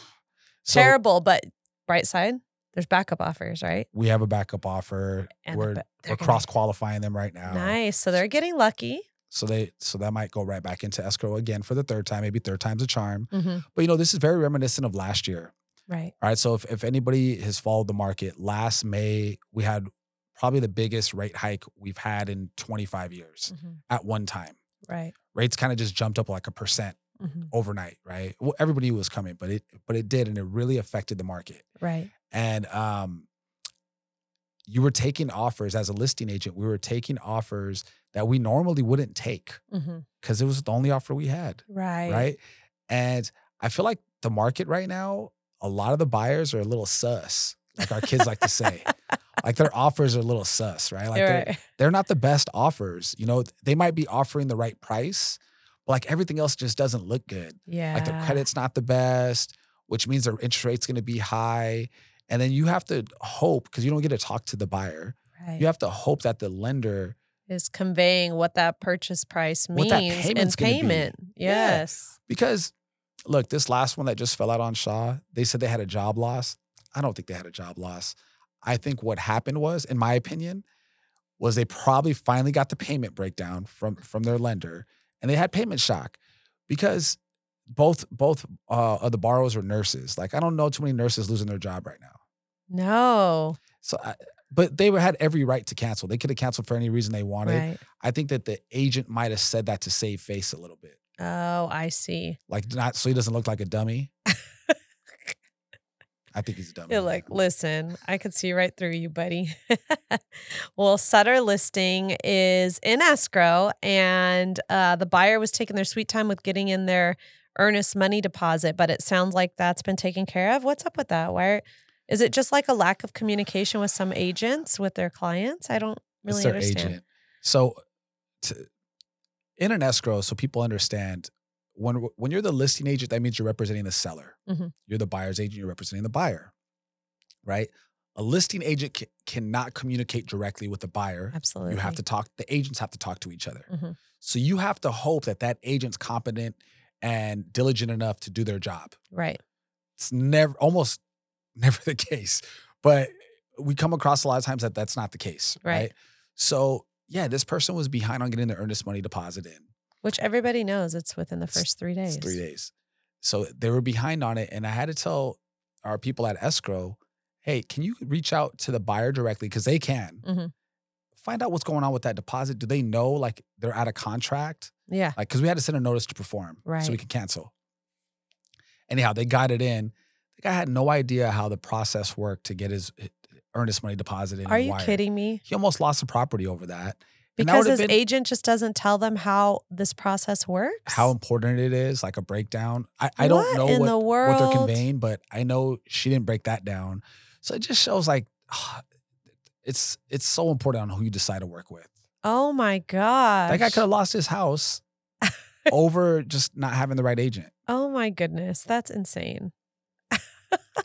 So 0.68 0.80
terrible. 0.82 1.22
But 1.22 1.44
bright 1.88 2.06
side, 2.08 2.36
there's 2.74 2.86
backup 2.86 3.22
offers, 3.22 3.64
right? 3.64 3.88
we 3.94 4.08
have 4.10 4.22
a 4.22 4.28
backup 4.28 4.66
offer. 4.66 5.28
And 5.46 5.58
we're 5.58 5.74
they're 5.74 5.84
we're 6.04 6.16
gonna- 6.16 6.18
cross 6.26 6.46
qualifying 6.46 7.02
them 7.02 7.16
right 7.16 7.34
now. 7.34 7.54
Nice. 7.54 7.98
So 7.98 8.12
they're 8.12 8.28
getting 8.28 8.56
lucky. 8.58 9.02
So 9.30 9.46
they 9.46 9.72
so 9.80 9.98
that 9.98 10.14
might 10.14 10.32
go 10.32 10.44
right 10.44 10.62
back 10.64 10.84
into 10.84 11.04
escrow 11.06 11.36
again 11.36 11.62
for 11.64 11.74
the 11.76 11.84
third 11.84 12.06
time, 12.06 12.22
maybe 12.22 12.40
third 12.40 12.60
time's 12.62 12.82
a 12.84 12.88
charm. 12.88 13.28
Mhm. 13.32 13.64
But 13.76 13.82
you 13.82 13.88
know, 13.88 13.98
this 13.98 14.14
is 14.14 14.20
very 14.20 14.38
reminiscent 14.38 14.86
of 14.86 14.94
last 14.96 15.28
year. 15.28 15.54
Right. 15.90 16.14
All 16.22 16.30
right. 16.30 16.38
So 16.38 16.54
if, 16.54 16.66
if 16.66 16.84
anybody 16.84 17.38
has 17.42 17.60
followed 17.60 17.88
the 17.88 17.94
market, 17.94 18.40
last 18.40 18.84
May 18.86 19.38
we 19.52 19.64
had 19.64 19.88
probably 20.36 20.60
the 20.60 20.68
biggest 20.70 21.14
rate 21.14 21.36
hike 21.38 21.64
we've 21.76 21.98
had 21.98 22.30
in 22.30 22.52
25 22.58 23.12
years 23.12 23.54
Mhm. 23.56 23.78
at 23.90 24.06
one 24.06 24.26
time. 24.26 24.56
Right. 24.88 25.14
Rates 25.34 25.56
kind 25.56 25.72
of 25.74 25.78
just 25.80 25.96
jumped 25.96 26.20
up 26.20 26.30
like 26.30 26.46
a 26.48 26.52
percent 26.52 26.96
Mhm. 27.22 27.48
overnight, 27.52 27.98
right? 28.06 28.36
Well, 28.40 28.54
everybody 28.60 28.92
was 28.92 29.10
coming, 29.10 29.36
but 29.36 29.50
it 29.50 29.64
but 29.86 29.96
it 29.96 30.08
did, 30.10 30.28
and 30.28 30.38
it 30.38 30.44
really 30.44 30.78
affected 30.78 31.18
the 31.18 31.24
market. 31.24 31.64
Right. 31.82 32.10
And 32.32 32.66
um, 32.68 33.28
you 34.66 34.82
were 34.82 34.92
taking 34.92 35.30
offers 35.32 35.76
as 35.76 35.90
a 35.90 35.94
listing 35.94 36.30
agent. 36.30 36.56
We 36.58 36.66
were 36.66 36.78
taking 36.78 37.18
offers 37.20 37.84
that 38.14 38.28
we 38.28 38.38
normally 38.40 38.82
wouldn't 38.82 39.16
take 39.16 39.54
because 40.22 40.42
it 40.42 40.46
was 40.46 40.62
the 40.62 40.72
only 40.72 40.92
offer 40.92 41.14
we 41.16 41.28
had, 41.28 41.64
Right. 41.70 42.12
right? 42.12 42.38
And 42.90 43.30
I 43.62 43.70
feel 43.70 43.86
like 43.86 44.00
the 44.22 44.30
market 44.30 44.68
right 44.68 44.88
now, 44.88 45.32
a 45.62 45.70
lot 45.70 45.94
of 45.94 46.00
the 46.00 46.06
buyers 46.06 46.54
are 46.54 46.60
a 46.60 46.64
little 46.66 46.86
sus, 46.86 47.56
like 47.78 47.92
our 47.92 48.02
kids 48.02 48.26
like 48.26 48.40
to 48.42 48.50
say. 48.50 48.84
like 49.46 49.56
their 49.56 49.74
offers 49.76 50.16
are 50.18 50.20
a 50.20 50.24
little 50.24 50.44
sus, 50.46 50.92
right? 50.92 51.08
Like 51.08 51.16
they're, 51.18 51.46
right. 51.48 51.60
they're 51.78 51.92
not 51.92 52.08
the 52.08 52.16
best 52.16 52.50
offers. 52.54 53.16
You 53.18 53.26
know, 53.26 53.44
they 53.64 53.76
might 53.76 53.96
be 53.96 54.06
offering 54.08 54.48
the 54.48 54.56
right 54.56 54.80
price, 54.82 55.38
but 55.88 55.94
like 55.94 56.12
everything 56.12 56.38
else 56.38 56.56
just 56.56 56.78
doesn't 56.78 57.06
look 57.06 57.26
good. 57.28 57.58
Yeah. 57.66 57.96
Like 57.96 58.06
their 58.06 58.22
credit's 58.26 58.56
not 58.56 58.76
the 58.76 58.82
best, 58.82 59.58
which 59.88 60.08
means 60.08 60.26
their 60.26 60.38
interest 60.40 60.66
rate's 60.66 60.86
going 60.86 60.98
to 60.98 61.02
be 61.02 61.18
high. 61.18 61.88
And 62.30 62.42
then 62.42 62.52
you 62.52 62.66
have 62.66 62.84
to 62.86 63.06
hope 63.22 63.64
because 63.64 63.86
you 63.86 63.90
don't 63.92 64.02
get 64.02 64.10
to 64.10 64.18
talk 64.18 64.46
to 64.48 64.58
the 64.58 64.68
buyer. 64.68 65.16
Right. 65.48 65.60
You 65.60 65.66
have 65.66 65.80
to 65.80 65.90
hope 65.90 66.24
that 66.24 66.40
the 66.40 66.50
lender 66.50 67.16
is 67.48 67.70
conveying 67.70 68.36
what 68.36 68.56
that 68.56 68.82
purchase 68.82 69.24
price 69.24 69.70
means 69.70 69.90
that 69.90 70.04
in 70.04 70.22
payment's 70.22 70.58
gonna 70.58 70.74
be. 70.74 70.80
payment. 70.80 71.16
Yeah. 71.38 71.80
Yes. 71.80 72.20
because 72.28 72.74
look, 73.26 73.48
this 73.48 73.70
last 73.70 73.96
one 73.96 74.06
that 74.08 74.18
just 74.18 74.36
fell 74.36 74.52
out 74.52 74.60
on 74.60 74.74
Shaw, 74.74 75.18
they 75.32 75.46
said 75.46 75.62
they 75.62 75.68
had 75.68 75.80
a 75.80 75.86
job 75.86 76.18
loss. 76.18 76.58
I 76.94 77.00
don't 77.02 77.16
think 77.16 77.28
they 77.28 77.34
had 77.34 77.46
a 77.46 77.52
job 77.52 77.80
loss. 77.80 78.16
I 78.64 78.76
think 78.76 79.02
what 79.02 79.20
happened 79.20 79.62
was, 79.62 79.86
in 79.86 79.98
my 79.98 80.14
opinion, 80.14 80.66
was 81.40 81.56
they 81.56 81.64
probably 81.66 82.14
finally 82.14 82.52
got 82.52 82.68
the 82.70 82.76
payment 82.76 83.16
breakdown 83.16 83.64
from 83.64 83.96
from 83.96 84.24
their 84.24 84.38
lender, 84.38 84.86
and 85.22 85.30
they 85.30 85.36
had 85.36 85.52
payment 85.52 85.80
shock 85.80 86.18
because 86.68 87.18
both 87.68 88.06
both 88.10 88.46
uh, 88.70 88.96
of 88.98 89.12
the 89.12 89.18
borrowers 89.18 89.56
were 89.56 89.62
nurses. 89.62 90.18
Like 90.18 90.34
I 90.34 90.40
don't 90.40 90.56
know 90.56 90.70
too 90.70 90.84
many 90.84 90.94
nurses 90.94 91.30
losing 91.30 91.48
their 91.48 91.58
job 91.58 91.86
right 91.88 92.00
now. 92.02 92.20
No. 92.70 93.56
So, 93.82 93.98
I, 94.04 94.16
but 94.52 94.78
they 94.78 94.90
were, 94.90 95.00
had 95.00 95.18
every 95.20 95.44
right 95.44 95.66
to 95.68 95.76
cancel. 95.76 96.08
They 96.08 96.18
could 96.18 96.30
have 96.30 96.38
canceled 96.38 96.68
for 96.68 96.76
any 96.78 96.90
reason 96.90 97.14
they 97.14 97.24
wanted. 97.24 97.58
Right. 97.60 97.78
I 98.02 98.12
think 98.12 98.30
that 98.30 98.46
the 98.46 98.60
agent 98.72 99.10
might 99.10 99.32
have 99.32 99.40
said 99.40 99.66
that 99.68 99.82
to 99.82 99.90
save 99.90 100.22
face 100.22 100.54
a 100.54 100.58
little 100.58 100.78
bit, 100.82 100.98
Oh, 101.20 101.68
I 101.70 101.90
see. 101.90 102.38
like 102.50 102.74
not 102.74 102.96
so 102.96 103.10
he 103.10 103.16
doesn't 103.16 103.34
look 103.34 103.48
like 103.48 103.60
a 103.60 103.66
dummy. 103.66 104.12
I 106.38 106.42
think 106.42 106.60
he's 106.60 106.70
a 106.70 106.74
dummy. 106.74 106.94
You're 106.94 107.02
like, 107.02 107.32
listen, 107.32 107.98
I 108.08 108.20
could 108.20 108.32
see 108.32 108.54
right 108.54 108.72
through 108.78 108.92
you, 108.92 109.10
buddy. 109.10 109.56
well, 110.78 111.00
Sutter 111.00 111.42
listing 111.42 112.16
is 112.24 112.80
in 112.84 113.02
escrow, 113.02 113.72
and 113.82 114.60
uh, 114.70 114.98
the 114.98 115.08
buyer 115.08 115.40
was 115.40 115.52
taking 115.52 115.76
their 115.76 115.84
sweet 115.84 116.08
time 116.08 116.28
with 116.28 116.44
getting 116.44 116.68
in 116.68 116.86
their 116.86 117.16
earnest 117.58 117.96
money 117.96 118.22
deposit, 118.22 118.78
but 118.78 118.92
it 118.92 119.02
sounds 119.02 119.34
like 119.34 119.54
that's 119.58 119.82
been 119.82 119.96
taken 119.96 120.28
care 120.28 120.56
of. 120.56 120.64
What's 120.64 120.86
up 120.86 120.96
with 120.96 121.08
that? 121.08 121.34
Why 121.34 121.46
are, 121.46 121.62
is 122.08 122.22
it 122.22 122.34
just 122.34 122.52
like 122.52 122.68
a 122.68 122.74
lack 122.76 123.04
of 123.04 123.14
communication 123.14 123.82
with 123.82 123.90
some 123.90 124.14
agents 124.14 124.80
with 124.80 124.94
their 124.94 125.10
clients? 125.10 125.72
I 125.72 125.80
don't 125.80 125.98
it's 126.24 126.36
really 126.36 126.44
their 126.44 126.54
understand. 126.54 126.90
agent. 126.90 127.04
So, 127.42 127.74
to, 128.44 128.68
in 129.58 129.72
an 129.72 129.82
escrow, 129.82 130.22
so 130.22 130.36
people 130.36 130.62
understand 130.62 131.32
when 131.78 131.96
when 132.16 132.32
you're 132.32 132.42
the 132.42 132.52
listing 132.52 132.88
agent, 132.88 133.12
that 133.12 133.22
means 133.22 133.38
you're 133.40 133.46
representing 133.46 133.84
the 133.86 133.92
seller. 133.92 134.36
Mhm. 134.50 134.74
You're 134.88 134.98
the 135.00 135.08
buyer's 135.08 135.40
agent. 135.40 135.56
You're 135.58 135.68
representing 135.68 136.04
the 136.04 136.10
buyer, 136.10 136.54
right? 137.46 137.70
A 138.16 138.24
listing 138.24 138.64
agent 138.64 138.96
ca- 138.98 139.12
cannot 139.28 139.74
communicate 139.76 140.26
directly 140.26 140.68
with 140.68 140.80
the 140.82 140.88
buyer. 140.88 141.32
Absolutely. 141.36 141.76
You 141.76 141.80
have 141.82 141.96
to 141.96 142.04
talk. 142.04 142.30
The 142.38 142.52
agents 142.54 142.80
have 142.80 142.90
to 142.92 142.98
talk 142.98 143.20
to 143.22 143.32
each 143.32 143.48
other. 143.48 143.66
Mhm. 143.72 143.96
So 144.20 144.40
you 144.40 144.58
have 144.58 144.82
to 144.82 144.92
hope 144.92 145.26
that 145.26 145.40
that 145.42 145.60
agent's 145.64 145.98
competent 145.98 146.56
and 147.02 147.54
diligent 147.54 147.92
enough 147.92 148.20
to 148.22 148.32
do 148.32 148.44
their 148.44 148.58
job. 148.60 148.94
Right. 149.12 149.40
It's 149.96 150.12
never, 150.12 150.54
almost 150.58 151.00
never 151.56 151.80
the 151.86 151.96
case, 151.96 152.42
but 152.82 153.10
we 153.60 153.76
come 153.76 153.94
across 153.94 154.24
a 154.24 154.28
lot 154.28 154.38
of 154.40 154.46
times 154.46 154.62
that 154.64 154.74
that's 154.74 154.96
not 154.96 155.12
the 155.12 155.18
case, 155.20 155.58
Right. 155.64 155.74
right? 155.74 155.92
So 156.36 156.86
yeah, 157.08 157.28
this 157.28 157.44
person 157.44 157.76
was 157.76 157.88
behind 157.88 158.22
on 158.24 158.30
getting 158.32 158.48
their 158.48 158.58
earnest 158.58 158.86
money 158.86 159.02
deposit 159.02 159.46
in. 159.46 159.60
Which 160.02 160.20
everybody 160.20 160.64
knows 160.64 160.96
it's 160.96 161.18
within 161.18 161.40
the 161.40 161.48
first 161.48 161.80
three 161.80 161.94
days. 161.94 162.16
It's 162.16 162.26
three 162.26 162.38
days. 162.38 162.72
So 163.20 163.46
they 163.58 163.70
were 163.70 163.82
behind 163.82 164.24
on 164.24 164.38
it, 164.38 164.50
and 164.52 164.66
I 164.66 164.70
had 164.70 164.86
to 164.88 164.94
tell 164.94 165.40
our 165.84 165.98
people 165.98 166.28
at 166.28 166.38
escrow, 166.42 166.98
"Hey, 167.42 167.62
can 167.64 167.84
you 167.84 167.96
reach 168.02 168.32
out 168.32 168.58
to 168.60 168.72
the 168.72 168.80
buyer 168.80 169.12
directly 169.12 169.48
because 169.50 169.66
they 169.66 169.80
can 169.80 170.22
Mhm. 170.26 170.54
find 171.16 171.42
out 171.42 171.52
what's 171.52 171.64
going 171.64 171.84
on 171.84 171.92
with 171.92 172.04
that 172.04 172.16
deposit? 172.16 172.60
Do 172.60 172.66
they 172.68 172.82
know 172.82 173.12
like 173.12 173.44
they're 173.58 173.76
out 173.76 173.88
of 173.88 173.96
contract? 173.96 174.72
Yeah. 174.88 175.14
Like 175.18 175.28
because 175.30 175.42
we 175.42 175.48
had 175.48 175.58
to 175.58 175.64
send 175.64 175.76
a 175.76 175.82
notice 175.82 176.06
to 176.06 176.14
perform, 176.16 176.62
right. 176.64 176.84
so 176.86 176.92
we 176.92 176.98
could 176.98 177.10
cancel. 177.10 177.54
Anyhow, 178.90 179.14
they 179.14 179.26
got 179.26 179.52
it 179.52 179.62
in. 179.62 179.92
The 180.38 180.42
guy 180.44 180.52
had 180.54 180.70
no 180.70 180.90
idea 180.90 181.32
how 181.32 181.50
the 181.50 181.58
process 181.58 182.16
worked 182.16 182.46
to 182.46 182.54
get 182.54 182.72
his 182.72 182.92
his 182.98 183.10
earnest 183.56 183.82
money 183.82 183.96
deposited. 183.96 184.46
Are 184.48 184.60
you 184.60 184.72
wired. 184.72 184.86
kidding 184.86 185.16
me? 185.16 185.42
He 185.44 185.56
almost 185.56 185.80
lost 185.82 186.00
the 186.00 186.06
property 186.06 186.46
over 186.46 186.68
that. 186.68 186.98
Because 187.38 187.68
his 187.68 187.80
been- 187.80 187.92
agent 187.92 188.28
just 188.28 188.44
doesn't 188.44 188.76
tell 188.76 188.98
them 188.98 189.16
how 189.16 189.62
this 189.70 189.94
process 189.94 190.48
works. 190.48 190.74
how 190.86 191.12
important 191.12 191.60
it 191.60 191.72
is, 191.72 192.02
like 192.02 192.18
a 192.18 192.22
breakdown. 192.22 192.86
I, 193.00 193.12
I 193.18 193.28
don't 193.28 193.56
know 193.56 193.68
in 193.68 193.80
what, 193.80 193.86
the 193.86 193.98
what 193.98 194.40
they're 194.40 194.58
conveying, 194.58 194.98
but 194.98 195.22
I 195.32 195.44
know 195.44 195.78
she 195.88 196.10
didn't 196.10 196.26
break 196.26 196.44
that 196.44 196.66
down. 196.66 197.04
So 197.42 197.54
it 197.56 197.60
just 197.60 197.82
shows 197.82 198.08
like 198.08 198.26
it's 199.64 199.98
it's 200.10 200.28
so 200.28 200.52
important 200.52 200.84
on 200.84 200.90
who 200.98 201.04
you 201.04 201.10
decide 201.12 201.40
to 201.40 201.46
work 201.46 201.70
with. 201.70 201.88
Oh 202.24 202.52
my 202.52 202.80
god. 202.80 203.52
That 203.52 203.60
guy 203.60 203.70
could 203.70 203.82
have 203.82 203.90
lost 203.90 204.14
his 204.14 204.28
house 204.28 204.82
over 205.72 206.24
just 206.24 206.58
not 206.58 206.74
having 206.74 206.98
the 206.98 207.04
right 207.04 207.20
agent. 207.20 207.52
Oh 207.68 207.90
my 207.90 208.10
goodness. 208.10 208.64
That's 208.64 208.90
insane. 208.90 209.52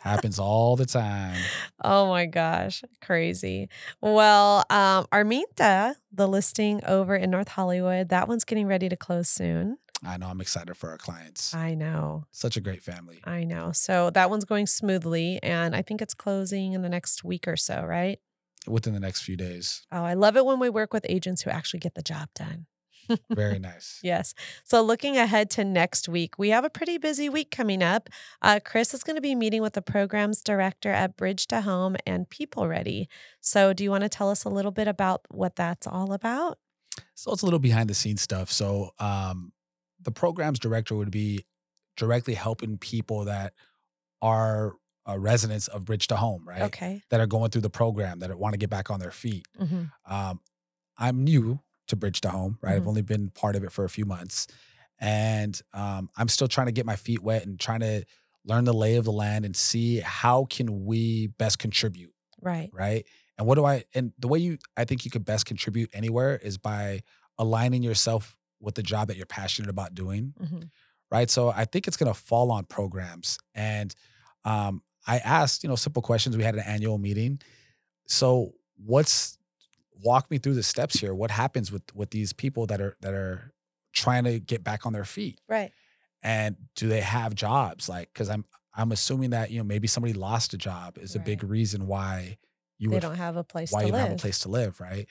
Happens 0.01 0.39
all 0.39 0.77
the 0.77 0.86
time. 0.86 1.40
Oh 1.82 2.09
my 2.09 2.27
gosh. 2.27 2.82
Crazy. 3.01 3.69
Well, 4.01 4.64
um, 4.70 5.06
Arminta, 5.12 5.94
the 6.12 6.27
listing 6.27 6.85
over 6.85 7.14
in 7.14 7.31
North 7.31 7.48
Hollywood, 7.48 8.09
that 8.09 8.28
one's 8.28 8.44
getting 8.44 8.66
ready 8.66 8.89
to 8.89 8.97
close 8.97 9.28
soon. 9.28 9.78
I 10.05 10.16
know 10.16 10.27
I'm 10.28 10.40
excited 10.40 10.77
for 10.77 10.90
our 10.90 10.98
clients. 10.98 11.55
I 11.55 11.74
know. 11.74 12.24
Such 12.32 12.56
a 12.56 12.60
great 12.60 12.82
family. 12.82 13.20
I 13.24 13.44
know. 13.44 13.70
So 13.73 14.10
that 14.10 14.31
one's 14.31 14.44
going 14.44 14.66
smoothly. 14.66 15.39
And 15.43 15.77
I 15.77 15.82
think 15.82 16.02
it's 16.02 16.14
closing 16.14 16.73
in 16.73 16.82
the 16.82 16.89
next 16.89 17.23
week 17.23 17.47
or 17.47 17.56
so, 17.56 17.82
right? 17.85 18.19
Within 18.66 18.94
the 18.94 19.01
next 19.01 19.23
few 19.23 19.36
days. 19.36 19.82
Oh, 19.93 20.02
I 20.02 20.14
love 20.14 20.36
it 20.36 20.44
when 20.44 20.59
we 20.59 20.70
work 20.70 20.93
with 20.93 21.06
agents 21.09 21.43
who 21.43 21.51
actually 21.51 21.81
get 21.81 21.94
the 21.94 22.02
job 22.02 22.28
done. 22.35 22.66
Very 23.31 23.59
nice. 23.59 24.01
Yes. 24.03 24.35
So 24.65 24.83
looking 24.83 25.17
ahead 25.17 25.51
to 25.51 25.65
next 25.65 26.09
week, 26.09 26.39
we 26.39 26.51
have 26.51 26.65
a 26.65 26.71
pretty 26.71 26.99
busy 26.99 27.29
week 27.29 27.51
coming 27.51 27.83
up. 27.83 28.09
Uh, 28.41 28.61
Chris 28.65 28.95
is 28.95 29.03
going 29.03 29.17
to 29.17 29.23
be 29.23 29.35
meeting 29.35 29.63
with 29.63 29.75
the 29.75 29.83
programs 29.83 30.43
director 30.43 30.91
at 30.91 31.17
Bridge 31.17 31.47
to 31.49 31.63
Home 31.63 31.97
and 32.07 32.29
People 32.29 32.69
Ready. 32.69 33.09
So, 33.41 33.73
do 33.73 33.85
you 33.85 33.91
want 33.91 34.03
to 34.03 34.09
tell 34.09 34.31
us 34.31 34.45
a 34.45 34.49
little 34.49 34.73
bit 34.73 34.89
about 34.89 35.23
what 35.31 35.57
that's 35.57 35.87
all 35.87 36.13
about? 36.13 36.59
So 37.15 37.33
it's 37.33 37.43
a 37.43 37.47
little 37.47 37.59
behind 37.59 37.89
the 37.89 37.95
scenes 37.95 38.23
stuff. 38.23 38.51
So 38.51 38.91
um, 38.99 39.53
the 40.01 40.11
programs 40.13 40.59
director 40.59 40.95
would 40.95 41.11
be 41.11 41.45
directly 41.97 42.35
helping 42.35 42.79
people 42.79 43.25
that 43.27 43.55
are 44.21 44.75
uh, 45.09 45.19
residents 45.19 45.69
of 45.69 45.85
Bridge 45.85 46.07
to 46.09 46.17
Home, 46.17 46.47
right? 46.47 46.63
Okay. 46.63 47.03
That 47.11 47.21
are 47.21 47.27
going 47.27 47.51
through 47.51 47.63
the 47.63 47.71
program 47.71 48.21
that 48.21 48.37
want 48.39 48.55
to 48.55 48.59
get 48.59 48.71
back 48.71 48.91
on 48.91 49.01
their 49.01 49.11
feet. 49.11 49.47
hmm 49.59 49.85
Um, 50.09 50.41
I'm 50.99 51.25
new 51.25 51.61
to 51.93 51.97
Bridge 51.97 52.20
to 52.23 52.31
Home, 52.31 52.59
right? 52.62 52.77
I've 52.77 52.82
Mhm. 52.85 52.89
only 52.89 53.02
been 53.02 53.31
part 53.31 53.56
of 53.56 53.64
it 53.64 53.73
for 53.73 53.85
a 53.85 53.90
few 53.90 54.05
months, 54.05 54.48
and 55.01 55.60
um, 55.74 56.09
I'm 56.16 56.28
still 56.28 56.48
trying 56.48 56.66
to 56.66 56.73
get 56.73 56.86
my 56.86 56.97
feet 56.97 57.23
wet 57.23 57.47
and 57.47 57.59
trying 57.60 57.81
to 57.81 58.05
learn 58.44 58.64
the 58.64 58.74
lay 58.74 58.97
of 58.97 59.05
the 59.05 59.12
land 59.12 59.44
and 59.44 59.56
see 59.56 60.01
how 60.01 60.47
can 60.47 60.85
we 60.85 61.28
best 61.28 61.59
contribute 61.59 62.12
Right. 62.40 62.70
right? 62.73 63.06
And 63.39 63.47
what 63.47 63.55
do 63.56 63.64
I 63.64 63.85
and 63.94 64.12
the 64.19 64.28
way 64.28 64.39
you 64.40 64.59
I 64.77 64.85
think 64.85 65.05
you 65.05 65.10
could 65.10 65.24
best 65.24 65.47
contribute 65.47 65.90
anywhere 65.93 66.36
is 66.36 66.59
by 66.59 67.02
aligning 67.39 67.82
yourself 67.82 68.36
with 68.60 68.74
the 68.74 68.82
job 68.82 69.09
that 69.09 69.16
you're 69.16 69.27
passionate 69.27 69.70
about 69.70 69.94
doing, 69.94 70.35
hmm 70.39 70.62
right? 71.10 71.31
So 71.31 71.51
I 71.51 71.64
think 71.66 71.86
it's 71.89 71.97
going 71.97 72.12
to 72.12 72.19
fall 72.19 72.51
on 72.51 72.64
programs. 72.64 73.39
And 73.55 73.94
um, 74.44 74.82
I 75.06 75.19
asked, 75.19 75.62
you 75.62 75.69
know, 75.69 75.77
simple 75.77 76.02
questions. 76.02 76.36
We 76.36 76.43
had 76.44 76.55
an 76.55 76.64
annual 76.66 76.98
meeting. 76.98 77.40
So 78.06 78.55
what's 78.77 79.39
walk 80.03 80.31
me 80.31 80.39
through 80.39 80.55
the 80.55 80.62
steps 80.62 80.99
here? 80.99 81.15
What 81.15 81.31
happens 81.31 81.70
with 81.73 81.83
with 81.95 82.11
these 82.11 82.33
people 82.33 82.66
that 82.66 82.81
are 82.81 82.97
that 83.01 83.15
are 83.15 83.53
trying 83.93 84.24
to 84.24 84.39
get 84.41 84.65
back 84.65 84.87
on 84.87 84.93
their 84.93 85.05
feet? 85.05 85.41
Right. 85.49 85.73
And 86.23 86.57
do 86.77 86.89
they 86.89 87.01
have 87.01 87.35
jobs? 87.35 87.89
Like, 87.89 88.12
because 88.12 88.31
I'm 88.31 88.45
I'm 88.74 88.93
assuming 88.93 89.31
that 89.31 89.51
you 89.51 89.59
know 89.59 89.65
maybe 89.65 89.87
somebody 89.89 90.15
lost 90.15 90.55
a 90.55 90.59
job 90.59 90.99
is 90.99 91.15
a 91.15 91.20
big 91.20 91.43
reason 91.45 91.87
why 91.87 92.39
you 92.79 92.91
would 92.91 93.03
don't 93.03 93.16
have 93.16 93.37
a 93.37 93.45
place 93.45 93.70
why 93.70 93.81
to 93.81 93.87
you 93.87 93.93
live. 93.93 94.01
don't 94.01 94.11
have 94.11 94.19
a 94.19 94.20
place 94.20 94.41
to 94.41 94.49
live, 94.49 94.81
right? 94.81 95.07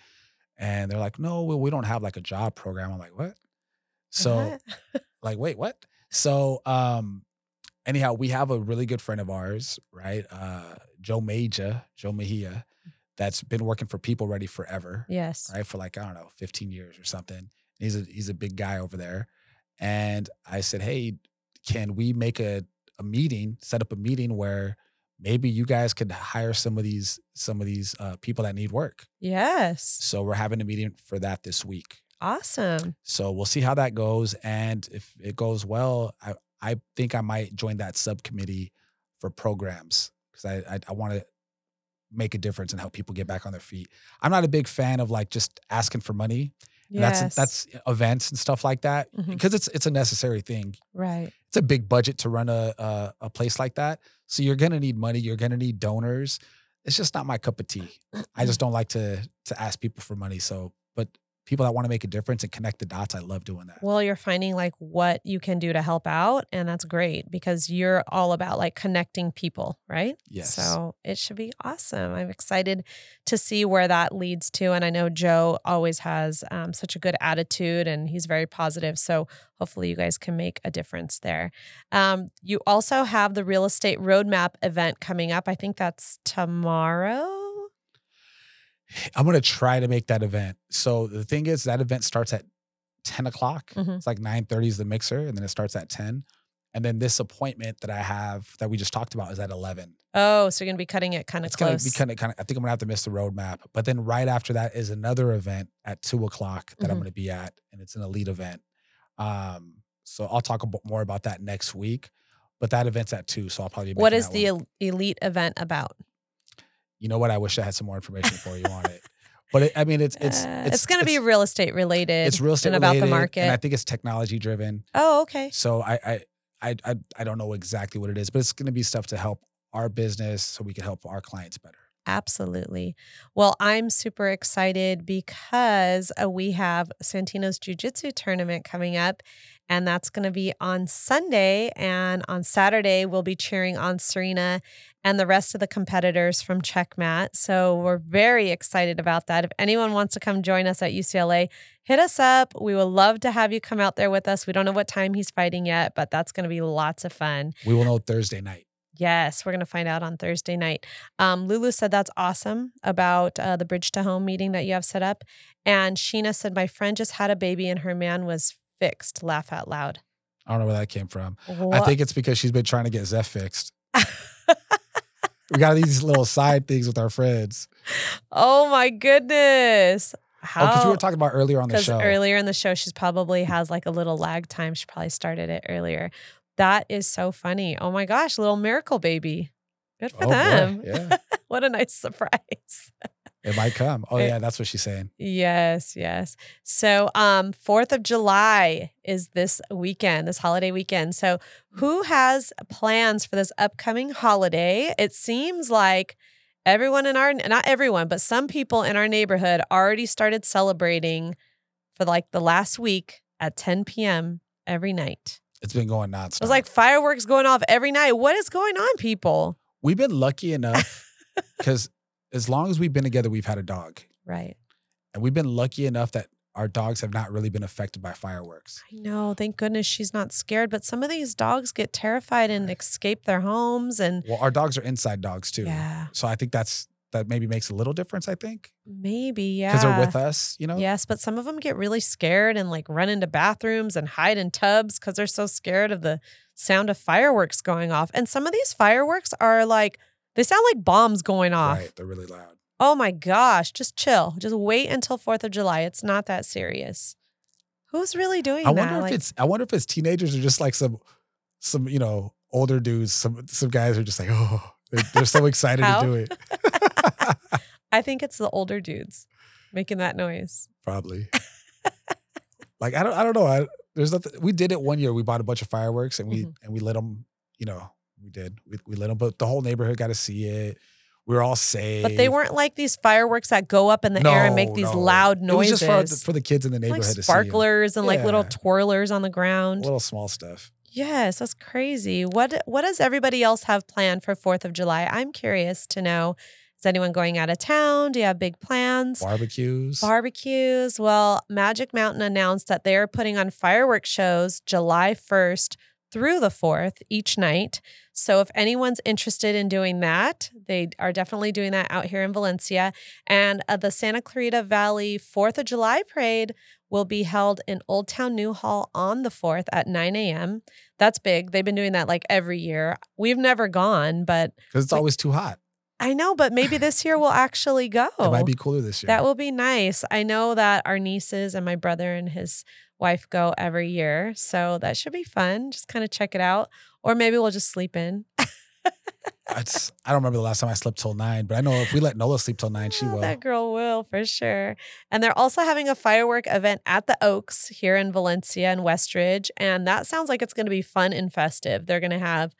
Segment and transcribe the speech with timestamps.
[0.57, 2.91] And they're like, no, well, we don't have like a job program.
[2.91, 3.33] I'm like, what?
[4.09, 4.59] So
[4.93, 5.03] What?
[5.23, 5.77] like, wait, what?
[6.09, 7.23] So um
[7.85, 10.25] anyhow, we have a really good friend of ours, right?
[10.31, 12.65] Uh Joe Major, Joe Mejia,
[13.21, 15.51] that's been working for People Ready forever, yes.
[15.53, 15.65] right?
[15.65, 17.51] For like, I don't know, 15 years or something.
[17.77, 19.27] He's a he's a big guy over there.
[19.79, 21.17] And I said, Hey,
[21.67, 22.65] can we make a,
[22.97, 24.75] a meeting, set up a meeting where
[25.19, 28.71] maybe you guys could hire some of these some of these uh, people that need
[28.71, 29.05] work.
[29.19, 29.83] Yes.
[30.01, 32.01] So we're having a meeting for that this week.
[32.19, 32.95] Awesome.
[33.03, 37.21] So we'll see how that goes, and if it goes well, I I think I
[37.21, 38.71] might join that subcommittee
[39.19, 41.25] for programs because I I, I want to
[42.13, 43.87] make a difference and help people get back on their feet.
[44.21, 46.51] I'm not a big fan of like just asking for money.
[46.93, 49.27] And That's that's events and stuff like that Mhm.
[49.27, 50.75] because it's it's a necessary thing.
[50.93, 51.31] right.
[51.47, 53.99] It's a big budget to run a, a a place like that.
[54.27, 55.19] So you're gonna need money.
[55.19, 56.39] You're gonna need donors.
[56.83, 57.87] It's just not my cup of tea.
[58.35, 60.39] I just don't like to to ask people for money.
[60.39, 61.07] So, but
[61.51, 63.79] people that want to make a difference and connect the dots, I love doing that.
[63.81, 67.69] Well, you're finding like what you can do to help out, and that's great because
[67.69, 70.15] you're all about like connecting people, right?
[70.29, 70.55] Yes.
[70.55, 72.13] So it should be awesome.
[72.13, 72.85] I'm excited
[73.25, 74.71] to see where that leads to.
[74.71, 78.97] And I know Joe always has um, such a good attitude and he's very positive.
[78.97, 79.27] So
[79.59, 81.51] hopefully you guys can make a difference there.
[81.91, 85.49] Um, you also have the real estate roadmap event coming up.
[85.49, 87.40] I think that's tomorrow.
[89.15, 90.57] I'm gonna try to make that event.
[90.69, 92.45] So the thing is, that event starts at
[93.03, 93.71] 10 o'clock.
[93.71, 93.97] Mhm.
[93.97, 96.23] It's like 9:30 is the mixer, and then it starts at 10.
[96.73, 99.95] And then this appointment that I have that we just talked about is at 11.
[100.13, 101.83] Oh, so you're going to be cutting it kind of It's gonna close.
[101.83, 102.39] be kind of kind of.
[102.39, 103.59] I think I'm gonna have to miss the roadmap.
[103.73, 107.01] But then right after that is another event at two o'clock that I'm Mhm.
[107.01, 108.61] gonna be at, and it's an elite event.
[109.17, 112.09] Um, so I'll talk about more about that next week.
[112.59, 113.93] But that event's at two, so I'll probably.
[113.93, 114.67] Be what is the one.
[114.79, 115.97] elite event about?
[117.01, 117.31] You know what?
[117.31, 119.01] I wish I had some more information for you on it.
[119.51, 122.27] But it, I mean, it's it's Uh, it's, going to be real estate related.
[122.27, 123.41] it's real estate and about the market.
[123.41, 124.85] and I think it's technology driven.
[124.95, 125.49] oh, okay.
[125.51, 126.19] So I I
[126.61, 129.07] I I, I don't know exactly what it is, but it's going to be stuff
[129.07, 131.77] to help our business so we can help our clients better.
[132.07, 132.95] Absolutely.
[133.35, 139.21] Well, I'm super excited because uh, we have Santino's Jiu Jitsu tournament coming up,
[139.69, 141.71] and that's going to be on Sunday.
[141.75, 144.61] And on Saturday, we'll be cheering on Serena
[145.03, 147.29] and the rest of the competitors from Checkmat.
[147.33, 149.45] So we're very excited about that.
[149.45, 151.49] If anyone wants to come join us at UCLA,
[151.83, 152.53] hit us up.
[152.59, 154.45] We would love to have you come out there with us.
[154.45, 157.13] We don't know what time he's fighting yet, but that's going to be lots of
[157.13, 157.53] fun.
[157.65, 158.67] We will know Thursday night.
[158.97, 160.85] Yes, we're going to find out on Thursday night.
[161.17, 164.85] Um, Lulu said that's awesome about uh, the Bridge to Home meeting that you have
[164.85, 165.23] set up.
[165.65, 169.23] And Sheena said, My friend just had a baby and her man was fixed.
[169.23, 169.99] Laugh out loud.
[170.45, 171.37] I don't know where that came from.
[171.47, 173.73] I think it's because she's been trying to get Zeph fixed.
[175.51, 177.67] We got these little side things with our friends.
[178.31, 180.15] oh my goodness.
[180.43, 181.99] Oh, because we were talking about earlier on the show.
[182.01, 184.73] earlier in the show, she's probably has like a little lag time.
[184.73, 186.09] She probably started it earlier.
[186.57, 187.77] That is so funny.
[187.77, 189.51] Oh my gosh, little miracle baby.
[189.99, 190.31] Good for Oh, boy.
[190.33, 190.81] them.
[190.83, 191.17] Yeah,
[191.47, 192.91] what a nice surprise.
[193.43, 194.05] it might come.
[194.11, 195.09] Oh It- yeah, that's what she's saying.
[195.17, 196.35] Yes, yes.
[196.63, 201.15] So, um 4th of July is this weekend, this holiday weekend.
[201.15, 201.39] So,
[201.71, 204.93] who has plans for this upcoming holiday?
[204.99, 206.17] It seems like
[206.65, 211.35] everyone in our not everyone, but some people in our neighborhood already started celebrating
[211.95, 214.39] for like the last week at 10 p.m.
[214.67, 215.39] every night.
[215.63, 216.37] It's been going nonstop.
[216.37, 218.13] It was like fireworks going off every night.
[218.13, 219.57] What is going on, people?
[219.83, 221.07] we've been lucky enough
[221.57, 221.89] because
[222.33, 224.55] as long as we've been together, we've had a dog, Right.
[225.13, 228.83] and we've been lucky enough that our dogs have not really been affected by fireworks.
[228.91, 229.33] I know.
[229.33, 230.69] Thank goodness she's not scared.
[230.69, 234.01] But some of these dogs get terrified and escape their homes.
[234.01, 235.63] And Well, our dogs are inside dogs too.
[235.63, 238.27] yeah, So I think that's that maybe makes a little difference.
[238.27, 239.43] I think maybe.
[239.43, 239.69] Yeah.
[239.71, 240.57] because they're with us.
[240.59, 240.77] You know.
[240.77, 241.05] Yes.
[241.05, 244.51] But some of them get really scared and like run into bathrooms and hide in
[244.51, 246.19] tubs because they're so scared of the
[246.53, 248.11] sound of fireworks going off.
[248.13, 249.99] And some of these fireworks are like,
[250.35, 251.77] they sound like bombs going off.
[251.77, 251.95] Right.
[251.95, 252.55] They're really loud.
[252.79, 253.71] Oh my gosh.
[253.71, 254.35] Just chill.
[254.39, 255.81] Just wait until 4th of July.
[255.81, 257.15] It's not that serious.
[257.91, 258.69] Who's really doing that?
[258.69, 258.79] I that?
[258.81, 260.97] wonder if Like- it's I wonder if it's teenagers or just like some
[261.59, 263.13] some you know older dudes.
[263.13, 266.37] Some some guys are just like oh they're, they're so excited to do it.
[267.91, 269.27] I think it's the older dudes
[269.73, 270.69] making that noise.
[270.85, 271.27] Probably.
[272.79, 273.45] like I don't I don't know.
[273.45, 274.33] I, there's nothing.
[274.41, 275.13] We did it one year.
[275.13, 276.53] We bought a bunch of fireworks and we Mhm.
[276.63, 277.25] and we lit them.
[277.57, 277.91] You know
[278.23, 278.59] we did.
[278.67, 280.77] We we lit them, but the whole neighborhood got to see it.
[281.27, 282.03] We were all safe.
[282.03, 284.91] But they weren't like these fireworks that go up in the air and make these
[284.91, 284.99] no.
[284.99, 285.79] loud It was noises.
[285.79, 287.23] just for the, for the kids in the like neighborhood to see 'em.
[287.23, 289.83] sparklers and like little twirlers on the ground.
[289.83, 290.71] Little small stuff.
[290.91, 292.25] yes, that's crazy.
[292.25, 295.07] What what does everybody else have planned for 4th of July?
[295.11, 296.35] I'm curious to know.
[296.79, 298.11] Is anyone going out of town?
[298.11, 299.21] Do you have big plans?
[299.21, 300.01] Barbecues.
[300.01, 300.99] Barbecues.
[300.99, 305.75] Well, Magic Mountain announced that they are putting on fireworks shows July 1st
[306.11, 307.81] through the 4th each night.
[308.13, 312.33] So if anyone's interested in doing that, they are definitely doing that out here in
[312.33, 312.91] Valencia.
[313.25, 316.53] And uh, the Santa Clarita Valley 4th of July parade
[316.89, 320.61] will be held in Old Town Newhall on the 4th at 9 a.m.
[320.99, 321.51] That's big.
[321.51, 322.97] They've been doing that like every year.
[323.17, 325.59] We've never gone, but because it's we- always too hot.
[326.01, 328.09] I know, but maybe this year we'll actually go.
[328.19, 329.07] It might be cooler this year.
[329.07, 330.03] That will be nice.
[330.09, 332.65] I know that our nieces and my brother and his
[333.01, 334.33] wife go every year.
[334.35, 335.71] So that should be fun.
[335.71, 336.69] Just kind of check it out.
[337.03, 338.25] Or maybe we'll just sleep in.
[339.53, 341.93] It's, I don't remember the last time I slept till nine, but I know if
[341.93, 343.21] we let Nola sleep till nine, she Oh, will.
[343.21, 344.77] That girl will for sure.
[345.11, 349.49] And they're also having a firework event at the Oaks here in Valencia and Westridge.
[349.57, 351.85] And that sounds like it's going to be fun and festive.
[351.85, 352.55] They're going to have,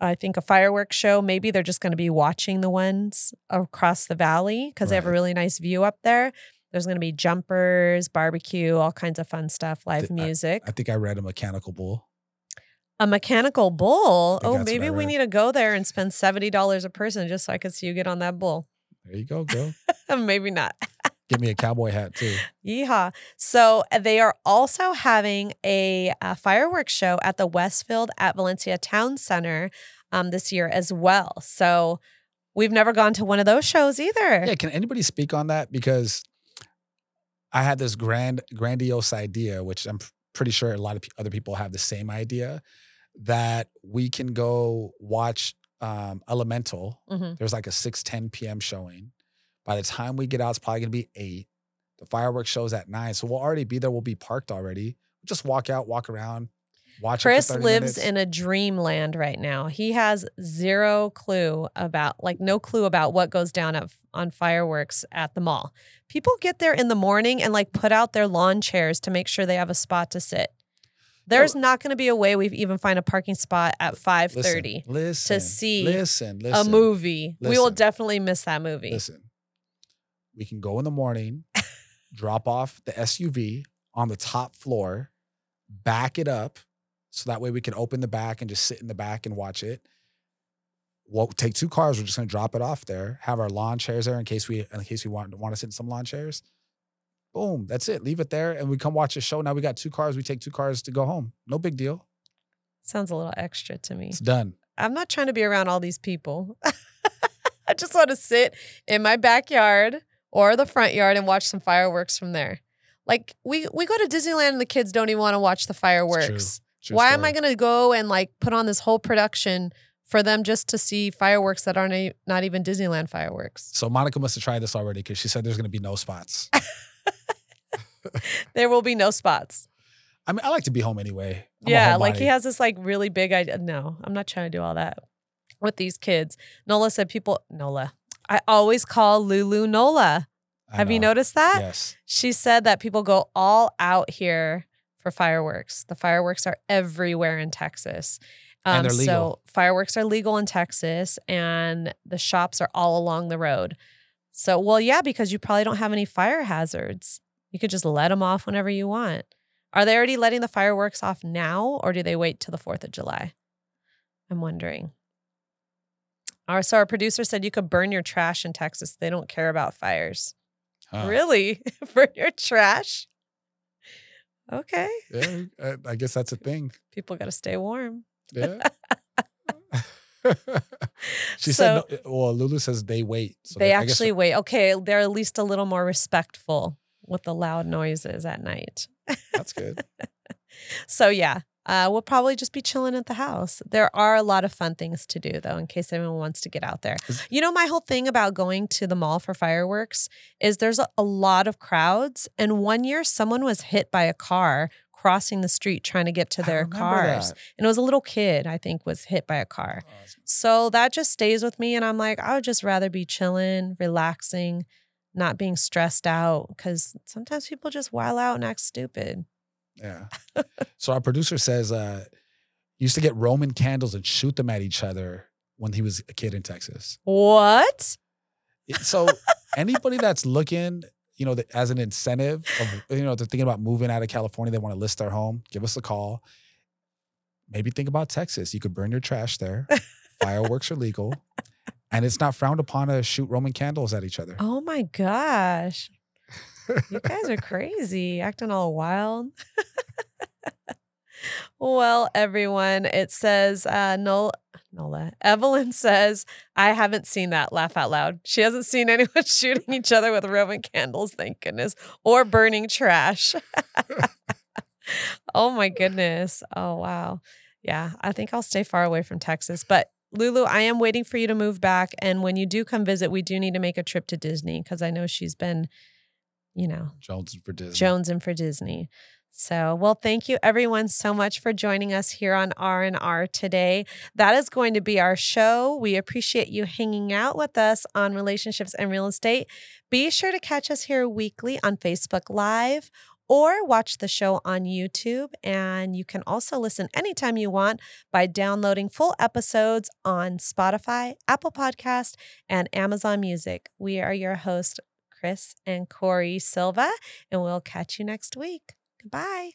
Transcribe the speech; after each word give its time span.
I 0.00 0.14
think, 0.14 0.38
a 0.38 0.40
fireworks 0.40 0.96
show. 0.96 1.20
Maybe 1.20 1.50
they're 1.50 1.62
just 1.62 1.82
going 1.82 1.92
to 1.92 1.96
be 1.96 2.10
watching 2.10 2.62
the 2.62 2.70
ones 2.70 3.34
across 3.50 4.06
the 4.06 4.14
valley 4.14 4.70
because 4.74 4.88
they 4.88 4.96
have 4.96 5.06
a 5.06 5.12
really 5.12 5.34
nice 5.34 5.58
view 5.58 5.84
up 5.84 5.98
there. 6.04 6.32
There's 6.72 6.86
going 6.86 6.96
to 6.96 7.00
be 7.00 7.12
jumpers, 7.12 8.08
barbecue, 8.08 8.76
all 8.76 8.92
kinds 8.92 9.18
of 9.18 9.28
fun 9.28 9.48
stuff, 9.48 9.86
live 9.86 10.08
Th- 10.08 10.10
music. 10.10 10.62
I 10.66 10.70
think 10.70 10.88
I 10.88 10.94
read 10.94 11.18
a 11.18 11.22
mechanical 11.22 11.72
bull. 11.72 12.08
a 12.98 13.06
mechanical 13.06 13.70
bull. 13.70 14.40
Oh, 14.44 14.62
maybe 14.62 14.90
we 14.90 15.06
need 15.06 15.18
to 15.18 15.26
go 15.26 15.52
there 15.52 15.74
and 15.74 15.86
spend 15.86 16.12
$70 16.12 16.84
a 16.84 16.90
person 16.90 17.28
just 17.28 17.46
so 17.46 17.52
I 17.52 17.58
could 17.58 17.74
see 17.74 17.86
you 17.86 17.94
get 17.94 18.06
on 18.06 18.18
that 18.20 18.38
bull. 18.38 18.68
There 19.04 19.16
you 19.16 19.24
go, 19.24 19.44
girl. 19.44 19.74
maybe 20.18 20.50
not. 20.50 20.74
Give 21.28 21.40
me 21.40 21.50
a 21.50 21.54
cowboy 21.54 21.92
hat 21.92 22.14
too. 22.14 22.36
Yeehaw. 22.66 23.14
So 23.36 23.84
uh, 23.92 24.00
they 24.00 24.18
are 24.18 24.34
also 24.44 24.92
having 24.92 25.52
a, 25.64 26.12
uh 26.20 26.34
fireworks 26.34 26.92
show 26.92 27.18
at 27.22 27.36
the 27.36 27.46
Westfield 27.46 28.10
at 28.18 28.34
Valencia 28.34 28.76
Town 28.78 29.16
Center 29.16 29.70
um, 30.12 30.30
this 30.30 30.50
year 30.52 30.66
as 30.66 30.92
well. 30.92 31.34
So 31.40 32.00
we've 32.54 32.72
never 32.72 32.92
gone 32.92 33.12
to 33.14 33.24
one 33.24 33.38
of 33.38 33.46
those 33.46 33.64
shows 33.64 34.00
either. 34.00 34.44
Yeah, 34.44 34.56
can 34.56 34.70
anybody 34.70 35.02
speak 35.02 35.32
on 35.32 35.46
that? 35.46 35.70
Because 35.70 36.24
I 37.52 37.62
had 37.62 37.78
this 37.78 37.96
grand, 37.96 38.42
grandiose 38.54 39.12
idea, 39.12 39.62
which 39.64 39.86
I'm 39.86 39.98
pretty 40.34 40.50
sure 40.52 40.72
a 40.72 40.78
lot 40.78 40.96
of 40.96 41.02
other 41.18 41.30
people 41.30 41.56
have 41.56 41.72
the 41.72 41.78
same 41.78 42.10
idea, 42.10 42.62
that 43.22 43.68
we 43.82 44.08
can 44.08 44.28
go 44.28 44.92
watch 45.00 45.54
um, 45.80 46.22
Elemental. 46.28 47.00
Mhm. 47.10 47.38
There's 47.38 47.52
like 47.52 47.66
a 47.66 47.72
6 47.72 48.02
10 48.02 48.28
p.m. 48.30 48.60
showing. 48.60 49.12
By 49.64 49.76
the 49.76 49.82
time 49.82 50.16
we 50.16 50.26
get 50.26 50.40
out, 50.40 50.50
it's 50.50 50.58
probably 50.58 50.80
gonna 50.80 50.90
be 50.90 51.08
eight. 51.16 51.48
The 51.98 52.06
fireworks 52.06 52.50
shows 52.50 52.72
at 52.72 52.88
nine, 52.88 53.14
so 53.14 53.26
we'll 53.26 53.40
already 53.40 53.64
be 53.64 53.78
there. 53.78 53.90
We'll 53.90 54.00
be 54.00 54.14
parked 54.14 54.50
already. 54.52 54.96
Just 55.24 55.44
walk 55.44 55.68
out, 55.70 55.86
walk 55.88 56.08
around, 56.08 56.48
watch. 57.02 57.22
Chris 57.22 57.50
lives 57.50 57.64
minutes. 57.64 57.98
in 57.98 58.16
a 58.16 58.24
dreamland 58.26 59.16
right 59.16 59.38
now. 59.38 59.66
He 59.66 59.92
has 59.92 60.24
zero 60.42 61.10
clue 61.10 61.68
about, 61.76 62.22
like, 62.22 62.40
no 62.40 62.58
clue 62.58 62.84
about 62.84 63.12
what 63.12 63.28
goes 63.30 63.52
down 63.52 63.74
at, 63.76 63.90
on 64.12 64.30
fireworks 64.30 65.04
at 65.12 65.34
the 65.34 65.40
mall. 65.40 65.72
People 66.08 66.32
get 66.40 66.58
there 66.58 66.72
in 66.72 66.88
the 66.88 66.94
morning 66.94 67.42
and 67.42 67.52
like 67.52 67.72
put 67.72 67.92
out 67.92 68.12
their 68.12 68.26
lawn 68.26 68.60
chairs 68.60 69.00
to 69.00 69.10
make 69.10 69.28
sure 69.28 69.46
they 69.46 69.56
have 69.56 69.70
a 69.70 69.74
spot 69.74 70.10
to 70.12 70.20
sit. 70.20 70.50
There's 71.26 71.54
not 71.54 71.80
going 71.80 71.90
to 71.90 71.96
be 71.96 72.08
a 72.08 72.16
way 72.16 72.34
we 72.34 72.48
even 72.48 72.76
find 72.76 72.98
a 72.98 73.02
parking 73.02 73.36
spot 73.36 73.74
at 73.78 73.96
five 73.96 74.34
Listen, 74.34 74.52
thirty 74.52 74.84
Listen, 74.86 75.40
see 75.40 75.84
listen, 75.84 76.40
a 76.44 76.48
listen, 76.50 76.70
movie. 76.72 77.36
We 77.40 77.58
will 77.58 77.70
definitely 77.70 78.18
miss 78.18 78.42
that 78.44 78.62
movie. 78.62 78.90
Listen, 78.90 79.22
we 80.36 80.44
can 80.44 80.60
go 80.60 80.78
in 80.78 80.84
the 80.84 80.90
morning, 80.90 81.44
drop 82.12 82.48
off 82.48 82.80
the 82.84 82.92
SUV 82.92 83.64
on 83.94 84.08
the 84.08 84.16
top 84.16 84.56
floor, 84.56 85.10
back 85.68 86.18
it 86.18 86.26
up, 86.26 86.58
so 87.10 87.30
that 87.30 87.40
way 87.40 87.50
we 87.50 87.60
can 87.60 87.74
open 87.74 88.00
the 88.00 88.08
back 88.08 88.40
and 88.40 88.48
just 88.48 88.64
sit 88.64 88.80
in 88.80 88.88
the 88.88 88.94
back 88.94 89.24
and 89.24 89.36
watch 89.36 89.62
it. 89.62 89.86
We'll 91.10 91.26
take 91.26 91.54
two 91.54 91.68
cars. 91.68 91.98
We're 91.98 92.04
just 92.04 92.16
gonna 92.16 92.28
drop 92.28 92.54
it 92.54 92.62
off 92.62 92.84
there. 92.84 93.18
Have 93.22 93.40
our 93.40 93.48
lawn 93.48 93.78
chairs 93.78 94.06
there 94.06 94.18
in 94.18 94.24
case 94.24 94.48
we 94.48 94.60
in 94.60 94.84
case 94.84 95.04
we 95.04 95.10
want 95.10 95.36
want 95.36 95.52
to 95.52 95.58
sit 95.58 95.66
in 95.66 95.72
some 95.72 95.88
lawn 95.88 96.04
chairs. 96.04 96.42
Boom, 97.34 97.66
that's 97.66 97.88
it. 97.88 98.02
Leave 98.02 98.20
it 98.20 98.30
there, 98.30 98.52
and 98.52 98.68
we 98.68 98.76
come 98.76 98.94
watch 98.94 99.16
a 99.16 99.20
show. 99.20 99.40
Now 99.40 99.52
we 99.52 99.60
got 99.60 99.76
two 99.76 99.90
cars. 99.90 100.16
We 100.16 100.22
take 100.22 100.40
two 100.40 100.50
cars 100.50 100.82
to 100.82 100.90
go 100.90 101.04
home. 101.04 101.32
No 101.46 101.58
big 101.58 101.76
deal. 101.76 102.06
Sounds 102.82 103.10
a 103.10 103.16
little 103.16 103.34
extra 103.36 103.78
to 103.78 103.94
me. 103.94 104.08
It's 104.08 104.20
done. 104.20 104.54
I'm 104.78 104.94
not 104.94 105.08
trying 105.08 105.26
to 105.26 105.32
be 105.32 105.42
around 105.42 105.68
all 105.68 105.80
these 105.80 105.98
people. 105.98 106.56
I 107.68 107.74
just 107.74 107.94
want 107.94 108.10
to 108.10 108.16
sit 108.16 108.54
in 108.88 109.02
my 109.02 109.16
backyard 109.16 110.00
or 110.32 110.56
the 110.56 110.66
front 110.66 110.94
yard 110.94 111.16
and 111.16 111.26
watch 111.26 111.46
some 111.46 111.60
fireworks 111.60 112.18
from 112.18 112.32
there. 112.32 112.60
Like 113.06 113.34
we 113.44 113.66
we 113.72 113.86
go 113.86 113.96
to 113.98 114.08
Disneyland 114.08 114.50
and 114.50 114.60
the 114.60 114.66
kids 114.66 114.92
don't 114.92 115.08
even 115.08 115.20
want 115.20 115.34
to 115.34 115.40
watch 115.40 115.66
the 115.66 115.74
fireworks. 115.74 116.60
True 116.82 116.96
Why 116.96 117.12
am 117.12 117.24
I 117.24 117.32
going 117.32 117.44
to 117.44 117.56
go 117.56 117.92
and 117.92 118.08
like 118.08 118.30
put 118.40 118.52
on 118.52 118.66
this 118.66 118.80
whole 118.80 118.98
production 118.98 119.72
for 120.10 120.22
them 120.22 120.42
just 120.44 120.68
to 120.68 120.78
see 120.78 121.10
fireworks 121.10 121.64
that 121.64 121.76
aren't 121.76 121.94
e- 121.94 122.12
not 122.26 122.44
even 122.44 122.62
Disneyland 122.62 123.08
fireworks? 123.08 123.70
So 123.72 123.88
Monica 123.88 124.18
must 124.18 124.34
have 124.34 124.44
tried 124.44 124.60
this 124.60 124.74
already 124.74 125.00
because 125.00 125.18
she 125.18 125.28
said 125.28 125.44
there's 125.44 125.56
gonna 125.56 125.68
be 125.68 125.78
no 125.78 125.94
spots. 125.94 126.50
There 128.54 128.68
will 128.68 128.82
be 128.82 128.94
no 128.94 129.10
spots. 129.10 129.68
I 130.26 130.32
mean, 130.32 130.40
I 130.44 130.50
like 130.50 130.64
to 130.64 130.70
be 130.70 130.80
home 130.80 130.98
anyway. 130.98 131.46
I'm 131.64 131.72
yeah, 131.72 131.96
like 131.96 132.16
he 132.16 132.26
has 132.26 132.44
this 132.44 132.60
like 132.60 132.76
really 132.78 133.08
big 133.08 133.32
idea. 133.32 133.58
No, 133.58 133.96
I'm 134.04 134.12
not 134.12 134.26
trying 134.26 134.50
to 134.50 134.56
do 134.56 134.62
all 134.62 134.74
that 134.74 134.98
with 135.60 135.76
these 135.76 135.98
kids. 135.98 136.36
Nola 136.66 136.90
said 136.90 137.08
people 137.08 137.40
Nola. 137.50 137.92
I 138.28 138.40
always 138.46 138.84
call 138.84 139.24
Lulu 139.24 139.66
Nola. 139.66 140.28
I 140.72 140.76
Have 140.76 140.90
you 140.90 141.00
noticed 141.00 141.34
that? 141.34 141.58
Yes. 141.60 141.96
She 142.06 142.30
said 142.32 142.62
that 142.64 142.78
people 142.78 143.02
go 143.02 143.28
all 143.34 143.74
out 143.80 144.08
here 144.08 144.66
for 144.98 145.10
fireworks. 145.10 145.84
The 145.84 145.96
fireworks 145.96 146.46
are 146.46 146.56
everywhere 146.68 147.38
in 147.38 147.50
Texas. 147.50 148.20
Um, 148.64 148.76
And 148.76 148.84
they're 148.84 148.92
legal. 148.92 149.40
So 149.44 149.52
fireworks 149.52 149.96
are 149.96 150.04
legal 150.04 150.36
in 150.36 150.46
Texas, 150.46 151.18
and 151.28 151.94
the 152.04 152.18
shops 152.18 152.60
are 152.60 152.68
all 152.74 152.98
along 152.98 153.28
the 153.28 153.38
road. 153.38 153.76
So, 154.32 154.58
well, 154.58 154.80
yeah, 154.80 155.02
because 155.02 155.32
you 155.32 155.38
probably 155.38 155.64
don't 155.64 155.76
have 155.78 155.92
any 155.92 156.04
fire 156.04 156.42
hazards. 156.44 157.20
You 157.50 157.58
could 157.58 157.70
just 157.70 157.84
let 157.84 158.08
them 158.08 158.22
off 158.22 158.46
whenever 158.46 158.70
you 158.70 158.86
want. 158.86 159.24
Are 159.72 159.84
they 159.84 159.96
already 159.96 160.16
letting 160.16 160.40
the 160.40 160.48
fireworks 160.48 161.02
off 161.02 161.24
now, 161.24 161.80
or 161.82 161.92
do 161.92 162.02
they 162.02 162.16
wait 162.16 162.38
till 162.40 162.52
the 162.52 162.58
Fourth 162.58 162.84
of 162.84 162.90
July? 162.90 163.34
I'm 164.30 164.40
wondering. 164.40 164.92
Our 166.48 166.62
so 166.62 166.76
our 166.78 166.86
producer 166.86 167.22
said 167.24 167.44
you 167.44 167.50
could 167.50 167.70
burn 167.70 167.92
your 167.92 168.02
trash 168.02 168.44
in 168.44 168.52
Texas. 168.52 168.96
They 168.98 169.10
don't 169.10 169.28
care 169.28 169.48
about 169.48 169.74
fires. 169.74 170.34
Huh. 170.90 171.06
Really? 171.08 171.62
For 171.86 172.08
your 172.16 172.30
trash? 172.32 173.06
Okay. 174.52 174.88
Yeah, 175.12 175.42
I- 175.62 175.76
I 175.90 175.96
guess 175.96 176.14
that's 176.14 176.32
a 176.32 176.36
thing. 176.36 176.72
People 176.92 177.16
got 177.16 177.26
to 177.26 177.32
stay 177.32 177.56
warm. 177.56 178.04
Yeah. 178.32 178.58
she 181.38 181.52
So- 181.52 181.84
said, 181.88 182.00
no, 182.04 182.10
well, 182.12 182.34
Lulu 182.34 182.58
says 182.58 182.84
they 182.84 183.02
wait. 183.02 183.36
So 183.44 183.58
they 183.58 183.68
guess- 183.68 183.90
actually 183.90 184.12
wait. 184.12 184.34
Okay. 184.34 184.74
They're 184.80 185.00
at 185.00 185.10
least 185.10 185.38
a 185.38 185.42
little 185.44 185.66
more 185.66 185.84
respectful 185.84 186.76
with 187.06 187.22
the 187.24 187.34
loud 187.34 187.66
noises 187.66 188.24
at 188.26 188.42
night. 188.42 188.86
that's 189.32 189.52
good. 189.52 189.82
So, 190.86 191.08
yeah, 191.08 191.40
uh, 191.64 191.88
we'll 191.90 192.02
probably 192.02 192.36
just 192.36 192.52
be 192.52 192.60
chilling 192.60 192.94
at 192.94 193.06
the 193.06 193.14
house. 193.14 193.62
There 193.68 193.94
are 193.96 194.14
a 194.14 194.22
lot 194.22 194.44
of 194.44 194.52
fun 194.52 194.74
things 194.74 195.06
to 195.06 195.18
do, 195.18 195.40
though, 195.40 195.56
in 195.56 195.66
case 195.68 195.90
anyone 195.92 196.16
wants 196.16 196.40
to 196.42 196.48
get 196.50 196.62
out 196.62 196.82
there. 196.82 196.96
You 197.30 197.40
know, 197.40 197.50
my 197.50 197.64
whole 197.66 197.80
thing 197.80 198.06
about 198.06 198.34
going 198.34 198.68
to 198.68 198.86
the 198.86 198.94
mall 198.94 199.20
for 199.20 199.32
fireworks 199.32 200.08
is 200.38 200.58
there's 200.58 200.78
a, 200.78 200.86
a 200.98 201.02
lot 201.02 201.46
of 201.46 201.58
crowds. 201.58 202.28
And 202.36 202.58
one 202.58 202.84
year, 202.84 203.04
someone 203.04 203.42
was 203.42 203.62
hit 203.62 203.90
by 203.90 204.02
a 204.02 204.12
car 204.12 204.68
crossing 205.00 205.40
the 205.40 205.48
street 205.48 205.82
trying 205.82 206.04
to 206.04 206.12
get 206.12 206.28
to 206.28 206.42
their 206.42 206.66
cars. 206.66 207.30
that. 207.30 207.38
And 207.56 207.64
it 207.64 207.68
was 207.68 207.78
a 207.78 207.82
little 207.82 208.02
kid, 208.02 208.46
I 208.46 208.58
think, 208.58 208.84
was 208.84 209.04
hit 209.04 209.26
by 209.26 209.36
a 209.36 209.46
car. 209.46 209.82
So 210.24 210.68
that 210.70 210.92
just 210.92 211.10
stays 211.10 211.42
with 211.42 211.58
me. 211.58 211.74
And 211.74 211.86
I'm 211.86 211.96
like, 211.96 212.20
I 212.20 212.34
would 212.34 212.44
just 212.44 212.62
rather 212.62 212.90
be 212.90 213.06
chilling, 213.06 213.76
relaxing, 213.80 214.66
not 215.14 215.38
being 215.38 215.56
stressed 215.56 216.06
out. 216.06 216.54
Cause 216.58 216.94
sometimes 217.06 217.48
people 217.48 217.70
just 217.70 217.94
while 217.94 218.18
out 218.18 218.34
and 218.34 218.44
act 218.44 218.60
stupid. 218.60 219.24
Yeah. 219.74 220.08
so 220.76 220.92
our 220.92 221.00
producer 221.00 221.38
says 221.38 221.72
uh 221.72 222.04
used 222.78 222.94
to 222.94 223.00
get 223.00 223.16
Roman 223.16 223.52
candles 223.52 223.94
and 223.94 224.06
shoot 224.06 224.36
them 224.36 224.50
at 224.50 224.60
each 224.60 224.82
other 224.84 225.28
when 225.56 225.72
he 225.72 225.80
was 225.80 226.02
a 226.10 226.12
kid 226.12 226.34
in 226.34 226.42
Texas. 226.42 226.98
What? 227.04 227.96
So 228.82 229.08
anybody 229.56 229.96
that's 229.96 230.26
looking, 230.26 230.82
you 231.20 231.26
know, 231.26 231.34
that- 231.34 231.54
as 231.54 231.70
an 231.70 231.78
incentive 231.78 232.44
of 232.60 232.96
you 232.98 233.04
know, 233.04 233.14
they're 233.14 233.26
thinking 233.26 233.42
about 233.42 233.60
moving 233.60 233.90
out 233.90 234.02
of 234.02 234.08
California, 234.08 234.50
they 234.50 234.58
want 234.58 234.74
to 234.74 234.78
list 234.80 234.98
their 234.98 235.10
home, 235.10 235.42
give 235.50 235.62
us 235.62 235.76
a 235.76 235.82
call. 235.82 236.24
Maybe 237.50 237.70
think 237.70 237.88
about 237.88 238.08
Texas. 238.08 238.54
You 238.54 238.60
could 238.60 238.72
burn 238.72 238.90
your 238.90 239.00
trash 239.00 239.36
there. 239.36 239.68
Fireworks 240.22 240.70
are 240.70 240.76
legal. 240.76 241.12
And 241.92 242.04
it's 242.06 242.20
not 242.20 242.34
frowned 242.34 242.58
upon 242.60 242.88
to 242.88 243.02
shoot 243.02 243.26
Roman 243.26 243.52
candles 243.52 243.92
at 243.92 244.02
each 244.02 244.18
other. 244.18 244.36
Oh 244.38 244.60
my 244.62 244.82
gosh. 244.82 245.90
You 246.88 247.00
guys 247.00 247.28
are 247.28 247.36
crazy, 247.36 248.20
acting 248.20 248.50
all 248.52 248.72
wild. 248.74 249.26
well, 251.58 252.08
everyone, 252.14 252.86
it 252.86 253.12
says 253.12 253.66
uh 253.66 253.96
Nola, 253.96 254.32
Nola. 254.72 255.12
Evelyn 255.20 255.72
says, 255.72 256.26
I 256.56 256.72
haven't 256.72 257.06
seen 257.06 257.30
that. 257.30 257.52
Laugh 257.52 257.76
out 257.76 257.90
loud. 257.90 258.20
She 258.24 258.40
hasn't 258.40 258.66
seen 258.66 258.88
anyone 258.90 259.24
shooting 259.24 259.74
each 259.74 259.92
other 259.92 260.12
with 260.12 260.24
Roman 260.24 260.62
candles, 260.62 261.14
thank 261.14 261.40
goodness, 261.40 261.74
or 262.04 262.24
burning 262.24 262.68
trash. 262.68 263.34
oh 265.34 265.50
my 265.50 265.68
goodness. 265.68 266.42
Oh 266.54 266.76
wow. 266.76 267.20
Yeah, 267.62 267.92
I 268.00 268.12
think 268.12 268.32
I'll 268.32 268.42
stay 268.42 268.62
far 268.62 268.84
away 268.84 269.02
from 269.02 269.18
Texas. 269.18 269.64
But 269.64 269.90
Lulu, 270.12 270.44
I 270.44 270.60
am 270.60 270.78
waiting 270.78 271.04
for 271.04 271.18
you 271.18 271.26
to 271.26 271.34
move 271.34 271.60
back. 271.60 271.94
And 272.00 272.22
when 272.22 272.36
you 272.36 272.46
do 272.46 272.64
come 272.64 272.84
visit, 272.84 273.10
we 273.10 273.22
do 273.22 273.38
need 273.38 273.54
to 273.54 273.60
make 273.60 273.78
a 273.78 273.82
trip 273.82 274.06
to 274.08 274.16
Disney 274.16 274.62
because 274.62 274.82
I 274.82 274.90
know 274.90 275.06
she's 275.06 275.34
been, 275.34 275.68
you 276.54 276.66
know, 276.66 276.90
Jones 277.00 277.36
for 277.44 277.52
Disney. 277.52 277.86
jonesing 277.86 278.22
for 278.22 278.32
Disney. 278.32 278.88
So, 279.32 279.74
well, 279.74 279.94
thank 279.94 280.28
you 280.28 280.38
everyone 280.42 280.88
so 280.88 281.14
much 281.14 281.40
for 281.40 281.52
joining 281.52 281.92
us 281.92 282.10
here 282.10 282.34
on 282.34 282.52
R&R 282.56 283.26
today. 283.26 283.86
That 284.14 284.34
is 284.34 284.48
going 284.48 284.74
to 284.74 284.80
be 284.80 285.00
our 285.00 285.16
show. 285.16 285.76
We 285.76 285.96
appreciate 285.96 286.48
you 286.48 286.64
hanging 286.64 287.12
out 287.12 287.36
with 287.38 287.56
us 287.56 287.86
on 287.94 288.14
relationships 288.14 288.74
and 288.74 288.90
real 288.90 289.06
estate. 289.06 289.46
Be 289.88 290.10
sure 290.10 290.32
to 290.32 290.40
catch 290.40 290.70
us 290.70 290.82
here 290.84 291.08
weekly 291.08 291.58
on 291.62 291.76
Facebook 291.76 292.28
Live 292.28 292.90
or 293.28 293.64
watch 293.64 293.98
the 293.98 294.08
show 294.08 294.40
on 294.44 294.64
YouTube. 294.64 295.28
And 295.44 295.94
you 295.94 296.04
can 296.04 296.24
also 296.26 296.58
listen 296.58 296.88
anytime 296.92 297.36
you 297.36 297.48
want 297.48 297.80
by 298.12 298.26
downloading 298.26 298.88
full 298.88 299.14
episodes 299.20 299.88
on 300.04 300.38
Spotify, 300.38 301.14
Apple 301.28 301.52
Podcast, 301.52 302.16
and 302.48 302.68
Amazon 302.72 303.20
Music. 303.20 303.70
We 303.78 304.00
are 304.00 304.12
your 304.12 304.34
hosts, 304.34 304.80
Chris 305.08 305.54
and 305.64 305.88
Corey 305.88 306.40
Silva, 306.40 306.90
and 307.30 307.40
we'll 307.40 307.60
catch 307.60 308.00
you 308.00 308.04
next 308.04 308.36
week. 308.36 308.74
Goodbye. 309.02 309.52